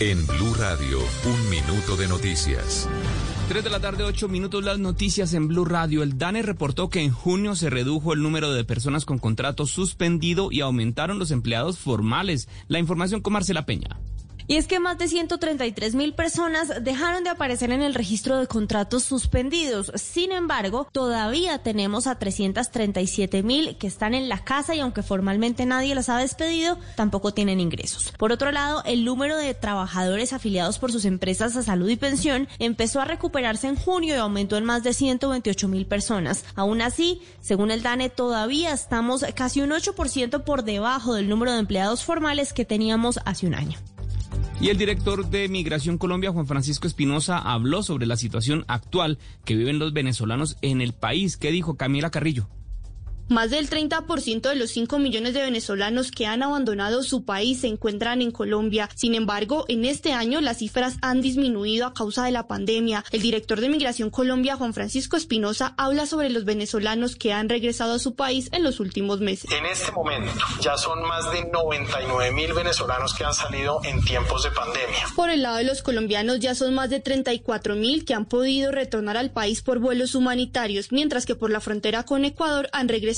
En 0.00 0.24
Blue 0.28 0.54
Radio, 0.54 1.00
un 1.26 1.50
minuto 1.50 1.96
de 1.96 2.06
noticias. 2.06 2.88
3 3.48 3.64
de 3.64 3.68
la 3.70 3.80
tarde, 3.80 4.04
8 4.04 4.28
minutos, 4.28 4.62
las 4.62 4.78
noticias 4.78 5.34
en 5.34 5.48
Blue 5.48 5.64
Radio. 5.64 6.04
El 6.04 6.18
DANE 6.18 6.42
reportó 6.42 6.88
que 6.88 7.02
en 7.02 7.10
junio 7.10 7.56
se 7.56 7.68
redujo 7.68 8.12
el 8.12 8.22
número 8.22 8.52
de 8.52 8.62
personas 8.62 9.04
con 9.04 9.18
contrato 9.18 9.66
suspendido 9.66 10.52
y 10.52 10.60
aumentaron 10.60 11.18
los 11.18 11.32
empleados 11.32 11.80
formales. 11.80 12.48
La 12.68 12.78
información 12.78 13.22
con 13.22 13.32
Marcela 13.32 13.66
Peña. 13.66 13.98
Y 14.50 14.56
es 14.56 14.66
que 14.66 14.80
más 14.80 14.96
de 14.96 15.08
133 15.08 15.94
mil 15.94 16.14
personas 16.14 16.82
dejaron 16.82 17.22
de 17.22 17.28
aparecer 17.28 17.70
en 17.70 17.82
el 17.82 17.94
registro 17.94 18.38
de 18.38 18.46
contratos 18.46 19.04
suspendidos. 19.04 19.92
Sin 19.94 20.32
embargo, 20.32 20.88
todavía 20.90 21.58
tenemos 21.58 22.06
a 22.06 22.18
337 22.18 23.42
mil 23.42 23.76
que 23.76 23.86
están 23.86 24.14
en 24.14 24.30
la 24.30 24.42
casa 24.44 24.74
y 24.74 24.80
aunque 24.80 25.02
formalmente 25.02 25.66
nadie 25.66 25.94
las 25.94 26.08
ha 26.08 26.16
despedido, 26.16 26.78
tampoco 26.96 27.34
tienen 27.34 27.60
ingresos. 27.60 28.14
Por 28.16 28.32
otro 28.32 28.50
lado, 28.50 28.82
el 28.86 29.04
número 29.04 29.36
de 29.36 29.52
trabajadores 29.52 30.32
afiliados 30.32 30.78
por 30.78 30.92
sus 30.92 31.04
empresas 31.04 31.54
a 31.54 31.62
salud 31.62 31.90
y 31.90 31.96
pensión 31.96 32.48
empezó 32.58 33.02
a 33.02 33.04
recuperarse 33.04 33.68
en 33.68 33.76
junio 33.76 34.14
y 34.14 34.18
aumentó 34.18 34.56
en 34.56 34.64
más 34.64 34.82
de 34.82 34.94
128 34.94 35.68
mil 35.68 35.84
personas. 35.84 36.46
Aún 36.54 36.80
así, 36.80 37.20
según 37.42 37.70
el 37.70 37.82
DANE, 37.82 38.08
todavía 38.08 38.72
estamos 38.72 39.26
casi 39.34 39.60
un 39.60 39.72
8% 39.72 40.42
por 40.44 40.64
debajo 40.64 41.12
del 41.12 41.28
número 41.28 41.52
de 41.52 41.58
empleados 41.58 42.02
formales 42.02 42.54
que 42.54 42.64
teníamos 42.64 43.20
hace 43.26 43.46
un 43.46 43.54
año. 43.54 43.78
Y 44.60 44.70
el 44.70 44.76
director 44.76 45.30
de 45.30 45.48
Migración 45.48 45.98
Colombia, 45.98 46.32
Juan 46.32 46.48
Francisco 46.48 46.88
Espinosa, 46.88 47.38
habló 47.38 47.84
sobre 47.84 48.06
la 48.06 48.16
situación 48.16 48.64
actual 48.66 49.18
que 49.44 49.54
viven 49.54 49.78
los 49.78 49.92
venezolanos 49.92 50.56
en 50.62 50.80
el 50.80 50.94
país. 50.94 51.36
¿Qué 51.36 51.52
dijo 51.52 51.76
Camila 51.76 52.10
Carrillo? 52.10 52.48
Más 53.28 53.50
del 53.50 53.68
30% 53.68 54.48
de 54.48 54.54
los 54.54 54.70
5 54.70 54.98
millones 54.98 55.34
de 55.34 55.42
venezolanos 55.42 56.10
que 56.10 56.24
han 56.24 56.42
abandonado 56.42 57.02
su 57.02 57.26
país 57.26 57.60
se 57.60 57.66
encuentran 57.66 58.22
en 58.22 58.30
Colombia. 58.30 58.88
Sin 58.94 59.14
embargo, 59.14 59.66
en 59.68 59.84
este 59.84 60.14
año 60.14 60.40
las 60.40 60.58
cifras 60.58 60.96
han 61.02 61.20
disminuido 61.20 61.84
a 61.84 61.92
causa 61.92 62.24
de 62.24 62.30
la 62.30 62.46
pandemia. 62.46 63.04
El 63.10 63.20
director 63.20 63.60
de 63.60 63.68
Migración 63.68 64.08
Colombia, 64.08 64.56
Juan 64.56 64.72
Francisco 64.72 65.18
Espinosa, 65.18 65.74
habla 65.76 66.06
sobre 66.06 66.30
los 66.30 66.46
venezolanos 66.46 67.16
que 67.16 67.34
han 67.34 67.50
regresado 67.50 67.92
a 67.92 67.98
su 67.98 68.14
país 68.14 68.48
en 68.52 68.62
los 68.62 68.80
últimos 68.80 69.20
meses. 69.20 69.50
En 69.52 69.66
este 69.66 69.92
momento 69.92 70.32
ya 70.62 70.78
son 70.78 71.02
más 71.02 71.30
de 71.30 71.44
99 71.44 72.32
mil 72.32 72.54
venezolanos 72.54 73.12
que 73.12 73.24
han 73.24 73.34
salido 73.34 73.80
en 73.84 74.02
tiempos 74.04 74.44
de 74.44 74.52
pandemia. 74.52 75.04
Por 75.14 75.28
el 75.28 75.42
lado 75.42 75.58
de 75.58 75.64
los 75.64 75.82
colombianos 75.82 76.40
ya 76.40 76.54
son 76.54 76.72
más 76.72 76.88
de 76.88 77.00
34 77.00 77.74
mil 77.74 78.06
que 78.06 78.14
han 78.14 78.24
podido 78.24 78.72
retornar 78.72 79.18
al 79.18 79.32
país 79.32 79.60
por 79.60 79.80
vuelos 79.80 80.14
humanitarios, 80.14 80.92
mientras 80.92 81.26
que 81.26 81.34
por 81.34 81.50
la 81.50 81.60
frontera 81.60 82.04
con 82.04 82.24
Ecuador 82.24 82.70
han 82.72 82.88
regresado 82.88 83.17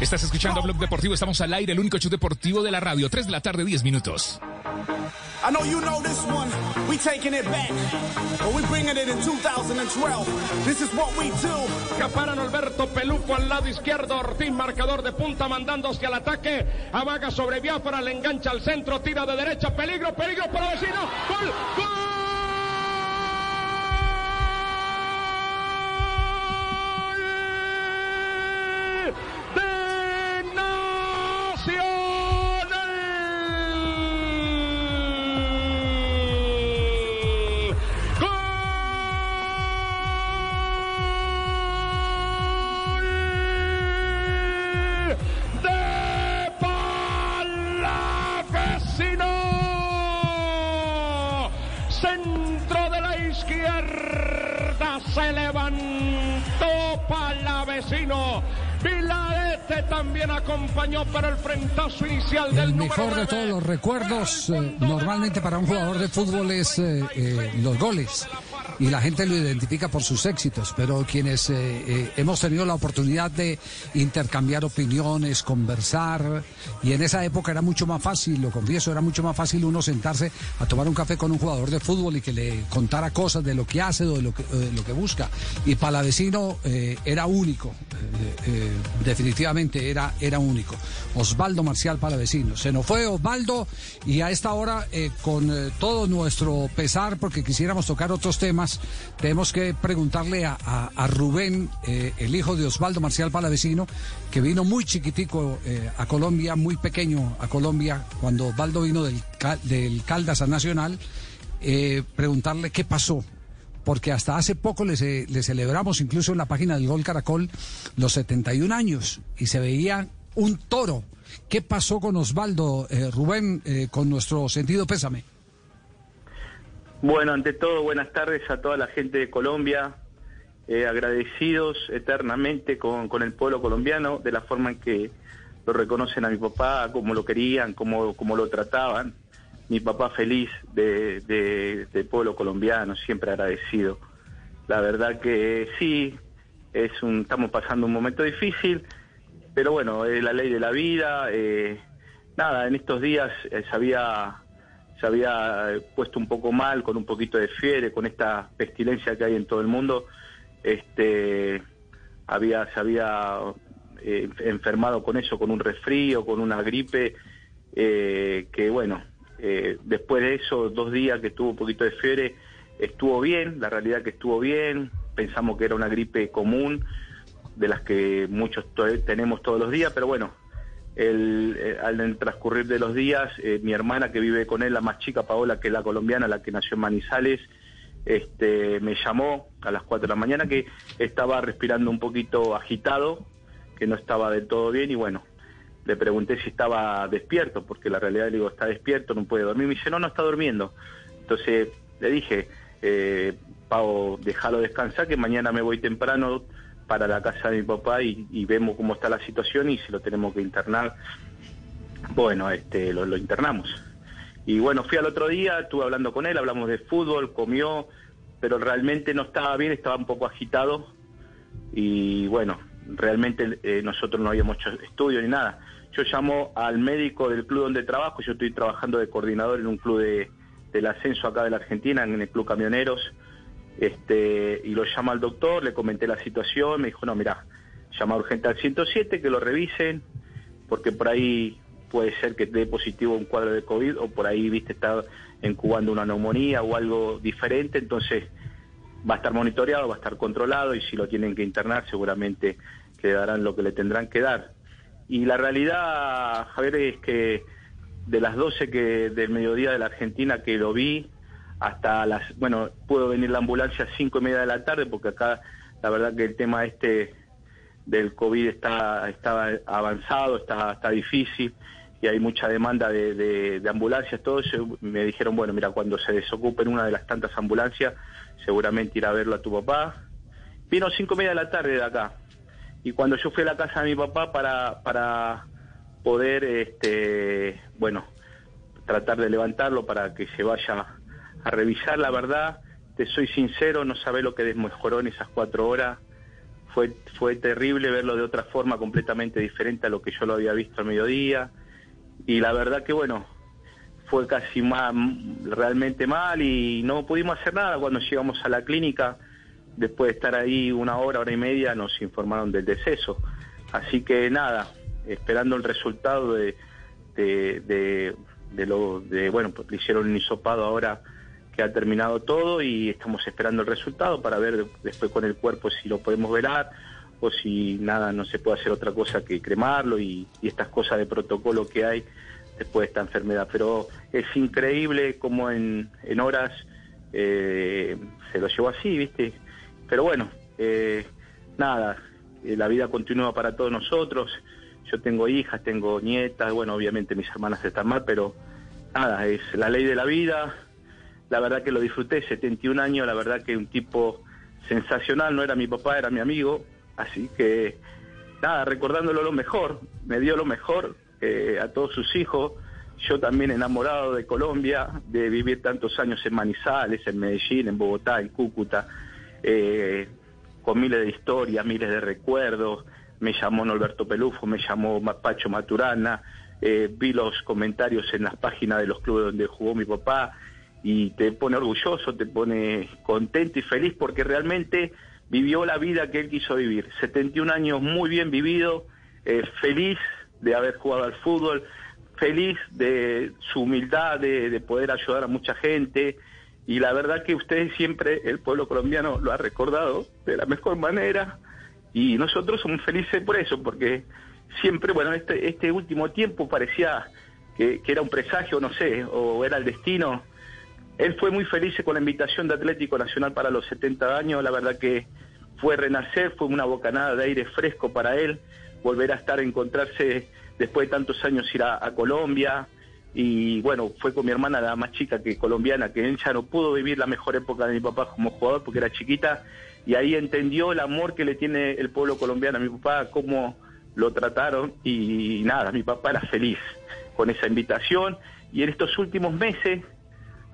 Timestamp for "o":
84.04-84.16, 243.98-244.08, 246.62-246.76, 327.20-327.30, 409.04-409.46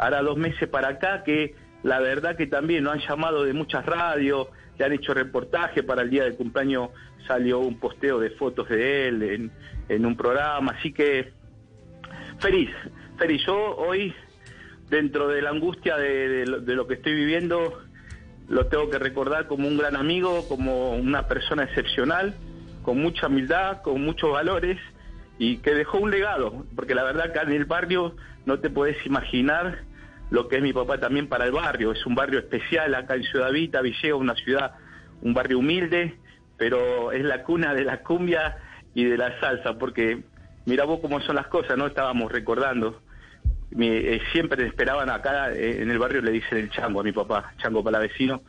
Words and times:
ahora 0.01 0.23
dos 0.23 0.37
meses 0.37 0.69
para 0.69 0.89
acá, 0.89 1.23
que 1.23 1.55
la 1.83 2.01
verdad 2.01 2.37
que 2.37 2.47
también 2.47 2.85
nos 2.85 2.95
han 2.95 3.01
llamado 3.01 3.45
de 3.45 3.53
muchas 3.53 3.85
radios, 3.87 4.49
le 4.79 4.85
han 4.85 4.93
hecho 4.93 5.15
reportaje 5.15 5.83
para 5.83 6.03
el 6.03 6.11
día 6.11 6.25
del 6.25 6.37
cumpleaños, 6.37 6.91
salió 7.27 7.59
un 7.61 7.79
posteo 7.79 8.19
de 8.19 8.31
fotos 8.31 8.69
de 8.69 9.09
él 9.09 9.23
en, 9.23 9.53
en 9.89 10.07
un 10.07 10.17
programa, 10.17 10.73
así 10.79 10.93
que 10.93 11.41
Feliz, 12.41 12.71
feliz. 13.19 13.43
Yo 13.47 13.77
hoy, 13.77 14.15
dentro 14.89 15.29
de 15.29 15.43
la 15.43 15.51
angustia 15.51 15.97
de, 15.99 16.47
lo 16.47 16.87
que 16.87 16.95
estoy 16.95 17.15
viviendo, 17.15 17.83
lo 18.49 18.67
tengo 18.67 18.89
que 18.89 18.99
recordar 18.99 19.47
como 19.47 19.69
un 19.69 19.77
gran 19.77 19.95
amigo, 19.95 20.49
como 20.49 20.93
una 20.93 21.29
persona 21.29 21.65
excepcional, 21.65 22.35
con 22.83 22.99
mucha 22.99 23.27
humildad, 23.27 23.83
con 23.83 24.03
muchos 24.03 24.33
valores 24.33 24.79
y 25.39 25.59
que 25.59 25.75
dejó 25.75 25.99
un 25.99 26.11
legado, 26.11 26.65
porque 26.75 26.95
la 26.95 27.05
verdad 27.05 27.27
acá 27.27 27.43
en 27.43 27.53
el 27.53 27.67
barrio 27.67 28.17
no 28.47 28.59
te 28.59 28.71
puedes 28.71 29.05
imaginar 29.05 29.81
lo 30.31 30.49
que 30.49 30.57
es 30.57 30.63
mi 30.63 30.73
papá 30.73 30.99
también 30.99 31.29
para 31.29 31.45
el 31.45 31.53
barrio. 31.53 31.93
Es 31.93 32.07
un 32.07 32.15
barrio 32.15 32.39
especial 32.39 32.95
acá 32.95 33.15
en 33.15 33.25
Ciudad 33.25 33.51
Vita, 33.51 33.81
Villegas, 33.81 34.19
una 34.19 34.35
ciudad, 34.35 34.73
un 35.23 35.35
barrio 35.35 35.59
humilde, 35.59 36.17
pero 36.57 37.13
es 37.13 37.25
la 37.25 37.43
cuna 37.43 37.75
de 37.75 37.85
la 37.85 38.03
cumbia 38.03 38.59
y 38.95 39.05
de 39.05 39.17
la 39.17 39.39
salsa, 39.41 39.79
porque 39.79 40.23
mira 40.67 40.85
vos 40.85 41.01
cómo 41.01 41.21
son 41.21 41.37
las 41.37 41.49
cosas, 41.49 41.77
¿no? 41.77 41.87
Estábamos 41.87 42.31
recordando. 42.31 43.01
Eh, 43.79 44.21
siempre 44.33 44.67
esperaban 44.67 45.11
acá 45.11 45.53
eh, 45.53 45.83
en 45.83 45.91
el 45.91 45.99
barrio, 45.99 46.23
le 46.23 46.33
dicen 46.33 46.59
el 46.59 46.71
chango 46.71 47.01
a 47.01 47.05
mi 47.05 47.13
papá, 47.13 47.53
chango 47.59 47.85
para 47.85 47.99
vecino, 47.99 48.43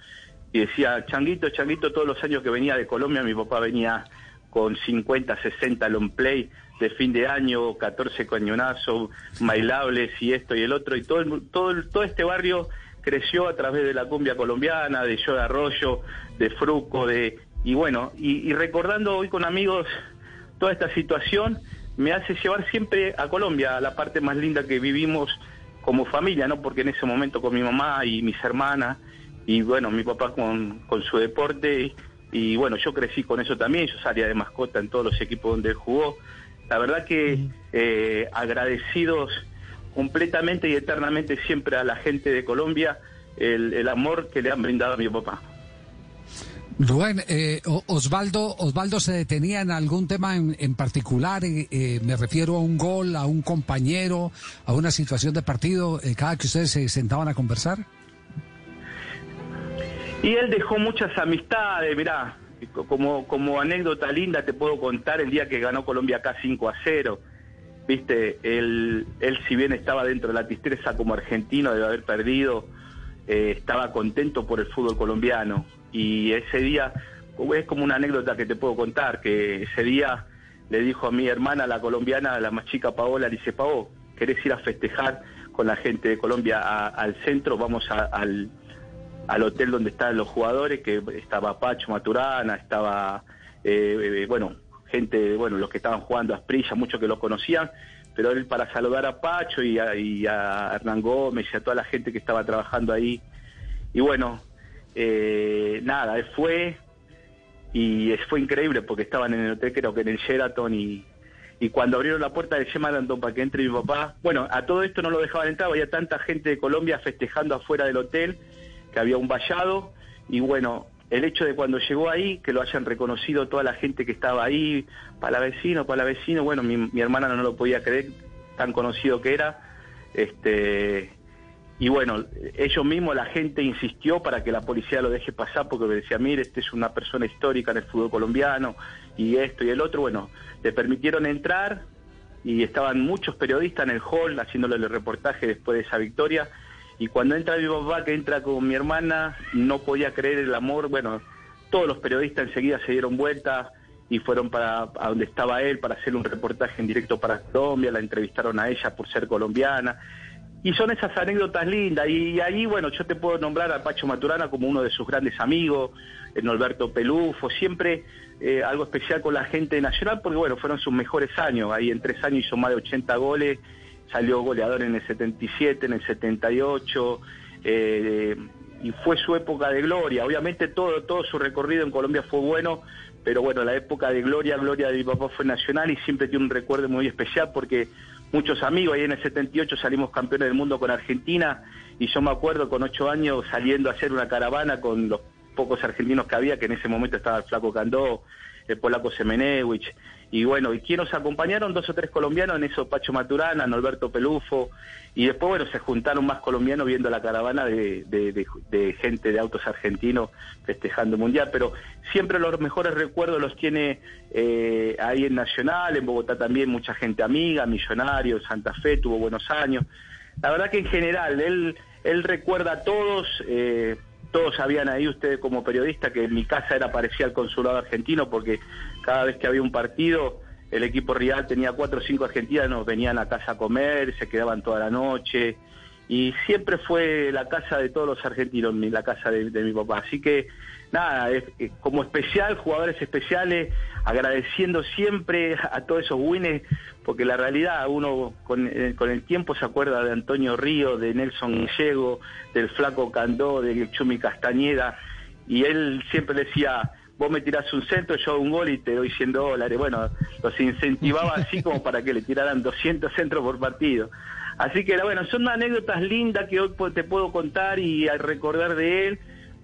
y 0.51 0.59
decía, 0.59 1.05
changuito, 1.05 1.49
changuito, 1.49 1.91
todos 1.91 2.07
los 2.07 2.23
años 2.23 2.41
que 2.43 2.49
venía 2.49 2.75
de 2.75 2.87
Colombia, 2.87 3.23
mi 3.23 3.33
papá 3.33 3.59
venía 3.59 4.05
con 4.49 4.75
50, 4.75 5.41
60 5.41 5.89
long 5.89 6.11
play 6.11 6.49
de 6.81 6.89
fin 6.89 7.13
de 7.13 7.27
año, 7.27 7.77
14 7.77 8.27
cañonazos, 8.27 9.09
bailables 9.39 10.11
y 10.19 10.33
esto 10.33 10.55
y 10.55 10.63
el 10.63 10.73
otro, 10.73 10.97
y 10.97 11.03
todo, 11.03 11.23
todo, 11.51 11.73
todo 11.89 12.03
este 12.03 12.25
barrio 12.25 12.67
creció 12.99 13.47
a 13.47 13.55
través 13.55 13.85
de 13.85 13.93
la 13.93 14.05
cumbia 14.05 14.35
colombiana, 14.35 15.03
de 15.03 15.17
Yo 15.17 15.35
de 15.35 15.41
Arroyo, 15.41 16.01
de 16.37 16.49
Fruco, 16.49 17.07
de... 17.07 17.39
Y 17.63 17.75
bueno, 17.75 18.11
y 18.17 18.51
recordando 18.53 19.15
hoy 19.15 19.29
con 19.29 19.45
amigos 19.45 19.87
toda 20.57 20.71
esta 20.71 20.91
situación, 20.93 21.59
me 21.97 22.13
hace 22.13 22.35
llevar 22.35 22.69
siempre 22.71 23.13
a 23.17 23.27
Colombia, 23.29 23.77
a 23.77 23.81
la 23.81 23.95
parte 23.95 24.21
más 24.21 24.35
linda 24.37 24.65
que 24.65 24.79
vivimos 24.79 25.29
como 25.81 26.05
familia, 26.05 26.47
¿no? 26.47 26.61
Porque 26.61 26.81
en 26.81 26.89
ese 26.89 27.05
momento 27.05 27.41
con 27.41 27.53
mi 27.53 27.61
mamá 27.61 28.05
y 28.05 28.21
mis 28.21 28.41
hermanas, 28.43 28.97
y 29.45 29.61
bueno, 29.61 29.91
mi 29.91 30.03
papá 30.03 30.33
con, 30.33 30.79
con 30.87 31.03
su 31.03 31.17
deporte, 31.17 31.93
y, 32.31 32.55
bueno, 32.55 32.77
yo 32.77 32.93
crecí 32.93 33.23
con 33.23 33.41
eso 33.41 33.57
también, 33.57 33.87
yo 33.87 33.97
salía 33.99 34.27
de 34.27 34.33
mascota 34.33 34.79
en 34.79 34.89
todos 34.89 35.05
los 35.05 35.19
equipos 35.19 35.51
donde 35.51 35.69
él 35.69 35.75
jugó. 35.75 36.17
La 36.71 36.77
verdad 36.77 37.03
que 37.03 37.49
eh, 37.73 38.29
agradecidos 38.31 39.29
completamente 39.93 40.69
y 40.69 40.73
eternamente 40.73 41.37
siempre 41.45 41.75
a 41.75 41.83
la 41.83 41.97
gente 41.97 42.31
de 42.31 42.45
Colombia 42.45 42.97
el, 43.35 43.73
el 43.73 43.89
amor 43.89 44.29
que 44.29 44.41
le 44.41 44.51
han 44.51 44.61
brindado 44.61 44.93
a 44.93 44.97
mi 44.97 45.09
papá. 45.09 45.41
Rubén, 46.79 47.21
eh, 47.27 47.59
Osvaldo, 47.87 48.55
Osvaldo 48.55 49.01
se 49.01 49.11
detenía 49.11 49.59
en 49.59 49.69
algún 49.71 50.07
tema 50.07 50.37
en, 50.37 50.75
particular, 50.75 51.43
eh, 51.43 51.67
eh, 51.69 51.99
me 52.05 52.15
refiero 52.15 52.55
a 52.55 52.59
un 52.59 52.77
gol, 52.77 53.17
a 53.17 53.25
un 53.25 53.41
compañero, 53.41 54.31
a 54.65 54.71
una 54.71 54.91
situación 54.91 55.33
de 55.33 55.41
partido, 55.41 55.99
cada 56.15 56.37
que 56.37 56.47
ustedes 56.47 56.71
se 56.71 56.87
sentaban 56.87 57.27
a 57.27 57.33
conversar. 57.33 57.79
Y 60.23 60.35
él 60.35 60.49
dejó 60.49 60.79
muchas 60.79 61.11
amistades, 61.17 61.97
mirá, 61.97 62.37
como, 62.67 63.27
como 63.27 63.59
anécdota 63.59 64.11
linda 64.11 64.43
te 64.43 64.53
puedo 64.53 64.79
contar 64.79 65.21
el 65.21 65.29
día 65.29 65.47
que 65.47 65.59
ganó 65.59 65.85
Colombia 65.85 66.17
acá 66.17 66.35
5 66.41 66.69
a 66.69 66.73
0. 66.83 67.19
Viste, 67.87 68.39
él, 68.43 69.07
él 69.19 69.39
si 69.47 69.55
bien 69.55 69.73
estaba 69.73 70.03
dentro 70.03 70.29
de 70.29 70.35
la 70.35 70.47
tristeza 70.47 70.95
como 70.95 71.13
argentino 71.13 71.73
de 71.73 71.83
haber 71.83 72.03
perdido, 72.03 72.65
estaba 73.27 73.91
contento 73.91 74.45
por 74.45 74.59
el 74.59 74.67
fútbol 74.67 74.97
colombiano 74.97 75.65
y 75.91 76.31
ese 76.31 76.59
día, 76.59 76.93
es 77.55 77.65
como 77.65 77.83
una 77.83 77.95
anécdota 77.95 78.35
que 78.35 78.45
te 78.45 78.55
puedo 78.55 78.75
contar, 78.75 79.21
que 79.21 79.63
ese 79.63 79.83
día 79.83 80.25
le 80.69 80.79
dijo 80.79 81.07
a 81.07 81.11
mi 81.11 81.27
hermana, 81.27 81.67
la 81.67 81.81
colombiana, 81.81 82.39
la 82.39 82.51
más 82.51 82.65
chica 82.65 82.93
Paola, 82.95 83.27
le 83.27 83.37
dice, 83.37 83.51
Pao, 83.51 83.89
¿querés 84.15 84.43
ir 84.45 84.53
a 84.53 84.57
festejar 84.59 85.21
con 85.51 85.67
la 85.67 85.75
gente 85.75 86.09
de 86.09 86.17
Colombia 86.17 86.59
al 86.59 87.15
centro? 87.25 87.57
Vamos 87.57 87.85
al, 87.89 88.49
al 89.27 89.43
hotel 89.43 89.71
donde 89.71 89.91
están 89.91 90.17
los 90.17 90.27
jugadores, 90.27 90.81
que 90.81 91.01
estaba 91.15 91.59
Pacho 91.59 91.91
Maturana, 91.91 92.55
estaba, 92.55 93.23
eh, 93.63 94.21
eh, 94.21 94.25
bueno, 94.27 94.55
gente, 94.87 95.35
bueno, 95.35 95.57
los 95.57 95.69
que 95.69 95.77
estaban 95.77 96.01
jugando 96.01 96.33
a 96.33 96.37
Asprilla, 96.37 96.75
muchos 96.75 96.99
que 96.99 97.07
lo 97.07 97.19
conocían, 97.19 97.71
pero 98.15 98.31
él 98.31 98.45
para 98.45 98.71
saludar 98.73 99.05
a 99.05 99.21
Pacho 99.21 99.63
y 99.63 99.79
a, 99.79 99.95
y 99.95 100.25
a 100.27 100.71
Hernán 100.75 101.01
Gómez 101.01 101.47
y 101.53 101.57
a 101.57 101.61
toda 101.61 101.75
la 101.75 101.83
gente 101.83 102.11
que 102.11 102.17
estaba 102.17 102.43
trabajando 102.43 102.91
ahí. 102.91 103.21
Y 103.93 104.01
bueno, 104.01 104.41
eh, 104.95 105.79
nada, 105.83 106.17
él 106.17 106.25
fue 106.35 106.77
y 107.73 108.13
fue 108.29 108.41
increíble 108.41 108.81
porque 108.81 109.03
estaban 109.03 109.33
en 109.33 109.41
el 109.41 109.51
hotel, 109.51 109.71
creo 109.71 109.93
que 109.93 110.01
en 110.01 110.09
el 110.09 110.17
Sheraton 110.17 110.73
y, 110.73 111.05
y 111.61 111.69
cuando 111.69 111.95
abrieron 111.97 112.19
la 112.19 112.33
puerta 112.33 112.57
del 112.57 112.65
Sheraton 112.65 113.21
para 113.21 113.33
que 113.33 113.41
entre 113.41 113.63
mi 113.63 113.69
papá, 113.69 114.15
bueno, 114.21 114.45
a 114.51 114.65
todo 114.65 114.83
esto 114.83 115.01
no 115.01 115.09
lo 115.09 115.19
dejaban 115.19 115.47
entrar, 115.47 115.69
había 115.69 115.89
tanta 115.89 116.19
gente 116.19 116.49
de 116.49 116.57
Colombia 116.57 116.99
festejando 116.99 117.55
afuera 117.55 117.85
del 117.85 117.95
hotel 117.95 118.37
que 118.91 118.99
había 118.99 119.17
un 119.17 119.27
vallado 119.27 119.91
y 120.29 120.39
bueno, 120.39 120.87
el 121.09 121.25
hecho 121.25 121.43
de 121.43 121.55
cuando 121.55 121.77
llegó 121.77 122.09
ahí, 122.09 122.39
que 122.39 122.53
lo 122.53 122.61
hayan 122.61 122.85
reconocido 122.85 123.47
toda 123.47 123.63
la 123.63 123.73
gente 123.73 124.05
que 124.05 124.13
estaba 124.13 124.45
ahí, 124.45 124.85
para 125.19 125.39
vecino, 125.39 125.85
para 125.85 126.03
vecino, 126.05 126.43
bueno, 126.43 126.63
mi, 126.63 126.77
mi 126.77 127.01
hermana 127.01 127.27
no 127.27 127.43
lo 127.43 127.55
podía 127.55 127.83
creer, 127.83 128.07
tan 128.55 128.71
conocido 128.71 129.21
que 129.21 129.33
era, 129.33 129.59
este 130.13 131.21
y 131.81 131.89
bueno, 131.89 132.25
ellos 132.53 132.85
mismos, 132.85 133.15
la 133.15 133.25
gente 133.25 133.63
insistió 133.63 134.21
para 134.21 134.43
que 134.43 134.51
la 134.51 134.61
policía 134.61 135.01
lo 135.01 135.09
deje 135.09 135.31
pasar 135.31 135.67
porque 135.67 135.87
decía, 135.87 136.19
mire, 136.19 136.43
este 136.43 136.59
es 136.59 136.73
una 136.73 136.93
persona 136.93 137.25
histórica 137.25 137.71
en 137.71 137.77
el 137.77 137.83
fútbol 137.85 138.11
colombiano 138.11 138.75
y 139.17 139.37
esto 139.37 139.63
y 139.63 139.71
el 139.71 139.81
otro. 139.81 140.01
Bueno, 140.01 140.29
le 140.61 140.73
permitieron 140.73 141.25
entrar 141.25 141.81
y 142.43 142.61
estaban 142.61 143.01
muchos 143.01 143.35
periodistas 143.35 143.87
en 143.87 143.95
el 143.95 143.99
hall 143.99 144.39
haciéndole 144.39 144.75
el 144.75 144.89
reportaje 144.89 145.47
después 145.47 145.75
de 145.75 145.87
esa 145.87 145.97
victoria. 145.97 146.49
Y 147.01 147.07
cuando 147.07 147.35
entra 147.35 147.57
mi 147.57 147.67
papá, 147.67 148.05
que 148.05 148.13
entra 148.13 148.43
con 148.43 148.67
mi 148.67 148.75
hermana, 148.75 149.35
no 149.53 149.79
podía 149.79 150.13
creer 150.13 150.37
el 150.37 150.53
amor. 150.53 150.87
Bueno, 150.87 151.19
todos 151.71 151.87
los 151.87 151.97
periodistas 151.97 152.49
enseguida 152.49 152.79
se 152.85 152.91
dieron 152.91 153.17
vuelta 153.17 153.71
y 154.07 154.19
fueron 154.19 154.51
para 154.51 154.83
a 154.83 155.09
donde 155.09 155.25
estaba 155.25 155.63
él 155.63 155.79
para 155.79 155.95
hacer 155.95 156.15
un 156.15 156.23
reportaje 156.23 156.79
en 156.79 156.85
directo 156.85 157.19
para 157.19 157.39
Colombia, 157.39 157.91
la 157.91 157.97
entrevistaron 157.97 158.59
a 158.59 158.69
ella 158.69 158.95
por 158.95 159.09
ser 159.09 159.25
colombiana 159.25 159.99
y 160.61 160.73
son 160.73 160.91
esas 160.91 161.17
anécdotas 161.17 161.65
lindas. 161.65 162.07
Y 162.07 162.39
ahí, 162.39 162.67
bueno, 162.67 162.89
yo 162.89 163.03
te 163.03 163.15
puedo 163.15 163.39
nombrar 163.39 163.71
a 163.71 163.81
Pacho 163.81 164.05
Maturana 164.05 164.51
como 164.51 164.67
uno 164.67 164.83
de 164.83 164.91
sus 164.91 165.07
grandes 165.07 165.39
amigos, 165.39 165.89
en 166.35 166.47
Alberto 166.47 166.93
Pelufo, 166.93 167.49
siempre 167.49 168.03
eh, 168.39 168.61
algo 168.63 168.83
especial 168.83 169.21
con 169.21 169.33
la 169.33 169.45
gente 169.45 169.81
nacional, 169.81 170.21
porque 170.21 170.37
bueno, 170.37 170.55
fueron 170.57 170.77
sus 170.77 170.93
mejores 170.93 171.31
años. 171.39 171.71
Ahí 171.71 171.89
en 171.89 171.99
tres 171.99 172.23
años 172.23 172.45
hizo 172.45 172.57
más 172.57 172.69
de 172.69 172.75
80 172.75 173.15
goles, 173.15 173.57
salió 174.11 174.41
goleador 174.41 174.83
en 174.83 174.95
el 174.95 175.05
77, 175.07 175.85
en 175.85 175.93
el 175.93 176.05
78, 176.05 177.21
eh, 177.63 178.35
y 178.83 178.91
fue 179.03 179.17
su 179.17 179.35
época 179.35 179.69
de 179.69 179.81
gloria. 179.81 180.25
Obviamente 180.25 180.67
todo, 180.67 181.03
todo 181.03 181.23
su 181.23 181.37
recorrido 181.37 181.83
en 181.83 181.91
Colombia 181.91 182.23
fue 182.23 182.39
bueno, 182.39 182.81
pero 183.23 183.41
bueno, 183.41 183.63
la 183.63 183.75
época 183.75 184.09
de 184.09 184.21
gloria, 184.21 184.57
gloria 184.57 184.89
de 184.89 184.97
mi 184.97 185.03
papá 185.03 185.29
fue 185.29 185.45
nacional 185.45 185.91
y 185.91 185.97
siempre 185.97 186.27
tiene 186.27 186.45
un 186.45 186.49
recuerdo 186.49 186.89
muy 186.89 187.07
especial 187.07 187.51
porque 187.53 187.87
muchos 188.31 188.63
amigos. 188.63 188.95
Ahí 188.95 189.03
en 189.03 189.11
el 189.11 189.21
78 189.21 189.77
salimos 189.77 190.09
campeones 190.09 190.47
del 190.47 190.57
mundo 190.57 190.79
con 190.79 190.89
Argentina 190.89 191.63
y 191.99 192.07
yo 192.07 192.21
me 192.21 192.31
acuerdo 192.31 192.69
con 192.69 192.81
ocho 192.83 193.09
años 193.09 193.45
saliendo 193.51 193.89
a 193.89 193.93
hacer 193.93 194.11
una 194.11 194.27
caravana 194.27 194.81
con 194.81 195.09
los 195.09 195.21
pocos 195.55 195.83
argentinos 195.83 196.25
que 196.25 196.35
había, 196.35 196.57
que 196.57 196.65
en 196.65 196.71
ese 196.73 196.87
momento 196.87 197.17
estaba 197.17 197.37
el 197.37 197.43
Flaco 197.43 197.71
Candó, 197.71 198.23
el 198.67 198.79
polaco 198.79 199.11
Semenewicz. 199.11 199.87
Y 200.31 200.45
bueno, 200.45 200.73
¿y 200.73 200.79
quién 200.79 200.97
nos 200.97 201.13
acompañaron? 201.13 201.73
Dos 201.73 201.89
o 201.89 201.93
tres 201.93 202.09
colombianos, 202.09 202.55
en 202.55 202.63
eso 202.63 202.87
Pacho 202.87 203.11
Maturana, 203.11 203.67
Norberto 203.67 204.09
Pelufo, 204.09 204.69
y 205.13 205.25
después, 205.25 205.49
bueno, 205.49 205.65
se 205.69 205.79
juntaron 205.79 206.25
más 206.25 206.39
colombianos 206.39 206.87
viendo 206.87 207.09
la 207.09 207.21
caravana 207.21 207.65
de, 207.65 208.95
gente 209.01 209.33
de 209.33 209.39
autos 209.39 209.61
argentinos 209.67 210.29
festejando 210.63 211.17
el 211.17 211.21
Mundial, 211.21 211.49
pero 211.51 211.73
siempre 212.13 212.39
los 212.39 212.57
mejores 212.61 212.93
recuerdos 212.93 213.41
los 213.41 213.57
tiene 213.57 213.99
eh, 214.31 214.95
ahí 214.99 215.25
en 215.25 215.35
Nacional, 215.35 215.97
en 215.97 216.05
Bogotá 216.05 216.37
también 216.37 216.69
mucha 216.69 216.93
gente 216.93 217.23
amiga, 217.23 217.65
Millonarios, 217.65 218.43
Santa 218.43 218.73
Fe, 218.75 218.97
tuvo 218.97 219.17
buenos 219.17 219.43
años. 219.51 219.83
La 220.41 220.49
verdad 220.49 220.71
que 220.71 220.77
en 220.77 220.85
general, 220.85 221.41
él, 221.41 221.75
él 222.05 222.23
recuerda 222.23 222.71
a 222.71 222.81
todos, 222.83 223.27
eh, 223.49 223.97
todos 224.31 224.55
sabían 224.55 224.87
ahí 224.87 225.09
ustedes 225.09 225.39
como 225.39 225.61
periodista 225.61 226.13
que 226.13 226.23
en 226.23 226.33
mi 226.33 226.45
casa 226.45 226.75
era 226.75 226.89
parecía 226.89 227.25
al 227.25 227.33
consulado 227.33 227.77
argentino 227.77 228.29
porque 228.29 228.61
cada 229.01 229.25
vez 229.25 229.37
que 229.37 229.47
había 229.47 229.61
un 229.61 229.71
partido 229.71 230.41
el 230.71 230.83
equipo 230.83 231.13
rival 231.13 231.47
tenía 231.47 231.73
cuatro 231.73 231.99
o 231.99 232.01
cinco 232.01 232.23
argentinos, 232.23 232.85
venían 232.85 233.19
a 233.19 233.27
casa 233.27 233.51
a 233.51 233.57
comer, 233.57 234.15
se 234.17 234.27
quedaban 234.29 234.61
toda 234.63 234.79
la 234.79 234.89
noche 234.89 235.57
y 236.07 236.33
siempre 236.45 236.77
fue 236.77 237.31
la 237.31 237.47
casa 237.49 237.77
de 237.77 237.89
todos 237.89 238.07
los 238.07 238.25
argentinos, 238.25 238.73
la 238.73 239.03
casa 239.03 239.31
de, 239.31 239.49
mi 239.63 239.73
papá. 239.73 240.03
Así 240.05 240.21
que 240.21 240.47
nada, 240.91 241.29
es- 241.29 241.43
como 241.81 242.03
especial, 242.03 242.55
jugadores 242.55 243.01
especiales, 243.01 243.73
agradeciendo 244.05 244.83
siempre 244.83 245.55
a 245.55 245.81
todos 245.81 246.05
esos 246.05 246.19
winners, 246.19 246.63
porque 247.03 247.25
la 247.25 247.37
realidad 247.37 247.85
uno 247.87 248.33
con, 248.43 248.67
eh, 248.67 248.93
con 248.97 249.09
el 249.09 249.23
tiempo 249.23 249.55
se 249.55 249.65
acuerda 249.65 250.03
de 250.03 250.11
Antonio 250.11 250.55
Río, 250.57 250.97
de 250.97 251.13
Nelson 251.13 251.65
Gallego, 251.65 252.19
del 252.53 252.69
Flaco 252.69 253.11
Candó, 253.11 253.61
del 253.61 253.91
Chumi 253.91 254.19
Castañeda, 254.19 254.97
y 255.47 255.63
él 255.63 256.03
siempre 256.11 256.35
decía, 256.45 256.91
vos 257.21 257.29
me 257.29 257.41
tirás 257.41 257.71
un 257.71 257.83
centro, 257.85 258.15
yo 258.17 258.39
un 258.39 258.49
gol 258.49 258.67
y 258.69 258.79
te 258.79 258.95
doy 258.95 259.11
100 259.11 259.31
dólares. 259.31 259.77
Bueno, 259.77 260.09
los 260.41 260.59
incentivaba 260.59 261.35
así 261.35 261.61
como 261.61 261.83
para 261.83 262.01
que 262.01 262.15
le 262.15 262.23
tiraran 262.23 262.63
200 262.63 263.13
centros 263.13 263.43
por 263.43 263.59
partido. 263.59 264.09
Así 264.57 264.83
que 264.83 264.97
bueno, 265.03 265.23
son 265.27 265.47
anécdotas 265.47 266.01
lindas 266.01 266.49
que 266.49 266.59
hoy 266.59 266.73
te 266.95 267.03
puedo 267.03 267.31
contar 267.31 267.77
y 267.77 268.07
recordar 268.07 268.73
de 268.75 269.07
él, 269.07 269.19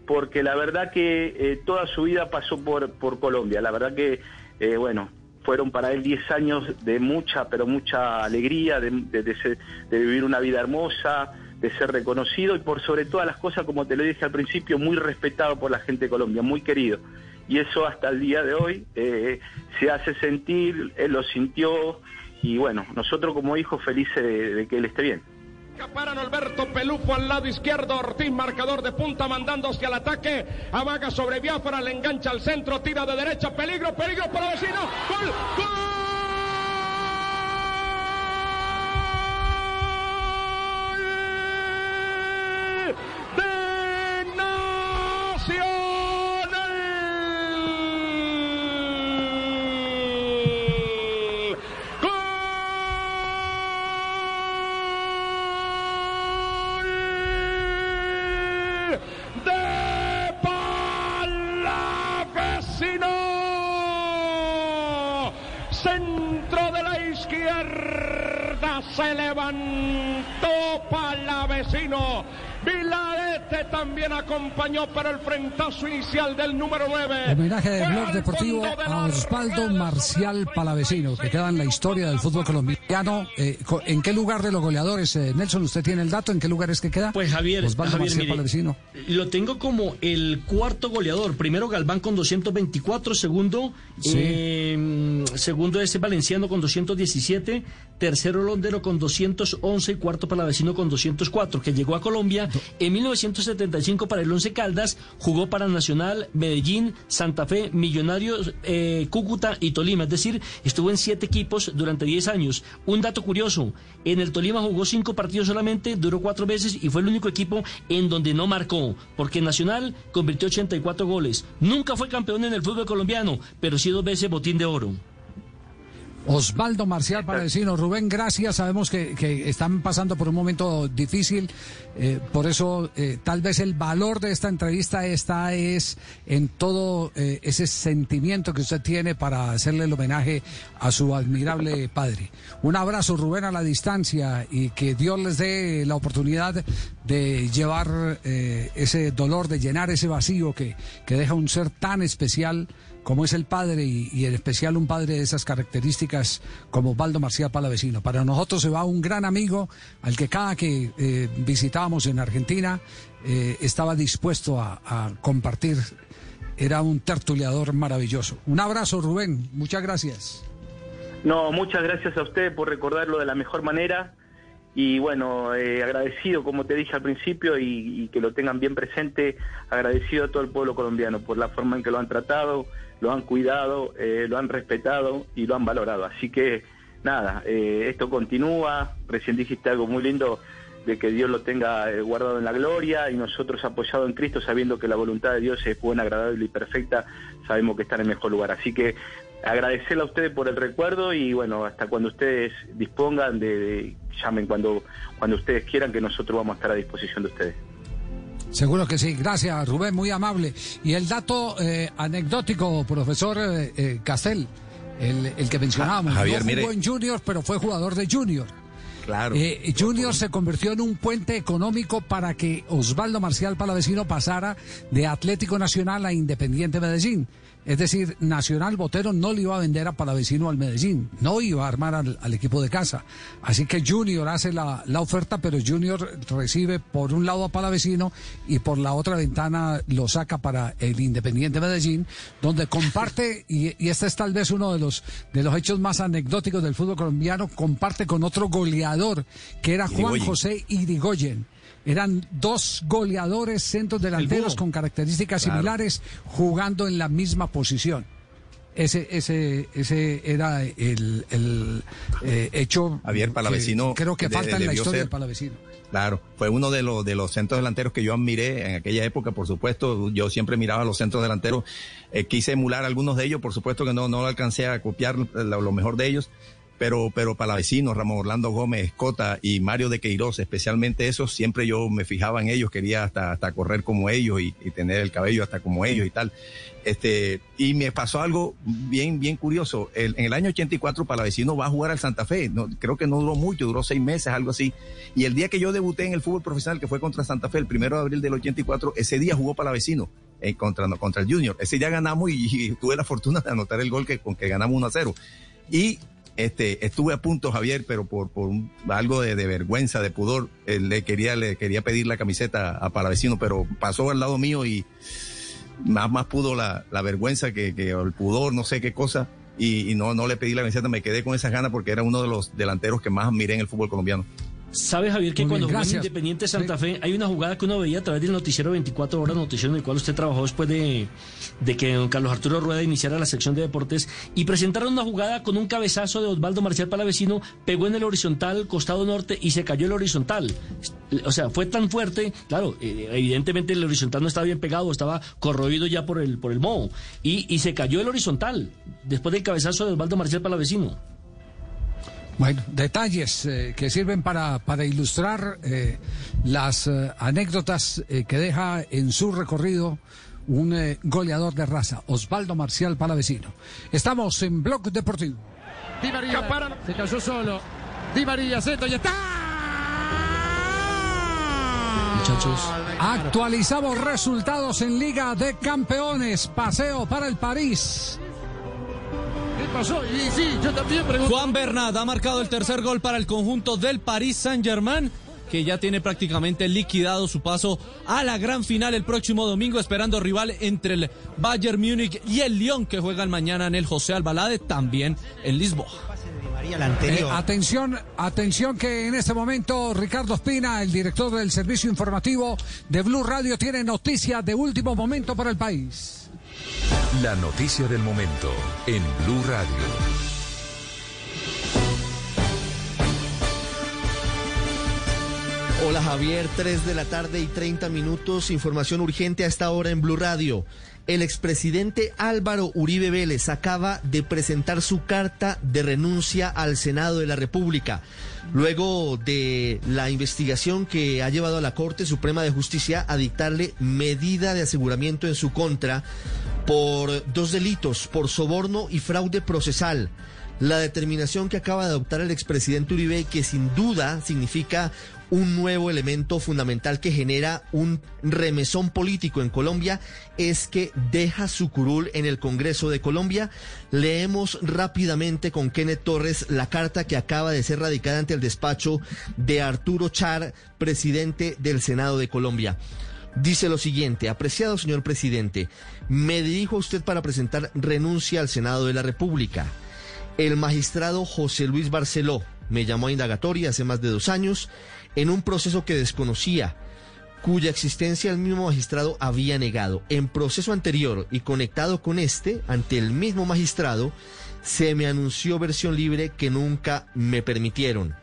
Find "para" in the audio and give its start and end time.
5.71-5.91, 25.93-26.11, 34.31-34.51, 74.87-75.11, 104.07-104.21, 105.49-105.67, 139.15-139.51, 158.01-158.25, 222.01-222.33, 240.37-240.75, 354.21-354.59, 354.59-354.85, 377.05-377.27, 383.01-383.17, 405.35-405.49, 467.03-467.21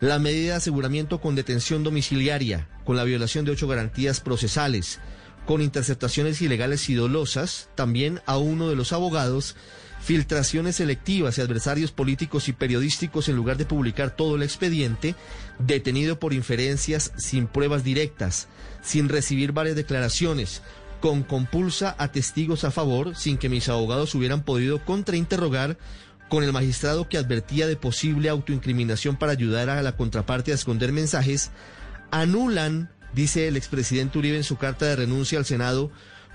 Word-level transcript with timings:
La 0.00 0.18
medida 0.18 0.50
de 0.50 0.56
aseguramiento 0.58 1.20
con 1.20 1.34
detención 1.34 1.82
domiciliaria, 1.82 2.68
con 2.84 2.96
la 2.96 3.04
violación 3.04 3.44
de 3.44 3.52
ocho 3.52 3.68
garantías 3.68 4.20
procesales, 4.20 5.00
con 5.46 5.60
interceptaciones 5.60 6.40
ilegales 6.42 6.88
y 6.88 6.94
dolosas, 6.94 7.68
también 7.74 8.20
a 8.26 8.38
uno 8.38 8.68
de 8.68 8.76
los 8.76 8.92
abogados, 8.92 9.56
filtraciones 10.00 10.76
selectivas 10.76 11.38
y 11.38 11.40
adversarios 11.40 11.90
políticos 11.90 12.48
y 12.48 12.52
periodísticos 12.52 13.28
en 13.28 13.36
lugar 13.36 13.56
de 13.56 13.64
publicar 13.64 14.14
todo 14.14 14.36
el 14.36 14.42
expediente, 14.42 15.14
detenido 15.58 16.18
por 16.18 16.34
inferencias 16.34 17.12
sin 17.16 17.46
pruebas 17.46 17.84
directas, 17.84 18.48
sin 18.82 19.08
recibir 19.08 19.52
varias 19.52 19.76
declaraciones, 19.76 20.62
con 21.00 21.22
compulsa 21.22 21.94
a 21.98 22.12
testigos 22.12 22.64
a 22.64 22.70
favor, 22.70 23.16
sin 23.16 23.38
que 23.38 23.48
mis 23.48 23.68
abogados 23.68 24.14
hubieran 24.14 24.42
podido 24.42 24.84
contrainterrogar 24.84 25.76
con 26.28 26.44
el 26.44 26.52
magistrado 26.52 27.08
que 27.08 27.18
advertía 27.18 27.66
de 27.66 27.76
posible 27.76 28.28
autoincriminación 28.28 29.16
para 29.16 29.32
ayudar 29.32 29.70
a 29.70 29.82
la 29.82 29.96
contraparte 29.96 30.52
a 30.52 30.54
esconder 30.54 30.92
mensajes, 30.92 31.50
anulan, 32.20 32.90
dice 33.12 33.48
el 33.48 33.56
expresidente 33.56 34.18
Uribe 34.18 34.36
en 34.36 34.44
su 34.44 34.56
carta 34.56 34.86
de 34.86 34.94
renuncia 34.94 35.36
al 35.38 35.44
Senado, 35.44 35.90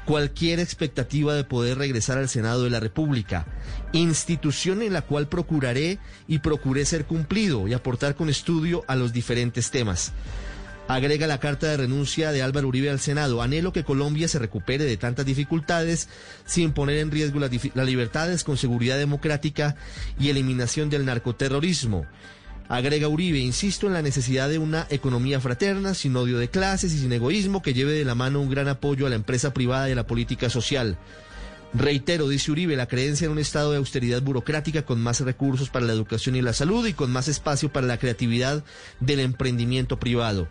cualquier 0.06 0.60
expectativa 0.60 1.34
de 1.34 1.46
poder 1.46 1.78
regresar 1.78 2.18
al 2.18 2.28
Senado 2.28 2.66
de 2.66 2.70
la 2.70 2.82
República, 2.82 3.46
institución 3.94 4.82
en 4.82 4.92
la 4.92 5.04
cual 5.04 5.30
procuraré 5.30 6.00
y 6.28 6.40
procuré 6.40 6.84
ser 6.84 7.06
cumplido 7.06 7.68
y 7.68 7.74
aportar 7.74 8.16
con 8.16 8.30
estudio 8.30 8.84
a 8.88 8.98
los 8.98 9.14
diferentes 9.14 9.72
temas. 9.72 10.12
Agrega 10.90 11.28
la 11.28 11.40
carta 11.40 11.68
de 11.68 11.78
renuncia 11.78 12.32
de 12.32 12.42
Álvaro 12.42 12.68
Uribe 12.68 12.90
al 12.90 13.00
Senado. 13.00 13.44
Anhelo 13.44 13.72
que 13.72 13.84
Colombia 13.84 14.28
se 14.28 14.40
recupere 14.40 14.86
de 14.86 14.98
tantas 14.98 15.26
dificultades 15.26 16.10
sin 16.46 16.72
poner 16.74 16.98
en 16.98 17.12
riesgo 17.12 17.40
las, 17.40 17.52
las 17.76 17.86
libertades 17.86 18.44
con 18.44 18.58
seguridad 18.58 18.98
democrática 18.98 19.76
y 20.20 20.30
eliminación 20.30 20.90
del 20.90 21.06
narcoterrorismo. 21.06 22.08
Agrega 22.70 23.08
Uribe, 23.08 23.40
insisto 23.40 23.88
en 23.88 23.94
la 23.94 24.04
necesidad 24.04 24.48
de 24.48 24.60
una 24.60 24.86
economía 24.92 25.42
fraterna, 25.42 25.96
sin 25.96 26.16
odio 26.16 26.38
de 26.38 26.52
clases 26.52 26.94
y 26.94 27.00
sin 27.00 27.12
egoísmo, 27.12 27.64
que 27.64 27.74
lleve 27.74 27.94
de 27.94 28.06
la 28.06 28.14
mano 28.14 28.40
un 28.40 28.50
gran 28.50 28.68
apoyo 28.68 29.08
a 29.08 29.10
la 29.10 29.16
empresa 29.16 29.56
privada 29.56 29.90
y 29.90 29.94
a 29.94 29.96
la 29.96 30.06
política 30.06 30.52
social. 30.52 30.96
Reitero, 31.74 32.30
dice 32.30 32.52
Uribe, 32.52 32.76
la 32.76 32.88
creencia 32.88 33.26
en 33.26 33.32
un 33.32 33.40
estado 33.40 33.72
de 33.72 33.78
austeridad 33.78 34.22
burocrática 34.22 34.84
con 34.84 35.02
más 35.02 35.20
recursos 35.22 35.70
para 35.70 35.88
la 35.88 35.94
educación 35.94 36.36
y 36.36 36.44
la 36.44 36.54
salud 36.54 36.86
y 36.86 36.94
con 36.94 37.12
más 37.12 37.28
espacio 37.28 37.74
para 37.74 37.88
la 37.88 37.98
creatividad 37.98 38.64
del 39.00 39.20
emprendimiento 39.20 40.00
privado. 40.00 40.48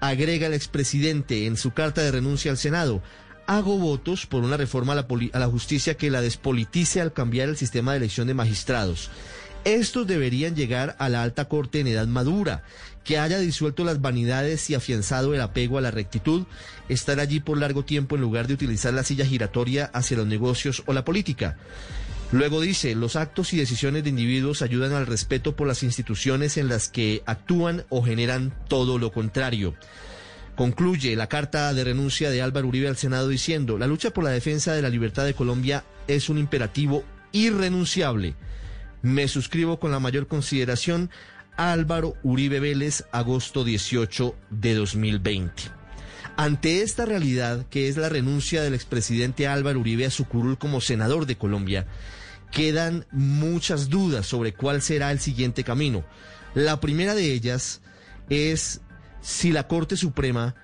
Agrega 0.00 0.46
el 0.46 0.54
expresidente 0.54 1.44
en 1.44 1.58
su 1.58 1.72
carta 1.72 2.00
de 2.00 2.12
renuncia 2.12 2.50
al 2.50 2.56
Senado. 2.56 3.02
Hago 3.46 3.76
votos 3.76 4.24
por 4.24 4.42
una 4.42 4.56
reforma 4.56 4.94
a 4.94 4.96
la, 4.96 5.06
a 5.34 5.38
la 5.38 5.48
justicia 5.48 5.98
que 5.98 6.10
la 6.10 6.22
despolitice 6.22 7.02
al 7.02 7.12
cambiar 7.12 7.50
el 7.50 7.58
sistema 7.58 7.92
de 7.92 7.98
elección 7.98 8.26
de 8.26 8.32
magistrados. 8.32 9.10
Estos 9.64 10.06
deberían 10.06 10.56
llegar 10.56 10.96
a 10.98 11.08
la 11.08 11.22
alta 11.22 11.46
corte 11.46 11.80
en 11.80 11.88
edad 11.88 12.06
madura, 12.06 12.62
que 13.04 13.18
haya 13.18 13.38
disuelto 13.38 13.84
las 13.84 14.00
vanidades 14.00 14.68
y 14.70 14.74
afianzado 14.74 15.34
el 15.34 15.40
apego 15.40 15.78
a 15.78 15.80
la 15.80 15.90
rectitud, 15.90 16.44
estar 16.88 17.20
allí 17.20 17.40
por 17.40 17.58
largo 17.58 17.84
tiempo 17.84 18.16
en 18.16 18.22
lugar 18.22 18.46
de 18.46 18.54
utilizar 18.54 18.94
la 18.94 19.02
silla 19.02 19.26
giratoria 19.26 19.90
hacia 19.92 20.16
los 20.16 20.26
negocios 20.26 20.82
o 20.86 20.92
la 20.92 21.04
política. 21.04 21.56
Luego 22.30 22.60
dice, 22.60 22.94
los 22.94 23.16
actos 23.16 23.54
y 23.54 23.56
decisiones 23.56 24.04
de 24.04 24.10
individuos 24.10 24.60
ayudan 24.60 24.92
al 24.92 25.06
respeto 25.06 25.56
por 25.56 25.66
las 25.66 25.82
instituciones 25.82 26.58
en 26.58 26.68
las 26.68 26.90
que 26.90 27.22
actúan 27.24 27.84
o 27.88 28.02
generan 28.02 28.52
todo 28.68 28.98
lo 28.98 29.12
contrario. 29.12 29.74
Concluye 30.54 31.16
la 31.16 31.28
carta 31.28 31.72
de 31.72 31.84
renuncia 31.84 32.30
de 32.30 32.42
Álvaro 32.42 32.68
Uribe 32.68 32.88
al 32.88 32.96
Senado 32.96 33.28
diciendo, 33.28 33.78
la 33.78 33.86
lucha 33.86 34.10
por 34.10 34.24
la 34.24 34.30
defensa 34.30 34.74
de 34.74 34.82
la 34.82 34.90
libertad 34.90 35.24
de 35.24 35.32
Colombia 35.32 35.84
es 36.06 36.28
un 36.28 36.36
imperativo 36.36 37.04
irrenunciable. 37.32 38.34
Me 39.02 39.28
suscribo 39.28 39.78
con 39.78 39.90
la 39.90 40.00
mayor 40.00 40.26
consideración 40.26 41.10
Álvaro 41.56 42.14
Uribe 42.22 42.60
Vélez, 42.60 43.04
agosto 43.12 43.64
18 43.64 44.34
de 44.50 44.74
2020. 44.74 45.62
Ante 46.36 46.82
esta 46.82 47.04
realidad, 47.04 47.66
que 47.68 47.88
es 47.88 47.96
la 47.96 48.08
renuncia 48.08 48.62
del 48.62 48.74
expresidente 48.74 49.48
Álvaro 49.48 49.80
Uribe 49.80 50.06
a 50.06 50.10
su 50.10 50.24
curul 50.26 50.56
como 50.56 50.80
senador 50.80 51.26
de 51.26 51.36
Colombia, 51.36 51.86
quedan 52.52 53.06
muchas 53.10 53.88
dudas 53.88 54.26
sobre 54.26 54.54
cuál 54.54 54.82
será 54.82 55.10
el 55.10 55.18
siguiente 55.18 55.64
camino. 55.64 56.04
La 56.54 56.80
primera 56.80 57.14
de 57.14 57.32
ellas 57.32 57.80
es 58.30 58.80
si 59.20 59.52
la 59.52 59.66
Corte 59.66 59.96
Suprema 59.96 60.54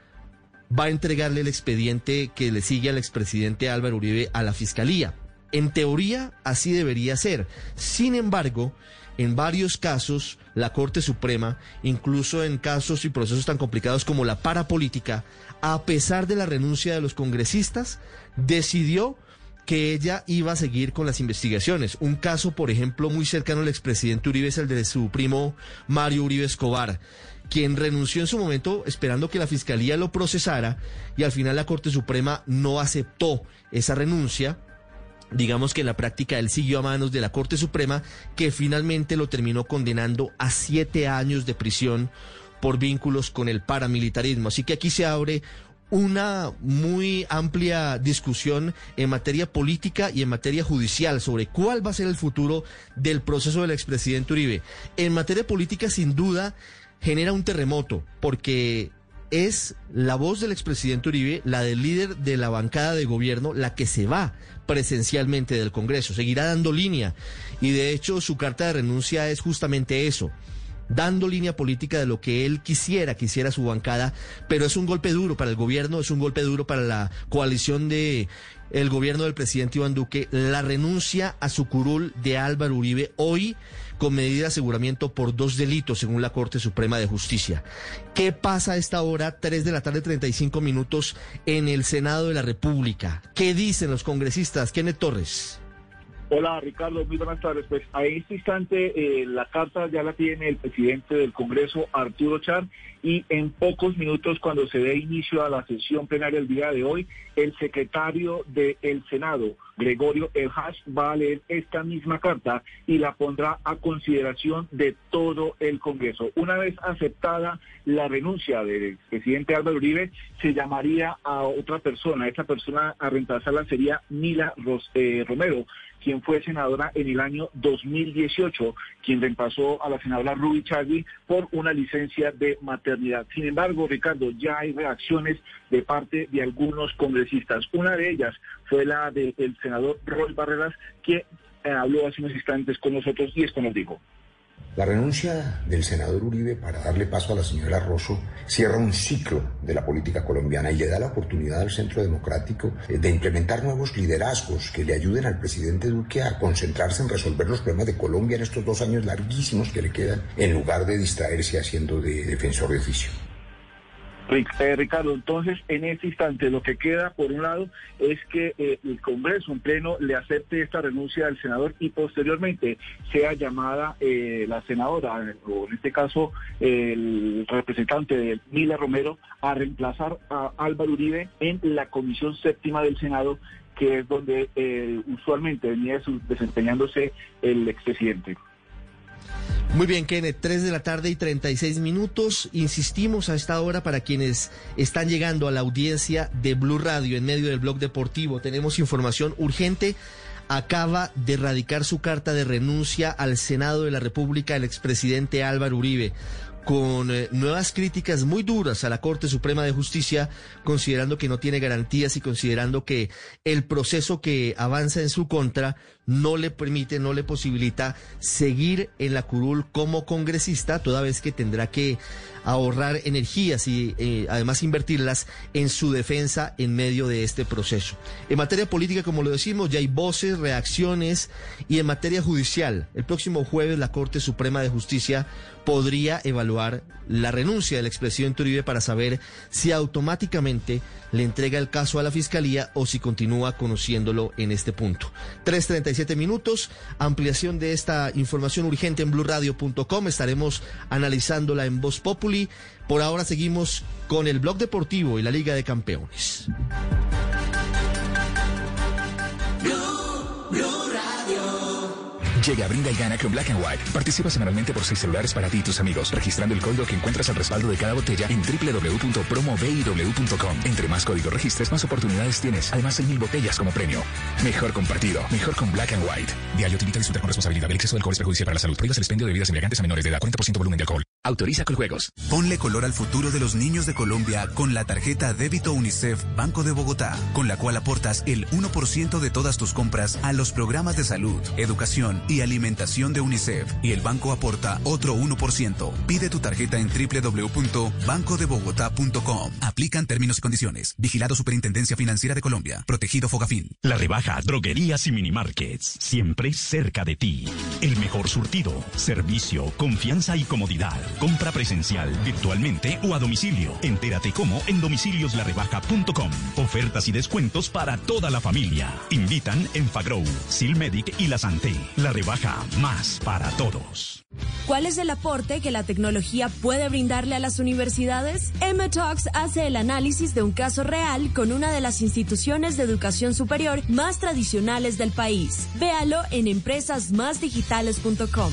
va 0.77 0.85
a 0.85 0.91
entregarle 0.91 1.41
el 1.41 1.49
expediente 1.49 2.31
que 2.35 2.51
le 2.51 2.63
sigue 2.63 2.91
al 2.91 2.99
expresidente 2.99 3.69
Álvaro 3.69 3.97
Uribe 3.97 4.31
a 4.33 4.43
la 4.43 4.53
Fiscalía. 4.53 5.15
En 5.55 5.71
teoría, 5.71 6.33
así 6.43 6.73
debería 6.73 7.17
ser. 7.17 7.47
Sin 7.77 8.17
embargo, 8.17 8.75
en 9.19 9.37
varios 9.37 9.79
casos, 9.79 10.37
la 10.57 10.73
Corte 10.73 11.01
Suprema, 11.01 11.61
incluso 11.85 12.43
en 12.43 12.59
casos 12.59 13.05
y 13.05 13.09
procesos 13.09 13.47
tan 13.47 13.57
complicados 13.57 14.05
como 14.05 14.25
la 14.25 14.41
parapolítica, 14.41 15.23
a 15.61 15.85
pesar 15.85 16.27
de 16.27 16.35
la 16.35 16.45
renuncia 16.45 16.93
de 16.93 17.01
los 17.01 17.15
congresistas, 17.15 18.01
decidió 18.35 19.17
que 19.65 19.95
ella 19.95 20.25
iba 20.27 20.51
a 20.51 20.57
seguir 20.57 20.93
con 20.93 21.07
las 21.07 21.21
investigaciones. 21.21 21.99
Un 22.01 22.17
caso, 22.17 22.51
por 22.51 22.73
ejemplo, 22.73 23.09
muy 23.09 23.25
cercano 23.25 23.61
al 23.61 23.69
expresidente 23.69 24.31
Uribe 24.31 24.49
es 24.49 24.59
el 24.59 24.67
de 24.67 24.85
su 24.85 25.09
primo 25.09 25.55
Mario 25.87 26.25
Uribe 26.25 26.47
Escobar, 26.47 26.99
quien 27.49 27.77
renunció 27.77 28.23
en 28.23 28.27
su 28.27 28.41
momento 28.41 28.83
esperando 28.87 29.31
que 29.31 29.39
la 29.39 29.47
fiscalía 29.47 29.97
lo 29.97 30.11
procesara 30.11 30.79
y 31.17 31.23
al 31.23 31.31
final 31.31 31.55
la 31.55 31.65
Corte 31.65 31.91
Suprema 31.91 32.43
no 32.47 32.81
aceptó 32.81 33.43
esa 33.71 33.95
renuncia. 33.95 34.59
Digamos 35.31 35.75
que 35.75 35.81
en 35.81 35.87
la 35.87 35.97
práctica 35.97 36.39
él 36.39 36.51
siguió 36.51 36.79
a 36.79 36.83
manos 36.83 37.11
de 37.11 37.21
la 37.21 37.33
Corte 37.33 37.57
Suprema, 37.57 38.03
que 38.37 38.51
finalmente 38.51 39.17
lo 39.17 39.29
terminó 39.29 39.65
condenando 39.65 40.31
a 40.39 40.51
siete 40.51 41.09
años 41.09 41.47
de 41.47 41.55
prisión 41.55 42.11
por 42.61 42.79
vínculos 42.79 43.31
con 43.31 43.49
el 43.49 43.63
paramilitarismo. 43.63 44.49
Así 44.49 44.63
que 44.63 44.75
aquí 44.75 44.91
se 44.91 45.07
abre 45.07 45.43
una 45.91 46.53
muy 46.61 47.27
amplia 47.29 47.99
discusión 47.99 48.75
en 48.97 49.11
materia 49.11 49.53
política 49.53 50.11
y 50.11 50.23
en 50.23 50.29
materia 50.29 50.65
judicial 50.65 51.21
sobre 51.21 51.47
cuál 51.47 51.87
va 51.87 51.91
a 51.91 51.95
ser 51.95 52.07
el 52.07 52.17
futuro 52.17 52.65
del 52.97 53.21
proceso 53.21 53.61
del 53.61 53.71
expresidente 53.71 54.33
Uribe. 54.33 54.63
En 54.97 55.13
materia 55.13 55.47
política, 55.47 55.91
sin 55.91 56.15
duda, 56.15 56.55
genera 57.01 57.33
un 57.33 57.45
terremoto, 57.45 58.03
porque 58.21 58.91
es 59.31 59.75
la 59.93 60.15
voz 60.15 60.41
del 60.41 60.53
expresidente 60.53 61.11
Uribe, 61.11 61.43
la 61.45 61.63
del 61.63 61.83
líder 61.83 62.17
de 62.17 62.37
la 62.37 62.49
bancada 62.49 62.95
de 62.95 63.05
gobierno, 63.05 63.53
la 63.53 63.75
que 63.75 63.87
se 63.87 64.07
va 64.07 64.33
presencialmente 64.67 65.57
del 65.57 65.73
Congreso. 65.73 66.15
Seguirá 66.15 66.45
dando 66.45 66.73
línea 66.73 67.15
y 67.61 67.71
de 67.71 67.91
hecho 67.91 68.21
su 68.21 68.37
carta 68.37 68.67
de 68.67 68.75
renuncia 68.75 69.31
es 69.31 69.41
justamente 69.41 70.07
eso 70.07 70.31
dando 70.89 71.29
línea 71.29 71.57
política 71.57 71.99
de 71.99 72.07
lo 72.07 72.21
que 72.21 72.45
él 72.47 72.63
quisiera, 72.63 73.15
quisiera 73.15 73.51
su 73.51 73.65
bancada, 73.65 74.13
pero 74.49 74.67
es 74.67 74.77
un 74.77 74.87
golpe 74.87 75.13
duro 75.13 75.37
para 75.37 75.51
el 75.51 75.57
gobierno, 75.57 76.01
es 76.01 76.11
un 76.11 76.19
golpe 76.19 76.43
duro 76.43 76.67
para 76.67 76.83
la 76.83 77.11
coalición 77.29 77.89
de 77.89 78.29
el 78.71 78.91
gobierno 78.91 79.25
del 79.25 79.35
presidente 79.35 79.79
Iván 79.79 79.95
Duque, 79.95 80.29
la 80.31 80.63
renuncia 80.63 81.37
a 81.41 81.49
su 81.49 81.67
curul 81.67 82.13
de 82.23 82.39
Álvaro 82.39 82.75
Uribe 82.75 83.13
hoy 83.17 83.57
con 83.99 84.15
medida 84.15 84.43
de 84.43 84.47
aseguramiento 84.49 85.15
por 85.15 85.35
dos 85.35 85.57
delitos 85.57 85.99
según 85.99 86.23
la 86.23 86.31
Corte 86.31 86.59
Suprema 86.59 86.99
de 86.99 87.07
Justicia. 87.07 87.65
¿Qué 88.15 88.33
pasa 88.33 88.73
a 88.73 88.77
esta 88.77 89.03
hora, 89.03 89.39
3 89.41 89.65
de 89.65 89.73
la 89.73 89.81
tarde, 89.81 90.01
35 90.01 90.61
minutos, 90.61 91.17
en 91.47 91.69
el 91.69 91.85
Senado 91.85 92.29
de 92.29 92.35
la 92.35 92.43
República? 92.43 93.23
¿Qué 93.35 93.55
dicen 93.55 93.91
los 93.91 94.05
congresistas? 94.05 94.73
Kenneth 94.73 94.99
Torres. 94.99 95.61
Hola 96.37 96.59
Ricardo, 96.59 97.05
muy 97.05 97.17
buenas 97.17 97.39
tardes. 97.39 97.65
Pues 97.69 97.85
a 97.93 98.05
este 98.05 98.35
instante 98.35 99.21
eh, 99.21 99.25
la 99.25 99.45
carta 99.45 99.87
ya 99.87 100.03
la 100.03 100.15
tiene 100.15 100.49
el 100.49 100.57
presidente 100.57 101.15
del 101.15 101.33
Congreso, 101.33 101.87
Arturo 101.93 102.41
Char, 102.41 102.67
y 103.05 103.25
en 103.29 103.51
pocos 103.51 103.97
minutos 103.97 104.41
cuando 104.41 104.67
se 104.67 104.79
dé 104.79 104.97
inicio 104.97 105.45
a 105.45 105.49
la 105.49 105.65
sesión 105.67 106.09
plenaria 106.09 106.41
el 106.41 106.49
día 106.49 106.73
de 106.73 106.83
hoy, 106.83 107.07
el 107.37 107.57
secretario 107.59 108.41
del 108.49 109.05
Senado, 109.09 109.57
Gregorio 109.77 110.31
Elhas, 110.35 110.77
va 110.87 111.13
a 111.13 111.17
leer 111.17 111.43
esta 111.49 111.85
misma 111.85 112.19
carta 112.19 112.65
y 112.87 112.99
la 112.99 113.15
pondrá 113.15 113.59
a 113.63 113.77
consideración 113.77 114.67
de 114.73 114.97
todo 115.11 115.55
el 115.61 115.79
Congreso. 115.79 116.31
Una 116.35 116.57
vez 116.57 116.75
aceptada 116.83 117.61
la 117.85 118.09
renuncia 118.09 118.65
del 118.65 118.99
presidente 119.09 119.55
Álvaro 119.55 119.77
Uribe, 119.77 120.11
se 120.43 120.53
llamaría 120.53 121.17
a 121.23 121.43
otra 121.43 121.79
persona. 121.79 122.27
Esa 122.27 122.43
persona 122.45 122.97
a 122.99 123.11
reemplazarla 123.11 123.67
sería 123.67 124.01
Mila 124.09 124.55
eh, 124.95 125.25
Romero 125.29 125.67
quien 126.05 126.21
fue 126.21 126.43
senadora 126.43 126.93
en 126.95 127.09
el 127.09 127.19
año 127.19 127.49
2018, 127.55 128.75
quien 129.03 129.23
reemplazó 129.23 129.83
a 129.83 129.89
la 129.89 129.99
senadora 130.01 130.35
Ruby 130.35 130.63
Chagui 130.63 131.07
por 131.27 131.49
una 131.53 131.73
licencia 131.73 132.31
de 132.31 132.59
maternidad. 132.61 133.27
Sin 133.35 133.49
embargo, 133.49 133.89
Ricardo, 133.89 134.31
ya 134.33 134.59
hay 134.59 134.73
reacciones 134.73 135.39
de 135.71 135.83
parte 135.83 136.29
de 136.31 136.43
algunos 136.43 136.93
congresistas. 136.93 137.65
Una 137.73 137.97
de 137.97 138.11
ellas 138.11 138.35
fue 138.67 138.85
la 138.85 139.11
del 139.11 139.57
senador 139.63 139.99
Roy 140.05 140.35
Barreras, 140.35 140.75
que 141.03 141.25
eh, 141.65 141.71
habló 141.71 142.07
hace 142.07 142.21
unos 142.21 142.35
instantes 142.35 142.79
con 142.79 142.93
nosotros 142.93 143.33
y 143.35 143.45
esto 143.45 143.63
nos 143.63 143.73
dijo. 143.73 143.99
La 144.77 144.85
renuncia 144.85 145.63
del 145.69 145.85
senador 145.85 146.25
Uribe 146.25 146.57
para 146.57 146.81
darle 146.81 147.07
paso 147.07 147.33
a 147.33 147.37
la 147.37 147.45
señora 147.45 147.79
Rosso 147.79 148.19
cierra 148.49 148.77
un 148.77 148.93
ciclo 148.93 149.41
de 149.63 149.73
la 149.73 149.87
política 149.87 150.25
colombiana 150.25 150.73
y 150.73 150.77
le 150.77 150.89
da 150.89 150.99
la 150.99 151.07
oportunidad 151.07 151.61
al 151.61 151.71
Centro 151.71 152.03
Democrático 152.03 152.73
eh, 152.89 152.99
de 152.99 153.09
implementar 153.09 153.63
nuevos 153.63 153.97
liderazgos 153.97 154.73
que 154.73 154.85
le 154.85 154.95
ayuden 154.95 155.27
al 155.27 155.39
presidente 155.39 155.89
Duque 155.89 156.23
a 156.23 156.41
concentrarse 156.41 157.05
en 157.05 157.09
resolver 157.09 157.49
los 157.49 157.61
problemas 157.61 157.87
de 157.87 157.97
Colombia 157.97 158.37
en 158.37 158.43
estos 158.43 158.65
dos 158.65 158.83
años 158.83 159.05
larguísimos 159.05 159.69
que 159.69 159.83
le 159.83 159.93
quedan, 159.93 160.23
en 160.37 160.53
lugar 160.53 160.85
de 160.87 160.99
distraerse 160.99 161.61
haciendo 161.61 162.01
de 162.01 162.25
defensor 162.25 162.71
de 162.71 162.79
oficio. 162.79 163.11
Eh, 164.31 164.77
Ricardo, 164.77 165.13
entonces 165.13 165.59
en 165.69 165.85
este 165.85 166.07
instante 166.07 166.51
lo 166.51 166.63
que 166.63 166.77
queda 166.77 167.11
por 167.11 167.31
un 167.31 167.43
lado 167.43 167.69
es 167.99 168.19
que 168.27 168.55
eh, 168.59 168.79
el 168.83 169.01
Congreso 169.01 169.53
en 169.53 169.61
pleno 169.61 169.97
le 170.01 170.15
acepte 170.15 170.63
esta 170.63 170.81
renuncia 170.81 171.27
del 171.27 171.41
senador 171.41 171.75
y 171.79 171.91
posteriormente 171.91 172.79
sea 173.13 173.35
llamada 173.35 173.97
eh, 174.01 174.47
la 174.49 174.63
senadora, 174.63 175.35
o 175.47 175.67
en 175.69 175.75
este 175.75 175.93
caso 175.93 176.33
el 176.59 177.47
representante 177.49 178.17
de 178.17 178.41
Mila 178.51 178.77
Romero, 178.77 179.19
a 179.43 179.55
reemplazar 179.55 180.19
a 180.31 180.53
Álvaro 180.57 180.93
Uribe 180.93 181.29
en 181.41 181.61
la 181.63 181.87
Comisión 181.87 182.35
Séptima 182.37 182.83
del 182.83 182.99
Senado 182.99 183.39
que 183.75 183.99
es 183.99 184.09
donde 184.09 184.49
eh, 184.55 185.01
usualmente 185.07 185.69
venía 185.69 186.01
desempeñándose 186.29 187.13
el 187.43 187.69
expresidente. 187.69 188.37
Muy 189.75 189.89
bien, 189.89 190.07
Kenneth, 190.07 190.39
3 190.41 190.63
de 190.63 190.71
la 190.71 190.85
tarde 190.85 191.11
y 191.11 191.17
36 191.17 191.81
minutos. 191.81 192.49
Insistimos 192.53 193.29
a 193.29 193.35
esta 193.35 193.61
hora 193.61 193.83
para 193.83 194.01
quienes 194.01 194.53
están 194.77 195.09
llegando 195.09 195.49
a 195.49 195.51
la 195.51 195.61
audiencia 195.61 196.31
de 196.43 196.55
Blue 196.55 196.79
Radio 196.79 197.17
en 197.17 197.25
medio 197.25 197.49
del 197.49 197.59
blog 197.59 197.79
deportivo. 197.79 198.41
Tenemos 198.41 198.79
información 198.79 199.35
urgente. 199.37 199.97
Acaba 200.47 201.11
de 201.17 201.37
radicar 201.39 201.85
su 201.85 202.01
carta 202.01 202.33
de 202.35 202.45
renuncia 202.45 203.11
al 203.11 203.37
Senado 203.37 203.83
de 203.83 203.91
la 203.91 203.99
República 203.99 204.55
el 204.55 204.63
expresidente 204.63 205.43
Álvaro 205.43 205.79
Uribe 205.79 206.13
con 206.65 207.11
eh, 207.11 207.29
nuevas 207.31 207.73
críticas 207.73 208.25
muy 208.25 208.43
duras 208.43 208.85
a 208.85 208.89
la 208.89 209.01
Corte 209.01 209.29
Suprema 209.29 209.65
de 209.65 209.73
Justicia, 209.73 210.31
considerando 210.65 211.19
que 211.19 211.29
no 211.29 211.39
tiene 211.39 211.61
garantías 211.61 212.17
y 212.17 212.21
considerando 212.21 212.85
que 212.85 213.11
el 213.45 213.65
proceso 213.65 214.21
que 214.21 214.55
avanza 214.57 215.01
en 215.03 215.11
su 215.11 215.29
contra 215.29 215.77
no 216.07 216.37
le 216.37 216.51
permite, 216.51 216.99
no 216.99 217.13
le 217.13 217.25
posibilita 217.25 217.97
seguir 218.19 218.91
en 218.99 219.15
la 219.15 219.23
curul 219.23 219.65
como 219.73 220.05
congresista, 220.05 220.83
toda 220.83 221.01
vez 221.01 221.21
que 221.21 221.33
tendrá 221.33 221.69
que 221.71 221.99
ahorrar 222.45 223.01
energías 223.05 223.67
y 223.67 223.95
eh, 223.99 224.27
además 224.29 224.63
invertirlas 224.63 225.27
en 225.55 225.69
su 225.69 225.93
defensa 225.93 226.55
en 226.59 226.77
medio 226.77 227.09
de 227.09 227.25
este 227.25 227.45
proceso. 227.45 227.97
En 228.29 228.39
materia 228.39 228.69
política, 228.69 229.03
como 229.03 229.23
lo 229.23 229.31
decimos, 229.31 229.71
ya 229.71 229.79
hay 229.79 229.87
voces, 229.87 230.39
reacciones 230.39 231.31
y 231.69 231.79
en 231.79 231.87
materia 231.87 232.23
judicial, 232.23 232.89
el 232.95 233.05
próximo 233.05 233.45
jueves 233.45 233.79
la 233.79 233.93
Corte 233.93 234.21
Suprema 234.21 234.61
de 234.61 234.69
Justicia 234.69 235.27
podría 235.65 236.21
evaluar 236.25 236.83
la 237.09 237.31
renuncia 237.31 237.79
del 237.79 237.87
expresidente 237.87 238.43
Uribe 238.43 238.63
para 238.63 238.81
saber 238.81 239.21
si 239.51 239.73
automáticamente 239.73 240.83
le 241.13 241.23
entrega 241.23 241.59
el 241.59 241.71
caso 241.71 241.99
a 241.99 242.03
la 242.03 242.11
Fiscalía 242.11 242.71
o 242.75 242.87
si 242.87 242.99
continúa 242.99 243.57
conociéndolo 243.57 244.33
en 244.37 244.53
este 244.53 244.73
punto. 244.73 245.13
3.37 245.95 246.17
minutos, 246.17 246.71
ampliación 246.99 247.59
de 247.59 247.73
esta 247.73 248.11
información 248.15 248.67
urgente 248.67 249.03
en 249.03 249.11
blurradio.com, 249.11 250.09
estaremos 250.09 250.63
analizándola 250.91 251.67
en 251.67 251.81
Voz 251.81 252.01
Populi. 252.01 252.49
Por 252.89 253.01
ahora 253.03 253.25
seguimos 253.25 253.83
con 254.09 254.27
el 254.27 254.41
blog 254.41 254.59
deportivo 254.59 255.19
y 255.19 255.23
la 255.23 255.31
Liga 255.31 255.55
de 255.55 255.65
Campeones. 255.65 256.49
Llega, 262.47 262.69
brinda 262.69 262.91
y 262.91 262.95
gana 262.95 263.17
con 263.17 263.33
Black 263.33 263.49
and 263.51 263.65
White. 263.65 263.83
Participa 263.93 264.29
semanalmente 264.29 264.75
por 264.75 264.85
seis 264.85 264.99
celulares 264.99 265.33
para 265.33 265.49
ti 265.49 265.59
y 265.59 265.63
tus 265.63 265.81
amigos, 265.81 266.13
registrando 266.13 266.55
el 266.55 266.61
código 266.61 266.85
que 266.85 266.95
encuentras 266.95 267.31
al 267.31 267.37
respaldo 267.37 267.69
de 267.69 267.77
cada 267.77 267.95
botella 267.95 268.27
en 268.29 268.43
www.promoviw.com. 268.43 270.57
Entre 270.65 270.89
más 270.89 271.07
códigos 271.07 271.33
registres, 271.33 271.73
más 271.73 271.83
oportunidades 271.85 272.41
tienes. 272.41 272.71
Además, 272.73 273.01
hay 273.01 273.07
mil 273.07 273.19
botellas 273.19 273.59
como 273.59 273.71
premio. 273.71 274.03
Mejor 274.43 274.75
compartido, 274.75 275.23
mejor 275.31 275.57
con 275.57 275.73
Black 275.73 275.93
and 275.93 276.03
White. 276.03 276.35
Diario 276.57 276.77
te 276.77 276.85
invita 276.85 277.01
a 277.01 277.21
con 277.21 277.29
responsabilidad. 277.29 277.71
El 277.71 277.77
exceso 277.77 277.97
de 277.97 278.01
alcohol 278.01 278.13
es 278.13 278.19
perjudicial 278.19 278.45
para 278.45 278.55
la 278.55 278.61
salud. 278.61 278.77
Prohíbas 278.77 278.99
el 278.99 279.03
expendio 279.03 279.27
de 279.27 279.33
bebidas 279.33 279.49
embriagantes 279.49 279.81
a 279.81 279.83
menores 279.83 280.05
de 280.05 280.11
edad. 280.11 280.21
40% 280.21 280.59
volumen 280.59 280.77
de 280.77 280.83
alcohol. 280.83 281.14
Autoriza 281.27 281.65
con 281.65 281.75
juegos. 281.75 282.13
Ponle 282.29 282.59
color 282.59 282.85
al 282.85 282.93
futuro 282.93 283.31
de 283.31 283.41
los 283.41 283.55
niños 283.55 283.87
de 283.87 283.95
Colombia 283.95 284.47
con 284.53 284.75
la 284.75 284.85
tarjeta 284.85 285.33
Débito 285.33 285.73
UNICEF 285.73 286.23
Banco 286.37 286.65
de 286.65 286.73
Bogotá, 286.73 287.17
con 287.33 287.49
la 287.49 287.57
cual 287.57 287.79
aportas 287.79 288.23
el 288.27 288.47
1% 288.49 289.21
de 289.21 289.31
todas 289.31 289.57
tus 289.57 289.73
compras 289.73 290.19
a 290.23 290.35
los 290.35 290.53
programas 290.53 290.99
de 290.99 291.05
salud, 291.05 291.41
educación 291.57 292.23
y 292.29 292.43
alimentación 292.43 293.15
de 293.15 293.23
UNICEF. 293.23 293.73
Y 293.83 293.93
el 293.93 294.03
banco 294.03 294.33
aporta 294.33 294.83
otro 294.85 295.17
1%. 295.17 295.95
Pide 296.07 296.29
tu 296.29 296.41
tarjeta 296.41 296.79
en 296.79 296.89
www.bancodebogotá.com. 296.89 299.53
Aplican 299.63 300.07
términos 300.07 300.37
y 300.37 300.43
condiciones. 300.43 300.95
Vigilado 300.99 301.35
Superintendencia 301.35 301.97
Financiera 301.97 302.35
de 302.35 302.43
Colombia. 302.43 302.85
Protegido 302.87 303.31
Fogafín. 303.31 303.71
La 303.81 303.97
rebaja 303.97 304.39
Droguerías 304.45 305.07
y 305.07 305.13
Minimarkets, 305.13 305.97
siempre 306.01 306.53
cerca 306.53 307.07
de 307.07 307.17
ti. 307.17 307.47
El 307.81 307.97
mejor 307.97 308.29
surtido, 308.29 308.85
servicio, 308.95 309.73
confianza 309.79 310.37
y 310.37 310.45
comodidad. 310.45 311.01
Compra 311.19 311.53
presencial, 311.53 312.11
virtualmente 312.25 312.99
o 313.03 313.15
a 313.15 313.19
domicilio. 313.19 313.73
Entérate 313.83 314.33
cómo 314.33 314.61
en 314.67 314.81
domicilioslarebaja.com. 314.81 316.31
Ofertas 316.57 317.09
y 317.09 317.13
descuentos 317.13 317.71
para 317.71 317.97
toda 317.97 318.31
la 318.31 318.41
familia. 318.41 318.93
Invitan 319.11 319.69
en 319.75 319.89
Fagrow, 319.89 320.25
Silmedic 320.49 321.19
y 321.21 321.29
La 321.29 321.39
Santé. 321.39 321.73
La 321.97 322.13
rebaja 322.13 322.65
más 322.81 323.21
para 323.25 323.49
todos. 323.51 324.25
¿Cuál 324.67 324.87
es 324.87 324.99
el 324.99 325.11
aporte 325.11 325.61
que 325.61 325.71
la 325.71 325.85
tecnología 325.85 326.49
puede 326.49 326.89
brindarle 326.89 327.37
a 327.37 327.39
las 327.39 327.59
universidades? 327.59 328.53
M-Talks 328.61 329.29
hace 329.35 329.67
el 329.67 329.77
análisis 329.77 330.35
de 330.35 330.43
un 330.43 330.53
caso 330.53 330.83
real 330.83 331.33
con 331.35 331.53
una 331.53 331.71
de 331.71 331.81
las 331.81 332.01
instituciones 332.01 332.77
de 332.77 332.85
educación 332.85 333.35
superior 333.35 333.83
más 333.89 334.19
tradicionales 334.19 334.99
del 334.99 335.13
país. 335.13 335.69
Véalo 335.79 336.23
en 336.31 336.49
empresasmásdigitales.com. 336.49 338.53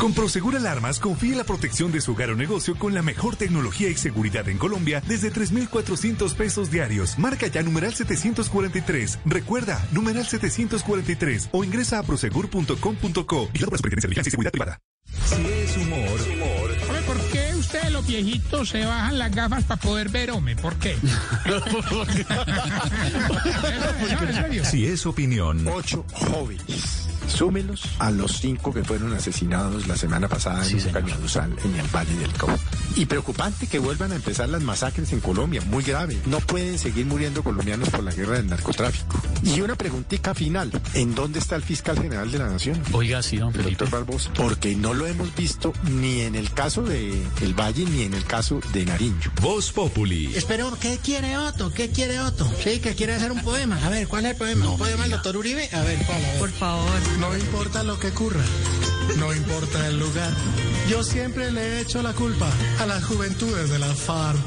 Con 0.00 0.14
Prosegur 0.14 0.56
Alarmas 0.56 0.98
confíe 0.98 1.32
en 1.32 1.38
la 1.38 1.44
protección 1.44 1.92
de 1.92 2.00
su 2.00 2.12
hogar 2.12 2.30
o 2.30 2.34
negocio 2.34 2.74
con 2.74 2.94
la 2.94 3.02
mejor 3.02 3.36
tecnología 3.36 3.90
y 3.90 3.96
seguridad 3.96 4.48
en 4.48 4.56
Colombia 4.56 5.02
desde 5.06 5.30
3,400 5.30 6.32
pesos 6.32 6.70
diarios. 6.70 7.18
Marca 7.18 7.46
ya 7.48 7.62
numeral 7.62 7.92
743. 7.92 9.18
Recuerda, 9.26 9.86
numeral 9.92 10.26
743 10.26 11.50
o 11.52 11.64
ingresa 11.64 11.98
a 11.98 12.02
prosegur.com.co 12.02 13.50
y 13.52 13.58
la 13.58 13.66
Superintendencia 13.66 14.00
de 14.00 14.08
Vigilancia 14.08 14.28
y 14.28 14.30
Seguridad 14.30 14.52
Privada. 14.52 14.78
Si 15.26 15.44
es 15.44 15.76
humor, 15.76 16.18
humor. 16.32 16.70
Hombre, 16.86 17.02
¿por 17.06 17.20
qué 17.30 17.54
ustedes 17.56 17.92
los 17.92 18.06
viejitos 18.06 18.70
se 18.70 18.86
bajan 18.86 19.18
las 19.18 19.34
gafas 19.34 19.64
para 19.64 19.82
poder 19.82 20.08
ver, 20.08 20.30
hombre? 20.30 20.56
¿Por 20.56 20.76
qué? 20.76 20.92
¿En 24.22 24.34
serio? 24.34 24.64
Si 24.64 24.86
es 24.86 25.04
opinión. 25.04 25.68
Ocho 25.68 26.06
jóvenes. 26.10 26.99
Súmelos 27.30 27.82
a 27.98 28.10
los 28.10 28.40
cinco 28.40 28.72
que 28.72 28.84
fueron 28.84 29.14
asesinados 29.14 29.86
la 29.86 29.96
semana 29.96 30.28
pasada 30.28 30.66
en 30.66 30.74
un 30.74 30.92
cañonuzal 30.92 31.56
en 31.64 31.76
el 31.76 31.86
Valle 31.94 32.16
del 32.16 32.32
Cauca. 32.32 32.58
Y 32.96 33.06
preocupante 33.06 33.66
que 33.66 33.78
vuelvan 33.78 34.12
a 34.12 34.16
empezar 34.16 34.48
las 34.48 34.62
masacres 34.62 35.12
en 35.12 35.20
Colombia, 35.20 35.62
muy 35.66 35.82
grave. 35.82 36.18
No 36.26 36.40
pueden 36.40 36.78
seguir 36.78 37.06
muriendo 37.06 37.42
colombianos 37.42 37.88
por 37.88 38.02
la 38.02 38.12
guerra 38.12 38.36
del 38.36 38.48
narcotráfico. 38.48 39.20
Y 39.42 39.60
una 39.60 39.76
preguntita 39.76 40.34
final, 40.34 40.70
¿en 40.94 41.14
dónde 41.14 41.38
está 41.38 41.56
el 41.56 41.62
fiscal 41.62 41.98
general 41.98 42.30
de 42.30 42.38
la 42.38 42.48
Nación? 42.48 42.82
Oiga, 42.92 43.22
sí, 43.22 43.38
don 43.38 43.52
Doctor 43.52 43.90
Barbosa. 43.90 44.30
Porque 44.34 44.74
no 44.74 44.92
lo 44.92 45.06
hemos 45.06 45.34
visto 45.34 45.72
ni 45.90 46.20
en 46.22 46.34
el 46.34 46.52
caso 46.52 46.82
de 46.82 47.22
El 47.40 47.54
Valle 47.54 47.84
ni 47.86 48.02
en 48.02 48.14
el 48.14 48.24
caso 48.24 48.60
de 48.72 48.84
Nariño. 48.84 49.32
Voz 49.40 49.72
Populi. 49.72 50.34
Espero, 50.34 50.76
¿qué 50.80 50.98
quiere 51.02 51.38
Otto? 51.38 51.72
¿Qué 51.72 51.90
quiere 51.90 52.20
Otto? 52.20 52.50
Sí, 52.62 52.80
que 52.80 52.94
quiere 52.94 53.14
hacer 53.14 53.32
un 53.32 53.40
poema. 53.42 53.78
A 53.84 53.88
ver, 53.88 54.08
¿cuál 54.08 54.26
es 54.26 54.32
el 54.32 54.36
poema? 54.36 54.68
¿Un 54.68 54.78
poema 54.78 55.02
del 55.02 55.12
doctor 55.12 55.36
Uribe? 55.36 55.68
A 55.72 55.80
ver, 55.82 55.98
¿cuál? 56.06 56.24
A 56.24 56.28
ver. 56.28 56.38
Por 56.38 56.50
favor. 56.50 56.90
No 57.20 57.36
importa 57.36 57.82
lo 57.82 57.98
que 57.98 58.08
ocurra, 58.08 58.42
no 59.18 59.34
importa 59.34 59.86
el 59.86 59.98
lugar. 59.98 60.32
Yo 60.88 61.02
siempre 61.02 61.52
le 61.52 61.60
he 61.60 61.80
hecho 61.80 62.02
la 62.02 62.14
culpa 62.14 62.50
a 62.80 62.86
las 62.86 63.04
juventudes 63.04 63.68
de 63.68 63.78
la 63.78 63.94
FARC. 63.94 64.38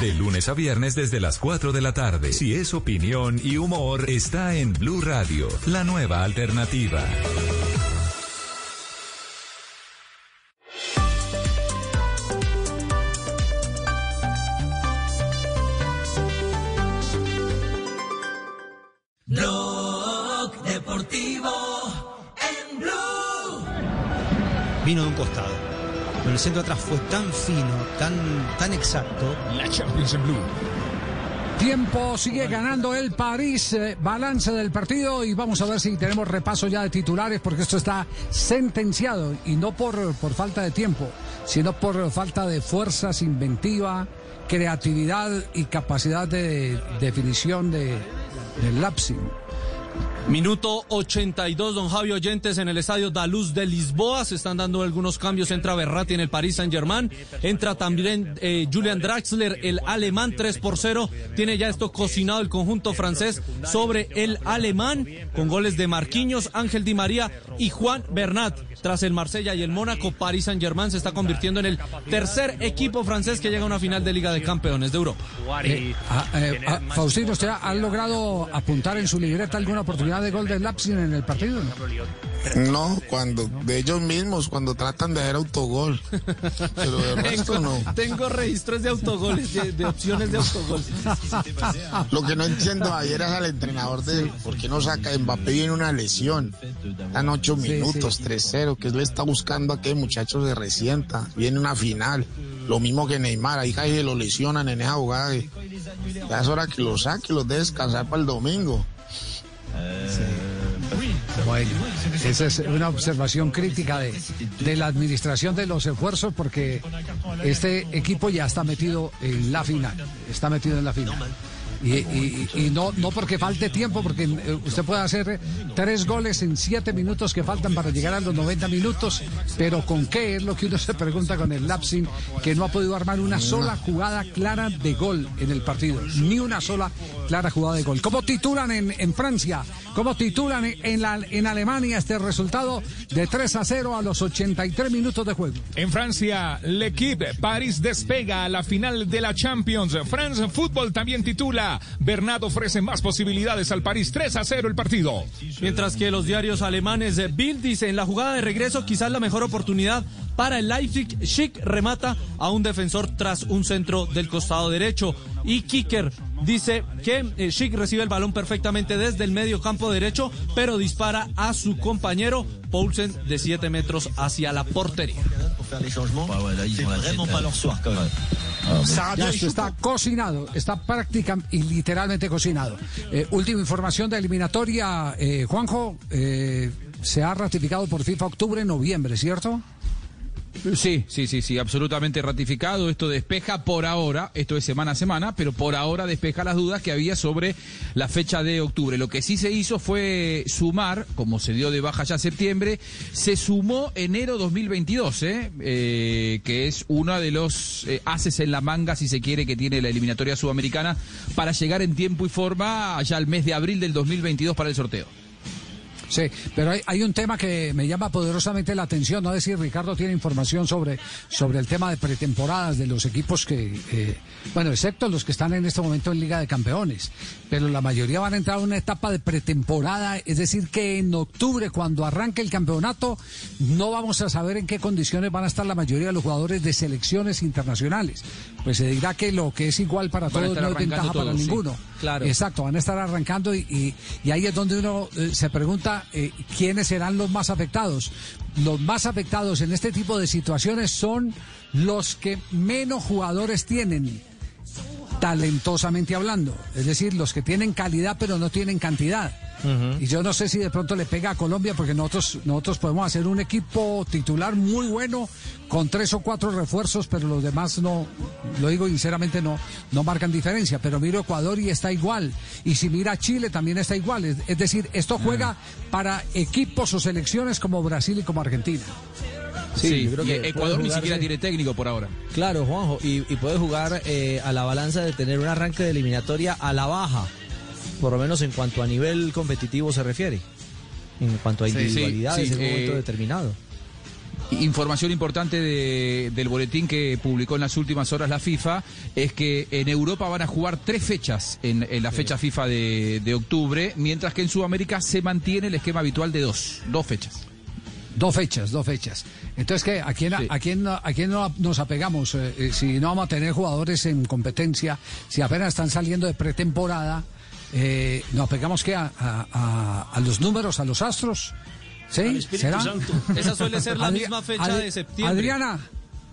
De 0.00 0.14
lunes 0.14 0.48
a 0.48 0.54
viernes 0.54 0.94
desde 0.94 1.20
las 1.20 1.38
4 1.38 1.72
de 1.72 1.80
la 1.80 1.92
tarde. 1.92 2.32
Si 2.32 2.54
es 2.54 2.74
opinión 2.74 3.40
y 3.42 3.56
humor, 3.56 4.08
está 4.08 4.54
en 4.54 4.72
Blue 4.72 5.00
Radio, 5.00 5.48
la 5.66 5.84
nueva 5.84 6.22
alternativa. 6.22 7.04
Vino 24.84 25.02
de 25.02 25.08
un 25.08 25.14
costado. 25.14 25.54
Pero 26.18 26.30
el 26.32 26.38
centro 26.38 26.62
atrás 26.62 26.78
fue 26.78 26.98
tan 27.10 27.32
fino, 27.32 27.74
tan, 27.98 28.14
tan 28.58 28.72
exacto. 28.72 29.34
La 29.56 29.68
Champions 29.68 30.14
en 30.14 30.22
Blue. 30.22 30.36
Tiempo 31.58 32.18
sigue 32.18 32.48
ganando 32.48 32.94
el 32.94 33.12
París, 33.12 33.72
eh, 33.74 33.96
balance 34.00 34.50
del 34.52 34.70
partido 34.70 35.24
y 35.24 35.34
vamos 35.34 35.62
a 35.62 35.66
ver 35.66 35.78
si 35.78 35.96
tenemos 35.96 36.26
repaso 36.26 36.66
ya 36.66 36.82
de 36.82 36.90
titulares 36.90 37.40
porque 37.40 37.62
esto 37.62 37.76
está 37.76 38.06
sentenciado 38.28 39.34
y 39.46 39.54
no 39.54 39.72
por, 39.72 40.14
por 40.16 40.34
falta 40.34 40.62
de 40.62 40.72
tiempo, 40.72 41.08
sino 41.44 41.72
por 41.72 42.10
falta 42.10 42.46
de 42.46 42.60
fuerzas, 42.60 43.22
inventiva, 43.22 44.06
creatividad 44.48 45.30
y 45.54 45.64
capacidad 45.64 46.26
de 46.26 46.80
definición 47.00 47.70
de, 47.70 47.98
del 48.60 48.80
lapsing. 48.80 49.16
Minuto 50.28 50.86
82, 50.88 51.74
don 51.74 51.90
Javi 51.90 52.10
Oyentes 52.12 52.56
en 52.56 52.68
el 52.68 52.78
estadio 52.78 53.10
Daluz 53.10 53.52
de 53.52 53.66
Lisboa. 53.66 54.24
Se 54.24 54.36
están 54.36 54.56
dando 54.56 54.82
algunos 54.82 55.18
cambios. 55.18 55.50
Entra 55.50 55.74
Berratti 55.74 56.14
en 56.14 56.20
el 56.20 56.30
Paris 56.30 56.56
Saint-Germain. 56.56 57.10
Entra 57.42 57.74
también 57.74 58.34
eh, 58.40 58.66
Julian 58.72 59.00
Draxler, 59.00 59.60
el 59.62 59.80
alemán, 59.86 60.32
3 60.34 60.58
por 60.58 60.78
0. 60.78 61.10
Tiene 61.36 61.58
ya 61.58 61.68
esto 61.68 61.92
cocinado 61.92 62.40
el 62.40 62.48
conjunto 62.48 62.94
francés 62.94 63.42
sobre 63.70 64.08
el 64.14 64.38
alemán, 64.46 65.06
con 65.36 65.48
goles 65.48 65.76
de 65.76 65.88
Marquinhos, 65.88 66.48
Ángel 66.54 66.84
Di 66.84 66.94
María 66.94 67.30
y 67.58 67.68
Juan 67.68 68.02
Bernat. 68.10 68.58
Tras 68.80 69.02
el 69.02 69.12
Marsella 69.12 69.54
y 69.54 69.62
el 69.62 69.70
Mónaco, 69.70 70.10
Paris 70.10 70.46
Saint-Germain 70.46 70.90
se 70.90 70.96
está 70.96 71.12
convirtiendo 71.12 71.60
en 71.60 71.66
el 71.66 71.78
tercer 72.08 72.56
equipo 72.60 73.04
francés 73.04 73.40
que 73.40 73.50
llega 73.50 73.62
a 73.62 73.66
una 73.66 73.78
final 73.78 74.02
de 74.02 74.12
Liga 74.14 74.32
de 74.32 74.42
Campeones 74.42 74.90
de 74.90 74.98
Europa. 74.98 75.22
Eh, 75.64 75.94
ah, 76.08 76.26
eh, 76.34 76.60
ah, 76.66 76.80
Faustino, 76.94 77.32
¿usted 77.32 77.48
ha 77.48 77.74
logrado 77.74 78.48
apuntar 78.52 78.96
en 78.96 79.06
su 79.06 79.20
libreta 79.20 79.58
alguna 79.58 79.82
oportunidad 79.82 80.13
de 80.20 80.30
gol 80.30 80.46
de 80.48 80.60
Lapsin 80.60 80.98
en 80.98 81.14
el 81.14 81.24
partido? 81.24 81.60
No, 82.56 83.00
cuando 83.08 83.48
de 83.64 83.78
ellos 83.78 84.00
mismos, 84.00 84.48
cuando 84.48 84.74
tratan 84.74 85.14
de 85.14 85.20
hacer 85.20 85.36
autogol. 85.36 86.00
Pero 86.74 86.98
de 86.98 87.14
resto 87.16 87.58
no. 87.58 87.78
Tengo 87.94 88.28
registros 88.28 88.82
de 88.82 88.90
autogoles, 88.90 89.54
de, 89.54 89.72
de 89.72 89.84
opciones 89.86 90.30
de 90.30 90.38
autogol. 90.38 90.82
Lo 92.10 92.22
que 92.22 92.36
no 92.36 92.44
entiendo 92.44 92.92
ayer 92.92 93.22
es 93.22 93.28
al 93.28 93.46
entrenador 93.46 94.04
de 94.04 94.26
por 94.42 94.56
qué 94.56 94.68
no 94.68 94.80
saca 94.80 95.16
Mbappé 95.16 95.52
viene 95.52 95.72
una 95.72 95.92
lesión. 95.92 96.54
Dan 97.12 97.28
ocho 97.28 97.56
minutos, 97.56 98.22
3-0, 98.22 98.76
que 98.76 98.88
él 98.88 99.00
está 99.00 99.22
buscando 99.22 99.72
a 99.74 99.80
que 99.80 99.94
muchachos 99.94 100.46
se 100.46 100.54
resienta. 100.54 101.28
Viene 101.36 101.58
una 101.58 101.74
final. 101.74 102.26
Lo 102.68 102.80
mismo 102.80 103.06
que 103.06 103.18
Neymar, 103.18 103.58
ahí 103.58 103.72
cae 103.72 104.02
lo 104.02 104.14
lesionan 104.14 104.68
en 104.68 104.80
esa 104.80 104.92
jugada. 104.92 105.34
Ya 106.28 106.40
es 106.40 106.48
hora 106.48 106.66
que 106.66 106.82
lo 106.82 106.96
saque, 106.96 107.32
los 107.32 107.46
deje 107.46 107.60
descansar 107.60 108.08
para 108.08 108.20
el 108.20 108.26
domingo. 108.26 108.84
Bueno, 111.46 111.70
esa 112.24 112.46
es 112.46 112.58
una 112.60 112.88
observación 112.88 113.50
crítica 113.50 113.98
de, 113.98 114.14
de, 114.60 114.76
la 114.76 114.86
administración 114.86 115.54
de 115.54 115.66
los 115.66 115.84
esfuerzos 115.86 116.32
porque 116.34 116.80
este 117.42 117.86
equipo 117.92 118.30
ya 118.30 118.46
está 118.46 118.64
metido 118.64 119.12
en 119.20 119.52
la 119.52 119.64
final, 119.64 119.94
está 120.30 120.48
metido 120.48 120.78
en 120.78 120.84
la 120.84 120.92
final. 120.92 121.18
Y, 121.84 122.70
no, 122.70 122.92
no 122.96 123.10
porque 123.10 123.38
falte 123.38 123.68
tiempo, 123.68 124.02
porque 124.02 124.26
usted 124.64 124.84
puede 124.84 125.02
hacer 125.02 125.38
tres 125.74 126.06
goles 126.06 126.42
en 126.42 126.56
siete 126.56 126.92
minutos 126.92 127.34
que 127.34 127.44
faltan 127.44 127.74
para 127.74 127.90
llegar 127.90 128.14
a 128.14 128.20
los 128.20 128.34
90 128.34 128.68
minutos, 128.68 129.22
pero 129.58 129.84
¿con 129.84 130.06
qué? 130.06 130.36
Es 130.36 130.42
lo 130.42 130.56
que 130.56 130.66
uno 130.66 130.78
se 130.78 130.94
pregunta 130.94 131.36
con 131.36 131.52
el 131.52 131.68
Lapsin, 131.68 132.08
que 132.42 132.54
no 132.54 132.64
ha 132.64 132.68
podido 132.68 132.96
armar 132.96 133.20
una 133.20 133.38
sola 133.38 133.76
jugada 133.76 134.24
clara 134.24 134.70
de 134.70 134.94
gol 134.94 135.28
en 135.38 135.50
el 135.50 135.62
partido, 135.62 136.00
ni 136.16 136.38
una 136.38 136.60
sola 136.60 136.90
clara 137.28 137.50
jugada 137.50 137.76
de 137.76 137.82
gol. 137.82 138.00
¿Cómo 138.00 138.22
titulan 138.22 138.70
en, 138.70 138.94
en 138.98 139.14
Francia? 139.14 139.62
¿Cómo 139.94 140.16
titulan 140.16 140.64
en, 140.64 141.02
la, 141.02 141.20
en 141.30 141.46
Alemania 141.46 141.98
este 141.98 142.18
resultado 142.18 142.82
de 143.10 143.26
3 143.28 143.56
a 143.56 143.64
0 143.64 143.96
a 143.96 144.02
los 144.02 144.22
83 144.22 144.90
minutos 144.90 145.24
de 145.24 145.34
juego? 145.34 145.54
En 145.76 145.90
Francia, 145.90 146.58
L'Equipe 146.64 147.34
París 147.40 147.80
despega 147.80 148.44
a 148.44 148.48
la 148.48 148.64
final 148.64 149.08
de 149.08 149.20
la 149.20 149.34
Champions. 149.34 149.96
France 150.08 150.48
Football 150.48 150.92
también 150.92 151.22
titula. 151.22 151.73
Bernat 151.98 152.42
ofrece 152.42 152.80
más 152.80 153.02
posibilidades 153.02 153.72
al 153.72 153.82
París. 153.82 154.12
3 154.12 154.36
a 154.36 154.44
0 154.44 154.68
el 154.68 154.74
partido. 154.74 155.24
Mientras 155.60 155.96
que 155.96 156.10
los 156.10 156.26
diarios 156.26 156.62
alemanes 156.62 157.34
Bild 157.34 157.62
dice 157.62 157.88
en 157.88 157.96
la 157.96 158.06
jugada 158.06 158.34
de 158.34 158.40
regreso 158.40 158.84
quizás 158.84 159.10
la 159.10 159.20
mejor 159.20 159.42
oportunidad 159.42 160.04
para 160.36 160.58
el 160.58 160.68
Leipzig. 160.68 161.18
Schick 161.24 161.58
remata 161.64 162.16
a 162.38 162.50
un 162.50 162.62
defensor 162.62 163.08
tras 163.16 163.44
un 163.44 163.64
centro 163.64 164.06
del 164.06 164.28
costado 164.28 164.70
derecho. 164.70 165.14
Y 165.44 165.62
Kicker 165.62 166.12
dice 166.42 166.84
que 167.02 167.24
eh, 167.36 167.50
Schick 167.50 167.74
recibe 167.74 168.02
el 168.02 168.08
balón 168.08 168.32
perfectamente 168.32 168.96
desde 168.96 169.24
el 169.24 169.30
medio 169.30 169.60
campo 169.60 169.92
derecho, 169.92 170.30
pero 170.54 170.78
dispara 170.78 171.28
a 171.36 171.52
su 171.52 171.78
compañero 171.78 172.46
Poulsen 172.70 173.14
de 173.26 173.38
7 173.38 173.70
metros 173.70 174.10
hacia 174.16 174.52
la 174.52 174.64
portería. 174.64 175.22
Ya 179.16 179.28
esto 179.28 179.46
está 179.46 179.72
cocinado, 179.80 180.48
está 180.54 180.76
prácticamente 180.76 181.48
y 181.56 181.62
literalmente 181.62 182.28
cocinado. 182.28 182.76
Eh, 183.12 183.26
última 183.30 183.60
información 183.60 184.10
de 184.10 184.18
eliminatoria, 184.18 185.14
eh, 185.18 185.46
Juanjo, 185.48 185.96
eh, 186.10 186.70
se 187.02 187.22
ha 187.22 187.34
ratificado 187.34 187.86
por 187.86 188.02
FIFA 188.02 188.26
octubre, 188.26 188.64
noviembre, 188.64 189.16
¿cierto? 189.16 189.60
Sí, 190.74 191.04
sí, 191.08 191.26
sí, 191.26 191.42
sí, 191.42 191.58
absolutamente 191.58 192.22
ratificado. 192.22 192.88
Esto 192.88 193.08
despeja 193.08 193.64
por 193.64 193.84
ahora, 193.84 194.30
esto 194.34 194.56
es 194.56 194.64
semana 194.64 194.92
a 194.92 194.94
semana, 194.94 195.36
pero 195.36 195.52
por 195.52 195.74
ahora 195.74 196.06
despeja 196.06 196.44
las 196.44 196.56
dudas 196.56 196.80
que 196.80 196.92
había 196.92 197.16
sobre 197.16 197.54
la 197.94 198.08
fecha 198.08 198.42
de 198.42 198.60
octubre. 198.60 198.96
Lo 198.96 199.08
que 199.08 199.20
sí 199.20 199.36
se 199.36 199.50
hizo 199.50 199.78
fue 199.78 200.44
sumar, 200.46 201.06
como 201.14 201.38
se 201.38 201.52
dio 201.52 201.70
de 201.70 201.80
baja 201.80 202.04
ya 202.04 202.18
septiembre, 202.18 202.80
se 203.12 203.36
sumó 203.36 203.92
enero 203.94 204.38
2022, 204.38 205.22
¿eh? 205.22 205.52
Eh, 205.60 206.40
que 206.44 206.66
es 206.66 206.84
uno 206.88 207.20
de 207.20 207.30
los 207.30 207.84
eh, 207.86 208.00
haces 208.04 208.40
en 208.40 208.50
la 208.50 208.60
manga, 208.60 208.96
si 208.96 209.08
se 209.08 209.20
quiere, 209.20 209.46
que 209.46 209.56
tiene 209.56 209.82
la 209.82 209.88
eliminatoria 209.88 210.36
sudamericana 210.36 210.96
para 211.34 211.52
llegar 211.52 211.82
en 211.82 211.94
tiempo 211.94 212.24
y 212.24 212.28
forma 212.28 212.96
allá 212.96 213.16
al 213.16 213.26
mes 213.26 213.44
de 213.44 213.54
abril 213.54 213.80
del 213.80 213.92
2022 213.92 214.56
para 214.56 214.70
el 214.70 214.74
sorteo. 214.74 215.23
Sí, 216.08 216.30
pero 216.54 216.70
hay, 216.70 216.80
hay, 216.86 217.02
un 217.02 217.12
tema 217.12 217.36
que 217.38 217.72
me 217.74 217.86
llama 217.86 218.10
poderosamente 218.10 218.74
la 218.74 218.82
atención, 218.82 219.22
no 219.22 219.38
si 219.40 219.54
Ricardo 219.54 219.96
tiene 219.96 220.12
información 220.12 220.66
sobre, 220.66 220.98
sobre 221.28 221.58
el 221.58 221.66
tema 221.66 221.90
de 221.90 221.96
pretemporadas 221.96 222.78
de 222.78 222.86
los 222.86 223.04
equipos 223.04 223.44
que, 223.46 223.78
eh, 223.92 224.16
bueno, 224.54 224.70
excepto 224.70 225.08
los 225.08 225.24
que 225.24 225.32
están 225.32 225.54
en 225.54 225.66
este 225.66 225.80
momento 225.80 226.12
en 226.12 226.20
Liga 226.20 226.38
de 226.38 226.46
Campeones, 226.46 227.10
pero 227.50 227.68
la 227.68 227.80
mayoría 227.80 228.20
van 228.20 228.34
a 228.34 228.36
entrar 228.36 228.58
a 228.58 228.60
una 228.60 228.76
etapa 228.76 229.10
de 229.10 229.18
pretemporada, 229.18 230.18
es 230.18 230.38
decir, 230.38 230.68
que 230.68 230.98
en 230.98 231.14
octubre, 231.14 231.70
cuando 231.70 232.04
arranque 232.04 232.42
el 232.42 232.50
campeonato, 232.50 233.18
no 233.60 233.90
vamos 233.90 234.20
a 234.20 234.28
saber 234.28 234.56
en 234.56 234.66
qué 234.66 234.78
condiciones 234.78 235.30
van 235.30 235.44
a 235.44 235.48
estar 235.48 235.66
la 235.66 235.74
mayoría 235.74 236.08
de 236.08 236.12
los 236.12 236.22
jugadores 236.22 236.62
de 236.62 236.72
selecciones 236.72 237.42
internacionales. 237.42 238.22
Pues 238.62 238.78
se 238.78 238.88
dirá 238.88 239.14
que 239.14 239.32
lo 239.32 239.52
que 239.52 239.68
es 239.68 239.80
igual 239.80 240.10
para 240.10 240.28
Van 240.28 240.44
todos 240.44 240.60
no 240.60 240.68
es 240.68 240.74
ventaja 240.74 241.12
para 241.12 241.36
sí. 241.36 241.48
Claro. 242.04 242.26
Exacto, 242.26 242.64
van 242.64 242.76
a 242.76 242.78
estar 242.78 242.98
arrancando 242.98 243.54
y, 243.54 243.60
y, 243.60 243.94
y 244.22 244.30
ahí 244.30 244.44
es 244.44 244.54
donde 244.54 244.78
uno 244.78 245.08
eh, 245.16 245.30
se 245.32 245.48
pregunta 245.48 246.04
eh, 246.12 246.32
quiénes 246.58 246.88
serán 246.88 247.16
los 247.16 247.30
más 247.30 247.48
afectados. 247.48 248.12
Los 248.62 248.78
más 248.80 249.06
afectados 249.06 249.62
en 249.62 249.72
este 249.72 249.90
tipo 249.90 250.18
de 250.18 250.26
situaciones 250.26 250.90
son 250.90 251.32
los 251.72 252.14
que 252.14 252.38
menos 252.50 253.02
jugadores 253.04 253.64
tienen, 253.64 254.20
talentosamente 255.18 256.14
hablando. 256.14 256.54
Es 256.74 256.84
decir, 256.84 257.14
los 257.14 257.32
que 257.32 257.40
tienen 257.40 257.72
calidad 257.72 258.16
pero 258.20 258.36
no 258.36 258.50
tienen 258.50 258.78
cantidad. 258.78 259.32
Y 259.98 260.06
yo 260.06 260.22
no 260.22 260.34
sé 260.34 260.46
si 260.46 260.58
de 260.58 260.68
pronto 260.68 260.94
le 260.94 261.06
pega 261.06 261.30
a 261.30 261.34
Colombia 261.36 261.72
porque 261.72 261.94
nosotros, 261.94 262.38
nosotros 262.44 262.76
podemos 262.76 263.06
hacer 263.06 263.26
un 263.26 263.40
equipo 263.40 264.06
titular 264.10 264.54
muy 264.54 264.88
bueno 264.88 265.26
con 265.68 265.88
tres 265.88 266.12
o 266.14 266.20
cuatro 266.20 266.50
refuerzos, 266.50 267.06
pero 267.06 267.26
los 267.26 267.42
demás 267.42 267.78
no, 267.78 268.06
lo 268.60 268.68
digo 268.68 268.86
sinceramente, 268.86 269.42
no, 269.42 269.58
no 269.92 270.04
marcan 270.04 270.30
diferencia. 270.30 270.78
Pero 270.78 271.00
miro 271.00 271.20
Ecuador 271.20 271.58
y 271.58 271.70
está 271.70 271.92
igual. 271.92 272.32
Y 272.64 272.74
si 272.74 272.88
mira 272.88 273.16
Chile 273.16 273.50
también 273.50 273.78
está 273.78 273.96
igual. 273.96 274.24
Es, 274.24 274.36
es 274.46 274.58
decir, 274.58 274.88
esto 274.92 275.18
juega 275.18 275.56
para 275.90 276.22
equipos 276.34 276.94
o 276.94 277.00
selecciones 277.00 277.60
como 277.60 277.82
Brasil 277.82 278.18
y 278.18 278.22
como 278.22 278.40
Argentina. 278.40 278.82
Sí, 279.76 280.04
yo 280.04 280.12
creo 280.12 280.24
y 280.24 280.28
que 280.28 280.48
Ecuador 280.48 280.80
ni 280.80 280.90
siquiera 280.90 281.18
tiene 281.18 281.38
técnico 281.38 281.74
por 281.74 281.88
ahora. 281.88 282.08
Claro, 282.32 282.64
Juanjo, 282.64 282.98
y, 283.02 283.24
y 283.28 283.36
puede 283.36 283.58
jugar 283.58 284.02
eh, 284.04 284.40
a 284.44 284.52
la 284.52 284.62
balanza 284.64 285.02
de 285.02 285.12
tener 285.12 285.38
un 285.38 285.46
arranque 285.46 285.82
de 285.82 285.90
eliminatoria 285.90 286.52
a 286.52 286.72
la 286.72 286.86
baja, 286.86 287.26
por 288.00 288.12
lo 288.12 288.18
menos 288.18 288.42
en 288.42 288.52
cuanto 288.52 288.82
a 288.82 288.86
nivel 288.86 289.32
competitivo 289.32 289.92
se 289.92 290.02
refiere, 290.02 290.40
en 291.20 291.36
cuanto 291.38 291.64
a 291.64 291.68
Sí, 291.68 291.74
sí, 291.74 291.80
individualidades 291.80 292.48
sí, 292.48 292.54
en 292.54 292.60
un 292.60 292.64
eh, 292.64 292.70
momento 292.70 292.94
determinado. 292.94 293.52
Información 294.50 295.10
importante 295.10 295.60
de- 295.60 296.30
del 296.34 296.48
boletín 296.48 296.86
que 296.86 297.18
publicó 297.20 297.56
en 297.56 297.62
las 297.62 297.76
últimas 297.76 298.12
horas 298.12 298.28
la 298.28 298.38
FIFA 298.38 298.84
es 299.16 299.32
que 299.32 299.66
en 299.70 299.88
Europa 299.88 300.28
van 300.28 300.42
a 300.42 300.46
jugar 300.46 300.78
tres 300.84 301.02
fechas 301.02 301.58
en, 301.62 301.86
en 301.90 302.02
la 302.02 302.12
fecha 302.12 302.38
FIFA 302.38 302.66
de, 302.66 303.20
de 303.24 303.34
octubre, 303.34 303.92
mientras 303.96 304.32
que 304.32 304.42
en 304.42 304.48
Sudamérica 304.48 305.00
se 305.00 305.22
mantiene 305.22 305.66
el 305.68 305.74
esquema 305.74 306.00
habitual 306.00 306.30
de 306.30 306.42
dos, 306.42 306.82
dos 306.88 307.04
fechas. 307.06 307.46
Dos 308.16 308.32
fechas, 308.32 308.70
dos 308.70 308.86
fechas. 308.86 309.24
Entonces, 309.56 309.82
¿qué? 309.82 310.00
¿A 310.00 310.14
quién, 310.14 310.32
a 310.34 310.58
quién, 310.60 310.86
a 310.86 311.00
quién 311.14 311.30
no- 311.30 311.52
nos 311.58 311.80
apegamos? 311.80 312.36
Eh, 312.36 312.54
eh, 312.58 312.70
si 312.72 313.00
no 313.00 313.08
vamos 313.08 313.24
a 313.24 313.28
tener 313.28 313.50
jugadores 313.52 314.06
en 314.06 314.24
competencia, 314.24 314.98
si 315.28 315.42
apenas 315.42 315.68
están 315.68 315.90
saliendo 315.90 316.28
de 316.28 316.34
pretemporada, 316.34 317.24
eh, 317.72 318.22
¿nos 318.32 318.44
apegamos 318.46 318.84
qué? 318.84 318.94
A, 318.94 319.10
a- 319.18 319.46
a- 319.52 320.02
a 320.12 320.20
los 320.20 320.40
números, 320.40 320.78
a 320.78 320.84
los 320.84 321.02
astros? 321.02 321.54
¿Sí? 322.14 322.20
Al 322.22 322.36
Espíritu 322.36 322.66
¿Será? 322.68 322.80
Santo. 322.80 323.12
Esa 323.36 323.54
suele 323.54 323.80
ser 323.80 323.98
la 323.98 324.08
Adri- 324.10 324.20
misma 324.20 324.42
fecha 324.42 324.64
Adri- 324.64 324.82
de 324.84 324.90
septiembre. 324.92 325.34
Adriana, 325.36 325.78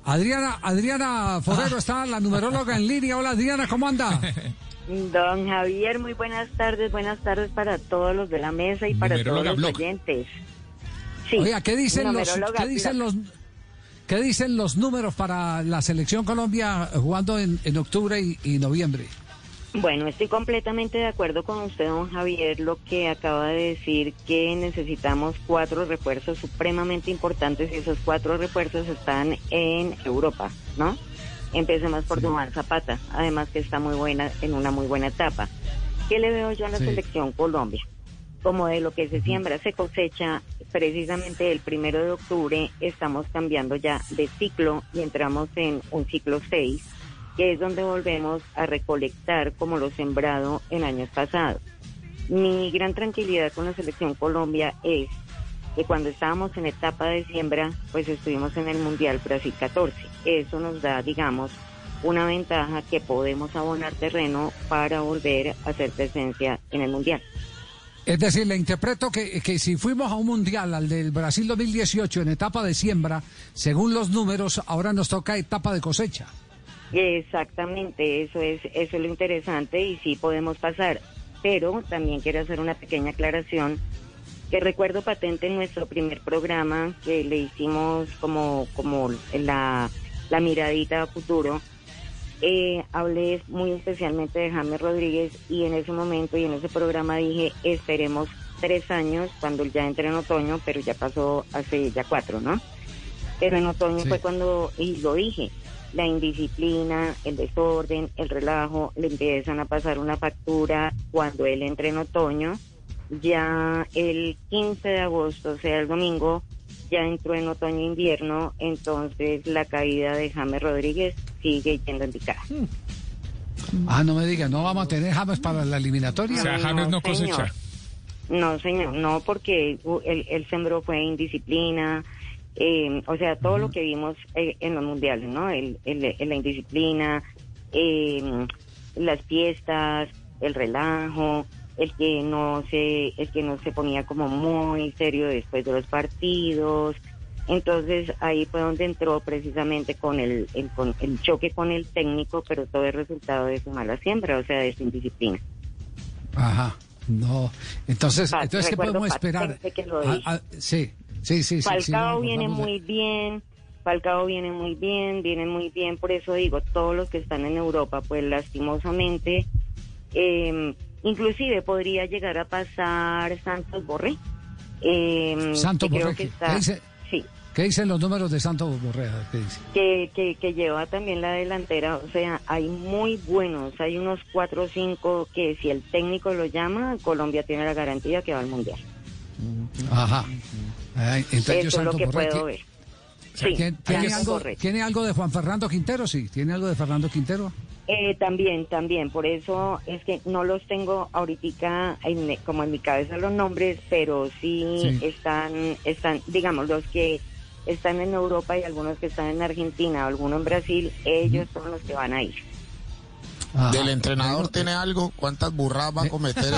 Adriana, 0.05 0.59
Adriana 0.61 1.39
Forero 1.43 1.77
está 1.77 2.05
la 2.05 2.19
numeróloga 2.19 2.75
en 2.77 2.87
línea. 2.87 3.17
Hola 3.17 3.31
Adriana, 3.31 3.67
¿cómo 3.67 3.87
anda? 3.87 4.19
Don 5.13 5.47
Javier, 5.47 5.99
muy 5.99 6.13
buenas 6.13 6.49
tardes, 6.57 6.91
buenas 6.91 7.19
tardes 7.19 7.49
para 7.51 7.77
todos 7.77 8.15
los 8.15 8.29
de 8.29 8.39
la 8.39 8.51
mesa 8.51 8.87
y 8.87 8.95
para 8.95 9.23
todos 9.23 9.45
los 9.45 9.55
Blog. 9.55 9.75
oyentes. 9.75 10.27
Sí, 11.29 11.37
Oiga, 11.37 11.61
¿qué 11.61 11.75
dicen 11.77 12.05
los, 12.11 12.13
numeróloga 12.27 12.63
qué 12.63 12.67
dicen 12.69 12.97
los, 12.97 13.15
qué 14.07 14.21
dicen 14.21 14.57
los 14.57 14.75
números 14.75 15.13
para 15.13 15.63
la 15.63 15.81
selección 15.81 16.25
Colombia 16.25 16.89
jugando 16.93 17.39
en, 17.39 17.59
en 17.63 17.77
octubre 17.77 18.19
y, 18.19 18.37
y 18.43 18.57
noviembre? 18.59 19.07
Bueno, 19.73 20.07
estoy 20.07 20.27
completamente 20.27 20.97
de 20.97 21.05
acuerdo 21.05 21.43
con 21.43 21.61
usted, 21.61 21.87
don 21.87 22.09
Javier, 22.09 22.59
lo 22.59 22.75
que 22.75 23.07
acaba 23.07 23.47
de 23.47 23.69
decir, 23.69 24.13
que 24.27 24.53
necesitamos 24.55 25.35
cuatro 25.47 25.85
refuerzos 25.85 26.39
supremamente 26.39 27.09
importantes 27.09 27.71
y 27.71 27.75
esos 27.75 27.97
cuatro 28.03 28.35
refuerzos 28.37 28.87
están 28.89 29.37
en 29.49 29.95
Europa, 30.03 30.51
¿no? 30.75 30.97
Empecemos 31.53 32.03
por 32.03 32.19
Duván 32.19 32.51
Zapata, 32.51 32.99
además 33.13 33.47
que 33.49 33.59
está 33.59 33.79
muy 33.79 33.95
buena, 33.95 34.29
en 34.41 34.53
una 34.53 34.71
muy 34.71 34.87
buena 34.87 35.07
etapa. 35.07 35.47
¿Qué 36.09 36.19
le 36.19 36.31
veo 36.31 36.51
yo 36.51 36.65
a 36.65 36.69
la 36.69 36.79
Sí. 36.79 36.85
selección 36.85 37.31
Colombia? 37.31 37.81
Como 38.43 38.67
de 38.67 38.81
lo 38.81 38.91
que 38.91 39.07
se 39.07 39.21
siembra 39.21 39.57
se 39.59 39.71
cosecha, 39.71 40.41
precisamente 40.71 41.49
el 41.49 41.59
primero 41.59 42.03
de 42.03 42.11
octubre 42.11 42.71
estamos 42.81 43.25
cambiando 43.31 43.77
ya 43.77 44.01
de 44.09 44.27
ciclo 44.27 44.83
y 44.93 44.99
entramos 44.99 45.47
en 45.55 45.81
un 45.91 46.05
ciclo 46.05 46.41
6 46.49 46.81
que 47.37 47.53
es 47.53 47.59
donde 47.59 47.83
volvemos 47.83 48.41
a 48.55 48.65
recolectar 48.65 49.53
como 49.53 49.77
lo 49.77 49.89
sembrado 49.91 50.61
en 50.69 50.83
años 50.83 51.09
pasados. 51.13 51.61
Mi 52.29 52.71
gran 52.71 52.93
tranquilidad 52.93 53.51
con 53.53 53.65
la 53.65 53.73
selección 53.73 54.13
Colombia 54.15 54.75
es 54.83 55.09
que 55.75 55.83
cuando 55.85 56.09
estábamos 56.09 56.55
en 56.57 56.65
etapa 56.65 57.05
de 57.05 57.25
siembra, 57.25 57.71
pues 57.91 58.07
estuvimos 58.07 58.55
en 58.57 58.67
el 58.67 58.77
Mundial 58.79 59.19
Brasil 59.23 59.53
14. 59.59 59.95
Eso 60.25 60.59
nos 60.59 60.81
da, 60.81 61.01
digamos, 61.01 61.51
una 62.03 62.25
ventaja 62.25 62.81
que 62.81 62.99
podemos 62.99 63.55
abonar 63.55 63.93
terreno 63.93 64.51
para 64.67 65.01
volver 65.01 65.55
a 65.65 65.69
hacer 65.69 65.91
presencia 65.91 66.59
en 66.71 66.81
el 66.81 66.91
Mundial. 66.91 67.21
Es 68.05 68.19
decir, 68.19 68.47
le 68.47 68.55
interpreto 68.55 69.11
que, 69.11 69.41
que 69.41 69.59
si 69.59 69.77
fuimos 69.77 70.11
a 70.11 70.15
un 70.15 70.25
mundial, 70.25 70.73
al 70.73 70.89
del 70.89 71.11
Brasil 71.11 71.47
2018, 71.47 72.21
en 72.21 72.29
etapa 72.29 72.63
de 72.63 72.73
siembra, 72.73 73.21
según 73.53 73.93
los 73.93 74.09
números, 74.09 74.59
ahora 74.65 74.91
nos 74.91 75.07
toca 75.07 75.37
etapa 75.37 75.71
de 75.73 75.81
cosecha. 75.81 76.25
Exactamente, 76.93 78.23
eso 78.23 78.41
es, 78.41 78.59
eso 78.73 78.97
es 78.97 79.01
lo 79.01 79.07
interesante 79.07 79.79
y 79.81 79.97
sí 79.97 80.15
podemos 80.15 80.57
pasar. 80.57 81.01
Pero 81.41 81.81
también 81.89 82.19
quiero 82.21 82.41
hacer 82.41 82.59
una 82.59 82.75
pequeña 82.75 83.11
aclaración 83.11 83.79
que 84.49 84.59
recuerdo 84.59 85.01
patente 85.01 85.47
en 85.47 85.55
nuestro 85.55 85.85
primer 85.87 86.19
programa 86.21 86.93
que 87.03 87.23
le 87.23 87.37
hicimos 87.37 88.09
como, 88.19 88.67
como 88.73 89.09
la, 89.33 89.89
la 90.29 90.39
miradita 90.39 91.03
a 91.03 91.07
futuro. 91.07 91.61
Eh, 92.41 92.83
hablé 92.91 93.41
muy 93.47 93.71
especialmente 93.71 94.39
de 94.39 94.51
James 94.51 94.81
Rodríguez 94.81 95.31
y 95.47 95.63
en 95.65 95.73
ese 95.75 95.91
momento 95.91 96.37
y 96.37 96.45
en 96.45 96.53
ese 96.53 96.69
programa 96.69 97.17
dije 97.17 97.53
esperemos 97.63 98.29
tres 98.59 98.89
años 98.91 99.29
cuando 99.39 99.63
ya 99.65 99.87
entre 99.87 100.07
en 100.07 100.15
otoño, 100.15 100.59
pero 100.65 100.79
ya 100.81 100.95
pasó 100.95 101.45
hace 101.53 101.91
ya 101.91 102.03
cuatro, 102.03 102.41
¿no? 102.41 102.59
Pero 103.39 103.57
en 103.57 103.67
otoño 103.67 104.03
Sí. 104.03 104.09
fue 104.09 104.19
cuando, 104.19 104.71
y 104.77 104.97
lo 104.97 105.13
dije, 105.13 105.49
la 105.93 106.05
indisciplina, 106.05 107.13
el 107.25 107.35
desorden, 107.35 108.09
el 108.15 108.29
relajo, 108.29 108.93
le 108.95 109.07
empiezan 109.07 109.59
a 109.59 109.65
pasar 109.65 109.99
una 109.99 110.17
factura 110.17 110.93
cuando 111.11 111.45
él 111.45 111.63
entre 111.63 111.89
en 111.89 111.97
otoño. 111.97 112.53
Ya 113.21 113.85
el 113.93 114.37
15 114.49 114.87
de 114.87 114.99
agosto, 115.01 115.51
o 115.51 115.57
sea, 115.57 115.79
el 115.79 115.87
domingo, 115.87 116.43
ya 116.89 116.99
entró 116.99 117.35
en 117.35 117.47
otoño-invierno, 117.47 118.53
entonces 118.59 119.45
la 119.47 119.65
caída 119.65 120.15
de 120.15 120.29
James 120.29 120.61
Rodríguez 120.61 121.15
sigue 121.41 121.79
yendo 121.85 122.05
en 122.05 122.11
picada. 122.11 122.41
Ah, 123.87 124.03
no 124.03 124.15
me 124.15 124.25
diga, 124.25 124.49
no 124.49 124.63
vamos 124.63 124.85
a 124.85 124.87
tener 124.87 125.13
James 125.13 125.39
para 125.39 125.65
la 125.65 125.77
eliminatoria. 125.77 126.41
señor. 127.15 127.51
No, 128.29 128.57
señor, 128.59 128.93
no, 128.93 129.19
porque 129.19 129.77
uh, 129.83 129.99
él, 130.05 130.25
él 130.29 130.47
sembró 130.49 130.81
fue 130.81 131.03
indisciplina, 131.03 132.03
eh, 132.55 133.01
o 133.07 133.17
sea, 133.17 133.35
todo 133.35 133.57
lo 133.57 133.69
que 133.71 133.81
vimos 133.81 134.17
eh, 134.35 134.55
en 134.59 134.75
los 134.75 134.83
mundiales, 134.83 135.29
¿no? 135.29 135.49
El, 135.49 135.79
el- 135.85 136.15
el- 136.19 136.29
la 136.29 136.35
indisciplina, 136.35 137.23
eh, 137.71 138.45
las 138.95 139.21
fiestas, 139.23 140.09
el 140.41 140.53
relajo, 140.53 141.45
el 141.77 141.93
que 141.93 142.21
no 142.23 142.63
se, 142.69 143.13
el 143.17 143.29
que 143.31 143.41
no 143.43 143.57
se 143.59 143.71
ponía 143.71 144.03
como 144.03 144.27
muy 144.27 144.91
serio 144.97 145.27
después 145.27 145.63
de 145.65 145.71
los 145.71 145.87
partidos. 145.87 146.95
Entonces 147.47 148.13
ahí 148.19 148.45
fue 148.45 148.61
donde 148.61 148.85
entró 148.85 149.19
precisamente 149.19 149.95
con 149.95 150.19
el, 150.19 150.47
el, 150.53 150.69
con 150.69 150.93
el 150.99 151.19
choque 151.21 151.51
con 151.51 151.71
el 151.71 151.85
técnico, 151.87 152.43
pero 152.47 152.67
todo 152.67 152.85
el 152.85 152.93
resultado 152.93 153.47
de 153.47 153.59
su 153.59 153.71
mala 153.71 153.97
siembra, 153.97 154.37
o 154.37 154.43
sea, 154.43 154.59
de 154.59 154.73
su 154.73 154.83
indisciplina. 154.83 155.39
Ajá, 156.35 156.75
no. 157.07 157.51
Entonces, 157.87 158.31
entonces 158.31 158.69
¿qué 158.69 158.77
podemos 158.77 159.07
esperar? 159.07 159.47
patente 159.57 159.71
que 159.71 159.85
lo 159.85 160.01
Ah, 160.01 160.19
ah, 160.25 160.39
sí, 161.21 161.43
sí, 161.43 161.61
sí. 161.61 161.69
Falcao 161.69 162.15
no, 162.15 162.21
viene 162.21 162.45
a- 162.45 162.49
muy 162.49 162.79
bien, 162.79 163.43
Falcao 163.83 164.25
viene 164.25 164.51
muy 164.51 164.75
bien, 164.75 165.21
viene 165.23 165.45
muy 165.45 165.69
bien, 165.69 165.97
por 165.97 166.11
eso 166.11 166.33
digo, 166.33 166.61
todos 166.73 166.95
los 166.95 167.09
que 167.09 167.17
están 167.19 167.45
en 167.45 167.57
Europa, 167.57 168.01
pues 168.01 168.23
lastimosamente, 168.23 169.45
eh, 170.13 170.75
inclusive 171.03 171.61
podría 171.61 172.05
llegar 172.05 172.37
a 172.37 172.45
pasar 172.45 173.39
Santos 173.43 173.85
Borré. 173.85 174.15
eh, 174.81 175.51
Santos 175.55 175.89
que 175.89 175.95
creo 175.95 176.07
Borré, 176.07 176.15
que 176.17 176.23
¿qué- 176.23 176.29
está- 176.29 176.45
qué 176.47 176.55
dice? 176.55 176.81
sí, 177.09 177.25
¿Qué 177.53 177.63
dicen 177.63 177.87
los 177.89 177.99
números 177.99 178.31
de 178.31 178.39
Santos 178.39 178.81
Borrea? 178.81 179.27
¿Qué 179.31 179.37
dice? 179.39 179.59
que, 179.73 180.09
que, 180.15 180.35
que 180.35 180.53
lleva 180.53 180.85
también 180.87 181.21
la 181.21 181.33
delantera, 181.33 181.97
o 181.97 182.07
sea, 182.09 182.41
hay 182.47 182.67
muy 182.67 183.17
buenos, 183.17 183.73
hay 183.79 183.97
unos 183.97 184.19
cuatro 184.31 184.63
o 184.63 184.67
cinco 184.69 185.27
que 185.33 185.55
si 185.61 185.69
el 185.69 185.81
técnico 185.83 186.33
lo 186.33 186.45
llama, 186.45 186.97
Colombia 187.01 187.43
tiene 187.43 187.65
la 187.65 187.73
garantía 187.73 188.21
que 188.21 188.33
va 188.33 188.39
al 188.39 188.47
Mundial. 188.47 188.79
Ajá. 189.91 190.25
Entonces 190.95 191.65
Eso 191.65 191.79
es 191.79 191.85
lo 191.85 191.91
que 191.93 192.05
Borré, 192.05 192.27
puedo 192.29 192.45
¿qué- 192.45 192.51
ver. 192.51 192.59
Sí, 193.33 193.55
¿Tiene, 193.85 194.13
algo. 194.13 194.41
¿Tiene 194.59 194.81
algo 194.81 195.03
de 195.05 195.13
Juan 195.13 195.31
Fernando 195.31 195.69
Quintero? 195.69 196.05
Sí, 196.05 196.27
¿tiene 196.27 196.53
algo 196.53 196.67
de 196.67 196.75
Fernando 196.75 197.09
Quintero? 197.09 197.51
Eh, 197.87 198.15
también, 198.15 198.65
también, 198.67 199.09
por 199.09 199.25
eso 199.25 199.79
es 199.85 200.03
que 200.03 200.21
no 200.25 200.43
los 200.43 200.65
tengo 200.67 201.09
ahorita 201.13 201.97
en- 202.03 202.35
como 202.45 202.63
en 202.63 202.71
mi 202.71 202.79
cabeza 202.79 203.17
los 203.17 203.31
nombres, 203.31 203.79
pero 203.89 204.29
sí, 204.41 204.65
Sí. 204.81 204.99
están, 205.05 205.77
están, 205.85 206.21
digamos, 206.27 206.67
los 206.67 206.85
que 206.87 207.19
están 207.65 207.99
en 208.01 208.13
Europa 208.13 208.57
y 208.57 208.63
algunos 208.63 208.97
que 208.99 209.07
están 209.07 209.27
en 209.27 209.41
Argentina, 209.41 210.05
algunos 210.07 210.39
en 210.39 210.45
Brasil, 210.45 210.91
ellos 211.05 211.47
son 211.53 211.71
los 211.71 211.81
que 211.81 211.93
van 211.93 212.13
a 212.13 212.23
ir. 212.23 212.35
¿Del 213.73 213.89
entrenador 213.89 214.47
tiene 214.47 214.71
algo? 214.71 215.11
¿Cuántas 215.15 215.53
burradas 215.53 215.95
va 215.97 216.03
a 216.03 216.09
cometer? 216.09 216.43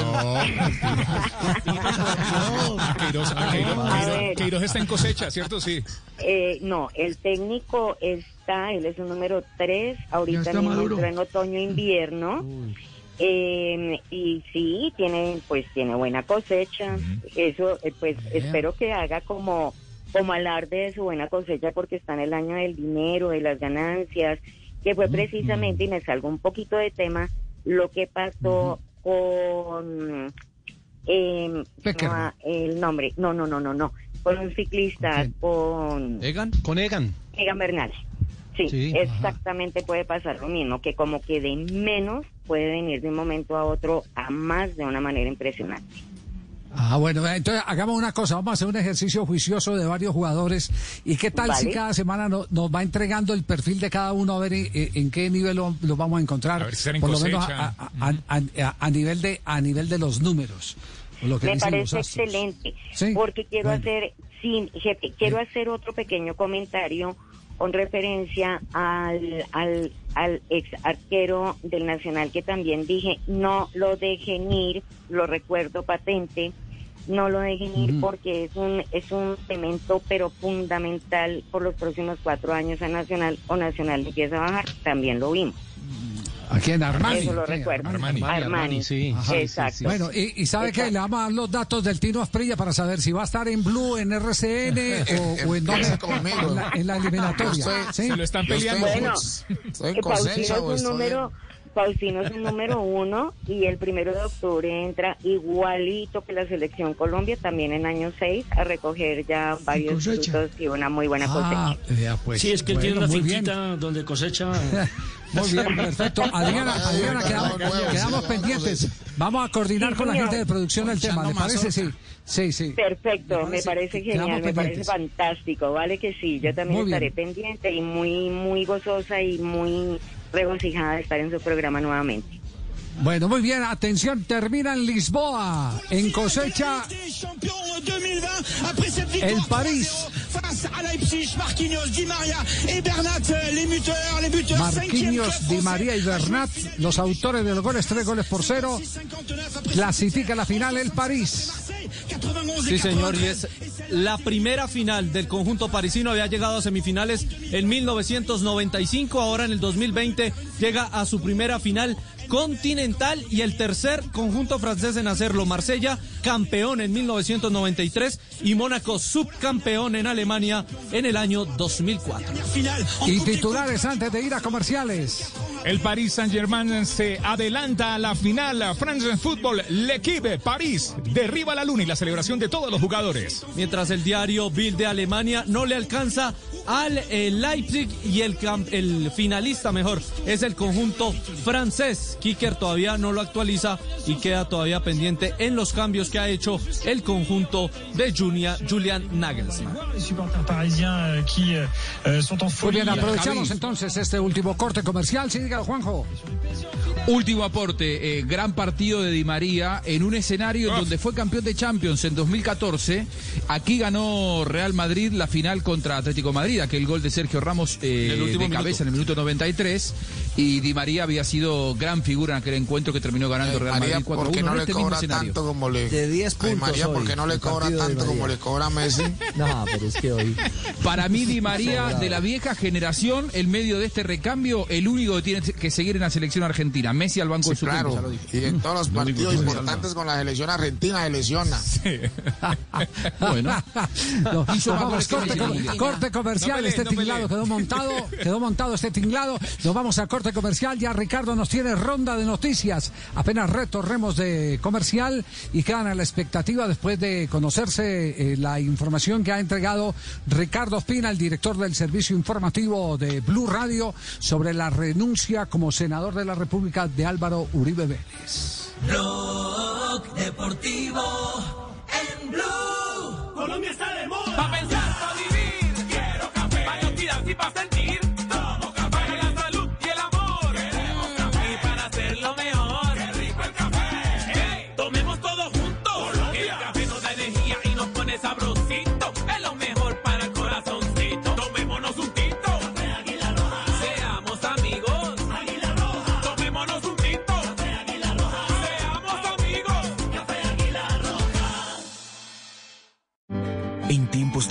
Queiroz, 2.99 3.33
ah, 3.35 3.49
Queiroz- 3.51 4.05
Queiroz-. 4.05 4.35
Queiroz 4.37 4.63
está 4.63 4.79
en 4.79 4.85
cosecha, 4.85 5.31
¿cierto? 5.31 5.59
Sí. 5.59 5.83
Eh, 6.19 6.59
no, 6.61 6.89
el 6.95 7.17
técnico 7.17 7.97
está, 8.01 8.71
él 8.73 8.85
es 8.85 8.97
el 8.99 9.07
número 9.09 9.43
3, 9.57 9.97
ahorita 10.11 10.39
está 10.41 10.53
mismo 10.53 10.69
Maduro. 10.69 10.95
entró 10.95 11.09
en 11.09 11.17
otoño-invierno. 11.19 12.45
Eh, 13.19 13.99
y 14.09 14.43
sí, 14.51 14.91
tiene, 14.97 15.39
pues 15.47 15.65
tiene 15.73 15.95
buena 15.95 16.23
cosecha. 16.23 16.97
Eso, 17.35 17.77
eh, 17.83 17.93
pues 17.99 18.17
espero 18.33 18.73
que 18.73 18.91
haga 18.93 19.21
como, 19.21 19.73
como 20.11 20.33
alarde 20.33 20.77
de 20.77 20.93
su 20.93 21.03
buena 21.03 21.27
cosecha 21.27 21.71
porque 21.71 21.95
está 21.97 22.13
en 22.15 22.21
el 22.21 22.33
año 22.33 22.55
del 22.55 22.75
dinero, 22.75 23.29
de 23.29 23.41
las 23.41 23.59
ganancias, 23.59 24.39
que 24.83 24.95
fue 24.95 25.07
precisamente, 25.07 25.85
y 25.85 25.87
me 25.87 26.01
salgo 26.01 26.27
un 26.27 26.39
poquito 26.39 26.77
de 26.77 26.91
tema, 26.91 27.29
lo 27.65 27.89
que 27.89 28.07
pasó 28.07 28.79
con 29.01 30.33
eh, 31.05 31.63
no, 32.01 32.33
el 32.45 32.79
nombre, 32.79 33.13
no, 33.17 33.33
no, 33.33 33.47
no, 33.47 33.59
no, 33.59 33.73
no, 33.73 33.93
con 34.23 34.37
un 34.37 34.53
ciclista, 34.55 35.27
con 35.39 36.23
¿Egan? 36.23 36.51
Con 36.63 36.79
Egan. 36.79 37.13
Egan 37.33 37.57
Bernal. 37.57 37.91
Sí, 38.55 38.69
Sí, 38.69 38.93
exactamente 38.95 39.81
puede 39.81 40.05
pasar 40.05 40.39
lo 40.39 40.47
mismo, 40.47 40.79
que 40.79 40.93
como 40.93 41.21
que 41.21 41.41
de 41.41 41.55
menos 41.55 42.25
puede 42.45 42.69
venir 42.69 43.01
de 43.01 43.09
un 43.09 43.15
momento 43.15 43.57
a 43.57 43.63
otro 43.63 44.03
a 44.13 44.29
más 44.29 44.75
de 44.75 44.85
una 44.85 45.01
manera 45.01 45.27
impresionante. 45.27 45.95
Ah, 46.75 46.97
bueno, 46.97 47.25
entonces 47.27 47.63
hagamos 47.67 47.95
una 47.95 48.11
cosa, 48.13 48.35
vamos 48.35 48.51
a 48.51 48.53
hacer 48.53 48.67
un 48.67 48.75
ejercicio 48.75 49.25
juicioso 49.25 49.75
de 49.75 49.85
varios 49.85 50.11
jugadores. 50.13 50.71
¿Y 51.05 51.17
qué 51.17 51.29
tal 51.29 51.55
si 51.55 51.69
cada 51.71 51.93
semana 51.93 52.27
no- 52.27 52.47
nos 52.49 52.71
va 52.73 52.81
entregando 52.81 53.33
el 53.33 53.43
perfil 53.43 53.79
de 53.79 53.89
cada 53.91 54.11
uno 54.13 54.33
a 54.33 54.39
ver 54.39 54.53
en, 54.53 54.69
en 54.73 55.11
qué 55.11 55.29
nivel 55.29 55.55
lo, 55.57 55.75
lo 55.81 55.95
vamos 55.95 56.17
a 56.17 56.21
encontrar? 56.21 56.61
A 56.63 56.65
ver 56.65 56.75
si 56.75 56.91
Por 56.99 57.11
lo 57.11 57.19
menos 57.19 57.47
a, 57.47 57.75
a- 57.99 58.13
a- 58.27 58.37
a- 58.37 58.75
a 58.79 58.89
nivel 58.89 59.21
de 59.21 59.39
a 59.45 59.61
nivel 59.61 59.87
de 59.87 59.99
los 59.99 60.21
números. 60.21 60.75
o 61.23 61.27
lo 61.27 61.39
que 61.39 61.47
Me 61.47 61.57
parece 61.57 61.99
excelente, 61.99 62.73
Sí, 62.93 63.13
porque 63.13 63.45
quiero 63.45 63.69
bueno. 63.69 63.79
hacer, 63.81 64.13
sí, 64.41 64.69
jefe, 64.73 65.13
quiero 65.17 65.39
hacer 65.39 65.69
otro 65.69 65.93
pequeño 65.93 66.33
comentario 66.35 67.15
con 67.57 67.73
referencia 67.73 68.61
al, 68.73 69.45
al, 69.51 69.91
al 70.15 70.41
ex 70.49 70.69
arquero 70.83 71.55
del 71.63 71.85
Nacional 71.85 72.31
que 72.31 72.41
también 72.41 72.85
dije, 72.85 73.19
no 73.27 73.69
lo 73.73 73.95
dejen 73.95 74.51
ir, 74.51 74.83
lo 75.09 75.27
recuerdo 75.27 75.83
patente, 75.83 76.51
no 77.07 77.29
lo 77.29 77.39
dejen 77.39 77.77
ir 77.77 77.99
porque 77.99 78.45
es 78.45 78.55
un 78.55 78.83
es 78.91 79.11
un 79.11 79.35
elemento 79.49 80.01
pero 80.07 80.29
fundamental 80.29 81.43
por 81.51 81.61
los 81.61 81.75
próximos 81.75 82.17
cuatro 82.23 82.53
años 82.53 82.81
a 82.81 82.87
Nacional 82.87 83.37
o 83.47 83.55
Nacional 83.55 84.05
empieza 84.07 84.37
a 84.37 84.41
bajar, 84.41 84.65
también 84.83 85.19
lo 85.19 85.31
vimos. 85.31 85.55
Aquí 86.53 86.71
en 86.71 86.83
Armani. 86.83 87.19
Eso 87.19 87.33
lo 87.33 87.45
recuerdo. 87.45 87.89
Armani. 87.89 88.21
Armani, 88.21 88.83
sí. 88.83 89.13
Ajá, 89.17 89.35
Exacto. 89.37 89.83
Bueno, 89.85 90.09
y, 90.13 90.33
y 90.41 90.45
¿sabe 90.45 90.71
qué? 90.71 90.91
Le 90.91 90.99
vamos 90.99 91.19
a 91.19 91.23
dar 91.23 91.31
los 91.31 91.49
datos 91.51 91.83
del 91.83 91.99
Tino 91.99 92.21
Asprilla 92.21 92.55
para 92.55 92.71
saber 92.73 93.01
si 93.01 93.11
va 93.11 93.21
a 93.21 93.25
estar 93.25 93.47
en 93.47 93.63
Blue, 93.63 93.97
en 93.97 94.11
RCN 94.13 94.77
o, 95.19 95.49
o 95.49 95.55
en 95.55 95.63
dónde. 95.65 95.97
conmigo. 95.97 96.41
En 96.49 96.55
la, 96.55 96.71
en 96.75 96.87
la 96.87 96.97
eliminatoria. 96.97 97.51
Estoy- 97.65 97.93
¿sí? 97.93 98.07
se 98.07 98.15
lo 98.15 98.23
están 98.23 98.45
peleando. 98.45 98.87
Bueno, 98.87 99.13
¿Estoy 99.65 99.89
en 99.91 99.97
eh, 99.97 100.01
cosecha 100.01 100.55
Faustino 100.55 100.67
o 100.67 100.73
es 100.75 100.81
un 100.81 100.87
estoy 100.87 100.91
número, 100.91 101.31
Faustino 101.73 102.21
es 102.21 102.31
un 102.31 102.43
número 102.43 102.81
uno 102.81 103.33
y 103.47 103.65
el 103.65 103.77
primero 103.77 104.13
de 104.13 104.21
octubre 104.21 104.85
entra 104.85 105.17
igualito 105.23 106.23
que 106.23 106.33
la 106.33 106.47
selección 106.47 106.93
Colombia, 106.93 107.37
también 107.41 107.73
en 107.73 107.85
año 107.85 108.11
seis, 108.19 108.45
a 108.51 108.63
recoger 108.63 109.25
ya 109.25 109.57
varios 109.63 109.95
cosecha. 109.95 110.31
frutos 110.31 110.59
y 110.59 110.67
una 110.67 110.89
muy 110.89 111.07
buena 111.07 111.25
Ah, 111.29 111.75
cosecha. 111.77 111.99
vea, 112.01 112.17
pues. 112.17 112.41
sí, 112.41 112.51
es 112.51 112.63
que 112.63 112.73
él 112.73 112.79
tiene 112.79 112.97
una 112.97 113.07
bien. 113.07 113.23
finquita 113.23 113.75
donde 113.77 114.05
cosecha. 114.05 114.51
Muy 115.33 115.51
bien, 115.51 115.75
perfecto. 115.75 116.21
Adriana, 116.31 116.75
Adriana 116.75 117.23
quedamos, 117.23 117.53
quedamos 117.91 118.23
pendientes. 118.25 118.87
Vamos 119.17 119.43
a 119.43 119.51
coordinar 119.51 119.95
con 119.95 120.07
la 120.07 120.13
gente 120.13 120.35
de 120.37 120.45
producción 120.45 120.91
el 120.91 121.01
tema. 121.01 121.27
¿Le 121.27 121.33
parece? 121.33 121.71
Sí, 121.71 121.89
sí, 122.23 122.51
sí. 122.51 122.71
Perfecto, 122.71 123.47
me 123.47 123.61
parece 123.61 124.01
genial, 124.01 124.41
me 124.41 124.53
parece 124.53 124.83
fantástico, 124.83 125.73
vale 125.73 125.97
que 125.97 126.13
sí, 126.13 126.39
yo 126.39 126.53
también 126.53 126.81
Muy 126.81 126.85
bien. 126.85 127.03
estaré 127.03 127.11
pendiente 127.11 127.71
y 127.71 127.81
muy, 127.81 128.29
muy 128.29 128.65
gozosa 128.65 129.21
y 129.21 129.37
muy 129.39 129.99
regocijada 130.31 130.95
de 130.95 131.01
estar 131.01 131.19
en 131.19 131.31
su 131.31 131.39
programa 131.39 131.79
nuevamente. 131.81 132.42
Bueno, 133.01 133.27
muy 133.27 133.41
bien. 133.41 133.63
Atención, 133.63 134.23
termina 134.23 134.73
en 134.73 134.85
Lisboa. 134.85 135.81
En 135.89 136.11
cosecha, 136.11 136.83
el 139.21 139.41
París. 139.47 139.89
Marquinhos, 144.57 145.47
Di 145.47 145.61
María 145.61 145.95
y 145.95 146.01
Bernat, 146.01 146.49
los 146.77 146.99
autores 146.99 147.43
de 147.43 147.55
los 147.55 147.63
goles, 147.63 147.85
tres 147.85 148.05
goles 148.05 148.25
por 148.27 148.43
cero. 148.43 148.79
Clasifica 149.71 150.35
la 150.35 150.45
final 150.45 150.77
el 150.77 150.91
París. 150.91 151.51
Sí, 152.67 152.77
señor, 152.77 153.15
y 153.15 153.25
es 153.25 153.47
la 153.89 154.17
primera 154.17 154.67
final 154.67 155.11
del 155.11 155.27
conjunto 155.27 155.69
parisino. 155.69 156.11
Había 156.11 156.27
llegado 156.27 156.57
a 156.57 156.61
semifinales 156.61 157.27
en 157.51 157.67
1995, 157.67 159.21
ahora 159.21 159.45
en 159.45 159.51
el 159.51 159.59
2020 159.59 160.33
llega 160.59 160.83
a 160.83 161.05
su 161.05 161.21
primera 161.21 161.59
final 161.59 161.97
continental 162.33 163.23
y 163.29 163.41
el 163.41 163.55
tercer 163.57 164.01
conjunto 164.11 164.57
francés 164.57 164.97
en 164.97 165.07
hacerlo. 165.07 165.45
Marsella, 165.45 165.99
campeón 166.23 166.81
en 166.81 166.91
1993 166.91 168.19
y 168.41 168.55
Mónaco, 168.55 168.97
subcampeón 168.97 169.95
en 169.95 170.07
Alemania 170.07 170.65
en 170.91 171.05
el 171.05 171.15
año 171.15 171.45
2004. 171.45 172.33
Y 173.05 173.19
titulares 173.19 173.85
antes 173.85 174.11
de 174.11 174.19
ir 174.19 174.33
a 174.33 174.41
comerciales. 174.41 175.31
El 175.63 175.79
Paris 175.79 176.13
Saint-Germain 176.13 176.87
se 176.87 177.19
adelanta 177.23 177.93
a 177.93 177.99
la 177.99 178.15
final. 178.15 178.75
France 178.77 179.15
Football, 179.17 179.61
l'Equipe, 179.69 180.39
París, 180.39 180.95
derriba 181.13 181.53
la 181.53 181.63
luna 181.63 181.83
y 181.83 181.85
la 181.85 181.95
celebración 181.95 182.39
de 182.39 182.49
todos 182.49 182.71
los 182.71 182.81
jugadores. 182.81 183.45
Mientras 183.55 183.91
el 183.91 184.03
diario 184.03 184.49
Bild 184.49 184.75
de 184.75 184.87
Alemania 184.87 185.43
no 185.45 185.67
le 185.67 185.75
alcanza 185.75 186.33
al 186.65 186.97
eh, 186.97 187.29
Leipzig 187.31 187.89
y 188.03 188.21
el 188.21 189.11
finalista 189.15 189.71
mejor 189.71 190.01
es 190.25 190.41
el 190.41 190.55
conjunto 190.55 191.13
francés. 191.43 192.17
Kicker 192.23 192.55
todavía 192.55 192.97
no 192.97 193.11
lo 193.11 193.19
actualiza 193.19 193.77
y 194.07 194.15
queda 194.15 194.47
todavía 194.47 194.81
pendiente 194.81 195.33
en 195.39 195.57
los 195.57 195.73
cambios 195.73 196.09
que 196.09 196.19
ha 196.19 196.29
hecho 196.29 196.57
el 196.85 197.03
conjunto 197.03 197.69
de 197.95 198.13
Julia- 198.13 198.57
Julian 198.67 199.07
Nagelsmann. 199.19 199.77
Muy 202.61 202.71
bien, 202.71 202.87
aprovechamos 202.89 203.51
entonces 203.51 203.97
este 203.97 204.19
último 204.19 204.55
corte 204.55 204.83
comercial. 204.83 205.29
Sí, 205.29 205.39
dígalo, 205.39 205.65
Juanjo. 205.65 206.05
Último 207.07 207.43
aporte, 207.43 208.19
eh, 208.19 208.23
gran 208.25 208.53
partido 208.53 209.01
de 209.01 209.11
Di 209.11 209.25
María 209.25 209.81
en 209.83 210.03
un 210.03 210.13
escenario 210.15 210.69
en 210.69 210.75
donde 210.79 210.97
fue 210.97 211.13
campeón 211.13 211.43
de 211.43 211.53
Champions 211.53 212.05
en 212.05 212.15
2014. 212.15 213.05
Aquí 213.49 213.77
ganó 213.77 214.45
Real 214.45 214.73
Madrid 214.73 215.11
la 215.11 215.27
final 215.27 215.61
contra 215.63 215.97
Atlético 215.97 216.31
Madrid, 216.31 216.61
aquel 216.61 216.85
gol 216.87 217.01
de 217.01 217.09
Sergio 217.09 217.41
Ramos 217.41 217.79
eh, 217.81 218.05
En 218.05 218.11
el 218.13 218.21
último 218.21 218.39
de 218.43 218.45
minuto. 218.49 218.57
cabeza 218.57 218.83
en 218.83 218.87
el 218.87 218.93
minuto 218.93 219.13
93. 219.15 219.93
Y 220.37 220.61
Di 220.61 220.73
María 220.73 221.03
había 221.03 221.23
sido 221.25 221.75
gran 221.75 222.01
figura 222.01 222.12
en 222.13 222.31
aquel 222.31 222.53
encuentro 222.55 222.93
que 222.93 223.01
terminó 223.01 223.27
ganando 223.29 223.59
Real 223.59 223.79
María, 223.79 223.99
Madrid 223.99 224.07
4-1 224.07 224.15
¿por 224.15 224.31
qué 224.31 224.43
no 224.43 224.55
le 224.55 224.61
este 224.61 224.73
cobra 224.73 224.99
tanto 225.01 225.45
como 225.45 225.69
le... 225.69 225.89
De 225.89 226.07
10 226.07 226.33
Ay, 226.33 226.39
puntos 226.39 226.69
María, 226.69 226.87
¿por 226.87 226.97
hoy, 226.97 227.07
qué 227.07 227.15
no 227.15 227.27
le 227.27 227.39
cobra 227.39 227.75
tanto 227.75 228.05
como 228.05 228.27
le 228.27 228.37
cobra 228.37 228.69
Messi? 228.69 229.03
No, 229.35 229.65
pero 229.65 229.87
es 229.87 229.95
que 229.95 230.11
hoy. 230.11 230.35
Para 230.83 231.09
mí, 231.09 231.25
Di 231.25 231.41
María, 231.41 231.85
de 231.99 232.09
la 232.09 232.19
vieja 232.19 232.55
generación, 232.55 233.29
en 233.33 233.49
medio 233.49 233.79
de 233.79 233.85
este 233.85 234.03
recambio, 234.03 234.67
el 234.69 234.87
único 234.87 235.15
que 235.15 235.21
tiene 235.23 235.41
que 235.41 235.71
seguir 235.71 235.95
en 235.95 236.01
la 236.01 236.09
selección 236.09 236.43
argentina. 236.43 236.93
Messi 236.93 237.19
al 237.19 237.29
banco 237.29 237.45
Sí, 237.45 237.49
de 237.51 237.55
suplentes, 237.55 237.83
claro. 237.83 237.95
ya 237.95 238.01
lo 238.01 238.09
dije. 238.09 238.37
Y 238.37 238.45
en 238.45 238.59
todos 238.61 238.75
los 238.75 238.89
partidos 238.89 239.33
importantes 239.33 239.93
con 239.93 240.05
la 240.07 240.17
selección 240.19 240.49
argentina 240.49 241.03
se 241.03 241.09
lesiona. 241.09 241.59
Bueno. 243.19 243.51
Corte, 245.77 246.11
comercial, 246.11 246.65
este 246.65 246.83
no 246.83 246.89
tinglado 246.91 247.27
quedó 247.27 247.45
montado, 247.45 247.91
quedó 248.21 248.39
montado 248.39 248.73
este 248.75 248.91
tinglado. 248.91 249.37
Nos 249.63 249.73
vamos 249.73 249.99
a 249.99 250.07
corte 250.07 250.33
comercial. 250.33 250.77
Ya 250.77 250.93
Ricardo 250.93 251.35
nos 251.35 251.49
tiene 251.49 251.75
ronda 251.93 252.17
de 252.17 252.25
noticias. 252.25 252.91
Apenas 253.13 253.51
retorremos 253.51 254.15
de 254.15 254.57
comercial 254.63 255.23
y 255.53 255.61
quedan 255.61 255.85
a 255.85 255.93
la 255.93 256.01
expectativa 256.01 256.67
después 256.67 256.99
de 256.99 257.27
conocerse 257.29 258.33
eh, 258.33 258.35
la 258.35 258.59
información 258.59 259.23
que 259.23 259.31
ha 259.31 259.39
entregado 259.39 259.93
Ricardo 260.25 260.79
Espina, 260.79 261.11
el 261.11 261.19
director 261.19 261.55
del 261.55 261.75
servicio 261.75 262.15
informativo 262.15 262.97
de 262.97 263.21
Blue 263.21 263.45
Radio, 263.45 263.93
sobre 264.17 264.55
la 264.55 264.71
renuncia 264.71 265.45
como 265.45 265.71
senador 265.71 266.15
de 266.15 266.25
la 266.25 266.33
República 266.33 266.87
de 266.87 267.05
Álvaro 267.05 267.47
Uribe 267.53 267.85
Vélez. 267.85 268.73
Blog 268.87 270.15
Deportivo 270.15 271.03
en 272.21 272.31
Blue. 272.31 273.33
Colombia 273.35 273.69
está 273.69 274.02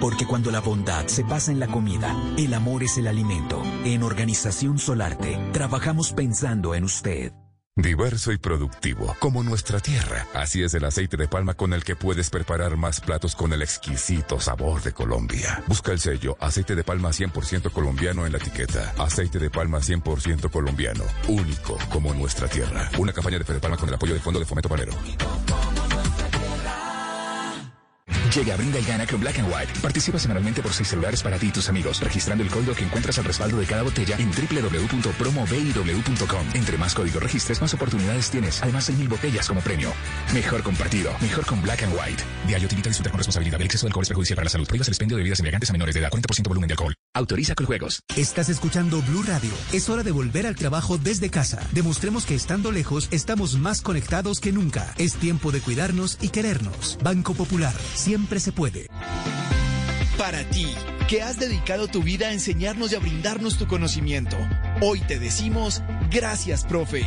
Porque 0.00 0.26
cuando 0.26 0.50
la 0.50 0.60
bondad 0.60 1.06
se 1.06 1.22
basa 1.22 1.52
en 1.52 1.60
la 1.60 1.68
comida, 1.68 2.14
el 2.36 2.54
amor 2.54 2.82
es 2.82 2.98
el 2.98 3.06
alimento. 3.06 3.62
En 3.84 4.02
Organización 4.02 4.78
Solarte, 4.78 5.38
trabajamos 5.52 6.12
pensando 6.12 6.74
en 6.74 6.84
usted. 6.84 7.32
Diverso 7.78 8.32
y 8.32 8.38
productivo, 8.38 9.14
como 9.18 9.42
nuestra 9.42 9.80
tierra. 9.80 10.26
Así 10.32 10.62
es 10.62 10.72
el 10.72 10.86
aceite 10.86 11.18
de 11.18 11.28
palma 11.28 11.52
con 11.52 11.74
el 11.74 11.84
que 11.84 11.94
puedes 11.94 12.30
preparar 12.30 12.78
más 12.78 13.02
platos 13.02 13.36
con 13.36 13.52
el 13.52 13.60
exquisito 13.60 14.40
sabor 14.40 14.82
de 14.82 14.92
Colombia. 14.92 15.62
Busca 15.66 15.92
el 15.92 16.00
sello 16.00 16.38
aceite 16.40 16.74
de 16.74 16.84
palma 16.84 17.10
100% 17.10 17.70
colombiano 17.70 18.24
en 18.24 18.32
la 18.32 18.38
etiqueta. 18.38 18.94
Aceite 18.96 19.38
de 19.38 19.50
palma 19.50 19.80
100% 19.80 20.50
colombiano. 20.50 21.04
Único 21.28 21.76
como 21.90 22.14
nuestra 22.14 22.48
tierra. 22.48 22.90
Una 22.98 23.12
campaña 23.12 23.38
de 23.38 23.44
Fede 23.44 23.60
Palma 23.60 23.76
con 23.76 23.90
el 23.90 23.94
apoyo 23.94 24.14
del 24.14 24.22
Fondo 24.22 24.40
de 24.40 24.46
Fomento 24.46 24.70
Palero. 24.70 24.92
Llega, 28.36 28.54
brinda 28.54 28.78
y 28.78 28.84
gana 28.84 29.06
con 29.06 29.18
Black 29.18 29.38
and 29.38 29.50
White. 29.50 29.72
Participa 29.80 30.18
semanalmente 30.18 30.60
por 30.60 30.70
seis 30.70 30.88
celulares 30.88 31.22
para 31.22 31.38
ti 31.38 31.46
y 31.46 31.52
tus 31.52 31.70
amigos, 31.70 32.02
registrando 32.02 32.44
el 32.44 32.50
código 32.50 32.74
que 32.74 32.84
encuentras 32.84 33.16
al 33.16 33.24
respaldo 33.24 33.56
de 33.56 33.64
cada 33.64 33.82
botella 33.82 34.14
en 34.18 34.30
www.promobiw.com. 34.30 36.46
Entre 36.52 36.76
más 36.76 36.94
códigos 36.94 37.22
registres, 37.22 37.62
más 37.62 37.72
oportunidades 37.72 38.30
tienes. 38.30 38.62
Además, 38.62 38.90
hay 38.90 38.96
mil 38.96 39.08
botellas 39.08 39.48
como 39.48 39.62
premio. 39.62 39.90
Mejor 40.34 40.62
compartido, 40.62 41.16
mejor 41.22 41.46
con 41.46 41.62
Black 41.62 41.84
and 41.84 41.94
White. 41.94 42.22
Diario 42.46 42.68
te 42.68 42.74
invita 42.74 42.88
a 42.88 42.90
disfrutar 42.90 43.12
con 43.12 43.20
responsabilidad. 43.20 43.58
El 43.58 43.68
exceso 43.68 43.86
de 43.86 43.88
alcohol 43.88 44.02
es 44.02 44.08
perjudicial 44.08 44.36
para 44.36 44.44
la 44.44 44.50
salud. 44.50 44.66
Prohíbas 44.66 44.88
el 44.88 44.92
expendio 44.92 45.16
de 45.16 45.22
bebidas 45.22 45.38
embriagantes 45.38 45.70
a 45.70 45.72
menores 45.72 45.94
de 45.94 46.02
edad. 46.02 46.10
40% 46.10 46.46
volumen 46.46 46.68
de 46.68 46.74
alcohol. 46.74 46.94
Autoriza 47.16 47.54
con 47.54 47.64
juegos. 47.64 48.02
Estás 48.14 48.50
escuchando 48.50 49.00
Blue 49.00 49.22
Radio. 49.22 49.50
Es 49.72 49.88
hora 49.88 50.02
de 50.02 50.12
volver 50.12 50.46
al 50.46 50.54
trabajo 50.54 50.98
desde 50.98 51.30
casa. 51.30 51.66
Demostremos 51.72 52.26
que 52.26 52.34
estando 52.34 52.70
lejos 52.70 53.08
estamos 53.10 53.56
más 53.56 53.80
conectados 53.80 54.38
que 54.38 54.52
nunca. 54.52 54.92
Es 54.98 55.14
tiempo 55.14 55.50
de 55.50 55.62
cuidarnos 55.62 56.18
y 56.20 56.28
querernos. 56.28 56.98
Banco 57.02 57.32
Popular. 57.32 57.74
Siempre 57.94 58.38
se 58.38 58.52
puede. 58.52 58.88
Para 60.18 60.44
ti, 60.50 60.66
que 61.08 61.22
has 61.22 61.38
dedicado 61.38 61.88
tu 61.88 62.02
vida 62.02 62.26
a 62.26 62.32
enseñarnos 62.34 62.92
y 62.92 62.96
a 62.96 62.98
brindarnos 62.98 63.56
tu 63.56 63.66
conocimiento, 63.66 64.36
hoy 64.82 65.00
te 65.00 65.18
decimos 65.18 65.82
gracias, 66.10 66.66
profe. 66.66 67.06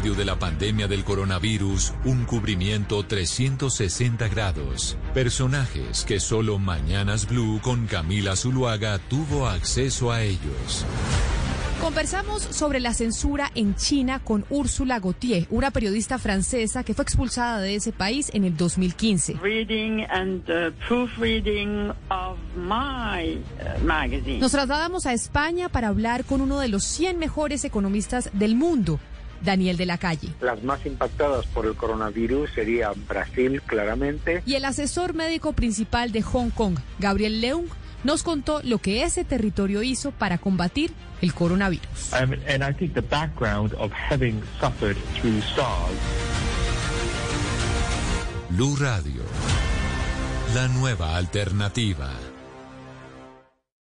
Medio 0.00 0.14
de 0.14 0.24
la 0.24 0.38
pandemia 0.38 0.88
del 0.88 1.04
coronavirus, 1.04 1.92
un 2.06 2.24
cubrimiento 2.24 3.02
360 3.02 4.28
grados. 4.28 4.96
Personajes 5.12 6.06
que 6.06 6.20
solo 6.20 6.58
Mañanas 6.58 7.28
Blue 7.28 7.60
con 7.62 7.86
Camila 7.86 8.34
Zuluaga 8.34 8.98
tuvo 8.98 9.46
acceso 9.46 10.10
a 10.10 10.22
ellos. 10.22 10.86
Conversamos 11.82 12.42
sobre 12.42 12.78
la 12.78 12.94
censura 12.94 13.50
en 13.54 13.74
China 13.74 14.20
con 14.22 14.44
Úrsula 14.48 15.00
Gauthier, 15.00 15.46
una 15.48 15.70
periodista 15.70 16.18
francesa 16.18 16.84
que 16.84 16.92
fue 16.92 17.02
expulsada 17.02 17.58
de 17.60 17.74
ese 17.74 17.92
país 17.92 18.30
en 18.34 18.44
el 18.44 18.54
2015. 18.56 19.38
Reading 19.42 20.04
and 20.10 20.42
uh. 20.48 20.70
Nos 24.38 24.52
trasladamos 24.52 25.06
a 25.06 25.12
España 25.14 25.68
para 25.68 25.88
hablar 25.88 26.24
con 26.24 26.40
uno 26.40 26.58
de 26.58 26.68
los 26.68 26.84
100 26.84 27.18
mejores 27.18 27.64
economistas 27.64 28.30
del 28.34 28.56
mundo, 28.56 29.00
Daniel 29.40 29.76
de 29.76 29.86
la 29.86 29.98
Calle. 29.98 30.28
Las 30.40 30.62
más 30.62 30.84
impactadas 30.86 31.46
por 31.46 31.66
el 31.66 31.74
coronavirus 31.74 32.50
serían 32.54 32.94
Brasil, 33.08 33.62
claramente. 33.62 34.42
Y 34.46 34.54
el 34.54 34.64
asesor 34.64 35.14
médico 35.14 35.52
principal 35.52 36.12
de 36.12 36.22
Hong 36.22 36.50
Kong, 36.50 36.78
Gabriel 36.98 37.40
Leung, 37.40 37.66
nos 38.04 38.22
contó 38.22 38.60
lo 38.62 38.78
que 38.78 39.02
ese 39.02 39.24
territorio 39.24 39.82
hizo 39.82 40.10
para 40.10 40.38
combatir 40.38 40.92
el 41.20 41.34
coronavirus. 41.34 42.12
Um, 42.12 42.32
and 42.48 42.64
I 42.64 42.72
think 42.72 42.94
the 42.94 43.02
background 43.02 43.74
of 43.74 43.92
having 43.92 44.42
suffered 44.58 44.96
through 45.20 45.40
SARS. 45.54 45.90
Blue 48.50 48.74
Radio. 48.76 49.22
La 50.54 50.66
nueva 50.68 51.16
alternativa. 51.16 52.29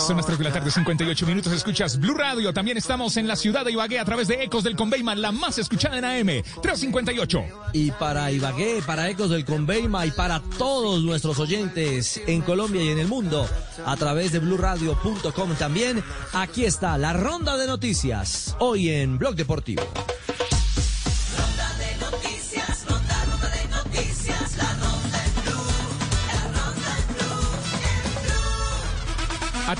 Son 0.00 0.16
las 0.16 0.26
3 0.26 0.38
de 0.38 0.44
la 0.44 0.52
tarde, 0.52 0.68
58 0.68 1.26
minutos. 1.26 1.52
Escuchas 1.52 2.00
Blue 2.00 2.14
Radio. 2.14 2.52
También 2.52 2.76
estamos 2.76 3.16
en 3.16 3.28
la 3.28 3.36
ciudad 3.36 3.64
de 3.64 3.70
Ibagué 3.70 4.00
a 4.00 4.04
través 4.04 4.26
de 4.26 4.42
Ecos 4.42 4.64
del 4.64 4.74
Conveima, 4.74 5.14
la 5.14 5.30
más 5.30 5.58
escuchada 5.58 5.96
en 5.96 6.04
AM. 6.04 6.42
358. 6.60 7.44
Y 7.72 7.92
para 7.92 8.32
Ibagué, 8.32 8.82
para 8.84 9.08
Ecos 9.08 9.30
del 9.30 9.44
Conveima 9.44 10.06
y 10.06 10.10
para 10.10 10.40
todos 10.58 11.04
nuestros 11.04 11.38
oyentes 11.38 12.20
en 12.26 12.42
Colombia 12.42 12.82
y 12.82 12.88
en 12.88 12.98
el 12.98 13.06
mundo 13.06 13.48
a 13.86 13.96
través 13.96 14.32
de 14.32 14.40
bluradio.com 14.40 15.54
también, 15.54 16.02
aquí 16.32 16.64
está 16.64 16.98
la 16.98 17.12
ronda 17.12 17.56
de 17.56 17.68
noticias. 17.68 18.56
Hoy 18.58 18.88
en 18.90 19.18
Blog 19.18 19.36
Deportivo. 19.36 19.82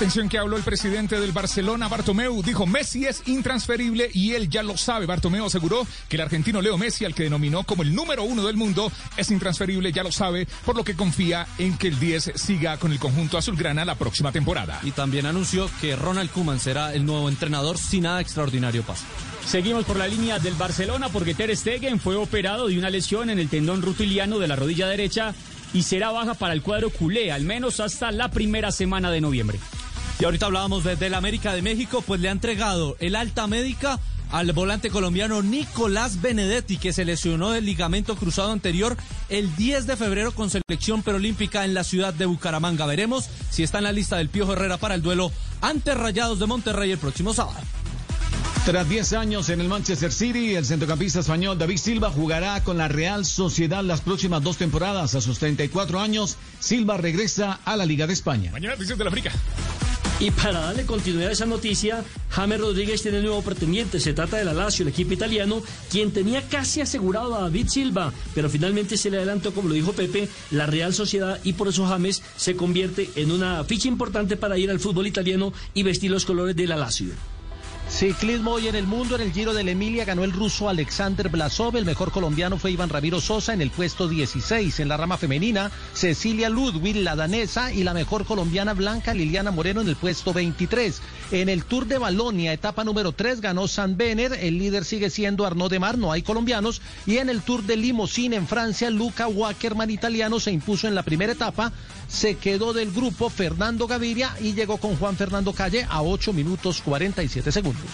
Atención 0.01 0.29
que 0.29 0.39
habló 0.39 0.57
el 0.57 0.63
presidente 0.63 1.19
del 1.19 1.31
Barcelona, 1.31 1.87
Bartomeu, 1.87 2.41
dijo 2.41 2.65
Messi 2.65 3.05
es 3.05 3.21
intransferible 3.27 4.09
y 4.11 4.33
él 4.33 4.49
ya 4.49 4.63
lo 4.63 4.75
sabe. 4.75 5.05
Bartomeu 5.05 5.45
aseguró 5.45 5.85
que 6.09 6.15
el 6.15 6.23
argentino 6.23 6.59
Leo 6.59 6.75
Messi, 6.75 7.05
al 7.05 7.13
que 7.13 7.21
denominó 7.21 7.63
como 7.63 7.83
el 7.83 7.93
número 7.93 8.23
uno 8.23 8.43
del 8.43 8.57
mundo, 8.57 8.91
es 9.15 9.29
intransferible, 9.29 9.91
ya 9.91 10.01
lo 10.01 10.11
sabe, 10.11 10.47
por 10.65 10.75
lo 10.75 10.83
que 10.83 10.95
confía 10.95 11.45
en 11.59 11.77
que 11.77 11.89
el 11.89 11.99
10 11.99 12.31
siga 12.33 12.77
con 12.77 12.91
el 12.91 12.97
conjunto 12.97 13.37
azulgrana 13.37 13.85
la 13.85 13.93
próxima 13.93 14.31
temporada. 14.31 14.79
Y 14.81 14.89
también 14.89 15.27
anunció 15.27 15.69
que 15.79 15.95
Ronald 15.95 16.31
Koeman 16.31 16.59
será 16.59 16.95
el 16.95 17.05
nuevo 17.05 17.29
entrenador 17.29 17.77
si 17.77 18.01
nada 18.01 18.21
extraordinario 18.21 18.81
pasa. 18.81 19.05
Seguimos 19.45 19.85
por 19.85 19.97
la 19.97 20.07
línea 20.07 20.39
del 20.39 20.55
Barcelona 20.55 21.09
porque 21.09 21.35
Ter 21.35 21.55
Stegen 21.55 21.99
fue 21.99 22.15
operado 22.15 22.69
de 22.69 22.79
una 22.79 22.89
lesión 22.89 23.29
en 23.29 23.37
el 23.37 23.49
tendón 23.49 23.83
rutiliano 23.83 24.39
de 24.39 24.47
la 24.47 24.55
rodilla 24.55 24.87
derecha 24.87 25.35
y 25.75 25.83
será 25.83 26.09
baja 26.09 26.33
para 26.33 26.53
el 26.53 26.63
cuadro 26.63 26.89
culé, 26.89 27.31
al 27.31 27.43
menos 27.43 27.79
hasta 27.79 28.11
la 28.11 28.31
primera 28.31 28.71
semana 28.71 29.11
de 29.11 29.21
noviembre. 29.21 29.59
Y 30.21 30.23
ahorita 30.23 30.45
hablábamos 30.45 30.83
de, 30.83 30.95
del 30.95 31.15
América 31.15 31.51
de 31.51 31.63
México, 31.63 32.03
pues 32.05 32.21
le 32.21 32.29
ha 32.29 32.31
entregado 32.31 32.95
el 32.99 33.15
alta 33.15 33.47
médica 33.47 33.99
al 34.29 34.51
volante 34.53 34.91
colombiano 34.91 35.41
Nicolás 35.41 36.21
Benedetti, 36.21 36.77
que 36.77 36.93
se 36.93 37.05
lesionó 37.05 37.49
del 37.49 37.65
ligamento 37.65 38.15
cruzado 38.15 38.51
anterior 38.51 38.95
el 39.29 39.55
10 39.55 39.87
de 39.87 39.97
febrero 39.97 40.31
con 40.31 40.51
selección 40.51 41.01
preolímpica 41.01 41.65
en 41.65 41.73
la 41.73 41.83
ciudad 41.83 42.13
de 42.13 42.27
Bucaramanga. 42.27 42.85
Veremos 42.85 43.31
si 43.49 43.63
está 43.63 43.79
en 43.79 43.85
la 43.85 43.91
lista 43.93 44.17
del 44.17 44.29
Piojo 44.29 44.53
Herrera 44.53 44.77
para 44.77 44.93
el 44.93 45.01
duelo 45.01 45.31
ante 45.59 45.95
Rayados 45.95 46.37
de 46.37 46.45
Monterrey 46.45 46.91
el 46.91 46.99
próximo 46.99 47.33
sábado. 47.33 47.57
Tras 48.63 48.87
10 48.87 49.13
años 49.13 49.49
en 49.49 49.59
el 49.59 49.69
Manchester 49.69 50.11
City, 50.11 50.53
el 50.53 50.67
centrocampista 50.67 51.21
español 51.21 51.57
David 51.57 51.77
Silva 51.77 52.11
jugará 52.11 52.63
con 52.63 52.77
la 52.77 52.87
Real 52.87 53.25
Sociedad 53.25 53.83
las 53.83 54.01
próximas 54.01 54.43
dos 54.43 54.57
temporadas. 54.57 55.15
A 55.15 55.21
sus 55.21 55.39
34 55.39 55.99
años, 55.99 56.37
Silva 56.59 56.97
regresa 56.97 57.59
a 57.65 57.75
la 57.75 57.87
Liga 57.87 58.05
de 58.05 58.13
España. 58.13 58.51
Mañana 58.51 58.75
de 58.75 59.03
la 59.03 59.09
África. 59.09 59.31
Y 60.21 60.29
para 60.29 60.59
darle 60.59 60.85
continuidad 60.85 61.29
a 61.29 61.33
esa 61.33 61.47
noticia, 61.47 62.05
James 62.29 62.59
Rodríguez 62.59 63.01
tiene 63.01 63.21
nuevo 63.21 63.41
pretendiente. 63.41 63.99
Se 63.99 64.13
trata 64.13 64.37
de 64.37 64.45
la 64.45 64.53
Lazio, 64.53 64.83
el 64.83 64.89
equipo 64.89 65.13
italiano, 65.13 65.63
quien 65.89 66.11
tenía 66.11 66.47
casi 66.47 66.79
asegurado 66.79 67.33
a 67.33 67.41
David 67.41 67.67
Silva, 67.69 68.13
pero 68.35 68.47
finalmente 68.47 68.97
se 68.97 69.09
le 69.09 69.17
adelantó, 69.17 69.51
como 69.51 69.69
lo 69.69 69.73
dijo 69.73 69.93
Pepe, 69.93 70.29
la 70.51 70.67
Real 70.67 70.93
Sociedad 70.93 71.39
y 71.43 71.53
por 71.53 71.69
eso 71.69 71.87
James 71.87 72.21
se 72.37 72.55
convierte 72.55 73.09
en 73.15 73.31
una 73.31 73.63
ficha 73.63 73.87
importante 73.87 74.37
para 74.37 74.59
ir 74.59 74.69
al 74.69 74.79
fútbol 74.79 75.07
italiano 75.07 75.53
y 75.73 75.81
vestir 75.81 76.11
los 76.11 76.23
colores 76.23 76.55
de 76.55 76.67
la 76.67 76.77
Lazio. 76.77 77.15
Ciclismo 77.91 78.53
hoy 78.53 78.67
en 78.69 78.75
el 78.75 78.87
mundo, 78.87 79.15
en 79.15 79.21
el 79.21 79.33
Giro 79.33 79.53
de 79.53 79.63
la 79.65 79.71
Emilia 79.71 80.05
ganó 80.05 80.23
el 80.23 80.31
ruso 80.31 80.69
Alexander 80.69 81.27
Blasov, 81.27 81.75
el 81.75 81.85
mejor 81.85 82.11
colombiano 82.11 82.57
fue 82.57 82.71
Iván 82.71 82.89
Ramiro 82.89 83.19
Sosa 83.19 83.53
en 83.53 83.61
el 83.61 83.69
puesto 83.69 84.07
16. 84.07 84.79
En 84.79 84.87
la 84.87 84.97
rama 84.97 85.17
femenina, 85.17 85.69
Cecilia 85.93 86.49
Ludwig, 86.49 86.95
la 86.95 87.15
danesa, 87.17 87.71
y 87.73 87.83
la 87.83 87.93
mejor 87.93 88.25
colombiana 88.25 88.73
Blanca 88.73 89.13
Liliana 89.13 89.51
Moreno 89.51 89.81
en 89.81 89.89
el 89.89 89.97
puesto 89.97 90.33
23. 90.33 91.01
En 91.31 91.49
el 91.49 91.65
Tour 91.65 91.85
de 91.85 91.97
Balonia, 91.97 92.53
etapa 92.53 92.83
número 92.85 93.11
3, 93.11 93.41
ganó 93.41 93.67
San 93.67 93.97
Bener, 93.97 94.33
el 94.33 94.57
líder 94.57 94.85
sigue 94.85 95.09
siendo 95.09 95.45
Arnaud 95.45 95.69
Demar, 95.69 95.97
no 95.97 96.11
hay 96.11 96.23
colombianos. 96.23 96.81
Y 97.05 97.17
en 97.17 97.29
el 97.29 97.41
Tour 97.41 97.63
de 97.63 97.75
Limousin 97.75 98.33
en 98.33 98.47
Francia, 98.47 98.89
Luca 98.89 99.27
Wackerman 99.27 99.91
italiano 99.91 100.39
se 100.39 100.51
impuso 100.51 100.87
en 100.87 100.95
la 100.95 101.03
primera 101.03 101.33
etapa, 101.33 101.73
se 102.11 102.35
quedó 102.35 102.73
del 102.73 102.91
grupo 102.91 103.29
Fernando 103.29 103.87
Gaviria 103.87 104.35
y 104.41 104.53
llegó 104.53 104.77
con 104.77 104.97
Juan 104.97 105.15
Fernando 105.15 105.53
Calle 105.53 105.87
a 105.89 106.01
8 106.01 106.33
minutos 106.33 106.81
47 106.83 107.51
segundos. 107.51 107.89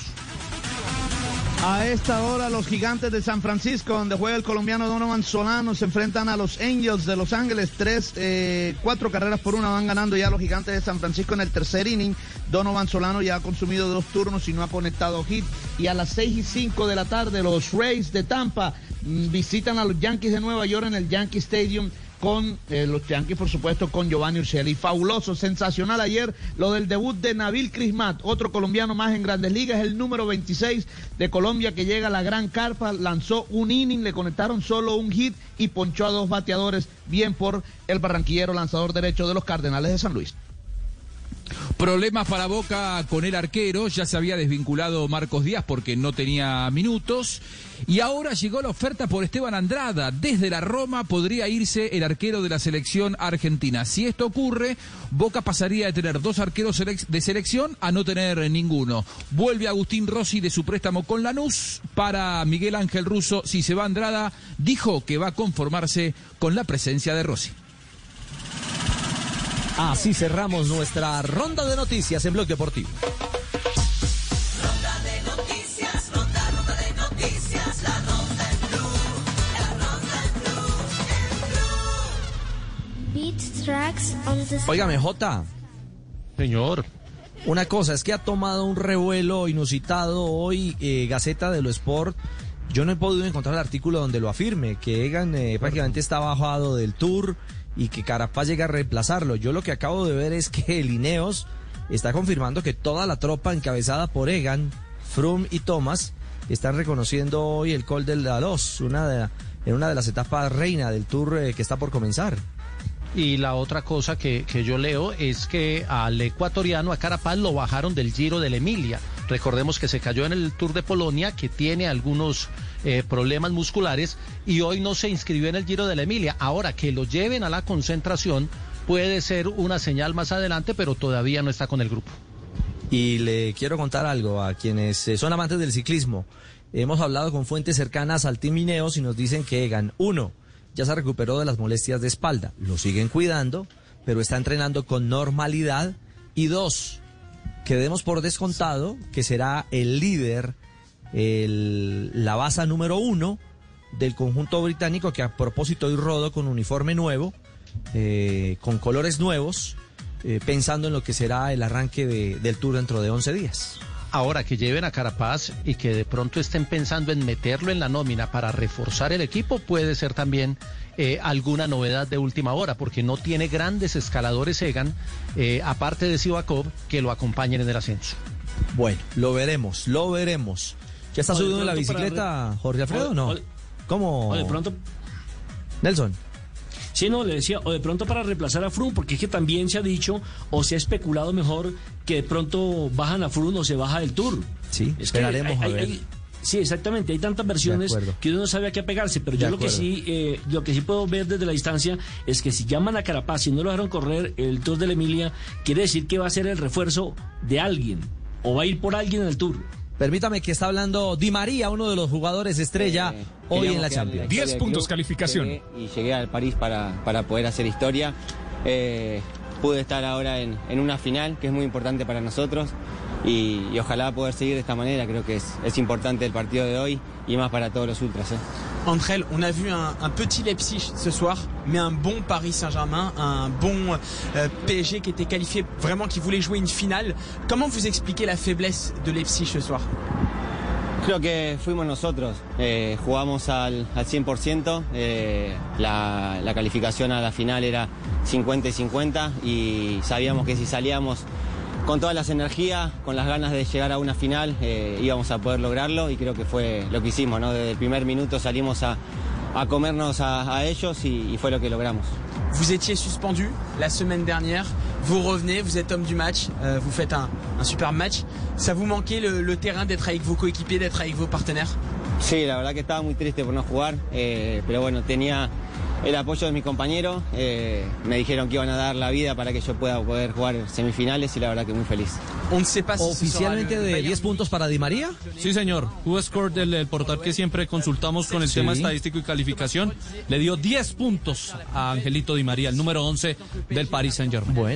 A 1.63 1.87
esta 1.87 2.23
hora 2.23 2.49
los 2.49 2.67
gigantes 2.67 3.11
de 3.11 3.21
San 3.21 3.41
Francisco, 3.41 3.93
donde 3.93 4.15
juega 4.15 4.37
el 4.37 4.43
colombiano 4.43 4.87
Donovan 4.87 5.23
Solano, 5.23 5.73
se 5.75 5.85
enfrentan 5.85 6.29
a 6.29 6.37
los 6.37 6.59
Angels 6.61 7.05
de 7.05 7.15
Los 7.15 7.33
Ángeles. 7.33 7.71
Tres, 7.75 8.13
eh, 8.15 8.75
cuatro 8.83 9.11
carreras 9.11 9.39
por 9.39 9.55
una 9.55 9.69
van 9.69 9.87
ganando 9.87 10.15
ya 10.15 10.29
los 10.29 10.39
gigantes 10.39 10.75
de 10.75 10.81
San 10.81 10.99
Francisco 10.99 11.33
en 11.33 11.41
el 11.41 11.49
tercer 11.49 11.87
inning. 11.87 12.15
Donovan 12.51 12.87
Solano 12.87 13.21
ya 13.21 13.35
ha 13.35 13.39
consumido 13.39 13.87
dos 13.87 14.05
turnos 14.05 14.47
y 14.47 14.53
no 14.53 14.63
ha 14.63 14.67
conectado 14.67 15.23
hit. 15.23 15.45
Y 15.77 15.87
a 15.87 15.93
las 15.93 16.09
seis 16.09 16.37
y 16.37 16.43
cinco 16.43 16.87
de 16.87 16.95
la 16.95 17.05
tarde 17.05 17.43
los 17.43 17.71
Rays 17.73 18.11
de 18.13 18.23
Tampa 18.23 18.73
mm, 19.01 19.31
visitan 19.31 19.79
a 19.79 19.85
los 19.85 19.99
Yankees 19.99 20.33
de 20.33 20.39
Nueva 20.39 20.65
York 20.67 20.85
en 20.85 20.93
el 20.93 21.09
Yankee 21.09 21.39
Stadium 21.39 21.89
con 22.19 22.57
eh, 22.69 22.87
los 22.87 23.07
Yankees, 23.07 23.37
por 23.37 23.49
supuesto, 23.49 23.89
con 23.89 24.09
Giovanni 24.09 24.39
Urshela. 24.39 24.73
Fabuloso, 24.75 25.35
sensacional 25.35 26.01
ayer 26.01 26.33
lo 26.57 26.71
del 26.71 26.87
debut 26.87 27.15
de 27.15 27.33
Nabil 27.33 27.71
Crismat, 27.71 28.19
otro 28.23 28.51
colombiano 28.51 28.95
más 28.95 29.13
en 29.15 29.23
Grandes 29.23 29.51
Ligas, 29.51 29.81
el 29.81 29.97
número 29.97 30.25
26 30.25 30.87
de 31.17 31.29
Colombia 31.29 31.73
que 31.73 31.85
llega 31.85 32.07
a 32.07 32.11
la 32.11 32.23
gran 32.23 32.47
carpa, 32.47 32.93
lanzó 32.93 33.45
un 33.49 33.71
inning, 33.71 34.03
le 34.03 34.13
conectaron 34.13 34.61
solo 34.61 34.95
un 34.95 35.11
hit 35.11 35.35
y 35.57 35.69
ponchó 35.69 36.05
a 36.05 36.11
dos 36.11 36.29
bateadores, 36.29 36.87
bien 37.05 37.33
por 37.33 37.63
el 37.87 37.99
barranquillero 37.99 38.53
lanzador 38.53 38.93
derecho 38.93 39.27
de 39.27 39.33
los 39.33 39.45
Cardenales 39.45 39.91
de 39.91 39.97
San 39.97 40.13
Luis. 40.13 40.33
Problemas 41.77 42.27
para 42.27 42.47
Boca 42.47 43.05
con 43.09 43.25
el 43.25 43.35
arquero, 43.35 43.87
ya 43.87 44.05
se 44.05 44.17
había 44.17 44.37
desvinculado 44.37 45.07
Marcos 45.07 45.43
Díaz 45.43 45.63
porque 45.65 45.95
no 45.95 46.11
tenía 46.13 46.69
minutos 46.71 47.41
y 47.85 47.99
ahora 47.99 48.33
llegó 48.33 48.61
la 48.61 48.69
oferta 48.69 49.07
por 49.07 49.23
Esteban 49.23 49.53
Andrada. 49.53 50.11
Desde 50.11 50.49
la 50.49 50.61
Roma 50.61 51.03
podría 51.03 51.47
irse 51.47 51.95
el 51.95 52.03
arquero 52.03 52.41
de 52.41 52.49
la 52.49 52.59
selección 52.59 53.15
argentina. 53.19 53.85
Si 53.85 54.07
esto 54.07 54.25
ocurre, 54.25 54.77
Boca 55.11 55.41
pasaría 55.41 55.87
de 55.87 55.93
tener 55.93 56.21
dos 56.21 56.39
arqueros 56.39 56.81
de 57.07 57.21
selección 57.21 57.77
a 57.79 57.91
no 57.91 58.03
tener 58.03 58.49
ninguno. 58.49 59.05
Vuelve 59.31 59.67
Agustín 59.67 60.07
Rossi 60.07 60.39
de 60.39 60.49
su 60.49 60.63
préstamo 60.63 61.03
con 61.03 61.21
Lanús 61.21 61.81
para 61.93 62.43
Miguel 62.45 62.75
Ángel 62.75 63.05
Russo. 63.05 63.43
Si 63.45 63.61
se 63.61 63.75
va 63.75 63.85
Andrada, 63.85 64.33
dijo 64.57 65.05
que 65.05 65.17
va 65.17 65.27
a 65.27 65.35
conformarse 65.35 66.15
con 66.39 66.55
la 66.55 66.63
presencia 66.63 67.13
de 67.13 67.23
Rossi. 67.23 67.51
Así 69.77 70.15
cerramos 70.15 70.67
nuestra 70.69 71.21
ronda 71.21 71.63
de 71.65 71.75
noticias 71.75 72.25
en 72.25 72.33
Blog 72.33 72.47
Deportivo. 72.47 72.89
Ronda 74.63 74.99
de 75.03 75.21
noticias, 75.21 76.11
ronda, 76.15 76.51
ronda 76.51 76.75
de 76.75 76.93
noticias, 76.95 77.83
la 77.83 77.99
ronda 77.99 78.51
en 78.51 78.59
blue, 78.59 78.89
la 79.53 79.69
ronda 79.69 80.23
en 80.25 80.33
blue, 83.13 83.31
Beat 83.31 83.37
tracks 83.63 84.15
on 84.25 84.43
the... 84.47 84.59
Óigame, 84.65 84.97
Jota. 84.97 85.43
Señor. 86.37 86.83
Una 87.45 87.65
cosa, 87.65 87.93
es 87.93 88.03
que 88.03 88.13
ha 88.13 88.17
tomado 88.17 88.65
un 88.65 88.77
revuelo 88.77 89.47
inusitado 89.47 90.25
hoy 90.25 90.75
eh, 90.79 91.05
Gaceta 91.07 91.51
de 91.51 91.61
lo 91.61 91.69
Sport. 91.69 92.17
Yo 92.73 92.83
no 92.83 92.93
he 92.93 92.95
podido 92.95 93.25
encontrar 93.25 93.53
el 93.53 93.59
artículo 93.59 93.99
donde 93.99 94.19
lo 94.19 94.27
afirme, 94.27 94.77
que 94.77 95.05
Egan 95.05 95.35
eh, 95.35 95.57
prácticamente 95.59 95.99
está 95.99 96.17
bajado 96.17 96.75
del 96.75 96.95
tour 96.95 97.37
y 97.77 97.89
que 97.89 98.03
Carapaz 98.03 98.47
llega 98.47 98.65
a 98.65 98.69
reemplazarlo. 98.69 99.35
Yo 99.35 99.53
lo 99.53 99.61
que 99.61 99.71
acabo 99.71 100.05
de 100.05 100.15
ver 100.15 100.33
es 100.33 100.49
que 100.49 100.79
el 100.79 100.91
Ineos 100.91 101.47
está 101.89 102.11
confirmando 102.11 102.63
que 102.63 102.73
toda 102.73 103.05
la 103.05 103.17
tropa 103.17 103.53
encabezada 103.53 104.07
por 104.07 104.29
Egan, 104.29 104.71
Froome 105.09 105.47
y 105.51 105.59
Thomas 105.59 106.13
están 106.49 106.75
reconociendo 106.75 107.45
hoy 107.45 107.73
el 107.73 107.85
Col 107.85 108.05
del 108.05 108.23
Dalos, 108.23 108.81
una 108.81 109.31
en 109.65 109.73
una 109.73 109.89
de 109.89 109.95
las 109.95 110.07
etapas 110.07 110.51
reina 110.51 110.91
del 110.91 111.05
Tour 111.05 111.37
eh, 111.37 111.53
que 111.53 111.61
está 111.61 111.75
por 111.75 111.91
comenzar. 111.91 112.37
Y 113.15 113.37
la 113.37 113.55
otra 113.55 113.81
cosa 113.81 114.17
que, 114.17 114.45
que, 114.45 114.63
yo 114.63 114.77
leo 114.77 115.11
es 115.13 115.47
que 115.47 115.85
al 115.89 116.21
ecuatoriano, 116.21 116.91
a 116.91 116.97
Carapaz, 116.97 117.37
lo 117.37 117.53
bajaron 117.53 117.95
del 117.95 118.13
Giro 118.13 118.39
de 118.39 118.49
la 118.49 118.57
Emilia. 118.57 118.99
Recordemos 119.27 119.79
que 119.79 119.87
se 119.87 119.99
cayó 119.99 120.25
en 120.25 120.33
el 120.33 120.51
Tour 120.53 120.73
de 120.73 120.83
Polonia, 120.83 121.33
que 121.33 121.49
tiene 121.49 121.87
algunos 121.87 122.47
eh, 122.89 123.03
problemas 123.03 123.51
musculares 123.51 124.17
y 124.45 124.61
hoy 124.61 124.79
no 124.79 124.95
se 124.95 125.09
inscribió 125.09 125.49
en 125.49 125.57
el 125.57 125.65
Giro 125.65 125.87
de 125.87 125.97
la 125.97 126.03
Emilia. 126.03 126.37
Ahora 126.39 126.71
que 126.71 126.93
lo 126.93 127.03
lleven 127.03 127.43
a 127.43 127.49
la 127.49 127.63
concentración 127.63 128.47
puede 128.87 129.19
ser 129.19 129.49
una 129.49 129.77
señal 129.77 130.13
más 130.13 130.31
adelante, 130.31 130.73
pero 130.73 130.95
todavía 130.95 131.41
no 131.41 131.49
está 131.49 131.67
con 131.67 131.81
el 131.81 131.89
grupo. 131.89 132.09
Y 132.89 133.17
le 133.17 133.53
quiero 133.59 133.75
contar 133.75 134.05
algo 134.05 134.41
a 134.41 134.53
quienes 134.53 135.05
eh, 135.09 135.17
son 135.17 135.33
amantes 135.33 135.59
del 135.59 135.73
ciclismo. 135.73 136.25
Hemos 136.71 137.01
hablado 137.01 137.33
con 137.33 137.45
fuentes 137.45 137.75
cercanas 137.75 138.23
al 138.23 138.39
Team 138.39 138.57
y 138.57 138.63
nos 138.65 139.17
dicen 139.17 139.43
que 139.43 139.65
Egan, 139.65 139.91
uno, 139.97 140.31
ya 140.73 140.85
se 140.85 140.95
recuperó 140.95 141.39
de 141.39 141.45
las 141.45 141.59
molestias 141.59 141.99
de 141.99 142.07
espalda, 142.07 142.53
lo 142.57 142.77
siguen 142.77 143.09
cuidando, 143.09 143.67
pero 144.05 144.21
está 144.21 144.37
entrenando 144.37 144.85
con 144.85 145.09
normalidad. 145.09 145.93
Y 146.35 146.47
dos, 146.47 147.01
quedemos 147.65 148.03
por 148.03 148.21
descontado 148.21 148.95
que 149.11 149.23
será 149.23 149.65
el 149.71 149.99
líder 149.99 150.55
el, 151.13 152.11
la 152.13 152.35
base 152.35 152.65
número 152.67 152.97
uno 152.97 153.39
del 153.99 154.15
conjunto 154.15 154.61
británico 154.61 155.13
que 155.13 155.23
a 155.23 155.35
propósito 155.35 155.87
hoy 155.87 155.95
rodo 155.95 156.31
con 156.31 156.47
uniforme 156.47 156.95
nuevo, 156.95 157.33
eh, 157.93 158.57
con 158.61 158.77
colores 158.77 159.19
nuevos, 159.19 159.77
eh, 160.23 160.39
pensando 160.45 160.87
en 160.87 160.93
lo 160.93 161.03
que 161.03 161.13
será 161.13 161.53
el 161.53 161.63
arranque 161.63 162.05
de, 162.05 162.35
del 162.37 162.57
tour 162.57 162.75
dentro 162.75 163.01
de 163.01 163.09
11 163.09 163.33
días. 163.33 163.79
Ahora 164.11 164.43
que 164.43 164.57
lleven 164.57 164.83
a 164.83 164.91
Carapaz 164.91 165.51
y 165.65 165.75
que 165.75 165.93
de 165.93 166.05
pronto 166.05 166.39
estén 166.39 166.65
pensando 166.65 167.11
en 167.11 167.25
meterlo 167.25 167.71
en 167.71 167.79
la 167.79 167.89
nómina 167.89 168.31
para 168.31 168.51
reforzar 168.51 169.11
el 169.11 169.21
equipo, 169.21 169.59
puede 169.59 169.95
ser 169.95 170.13
también 170.13 170.57
eh, 170.97 171.19
alguna 171.21 171.67
novedad 171.67 172.07
de 172.07 172.17
última 172.17 172.53
hora, 172.53 172.75
porque 172.75 173.03
no 173.03 173.17
tiene 173.17 173.49
grandes 173.49 173.95
escaladores 173.95 174.61
Egan, 174.61 174.95
eh, 175.35 175.61
aparte 175.63 176.07
de 176.07 176.17
Sivakov, 176.17 176.65
que 176.87 177.01
lo 177.01 177.11
acompañen 177.11 177.61
en 177.61 177.69
el 177.69 177.75
ascenso. 177.75 178.15
Bueno, 178.75 178.99
lo 179.15 179.33
veremos, 179.33 179.87
lo 179.87 180.09
veremos. 180.09 180.75
¿Ya 181.17 181.21
está 181.21 181.33
subiendo 181.33 181.61
en 181.61 181.65
la 181.65 181.73
bicicleta, 181.73 182.15
para... 182.15 182.57
Jorge 182.57 182.81
Alfredo, 182.83 183.09
o 183.09 183.13
no? 183.15 183.31
O, 183.31 183.35
¿Cómo? 183.87 184.29
O 184.29 184.35
de 184.35 184.45
pronto... 184.45 184.71
Nelson. 185.81 186.13
Sí, 186.93 187.09
no, 187.09 187.23
le 187.23 187.33
decía, 187.35 187.59
o 187.63 187.71
de 187.71 187.79
pronto 187.79 188.05
para 188.05 188.21
reemplazar 188.21 188.63
a 188.63 188.69
Froome, 188.69 188.93
porque 188.93 189.15
es 189.15 189.19
que 189.19 189.27
también 189.27 189.67
se 189.67 189.79
ha 189.79 189.81
dicho, 189.81 190.21
o 190.51 190.63
se 190.63 190.75
ha 190.75 190.77
especulado 190.77 191.33
mejor, 191.33 191.73
que 192.05 192.15
de 192.15 192.23
pronto 192.23 192.91
bajan 192.91 193.23
a 193.23 193.29
Froome 193.29 193.57
o 193.59 193.63
se 193.63 193.75
baja 193.75 193.99
del 193.99 194.13
Tour. 194.13 194.43
Sí, 194.69 194.93
es 194.99 195.05
esperaremos 195.05 195.59
hay, 195.59 195.71
a 195.71 195.73
ver. 195.73 195.83
Hay, 195.85 196.01
sí, 196.43 196.59
exactamente, 196.59 197.13
hay 197.13 197.19
tantas 197.19 197.47
versiones 197.47 197.97
que 198.19 198.29
uno 198.29 198.41
no 198.41 198.47
sabe 198.47 198.67
a 198.67 198.71
qué 198.71 198.81
apegarse, 198.81 199.19
pero 199.19 199.37
yo 199.37 199.49
lo 199.49 199.57
que 199.57 199.69
sí 199.69 200.03
eh, 200.05 200.39
lo 200.51 200.63
que 200.63 200.75
sí 200.75 200.81
puedo 200.81 201.07
ver 201.07 201.25
desde 201.25 201.47
la 201.47 201.51
distancia 201.51 201.97
es 202.27 202.43
que 202.43 202.51
si 202.51 202.65
llaman 202.65 202.95
a 202.95 203.01
Carapaz 203.01 203.47
y 203.47 203.51
no 203.51 203.63
lo 203.63 203.71
dejaron 203.71 203.89
correr 203.89 204.35
el 204.37 204.59
Tour 204.59 204.77
de 204.77 204.85
la 204.85 204.93
Emilia, 204.93 205.33
quiere 205.65 205.81
decir 205.81 206.05
que 206.05 206.19
va 206.19 206.27
a 206.27 206.31
ser 206.31 206.45
el 206.45 206.57
refuerzo 206.59 207.15
de 207.41 207.59
alguien, 207.59 208.01
o 208.43 208.53
va 208.53 208.63
a 208.63 208.65
ir 208.67 208.79
por 208.79 208.95
alguien 208.95 209.23
en 209.23 209.27
el 209.27 209.37
Tour. 209.37 209.57
Permítame 209.97 210.41
que 210.41 210.51
está 210.51 210.67
hablando 210.67 211.15
Di 211.15 211.31
María, 211.31 211.69
uno 211.69 211.89
de 211.89 211.95
los 211.95 212.09
jugadores 212.09 212.59
estrella 212.59 213.13
eh, 213.15 213.25
hoy 213.49 213.67
en 213.69 213.81
la 213.81 213.89
Champions. 213.89 214.29
10 214.29 214.55
puntos 214.55 214.87
calificación. 214.87 215.45
Llegué 215.45 215.63
y 215.77 215.87
llegué 215.87 216.13
al 216.13 216.27
París 216.27 216.55
para, 216.55 217.01
para 217.03 217.23
poder 217.23 217.47
hacer 217.47 217.65
historia. 217.65 218.13
Eh, 218.63 219.21
pude 219.61 219.79
estar 219.79 220.03
ahora 220.03 220.39
en, 220.39 220.57
en, 220.69 220.79
una 220.79 220.99
final 220.99 221.37
que 221.39 221.47
es 221.47 221.53
muy 221.53 221.65
importante 221.65 222.05
para 222.05 222.21
nosotros 222.21 222.69
y, 223.25 223.67
y, 223.73 223.79
ojalá 223.79 224.11
poder 224.11 224.33
seguir 224.33 224.55
de 224.55 224.61
esta 224.61 224.75
manera. 224.75 225.05
Creo 225.05 225.25
que 225.25 225.35
es, 225.37 225.45
es 225.63 225.77
importante 225.77 226.25
el 226.25 226.31
partido 226.31 226.65
de 226.65 226.77
hoy 226.77 226.99
y 227.27 227.37
más 227.37 227.49
para 227.49 227.69
todos 227.69 227.87
los 227.87 228.01
ultras. 228.01 228.31
¿eh? 228.31 228.37
Entre 228.87 229.23
on 229.33 229.43
a 229.43 229.51
vu 229.51 229.67
un, 229.67 230.05
un, 230.05 230.11
petit 230.11 230.43
Leipzig 230.43 230.79
ce 230.79 231.11
soir, 231.11 231.37
mais 231.65 231.79
un 231.79 231.91
bon 231.91 232.21
Paris 232.25 232.53
Saint-Germain, 232.53 233.11
un 233.17 233.49
bon 233.49 233.97
euh, 234.35 234.47
PSG 234.65 235.01
qui 235.01 235.09
était 235.09 235.25
qualifié, 235.25 235.65
vraiment 235.81 236.07
qui 236.07 236.19
voulait 236.21 236.41
jouer 236.41 236.57
une 236.57 236.67
finale. 236.67 237.13
Comment 237.49 237.67
vous 237.67 237.85
expliquez 237.85 238.25
la 238.25 238.37
faiblesse 238.37 238.93
de 239.03 239.11
Leipzig 239.11 239.45
ce 239.45 239.59
soir 239.59 239.81
Creo 241.05 241.19
que 241.21 241.57
fuimos 241.63 241.85
nosotros, 241.85 242.35
eh, 242.59 242.97
jugamos 243.05 243.47
al, 243.47 243.87
al 243.95 244.05
100%, 244.05 244.83
eh, 244.93 245.55
la, 245.79 246.39
la 246.43 246.53
calificación 246.53 247.13
a 247.13 247.21
la 247.21 247.31
final 247.31 247.63
era 247.63 247.87
50 248.25 248.67
y 248.67 248.71
50 248.73 249.31
y 249.41 249.99
sabíamos 250.03 250.45
que 250.45 250.57
si 250.57 250.65
salíamos 250.65 251.19
con 251.87 252.01
todas 252.01 252.13
las 252.13 252.29
energías, 252.29 252.91
con 253.05 253.15
las 253.15 253.25
ganas 253.25 253.53
de 253.53 253.63
llegar 253.63 253.93
a 253.93 253.97
una 253.97 254.13
final, 254.13 254.57
eh, 254.59 254.99
íbamos 255.01 255.31
a 255.31 255.37
poder 255.37 255.61
lograrlo 255.61 256.09
y 256.09 256.17
creo 256.17 256.33
que 256.33 256.43
fue 256.43 256.85
lo 256.91 257.01
que 257.01 257.07
hicimos, 257.07 257.39
¿no? 257.39 257.53
Desde 257.53 257.71
el 257.71 257.77
primer 257.77 258.03
minuto 258.03 258.39
salimos 258.39 258.83
a, 258.83 258.97
a 259.55 259.65
comernos 259.67 260.19
a, 260.19 260.53
a 260.53 260.65
ellos 260.65 261.05
y, 261.05 261.33
y, 261.33 261.37
fue 261.37 261.49
lo 261.49 261.61
que 261.61 261.69
logramos. 261.69 262.05
Vous 262.55 262.73
étiez 262.73 262.97
suspendu 262.97 263.49
la 263.79 263.89
semaine 263.89 264.25
dernière, 264.25 264.65
vous 265.05 265.23
revenez, 265.23 265.61
vous 265.61 265.77
êtes 265.77 265.89
homme 265.93 266.03
du 266.03 266.13
match, 266.13 266.49
euh, 266.61 266.77
vous 266.83 266.91
faites 266.91 267.13
un, 267.13 267.29
un 267.57 267.63
super 267.63 267.93
match. 267.93 268.23
Ça 268.57 268.73
vous 268.73 268.85
manquait 268.85 269.21
le, 269.21 269.41
le 269.41 269.55
terrain 269.55 269.85
d'être 269.85 270.09
avec 270.09 270.21
vos 270.23 270.35
coéquipiers, 270.35 270.79
d'être 270.79 270.99
avec 270.99 271.15
vos 271.15 271.27
partenaires 271.27 271.69
Sí, 272.19 272.45
la 272.45 272.57
verdad 272.57 272.73
que 272.73 272.81
estaba 272.81 273.01
muy 273.01 273.13
triste 273.15 273.45
por 273.45 273.53
no 273.53 273.63
jugar, 273.63 273.95
eh, 274.11 274.61
pero 274.67 274.81
bueno, 274.81 275.03
tenía 275.03 275.49
el 276.05 276.15
apoyo 276.15 276.47
de 276.47 276.53
mis 276.53 276.63
compañeros, 276.63 277.21
eh, 277.33 277.85
me 278.05 278.17
dijeron 278.17 278.49
que 278.49 278.55
iban 278.55 278.69
a 278.69 278.75
dar 278.75 278.95
la 278.95 279.09
vida 279.11 279.35
para 279.35 279.51
que 279.53 279.61
yo 279.61 279.73
pueda 279.75 280.01
poder 280.01 280.31
jugar 280.31 280.55
semifinales 280.69 281.35
y 281.35 281.39
la 281.39 281.49
verdad 281.49 281.65
que 281.65 281.73
muy 281.73 281.85
feliz. 281.85 282.15
¿Oficialmente 282.99 283.79
de 283.79 284.01
10 284.01 284.21
puntos 284.21 284.49
para 284.49 284.67
Di 284.67 284.79
María? 284.79 285.09
Sí, 285.37 285.53
señor. 285.53 285.89
WhoScored, 286.05 286.57
el, 286.57 286.73
el 286.73 286.87
portal 286.87 287.19
que 287.19 287.33
siempre 287.33 287.67
consultamos 287.67 288.27
con 288.27 288.41
el 288.41 288.47
sí. 288.49 288.55
tema 288.55 288.73
estadístico 288.73 289.17
y 289.19 289.23
calificación, 289.23 289.93
le 290.27 290.39
dio 290.39 290.55
10 290.55 290.93
puntos 290.93 291.55
a 291.73 291.91
Angelito 291.91 292.35
Di 292.35 292.43
María, 292.43 292.69
el 292.69 292.77
número 292.77 293.05
11 293.05 293.35
del 293.69 293.87
Paris 293.87 294.15
Saint-Germain. 294.15 294.55
Bueno. 294.55 294.75